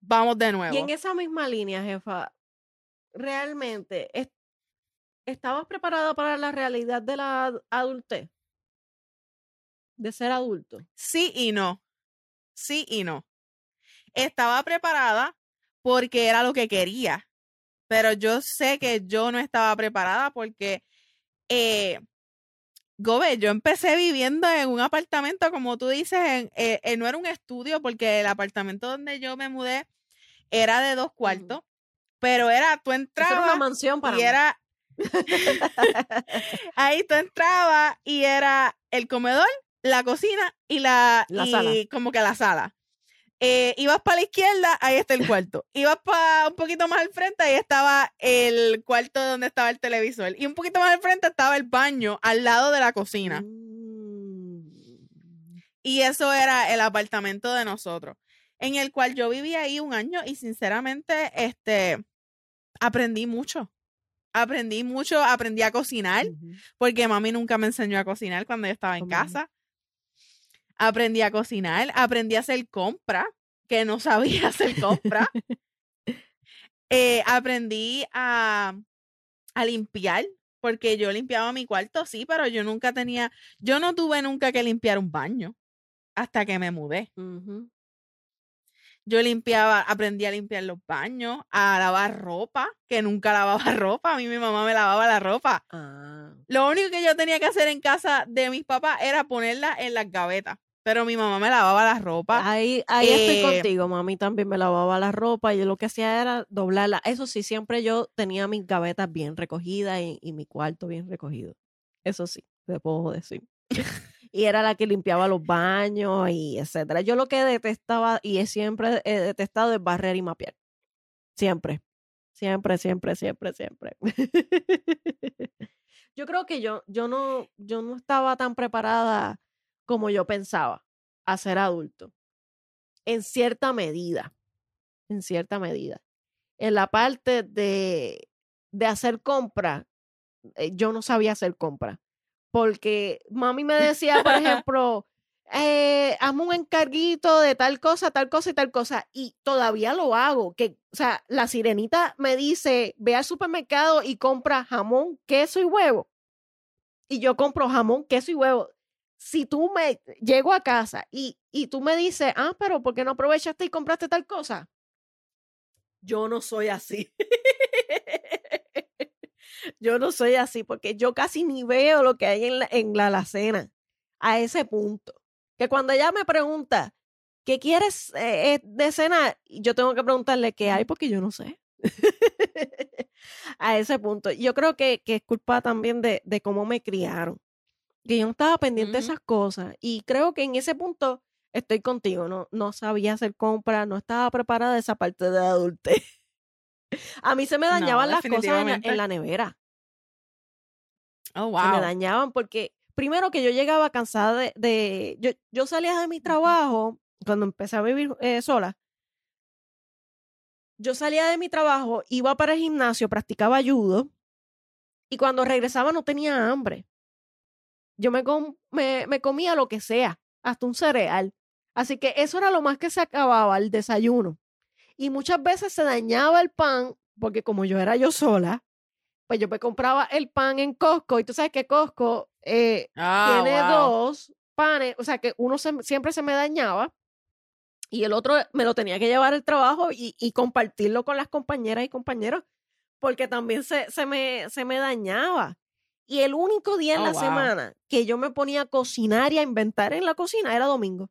vamos 0.02 0.36
de 0.36 0.52
nuevo. 0.52 0.74
Y 0.74 0.78
en 0.78 0.90
esa 0.90 1.14
misma 1.14 1.48
línea, 1.48 1.82
jefa, 1.82 2.34
¿realmente 3.14 4.10
es- 4.12 4.28
estabas 5.26 5.64
preparada 5.64 6.12
para 6.12 6.36
la 6.36 6.52
realidad 6.52 7.00
de 7.00 7.16
la 7.16 7.46
ad- 7.46 7.62
adultez? 7.70 8.28
De 9.96 10.12
ser 10.12 10.32
adulto. 10.32 10.80
Sí 10.94 11.32
y 11.34 11.52
no. 11.52 11.82
Sí 12.54 12.84
y 12.90 13.02
no. 13.02 13.24
Estaba 14.16 14.62
preparada 14.64 15.36
porque 15.82 16.26
era 16.26 16.42
lo 16.42 16.52
que 16.54 16.66
quería, 16.68 17.28
pero 17.88 18.12
yo 18.12 18.40
sé 18.42 18.78
que 18.80 19.02
yo 19.06 19.30
no 19.32 19.38
estaba 19.38 19.76
preparada 19.76 20.32
porque, 20.32 20.82
eh, 21.48 22.00
Gobe, 22.98 23.38
yo 23.38 23.50
empecé 23.50 23.94
viviendo 23.96 24.48
en 24.48 24.70
un 24.70 24.80
apartamento, 24.80 25.50
como 25.50 25.76
tú 25.78 25.88
dices, 25.88 26.18
en, 26.18 26.50
eh, 26.56 26.80
eh, 26.82 26.96
no 26.96 27.06
era 27.06 27.18
un 27.18 27.26
estudio 27.26 27.82
porque 27.82 28.20
el 28.20 28.26
apartamento 28.26 28.88
donde 28.88 29.20
yo 29.20 29.36
me 29.36 29.50
mudé 29.50 29.86
era 30.50 30.80
de 30.80 30.94
dos 30.96 31.12
cuartos, 31.14 31.60
pero 32.20 32.50
era, 32.50 32.80
tú 32.82 32.92
Eso 32.92 33.02
era 33.16 33.42
una 33.42 33.54
entrabas 33.54 33.58
mansión 33.58 34.00
para 34.00 34.16
y 34.16 34.20
mí. 34.20 34.26
era, 34.26 34.60
ahí 36.76 37.04
tú 37.04 37.14
entrabas 37.14 37.96
y 38.04 38.24
era 38.24 38.78
el 38.90 39.08
comedor, 39.08 39.46
la 39.82 40.02
cocina 40.04 40.56
y 40.68 40.78
la, 40.80 41.26
La 41.28 41.44
y 41.46 41.50
sala. 41.50 41.74
como 41.90 42.12
que 42.12 42.20
la 42.20 42.34
sala. 42.34 42.75
Eh, 43.38 43.74
ibas 43.76 44.00
para 44.00 44.16
la 44.16 44.22
izquierda, 44.22 44.78
ahí 44.80 44.96
está 44.96 45.14
el 45.14 45.26
cuarto. 45.26 45.66
Ibas 45.74 45.98
para 46.04 46.48
un 46.48 46.56
poquito 46.56 46.88
más 46.88 47.00
al 47.00 47.10
frente, 47.10 47.42
ahí 47.44 47.54
estaba 47.54 48.12
el 48.18 48.82
cuarto 48.84 49.22
donde 49.22 49.48
estaba 49.48 49.70
el 49.70 49.78
televisor. 49.78 50.34
Y 50.38 50.46
un 50.46 50.54
poquito 50.54 50.80
más 50.80 50.94
al 50.94 51.00
frente 51.00 51.26
estaba 51.26 51.56
el 51.56 51.64
baño 51.64 52.18
al 52.22 52.44
lado 52.44 52.72
de 52.72 52.80
la 52.80 52.92
cocina. 52.92 53.42
Mm. 53.42 53.66
Y 55.82 56.00
eso 56.00 56.32
era 56.32 56.72
el 56.74 56.80
apartamento 56.80 57.54
de 57.54 57.64
nosotros, 57.64 58.16
en 58.58 58.74
el 58.74 58.90
cual 58.90 59.14
yo 59.14 59.28
viví 59.28 59.54
ahí 59.54 59.78
un 59.78 59.94
año 59.94 60.20
y 60.26 60.34
sinceramente, 60.34 61.30
este, 61.36 62.04
aprendí 62.80 63.26
mucho. 63.26 63.70
Aprendí 64.32 64.82
mucho, 64.82 65.22
aprendí 65.22 65.62
a 65.62 65.70
cocinar, 65.70 66.26
porque 66.76 67.08
mami 67.08 67.32
nunca 67.32 67.56
me 67.56 67.68
enseñó 67.68 67.98
a 67.98 68.04
cocinar 68.04 68.44
cuando 68.46 68.66
yo 68.66 68.72
estaba 68.72 68.98
en 68.98 69.06
casa. 69.06 69.48
Aprendí 70.78 71.22
a 71.22 71.30
cocinar, 71.30 71.90
aprendí 71.94 72.36
a 72.36 72.40
hacer 72.40 72.68
compra, 72.68 73.26
que 73.68 73.84
no 73.84 74.00
sabía 74.00 74.48
hacer 74.48 74.80
compra. 74.80 75.30
Eh, 76.90 77.22
aprendí 77.26 78.04
a, 78.12 78.74
a 79.54 79.64
limpiar, 79.64 80.24
porque 80.60 80.96
yo 80.96 81.12
limpiaba 81.12 81.52
mi 81.52 81.66
cuarto, 81.66 82.06
sí, 82.06 82.26
pero 82.26 82.46
yo 82.46 82.64
nunca 82.64 82.92
tenía, 82.92 83.32
yo 83.58 83.80
no 83.80 83.94
tuve 83.94 84.22
nunca 84.22 84.52
que 84.52 84.62
limpiar 84.62 84.98
un 84.98 85.10
baño 85.10 85.54
hasta 86.16 86.44
que 86.44 86.58
me 86.58 86.70
mudé. 86.70 87.12
Yo 89.04 89.22
limpiaba, 89.22 89.82
aprendí 89.82 90.24
a 90.24 90.32
limpiar 90.32 90.64
los 90.64 90.78
baños, 90.88 91.42
a 91.50 91.78
lavar 91.78 92.20
ropa, 92.20 92.68
que 92.88 93.02
nunca 93.02 93.32
lavaba 93.32 93.72
ropa, 93.72 94.14
a 94.14 94.16
mí 94.16 94.26
mi 94.26 94.38
mamá 94.38 94.64
me 94.64 94.74
lavaba 94.74 95.06
la 95.06 95.20
ropa. 95.20 95.64
Ah. 95.70 96.34
Lo 96.48 96.68
único 96.68 96.90
que 96.90 97.04
yo 97.04 97.14
tenía 97.14 97.38
que 97.38 97.46
hacer 97.46 97.68
en 97.68 97.80
casa 97.80 98.24
de 98.26 98.50
mis 98.50 98.64
papás 98.64 99.00
era 99.02 99.24
ponerla 99.24 99.76
en 99.78 99.94
las 99.94 100.10
gavetas, 100.10 100.56
pero 100.86 101.04
mi 101.04 101.16
mamá 101.16 101.40
me 101.40 101.50
lavaba 101.50 101.84
la 101.84 101.98
ropa. 101.98 102.48
Ahí, 102.48 102.84
ahí 102.86 103.08
estoy 103.08 103.42
Eh, 103.42 103.60
contigo, 103.60 103.88
mami 103.88 104.16
también 104.16 104.46
me 104.46 104.56
lavaba 104.56 105.00
la 105.00 105.10
ropa 105.10 105.52
y 105.52 105.58
yo 105.58 105.64
lo 105.64 105.76
que 105.76 105.86
hacía 105.86 106.22
era 106.22 106.46
doblarla. 106.48 107.02
Eso 107.04 107.26
sí, 107.26 107.42
siempre 107.42 107.82
yo 107.82 108.06
tenía 108.14 108.46
mis 108.46 108.64
gavetas 108.64 109.10
bien 109.10 109.36
recogidas 109.36 110.00
y, 110.00 110.20
y 110.22 110.32
mi 110.32 110.46
cuarto 110.46 110.86
bien 110.86 111.10
recogido. 111.10 111.54
Eso 112.04 112.28
sí, 112.28 112.44
te 112.66 112.78
puedo 112.78 113.10
decir. 113.10 113.42
y 114.30 114.44
era 114.44 114.62
la 114.62 114.76
que 114.76 114.86
limpiaba 114.86 115.26
los 115.26 115.44
baños 115.44 116.30
y 116.30 116.56
etcétera. 116.60 117.00
Yo 117.00 117.16
lo 117.16 117.26
que 117.26 117.42
detestaba 117.44 118.20
y 118.22 118.38
he 118.38 118.46
siempre 118.46 119.02
he 119.04 119.18
detestado 119.18 119.72
es 119.74 119.82
barrer 119.82 120.14
y 120.14 120.22
mapear. 120.22 120.54
Siempre. 121.36 121.80
Siempre, 122.32 122.78
siempre, 122.78 123.16
siempre, 123.16 123.52
siempre. 123.54 123.96
yo 126.14 126.26
creo 126.26 126.46
que 126.46 126.60
yo, 126.60 126.84
yo 126.86 127.08
no, 127.08 127.48
yo 127.56 127.82
no 127.82 127.96
estaba 127.96 128.36
tan 128.36 128.54
preparada 128.54 129.40
como 129.86 130.10
yo 130.10 130.26
pensaba 130.26 130.84
a 131.24 131.36
ser 131.38 131.58
adulto. 131.58 132.12
En 133.04 133.22
cierta 133.22 133.72
medida. 133.72 134.34
En 135.08 135.22
cierta 135.22 135.58
medida. 135.58 136.02
En 136.58 136.74
la 136.74 136.88
parte 136.88 137.42
de, 137.42 138.28
de 138.72 138.86
hacer 138.86 139.20
compra, 139.22 139.86
eh, 140.56 140.72
yo 140.74 140.92
no 140.92 141.02
sabía 141.02 141.32
hacer 141.32 141.56
compra. 141.56 142.00
Porque 142.50 143.20
mami 143.30 143.64
me 143.64 143.74
decía, 143.74 144.22
por 144.22 144.32
ejemplo, 144.64 145.06
eh, 145.52 146.16
hazme 146.20 146.42
un 146.42 146.54
encarguito 146.54 147.40
de 147.40 147.54
tal 147.54 147.80
cosa, 147.80 148.10
tal 148.10 148.28
cosa 148.28 148.50
y 148.50 148.54
tal 148.54 148.70
cosa. 148.70 149.08
Y 149.12 149.36
todavía 149.42 149.94
lo 149.94 150.14
hago. 150.14 150.54
Que, 150.54 150.76
o 150.92 150.96
sea, 150.96 151.24
la 151.28 151.46
sirenita 151.48 152.14
me 152.18 152.36
dice, 152.36 152.94
ve 152.98 153.14
al 153.14 153.24
supermercado 153.24 154.02
y 154.02 154.16
compra 154.16 154.64
jamón, 154.64 155.18
queso 155.26 155.60
y 155.60 155.64
huevo. 155.64 156.08
Y 157.08 157.20
yo 157.20 157.36
compro 157.36 157.68
jamón, 157.68 158.04
queso 158.04 158.32
y 158.32 158.34
huevo. 158.34 158.70
Si 159.18 159.46
tú 159.46 159.72
me 159.74 160.00
llego 160.20 160.52
a 160.52 160.60
casa 160.60 161.06
y, 161.10 161.38
y 161.50 161.68
tú 161.68 161.80
me 161.80 161.96
dices, 161.96 162.32
ah, 162.36 162.54
pero 162.58 162.82
¿por 162.82 162.94
qué 162.94 163.04
no 163.04 163.12
aprovechaste 163.12 163.64
y 163.64 163.70
compraste 163.70 164.08
tal 164.08 164.26
cosa? 164.26 164.68
Yo 166.00 166.28
no 166.28 166.40
soy 166.40 166.68
así. 166.68 167.12
yo 169.80 169.98
no 169.98 170.12
soy 170.12 170.34
así 170.34 170.64
porque 170.64 170.96
yo 170.96 171.14
casi 171.14 171.44
ni 171.44 171.64
veo 171.64 172.02
lo 172.02 172.16
que 172.16 172.26
hay 172.26 172.44
en 172.44 172.58
la, 172.60 172.68
en 172.70 172.94
la 172.94 173.08
alacena 173.08 173.70
a 174.20 174.40
ese 174.40 174.64
punto. 174.64 175.14
Que 175.58 175.68
cuando 175.68 175.92
ella 175.92 176.12
me 176.12 176.24
pregunta, 176.24 176.94
¿qué 177.44 177.58
quieres 177.58 178.14
eh, 178.14 178.54
eh, 178.54 178.60
de 178.62 178.92
cenar? 178.92 179.38
Yo 179.46 179.74
tengo 179.74 179.94
que 179.94 180.04
preguntarle 180.04 180.52
qué 180.52 180.70
hay 180.70 180.84
porque 180.84 181.08
yo 181.08 181.20
no 181.20 181.30
sé. 181.30 181.58
a 183.58 183.78
ese 183.78 183.98
punto. 183.98 184.30
Yo 184.32 184.54
creo 184.54 184.76
que, 184.76 185.02
que 185.04 185.16
es 185.16 185.22
culpa 185.22 185.60
también 185.62 186.02
de, 186.02 186.22
de, 186.24 186.40
cómo 186.40 186.64
me 186.66 186.82
criaron. 186.82 187.38
Que 188.06 188.18
yo 188.18 188.24
no 188.24 188.30
estaba 188.32 188.58
pendiente 188.58 188.92
de 188.92 188.98
esas 188.98 189.20
cosas. 189.20 189.74
Y 189.80 190.02
creo 190.02 190.34
que 190.34 190.42
en 190.42 190.54
ese 190.56 190.74
punto 190.74 191.22
estoy 191.52 191.80
contigo. 191.80 192.28
No, 192.28 192.48
no 192.50 192.72
sabía 192.72 193.14
hacer 193.14 193.34
compras, 193.34 193.86
no 193.86 193.96
estaba 193.96 194.30
preparada 194.30 194.74
de 194.74 194.80
esa 194.80 194.94
parte 194.94 195.30
de 195.30 195.38
adultez. 195.38 196.20
A 197.22 197.34
mí 197.34 197.46
se 197.46 197.58
me 197.58 197.66
dañaban 197.66 198.10
las 198.10 198.22
cosas 198.22 198.44
en 198.44 198.96
la, 198.96 199.08
nevera. 199.08 199.58
Oh, 201.34 201.50
wow. 201.50 201.60
Se 201.60 201.68
me 201.68 201.80
dañaban 201.80 202.32
porque, 202.32 202.72
primero 202.94 203.30
que 203.30 203.42
yo 203.42 203.50
llegaba 203.50 203.90
cansada 203.90 204.34
de. 204.40 204.52
de 204.56 205.16
yo, 205.20 205.30
yo 205.50 205.66
salía 205.66 205.98
de 206.00 206.08
mi 206.08 206.20
trabajo 206.20 206.98
cuando 207.24 207.44
empecé 207.44 207.76
a 207.76 207.82
vivir 207.82 208.14
eh, 208.20 208.40
sola 208.40 208.78
yo 210.78 210.94
salía 210.94 211.26
de 211.26 211.38
mi 211.38 211.48
trabajo, 211.48 212.02
iba 212.08 212.36
para 212.36 212.54
el 212.54 212.58
gimnasio, 212.58 213.08
practicaba 213.08 213.62
judo 213.62 214.08
y 215.10 215.16
cuando 215.16 215.44
regresaba 215.44 215.92
no 215.92 216.02
tenía 216.02 216.50
hambre. 216.50 216.86
Yo 217.96 218.10
me, 218.10 218.22
me, 219.06 219.20
comía 219.20 219.54
lo 219.54 219.68
que 219.68 219.80
sea, 219.80 220.18
hasta 220.42 220.66
un 220.66 220.74
cereal. 220.74 221.32
Así 221.74 221.98
que 221.98 222.14
eso 222.16 222.38
era 222.38 222.50
lo 222.50 222.62
más 222.62 222.78
que 222.78 222.90
se 222.90 223.00
acababa, 223.00 223.58
el 223.58 223.70
desayuno. 223.70 224.38
Y 224.96 225.10
muchas 225.10 225.42
veces 225.42 225.72
se 225.72 225.84
dañaba 225.84 226.40
el 226.40 226.50
pan, 226.50 226.94
porque 227.18 227.42
como 227.42 227.64
yo 227.64 227.78
era 227.78 227.96
yo 227.96 228.12
sola, 228.12 228.64
pues 229.26 229.40
yo 229.40 229.48
me 229.48 229.58
compraba 229.58 230.04
el 230.04 230.28
pan 230.30 230.58
en 230.58 230.74
Costco 230.74 231.18
y 231.18 231.24
tú 231.24 231.32
sabes 231.32 231.50
que 231.50 231.66
Costco 231.66 232.30
eh, 232.42 232.90
ah, 232.96 233.42
tiene 233.42 233.58
dos 233.60 234.32
panes, 234.54 234.94
o 234.98 235.04
sea 235.04 235.18
que 235.18 235.34
uno 235.36 235.58
siempre 235.58 236.12
se 236.12 236.22
me 236.22 236.32
dañaba 236.32 236.94
y 237.90 238.04
el 238.04 238.12
otro 238.12 238.34
me 238.52 238.64
lo 238.64 238.74
tenía 238.74 238.98
que 238.98 239.08
llevar 239.08 239.34
al 239.34 239.44
trabajo 239.44 239.88
y, 239.92 240.32
compartirlo 240.32 241.04
con 241.04 241.16
las 241.16 241.28
compañeras 241.28 241.84
y 241.84 241.88
compañeros, 241.88 242.44
porque 242.98 243.28
también 243.28 243.62
se, 243.62 243.90
se, 243.90 244.06
me, 244.06 244.46
se 244.50 244.64
me 244.64 244.78
dañaba. 244.78 245.56
Y 246.06 246.20
el 246.20 246.34
único 246.34 246.76
día 246.76 246.94
en 246.94 247.00
oh, 247.00 247.06
la 247.06 247.14
semana 247.14 247.74
que 247.88 248.06
yo 248.06 248.16
me 248.16 248.30
ponía 248.30 248.62
a 248.62 248.66
cocinar 248.66 249.32
y 249.32 249.38
a 249.38 249.42
inventar 249.42 249.92
en 249.92 250.04
la 250.04 250.14
cocina 250.14 250.54
era 250.54 250.66
domingo. 250.66 251.10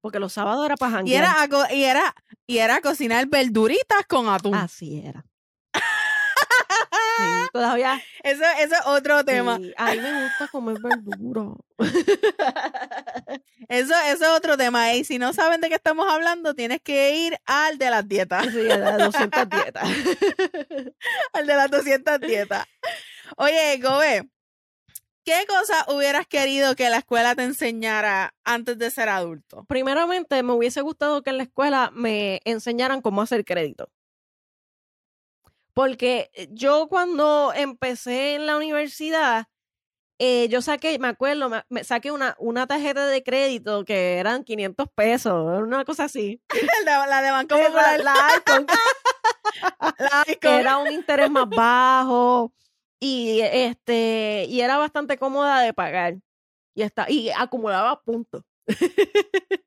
Porque 0.00 0.18
los 0.18 0.32
sábados 0.32 0.66
era 0.66 0.76
para 0.76 1.02
y 1.04 1.14
era, 1.14 1.48
y 1.70 1.84
era 1.84 2.14
Y 2.46 2.58
era 2.58 2.80
cocinar 2.80 3.26
verduritas 3.26 4.04
con 4.08 4.28
atún. 4.28 4.56
Así 4.56 5.00
era. 5.04 5.24
todavía. 7.52 8.02
Eso, 8.24 8.42
eso 8.58 8.74
es 8.74 8.86
otro 8.86 9.24
tema. 9.24 9.60
a 9.76 9.92
mí 9.92 10.00
me 10.00 10.24
gusta 10.24 10.48
comer 10.48 10.78
verdura. 10.80 11.54
Eso, 13.68 13.94
eso 14.06 14.24
es 14.24 14.30
otro 14.30 14.56
tema. 14.58 14.92
Y 14.92 15.04
si 15.04 15.18
no 15.18 15.32
saben 15.32 15.60
de 15.62 15.68
qué 15.68 15.76
estamos 15.76 16.06
hablando, 16.10 16.52
tienes 16.52 16.80
que 16.82 17.16
ir 17.16 17.38
al 17.46 17.78
de 17.78 17.88
las 17.88 18.06
dietas. 18.06 18.46
Sí, 18.52 18.70
a 18.70 18.76
las 18.76 18.98
200 18.98 19.48
dietas. 19.48 19.88
al 21.32 21.46
de 21.46 21.54
las 21.54 21.70
200 21.70 22.20
dietas. 22.20 22.66
Oye, 23.36 23.78
Gobe, 23.78 24.28
¿qué 25.24 25.44
cosa 25.46 25.86
hubieras 25.88 26.26
querido 26.26 26.74
que 26.74 26.90
la 26.90 26.98
escuela 26.98 27.34
te 27.34 27.44
enseñara 27.44 28.34
antes 28.44 28.78
de 28.78 28.90
ser 28.90 29.08
adulto? 29.08 29.64
Primeramente, 29.68 30.42
me 30.42 30.52
hubiese 30.52 30.82
gustado 30.82 31.22
que 31.22 31.30
en 31.30 31.38
la 31.38 31.44
escuela 31.44 31.90
me 31.94 32.40
enseñaran 32.44 33.00
cómo 33.00 33.22
hacer 33.22 33.44
crédito. 33.44 33.90
Porque 35.74 36.30
eh, 36.34 36.48
yo 36.50 36.88
cuando 36.88 37.52
empecé 37.54 38.34
en 38.34 38.46
la 38.46 38.56
universidad, 38.56 39.46
eh, 40.18 40.48
yo 40.50 40.60
saqué, 40.60 40.98
me 40.98 41.08
acuerdo, 41.08 41.50
me, 41.70 41.84
saqué 41.84 42.10
una, 42.10 42.36
una 42.38 42.66
tarjeta 42.66 43.06
de 43.06 43.22
crédito 43.22 43.84
que 43.84 44.18
eran 44.18 44.44
500 44.44 44.88
pesos, 44.94 45.62
una 45.62 45.84
cosa 45.84 46.04
así. 46.04 46.42
la 46.84 47.22
de 47.22 47.30
Banco 47.30 47.56
La, 47.56 47.98
la 49.98 50.24
que 50.38 50.56
era 50.56 50.76
un 50.76 50.92
interés 50.92 51.30
más 51.30 51.48
bajo 51.48 52.52
y, 53.02 53.40
este, 53.40 54.46
y 54.48 54.60
era 54.60 54.76
bastante 54.78 55.18
cómoda 55.18 55.60
de 55.60 55.74
pagar. 55.74 56.18
Y, 56.72 56.82
está, 56.82 57.10
y 57.10 57.30
acumulaba 57.30 58.00
puntos. 58.02 58.44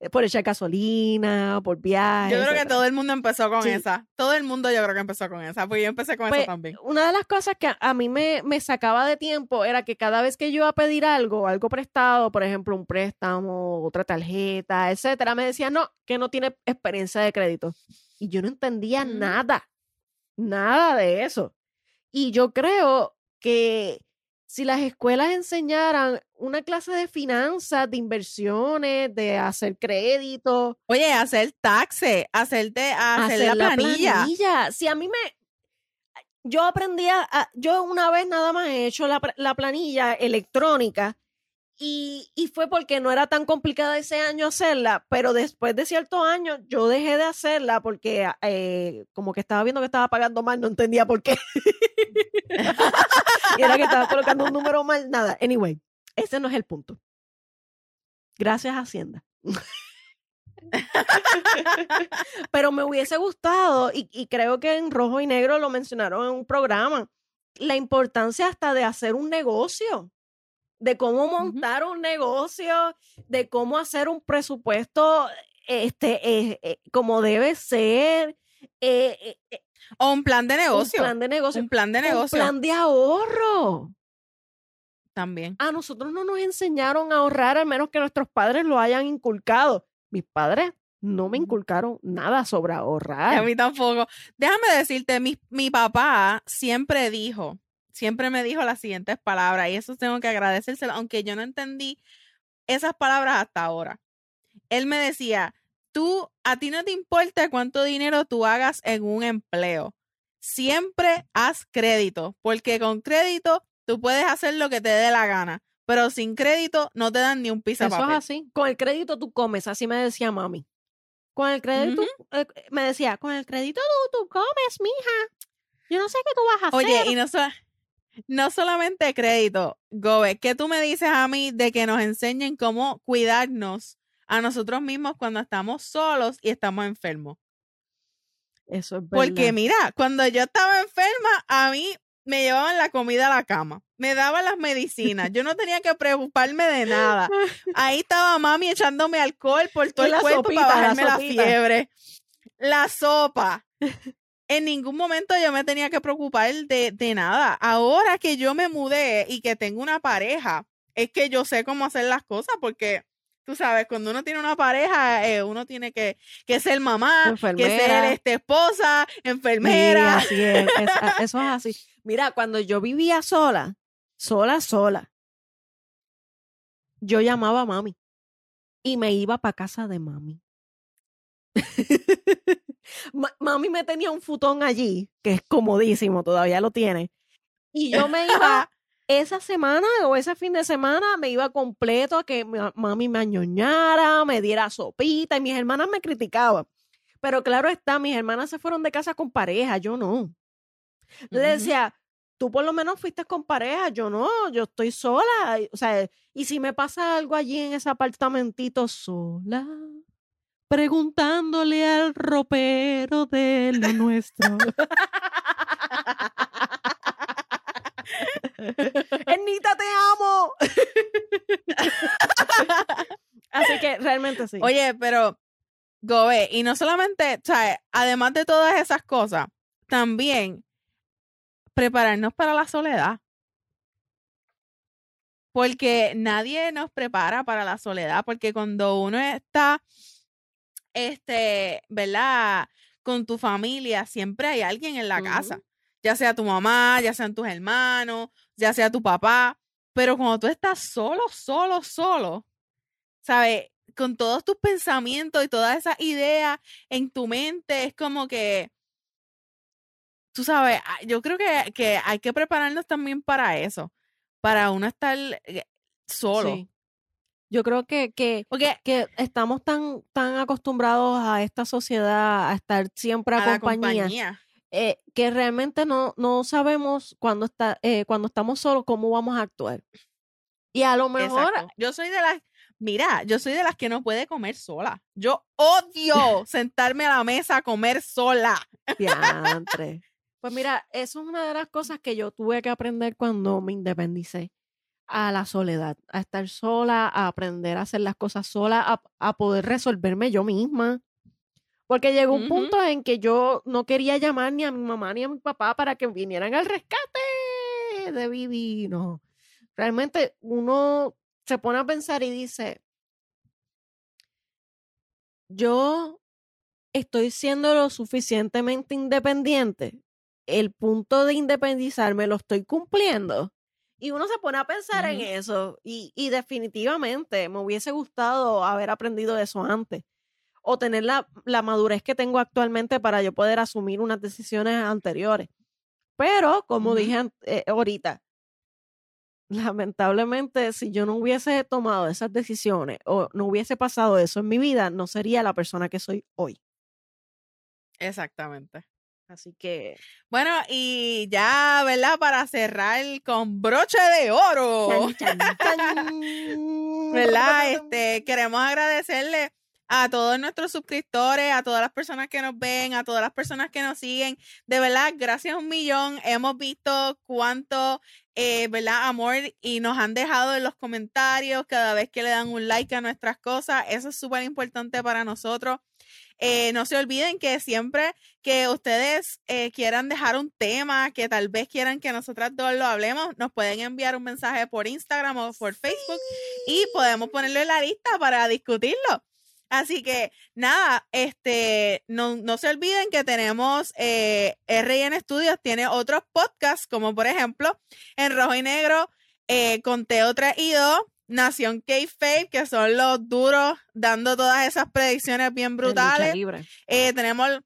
Eh, 0.00 0.08
por 0.08 0.24
echar 0.24 0.42
gasolina, 0.42 1.60
por 1.62 1.76
viajes. 1.76 2.38
Yo 2.38 2.42
creo 2.42 2.62
que 2.62 2.66
todo 2.66 2.86
el 2.86 2.94
mundo 2.94 3.12
empezó 3.12 3.50
con 3.50 3.68
esa. 3.68 4.06
Todo 4.16 4.32
el 4.32 4.44
mundo 4.44 4.72
yo 4.72 4.82
creo 4.82 4.94
que 4.94 5.00
empezó 5.02 5.28
con 5.28 5.42
esa, 5.42 5.68
porque 5.68 5.82
yo 5.82 5.88
empecé 5.90 6.16
con 6.16 6.28
esa 6.28 6.36
pues, 6.36 6.46
también. 6.46 6.76
Una 6.82 7.08
de 7.08 7.12
las 7.12 7.26
cosas 7.26 7.56
que 7.60 7.70
a 7.78 7.92
mí 7.92 8.08
me, 8.08 8.42
me 8.44 8.58
sacaba 8.60 9.06
de 9.06 9.18
tiempo 9.18 9.66
era 9.66 9.82
que 9.84 9.98
cada 9.98 10.22
vez 10.22 10.38
que 10.38 10.50
yo 10.52 10.56
iba 10.56 10.68
a 10.68 10.72
pedir 10.72 11.04
algo, 11.04 11.48
algo 11.48 11.68
prestado, 11.68 12.32
por 12.32 12.42
ejemplo, 12.42 12.74
un 12.74 12.86
préstamo, 12.86 13.84
otra 13.84 14.04
tarjeta, 14.04 14.90
etcétera, 14.90 15.34
me 15.34 15.44
decían, 15.44 15.74
no, 15.74 15.90
que 16.06 16.16
no 16.16 16.30
tiene 16.30 16.56
experiencia 16.64 17.20
de 17.20 17.34
crédito. 17.34 17.74
Y 18.18 18.30
yo 18.30 18.40
no 18.40 18.48
entendía 18.48 19.04
mm. 19.04 19.18
nada, 19.18 19.68
nada 20.38 20.96
de 20.96 21.24
eso. 21.24 21.54
Y 22.12 22.30
yo 22.30 22.52
creo 22.52 23.16
que 23.40 24.04
si 24.46 24.64
las 24.64 24.80
escuelas 24.80 25.32
enseñaran 25.32 26.20
una 26.34 26.60
clase 26.60 26.92
de 26.92 27.08
finanzas, 27.08 27.90
de 27.90 27.96
inversiones, 27.96 29.14
de 29.14 29.38
hacer 29.38 29.78
crédito. 29.78 30.78
Oye, 30.86 31.10
hacer 31.10 31.52
taxe, 31.60 32.28
hacerte, 32.32 32.92
hacer, 32.92 33.56
la, 33.56 33.74
planilla. 33.74 34.70
Si 34.70 34.86
a 34.86 34.94
mí 34.94 35.08
me, 35.08 35.36
yo 36.44 36.64
aprendí 36.64 37.08
a, 37.08 37.26
yo 37.54 37.82
una 37.82 38.10
vez 38.10 38.26
nada 38.26 38.52
más 38.52 38.68
he 38.68 38.86
hecho 38.86 39.08
la, 39.08 39.20
la 39.36 39.54
planilla 39.54 40.12
electrónica 40.12 41.16
y, 41.84 42.52
fue 42.54 42.68
porque 42.68 43.00
no 43.00 43.10
era 43.10 43.26
tan 43.26 43.44
complicada 43.44 43.98
ese 43.98 44.20
año 44.20 44.46
hacerla, 44.46 45.04
pero 45.08 45.32
después 45.32 45.74
de 45.74 45.84
ciertos 45.84 46.24
años 46.24 46.60
yo 46.68 46.86
dejé 46.86 47.16
de 47.16 47.24
hacerla 47.24 47.82
porque 47.82 48.30
eh, 48.42 49.04
como 49.12 49.32
que 49.32 49.40
estaba 49.40 49.64
viendo 49.64 49.80
que 49.80 49.86
estaba 49.86 50.06
pagando 50.08 50.44
mal, 50.44 50.60
no 50.60 50.68
entendía 50.68 51.06
por 51.06 51.22
qué. 51.22 51.36
y 53.58 53.62
era 53.62 53.76
que 53.76 53.82
estaba 53.82 54.08
colocando 54.08 54.44
un 54.44 54.52
número 54.52 54.84
mal, 54.84 55.10
nada. 55.10 55.36
Anyway, 55.40 55.80
ese 56.14 56.38
no 56.38 56.46
es 56.48 56.54
el 56.54 56.64
punto. 56.64 57.00
Gracias, 58.38 58.76
Hacienda. 58.76 59.24
pero 62.52 62.70
me 62.70 62.84
hubiese 62.84 63.16
gustado, 63.16 63.90
y 63.92 64.28
creo 64.28 64.60
que 64.60 64.76
en 64.76 64.92
rojo 64.92 65.20
y 65.20 65.26
negro 65.26 65.58
lo 65.58 65.68
mencionaron 65.68 66.26
en 66.26 66.32
un 66.32 66.46
programa, 66.46 67.10
la 67.56 67.74
importancia 67.74 68.46
hasta 68.46 68.72
de 68.72 68.84
hacer 68.84 69.14
un 69.14 69.28
negocio 69.28 70.12
de 70.82 70.96
cómo 70.96 71.28
montar 71.28 71.84
un 71.84 72.00
negocio, 72.00 72.96
de 73.28 73.48
cómo 73.48 73.78
hacer 73.78 74.08
un 74.08 74.20
presupuesto 74.20 75.28
este, 75.68 76.28
eh, 76.28 76.58
eh, 76.62 76.80
como 76.90 77.22
debe 77.22 77.54
ser. 77.54 78.36
Eh, 78.80 79.36
o 79.98 80.12
un 80.12 80.24
plan 80.24 80.48
de 80.48 80.56
negocio. 80.56 80.98
Un 80.98 81.04
plan 81.04 81.18
de 81.20 81.28
negocio. 81.28 81.62
Un 81.62 81.68
plan 81.68 81.92
de 81.92 82.02
negocio. 82.02 82.36
Un 82.36 82.42
plan 82.42 82.60
de 82.60 82.72
ahorro. 82.72 83.94
También. 85.14 85.54
A 85.60 85.70
nosotros 85.70 86.12
no 86.12 86.24
nos 86.24 86.38
enseñaron 86.38 87.12
a 87.12 87.18
ahorrar, 87.18 87.58
al 87.58 87.66
menos 87.66 87.90
que 87.90 88.00
nuestros 88.00 88.28
padres 88.28 88.64
lo 88.64 88.80
hayan 88.80 89.06
inculcado. 89.06 89.86
Mis 90.10 90.24
padres 90.24 90.72
no 91.00 91.28
me 91.28 91.36
inculcaron 91.36 92.00
nada 92.02 92.44
sobre 92.44 92.72
ahorrar. 92.72 93.38
A 93.38 93.42
mí 93.42 93.54
tampoco. 93.54 94.08
Déjame 94.36 94.78
decirte, 94.78 95.20
mi, 95.20 95.38
mi 95.48 95.70
papá 95.70 96.42
siempre 96.46 97.10
dijo, 97.10 97.58
siempre 97.92 98.30
me 98.30 98.42
dijo 98.42 98.62
las 98.62 98.80
siguientes 98.80 99.18
palabras 99.18 99.68
y 99.70 99.76
eso 99.76 99.96
tengo 99.96 100.18
que 100.20 100.28
agradecérselo, 100.28 100.92
aunque 100.92 101.22
yo 101.22 101.36
no 101.36 101.42
entendí 101.42 101.98
esas 102.66 102.94
palabras 102.94 103.36
hasta 103.42 103.64
ahora. 103.64 104.00
Él 104.68 104.86
me 104.86 104.96
decía, 104.96 105.54
tú, 105.92 106.28
a 106.44 106.56
ti 106.56 106.70
no 106.70 106.84
te 106.84 106.90
importa 106.90 107.50
cuánto 107.50 107.84
dinero 107.84 108.24
tú 108.24 108.44
hagas 108.44 108.80
en 108.84 109.04
un 109.04 109.22
empleo. 109.22 109.94
Siempre 110.40 111.26
haz 111.34 111.66
crédito, 111.70 112.36
porque 112.42 112.80
con 112.80 113.00
crédito 113.00 113.62
tú 113.84 114.00
puedes 114.00 114.24
hacer 114.24 114.54
lo 114.54 114.68
que 114.68 114.80
te 114.80 114.88
dé 114.88 115.10
la 115.10 115.26
gana, 115.26 115.62
pero 115.86 116.10
sin 116.10 116.34
crédito 116.34 116.90
no 116.94 117.12
te 117.12 117.20
dan 117.20 117.42
ni 117.42 117.50
un 117.50 117.62
piso 117.62 117.86
Eso 117.86 117.96
es 117.96 118.16
así. 118.16 118.50
Con 118.52 118.68
el 118.68 118.76
crédito 118.76 119.18
tú 119.18 119.32
comes, 119.32 119.68
así 119.68 119.86
me 119.86 119.96
decía 119.96 120.32
mami. 120.32 120.66
Con 121.34 121.48
el 121.48 121.62
crédito, 121.62 122.02
eh, 122.32 122.46
me 122.70 122.82
decía, 122.82 123.16
con 123.16 123.32
el 123.32 123.46
crédito 123.46 123.80
tú, 123.80 124.18
tú 124.18 124.28
comes, 124.28 124.80
mija. 124.80 125.48
Yo 125.88 125.98
no 125.98 126.08
sé 126.08 126.18
qué 126.24 126.32
tú 126.34 126.42
vas 126.46 126.62
a 126.62 126.68
hacer. 126.68 126.86
Oye, 126.86 127.10
y 127.10 127.14
no, 127.14 127.26
no 128.26 128.50
solamente 128.50 129.14
crédito, 129.14 129.78
Gobe, 129.90 130.38
¿qué 130.38 130.54
tú 130.54 130.68
me 130.68 130.80
dices 130.80 131.08
a 131.12 131.26
mí 131.28 131.50
de 131.52 131.72
que 131.72 131.86
nos 131.86 132.00
enseñen 132.00 132.56
cómo 132.56 133.00
cuidarnos 133.04 133.98
a 134.26 134.40
nosotros 134.40 134.80
mismos 134.80 135.14
cuando 135.16 135.40
estamos 135.40 135.82
solos 135.82 136.38
y 136.42 136.50
estamos 136.50 136.86
enfermos? 136.86 137.38
Eso 138.66 138.96
es 138.96 139.08
verdad. 139.08 139.26
Porque 139.26 139.52
mira, 139.52 139.74
cuando 139.94 140.26
yo 140.28 140.42
estaba 140.42 140.80
enferma, 140.80 141.44
a 141.48 141.70
mí 141.70 141.94
me 142.24 142.42
llevaban 142.42 142.78
la 142.78 142.88
comida 142.90 143.26
a 143.26 143.36
la 143.36 143.44
cama, 143.44 143.82
me 143.96 144.14
daban 144.14 144.44
las 144.44 144.56
medicinas, 144.56 145.30
yo 145.32 145.42
no 145.42 145.56
tenía 145.56 145.80
que 145.80 145.94
preocuparme 145.94 146.64
de 146.64 146.86
nada. 146.86 147.28
Ahí 147.74 148.00
estaba 148.00 148.38
mami 148.38 148.70
echándome 148.70 149.20
alcohol 149.20 149.68
por 149.74 149.92
todo 149.92 150.06
el 150.06 150.14
cuerpo 150.20 150.44
para 150.44 150.66
bajarme 150.66 151.02
la, 151.02 151.08
la 151.08 151.18
fiebre. 151.18 151.90
La 152.58 152.88
sopa. 152.88 153.66
en 154.56 154.64
ningún 154.64 154.96
momento 154.96 155.34
yo 155.42 155.52
me 155.52 155.64
tenía 155.64 155.90
que 155.90 156.00
preocupar 156.00 156.52
de, 156.66 156.90
de 156.92 157.14
nada. 157.14 157.54
Ahora 157.54 158.18
que 158.18 158.36
yo 158.36 158.54
me 158.54 158.68
mudé 158.68 159.26
y 159.28 159.40
que 159.40 159.56
tengo 159.56 159.82
una 159.82 160.00
pareja, 160.00 160.66
es 160.94 161.10
que 161.10 161.28
yo 161.28 161.44
sé 161.44 161.64
cómo 161.64 161.84
hacer 161.84 162.04
las 162.04 162.22
cosas 162.22 162.56
porque 162.60 163.04
tú 163.44 163.56
sabes, 163.56 163.86
cuando 163.88 164.10
uno 164.10 164.22
tiene 164.22 164.40
una 164.40 164.56
pareja, 164.56 165.26
eh, 165.26 165.42
uno 165.42 165.66
tiene 165.66 165.92
que, 165.92 166.18
que 166.46 166.60
ser 166.60 166.80
mamá, 166.80 167.34
que 167.56 167.64
ser 167.64 168.12
este, 168.12 168.34
esposa, 168.34 169.06
enfermera. 169.24 170.18
así 170.18 170.40
es, 170.40 170.66
eso 171.20 171.40
es 171.40 171.48
así. 171.48 171.76
Mira, 172.04 172.32
cuando 172.32 172.60
yo 172.60 172.80
vivía 172.80 173.22
sola, 173.22 173.76
sola, 174.16 174.60
sola, 174.60 175.12
yo 177.00 177.20
llamaba 177.20 177.62
a 177.62 177.66
mami 177.66 177.96
y 178.82 178.96
me 178.96 179.12
iba 179.12 179.38
para 179.38 179.52
casa 179.52 179.88
de 179.88 179.98
mami. 179.98 180.40
mami 183.38 183.68
me 183.68 183.84
tenía 183.84 184.10
un 184.10 184.20
futón 184.20 184.62
allí, 184.62 185.08
que 185.22 185.34
es 185.34 185.42
comodísimo, 185.42 186.22
todavía 186.22 186.60
lo 186.60 186.70
tiene. 186.70 187.10
Y 187.72 187.90
yo 187.90 188.08
me 188.08 188.26
iba 188.26 188.70
esa 189.08 189.40
semana 189.40 189.86
o 190.06 190.16
ese 190.16 190.34
fin 190.34 190.52
de 190.52 190.64
semana 190.64 191.16
me 191.18 191.30
iba 191.30 191.50
completo 191.50 192.18
a 192.18 192.24
que 192.24 192.44
mami 192.74 193.08
me 193.08 193.18
añoñara, 193.18 194.24
me 194.24 194.40
diera 194.40 194.70
sopita 194.70 195.36
y 195.36 195.40
mis 195.40 195.56
hermanas 195.56 195.88
me 195.90 196.00
criticaban. 196.00 196.66
Pero 197.20 197.42
claro 197.42 197.68
está, 197.68 197.98
mis 197.98 198.16
hermanas 198.16 198.50
se 198.50 198.58
fueron 198.58 198.82
de 198.82 198.90
casa 198.90 199.14
con 199.14 199.30
pareja, 199.30 199.78
yo 199.78 199.96
no. 199.96 200.34
Le 201.30 201.40
decía, 201.40 201.94
tú 202.36 202.50
por 202.50 202.64
lo 202.64 202.72
menos 202.72 202.98
fuiste 202.98 203.24
con 203.24 203.44
pareja, 203.44 203.88
yo 203.90 204.10
no, 204.10 204.28
yo 204.50 204.64
estoy 204.64 204.90
sola. 204.90 205.60
O 205.72 205.76
sea, 205.76 206.08
y 206.34 206.44
si 206.44 206.58
me 206.58 206.72
pasa 206.72 207.16
algo 207.16 207.36
allí 207.36 207.58
en 207.58 207.74
ese 207.74 207.88
apartamentito 207.88 208.88
sola, 208.88 209.66
preguntándole 210.72 211.86
al 211.86 212.14
ropero 212.14 213.26
de 213.26 213.72
lo 213.74 213.92
nuestro. 213.92 214.56
Ernita, 219.26 219.76
te 219.76 219.84
amo. 220.14 220.54
Así 223.50 223.78
que 223.80 223.98
realmente 223.98 224.48
sí. 224.48 224.60
Oye, 224.62 224.94
pero 224.94 225.38
Gobe, 226.00 226.48
y 226.50 226.62
no 226.62 226.74
solamente, 226.74 227.38
sea, 227.44 227.78
además 227.92 228.32
de 228.32 228.46
todas 228.46 228.80
esas 228.80 229.02
cosas, 229.02 229.48
también 229.88 230.64
prepararnos 231.74 232.32
para 232.32 232.54
la 232.54 232.66
soledad. 232.66 233.20
Porque 235.52 236.14
nadie 236.16 236.72
nos 236.72 236.90
prepara 236.90 237.44
para 237.44 237.62
la 237.62 237.76
soledad, 237.76 238.24
porque 238.24 238.54
cuando 238.54 239.02
uno 239.02 239.18
está, 239.18 239.82
este, 240.94 241.82
¿verdad? 241.88 242.68
Con 243.02 243.26
tu 243.26 243.38
familia, 243.38 244.06
siempre 244.06 244.48
hay 244.48 244.62
alguien 244.62 244.96
en 244.96 245.08
la 245.08 245.22
casa 245.22 245.60
ya 246.02 246.16
sea 246.16 246.34
tu 246.34 246.44
mamá, 246.44 247.00
ya 247.00 247.14
sean 247.14 247.34
tus 247.34 247.46
hermanos, 247.46 248.28
ya 248.56 248.72
sea 248.74 248.90
tu 248.90 249.00
papá, 249.00 249.58
pero 249.92 250.16
cuando 250.16 250.38
tú 250.40 250.46
estás 250.48 250.80
solo, 250.80 251.22
solo, 251.30 251.82
solo, 251.82 252.46
¿sabes? 253.20 253.68
Con 253.96 254.16
todos 254.16 254.44
tus 254.44 254.56
pensamientos 254.56 255.44
y 255.44 255.48
todas 255.48 255.76
esas 255.78 255.98
ideas 256.00 256.58
en 256.88 257.10
tu 257.10 257.28
mente, 257.28 257.84
es 257.84 257.94
como 257.94 258.26
que, 258.26 258.72
tú 260.32 260.44
sabes, 260.44 260.80
ah, 260.84 260.98
yo 261.06 261.22
creo 261.22 261.38
que, 261.38 261.72
que 261.72 262.00
hay 262.04 262.18
que 262.18 262.32
prepararnos 262.32 262.86
también 262.86 263.22
para 263.22 263.58
eso, 263.58 263.92
para 264.40 264.70
uno 264.70 264.86
estar 264.86 265.16
eh, 265.44 265.64
solo. 266.06 266.68
Yo 267.52 267.62
creo 267.62 267.84
que, 267.84 268.12
que, 268.12 268.46
que 268.82 269.06
estamos 269.18 269.62
tan, 269.62 270.02
tan 270.14 270.36
acostumbrados 270.36 271.22
a 271.22 271.42
esta 271.42 271.66
sociedad, 271.66 272.48
a 272.48 272.54
estar 272.54 272.88
siempre 272.94 273.36
a, 273.36 273.60
compañía, 273.60 274.40
eh, 274.70 274.96
que 275.12 275.30
realmente 275.30 275.84
no, 275.84 276.14
no 276.16 276.44
sabemos 276.44 277.14
cuando, 277.18 277.44
está, 277.44 277.78
eh, 277.82 278.06
cuando 278.06 278.28
estamos 278.28 278.58
solos 278.58 278.84
cómo 278.86 279.10
vamos 279.10 279.36
a 279.36 279.42
actuar. 279.42 279.84
Y 280.72 280.84
a 280.84 280.96
lo 280.96 281.10
mejor... 281.10 281.52
Yo 281.76 281.92
soy 281.92 282.08
de 282.08 282.22
las... 282.22 282.40
Mira, 282.78 283.22
yo 283.24 283.38
soy 283.38 283.52
de 283.52 283.62
las 283.62 283.76
que 283.76 283.90
no 283.90 284.02
puede 284.02 284.26
comer 284.26 284.56
sola. 284.56 285.02
Yo 285.14 285.44
odio 285.56 286.14
sentarme 286.46 287.04
a 287.04 287.18
la 287.18 287.24
mesa 287.24 287.58
a 287.58 287.62
comer 287.62 288.00
sola. 288.00 288.58
Pues 290.40 290.52
mira, 290.52 290.84
eso 290.90 291.20
es 291.20 291.28
una 291.28 291.46
de 291.46 291.54
las 291.54 291.68
cosas 291.68 292.00
que 292.00 292.16
yo 292.16 292.32
tuve 292.32 292.62
que 292.62 292.68
aprender 292.68 293.14
cuando 293.14 293.60
me 293.60 293.72
independicé 293.72 294.50
a 295.12 295.30
la 295.30 295.44
soledad, 295.44 295.98
a 296.08 296.20
estar 296.20 296.48
sola, 296.48 297.06
a 297.06 297.28
aprender 297.28 297.76
a 297.76 297.82
hacer 297.82 298.00
las 298.00 298.16
cosas 298.16 298.46
sola, 298.46 298.80
a, 298.80 299.02
a 299.20 299.36
poder 299.36 299.66
resolverme 299.66 300.30
yo 300.30 300.42
misma. 300.42 301.02
Porque 301.86 302.14
llegó 302.14 302.32
un 302.32 302.48
punto 302.48 302.82
en 302.82 303.02
que 303.02 303.18
yo 303.18 303.62
no 303.66 303.84
quería 303.84 304.16
llamar 304.16 304.54
ni 304.54 304.64
a 304.64 304.72
mi 304.72 304.82
mamá 304.82 305.12
ni 305.12 305.24
a 305.24 305.28
mi 305.28 305.38
papá 305.38 305.74
para 305.74 305.96
que 305.96 306.06
vinieran 306.06 306.54
al 306.54 306.64
rescate 306.64 307.20
de 308.10 308.28
Vivi. 308.28 308.88
No. 308.88 309.20
Realmente 309.76 310.34
uno 310.40 311.14
se 311.44 311.58
pone 311.58 311.78
a 311.78 311.84
pensar 311.84 312.22
y 312.22 312.30
dice, 312.30 312.80
yo 315.48 316.20
estoy 316.94 317.30
siendo 317.30 317.74
lo 317.74 317.90
suficientemente 317.90 318.94
independiente. 318.94 320.00
El 320.46 320.72
punto 320.72 321.26
de 321.26 321.34
independizarme 321.34 322.26
lo 322.26 322.36
estoy 322.36 322.64
cumpliendo. 322.64 323.52
Y 324.02 324.10
uno 324.10 324.26
se 324.26 324.36
pone 324.38 324.58
a 324.58 324.64
pensar 324.64 325.04
en 325.04 325.20
eso. 325.20 325.78
Y, 325.84 326.12
y 326.16 326.30
definitivamente 326.30 327.48
me 327.48 327.60
hubiese 327.60 327.92
gustado 327.92 328.64
haber 328.64 328.90
aprendido 328.90 329.38
eso 329.38 329.62
antes 329.62 330.02
o 330.60 330.76
tener 330.76 331.04
la, 331.04 331.28
madurez 331.62 332.02
que 332.02 332.16
tengo 332.16 332.40
actualmente 332.40 332.98
para 332.98 333.22
yo 333.22 333.32
poder 333.32 333.60
asumir 333.60 334.00
unas 334.00 334.20
decisiones 334.20 334.74
anteriores. 334.74 335.50
Pero, 336.16 336.64
como 336.66 336.96
dije 336.96 337.30
eh, 337.42 337.62
ahorita, 337.68 338.22
lamentablemente, 339.48 340.72
si 340.72 340.90
yo 340.90 341.06
no 341.06 341.14
hubiese 341.14 341.62
tomado 341.62 342.08
esas 342.08 342.32
decisiones 342.32 342.98
o 343.06 343.28
no 343.34 343.46
hubiese 343.46 343.76
pasado 343.76 344.18
eso 344.18 344.40
en 344.40 344.48
mi 344.48 344.58
vida, 344.58 344.90
no 344.90 345.06
sería 345.06 345.44
la 345.44 345.54
persona 345.54 345.88
que 345.88 346.00
soy 346.00 346.24
hoy. 346.34 346.60
Exactamente. 348.00 348.84
Así 349.32 349.54
que. 349.58 349.98
Bueno, 350.28 350.50
y 350.68 351.26
ya, 351.30 351.82
¿verdad? 351.86 352.18
Para 352.18 352.46
cerrar 352.46 353.02
con 353.24 353.62
broche 353.62 353.98
de 354.20 354.30
oro. 354.30 355.08
¿Verdad? 357.12 357.62
Este, 357.72 358.24
queremos 358.24 358.60
agradecerle 358.60 359.52
a 359.88 360.08
todos 360.08 360.38
nuestros 360.38 360.72
suscriptores, 360.72 361.52
a 361.52 361.62
todas 361.62 361.80
las 361.80 361.92
personas 361.92 362.28
que 362.28 362.40
nos 362.42 362.58
ven, 362.58 362.94
a 362.94 363.04
todas 363.04 363.22
las 363.22 363.32
personas 363.32 363.70
que 363.70 363.82
nos 363.82 363.98
siguen. 363.98 364.38
De 364.66 364.80
verdad, 364.80 365.12
gracias 365.16 365.54
un 365.56 365.68
millón. 365.68 366.18
Hemos 366.24 366.56
visto 366.56 367.18
cuánto, 367.24 368.00
eh, 368.34 368.68
¿verdad? 368.68 369.08
Amor 369.08 369.36
y 369.60 369.80
nos 369.80 369.98
han 369.98 370.14
dejado 370.14 370.56
en 370.56 370.64
los 370.64 370.74
comentarios 370.76 371.66
cada 371.66 371.94
vez 371.94 372.10
que 372.10 372.22
le 372.22 372.30
dan 372.30 372.48
un 372.48 372.68
like 372.68 372.94
a 372.94 373.00
nuestras 373.00 373.38
cosas. 373.38 373.84
Eso 373.88 374.08
es 374.10 374.16
súper 374.16 374.42
importante 374.42 375.02
para 375.02 375.24
nosotros. 375.24 375.78
Eh, 376.38 376.72
no 376.72 376.86
se 376.86 376.96
olviden 376.96 377.38
que 377.38 377.60
siempre 377.60 378.14
que 378.42 378.68
ustedes 378.68 379.40
eh, 379.46 379.70
quieran 379.70 380.08
dejar 380.08 380.36
un 380.36 380.50
tema, 380.50 381.10
que 381.12 381.28
tal 381.28 381.48
vez 381.48 381.68
quieran 381.68 382.00
que 382.00 382.12
nosotras 382.12 382.50
dos 382.54 382.74
lo 382.74 382.84
hablemos, 382.84 383.36
nos 383.38 383.52
pueden 383.52 383.80
enviar 383.80 384.16
un 384.16 384.24
mensaje 384.24 384.66
por 384.66 384.88
Instagram 384.88 385.36
o 385.36 385.52
por 385.54 385.74
Facebook 385.74 386.20
y 386.66 386.84
podemos 386.92 387.30
ponerlo 387.30 387.60
en 387.60 387.68
la 387.68 387.80
lista 387.80 388.18
para 388.18 388.48
discutirlo. 388.48 389.22
Así 389.72 390.02
que 390.02 390.32
nada, 390.54 391.08
este, 391.12 392.04
no, 392.06 392.36
no 392.36 392.58
se 392.58 392.68
olviden 392.68 393.08
que 393.10 393.24
tenemos 393.24 393.94
eh, 393.96 394.56
RN 394.68 395.18
Studios, 395.20 395.56
tiene 395.62 395.86
otros 395.86 396.24
podcasts, 396.30 396.86
como 396.86 397.14
por 397.14 397.26
ejemplo 397.26 397.80
en 398.16 398.36
Rojo 398.36 398.54
y 398.54 398.60
Negro, 398.60 399.08
eh, 399.48 399.80
con 399.80 400.04
Teo 400.04 400.34
3 400.34 400.54
y 400.58 400.72
2, 400.72 401.00
Nación 401.26 401.80
K-Fape, 401.80 402.48
que 402.50 402.66
son 402.66 402.96
los 402.96 403.28
duros 403.28 403.78
dando 403.94 404.36
todas 404.36 404.66
esas 404.66 404.90
predicciones 404.92 405.52
bien 405.54 405.76
brutales. 405.76 406.34
Eh, 406.86 407.12
tenemos 407.12 407.60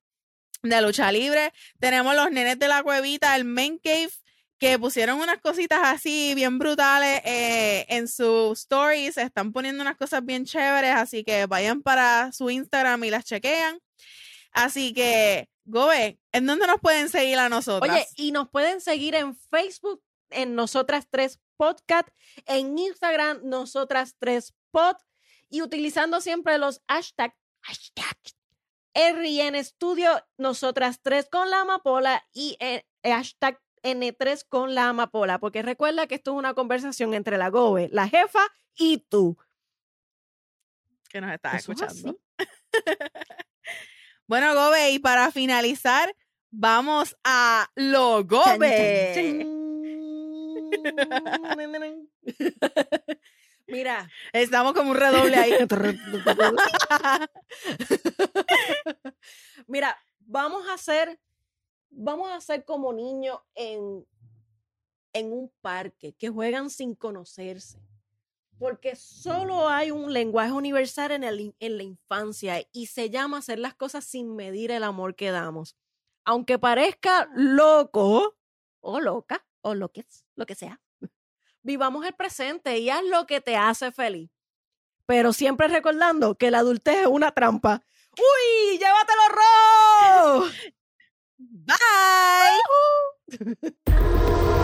de 0.62 0.82
lucha 0.82 1.10
libre, 1.12 1.52
tenemos 1.78 2.14
los 2.14 2.30
nenes 2.30 2.58
de 2.58 2.68
la 2.68 2.82
cuevita, 2.82 3.36
el 3.36 3.44
main 3.44 3.78
cave 3.78 4.10
que 4.58 4.78
pusieron 4.78 5.20
unas 5.20 5.38
cositas 5.38 5.80
así 5.82 6.32
bien 6.34 6.58
brutales 6.58 7.20
eh, 7.24 7.84
en 7.88 8.08
sus 8.08 8.60
stories, 8.60 9.18
están 9.18 9.52
poniendo 9.52 9.82
unas 9.82 9.96
cosas 9.96 10.24
bien 10.24 10.46
chéveres, 10.46 10.94
así 10.94 11.24
que 11.24 11.46
vayan 11.46 11.82
para 11.82 12.32
su 12.32 12.48
Instagram 12.48 13.04
y 13.04 13.10
las 13.10 13.24
chequean. 13.24 13.78
Así 14.52 14.94
que, 14.94 15.50
Gobe, 15.66 16.18
¿en 16.32 16.46
dónde 16.46 16.66
nos 16.66 16.80
pueden 16.80 17.10
seguir 17.10 17.38
a 17.38 17.50
nosotros? 17.50 17.92
Oye, 17.92 18.06
y 18.16 18.32
nos 18.32 18.48
pueden 18.48 18.80
seguir 18.80 19.14
en 19.14 19.36
Facebook, 19.36 20.02
en 20.30 20.54
Nosotras 20.54 21.06
Tres 21.10 21.38
Podcast, 21.56 22.08
en 22.46 22.78
Instagram, 22.78 23.40
Nosotras 23.44 24.16
Tres 24.18 24.54
Pod, 24.70 24.96
y 25.48 25.62
utilizando 25.62 26.20
siempre 26.20 26.58
los 26.58 26.82
hashtags, 26.88 27.36
hashtag 27.62 28.16
RN 28.94 29.62
Studio, 29.64 30.10
Nosotras 30.38 31.00
Tres 31.02 31.28
con 31.30 31.50
la 31.50 31.62
amapola 31.62 32.24
y 32.32 32.56
el 32.60 32.84
eh, 33.02 33.12
hashtag 33.12 33.60
N3 33.82 34.44
con 34.48 34.74
la 34.74 34.88
amapola, 34.88 35.38
porque 35.38 35.62
recuerda 35.62 36.06
que 36.06 36.16
esto 36.16 36.32
es 36.32 36.38
una 36.38 36.54
conversación 36.54 37.14
entre 37.14 37.38
la 37.38 37.50
Gobe, 37.50 37.88
la 37.92 38.08
jefa 38.08 38.40
y 38.74 38.98
tú. 39.08 39.36
Que 41.08 41.20
nos 41.20 41.32
estás 41.32 41.56
escuchando. 41.56 42.18
bueno, 44.26 44.54
Gobe, 44.54 44.90
y 44.90 44.98
para 44.98 45.30
finalizar, 45.30 46.14
vamos 46.50 47.16
a 47.24 47.70
Logobe. 47.76 49.55
Mira, 53.68 54.08
Estamos 54.32 54.74
como 54.74 54.92
un 54.92 54.96
redoble 54.96 55.36
ahí. 55.36 55.52
Mira, 59.66 59.96
vamos 60.20 60.68
a 60.68 60.74
hacer, 60.74 61.18
vamos 61.90 62.30
a 62.30 62.36
hacer 62.36 62.64
como 62.64 62.92
niños 62.92 63.40
en, 63.54 64.06
en 65.12 65.32
un 65.32 65.52
parque 65.60 66.14
que 66.14 66.28
juegan 66.28 66.70
sin 66.70 66.94
conocerse. 66.94 67.80
Porque 68.58 68.96
solo 68.96 69.68
hay 69.68 69.90
un 69.90 70.12
lenguaje 70.12 70.52
universal 70.52 71.10
en, 71.10 71.24
el, 71.24 71.54
en 71.58 71.76
la 71.76 71.82
infancia 71.82 72.66
y 72.72 72.86
se 72.86 73.10
llama 73.10 73.38
hacer 73.38 73.58
las 73.58 73.74
cosas 73.74 74.04
sin 74.04 74.34
medir 74.34 74.70
el 74.70 74.82
amor 74.82 75.14
que 75.14 75.30
damos. 75.30 75.76
Aunque 76.24 76.58
parezca 76.58 77.28
loco 77.34 78.36
o 78.80 79.00
loca 79.00 79.44
o 79.66 79.74
lo 79.74 79.90
que, 79.90 80.06
lo 80.36 80.46
que 80.46 80.54
sea, 80.54 80.80
vivamos 81.62 82.06
el 82.06 82.14
presente 82.14 82.78
y 82.78 82.88
haz 82.88 83.02
lo 83.02 83.26
que 83.26 83.40
te 83.40 83.56
hace 83.56 83.90
feliz. 83.90 84.30
Pero 85.06 85.32
siempre 85.32 85.66
recordando 85.66 86.36
que 86.36 86.52
la 86.52 86.58
adultez 86.60 86.98
es 86.98 87.06
una 87.06 87.32
trampa. 87.32 87.82
¡Uy! 88.16 88.78
¡Llévatelo, 88.78 89.22
Ro! 89.28 90.46
Bye. 94.46 94.55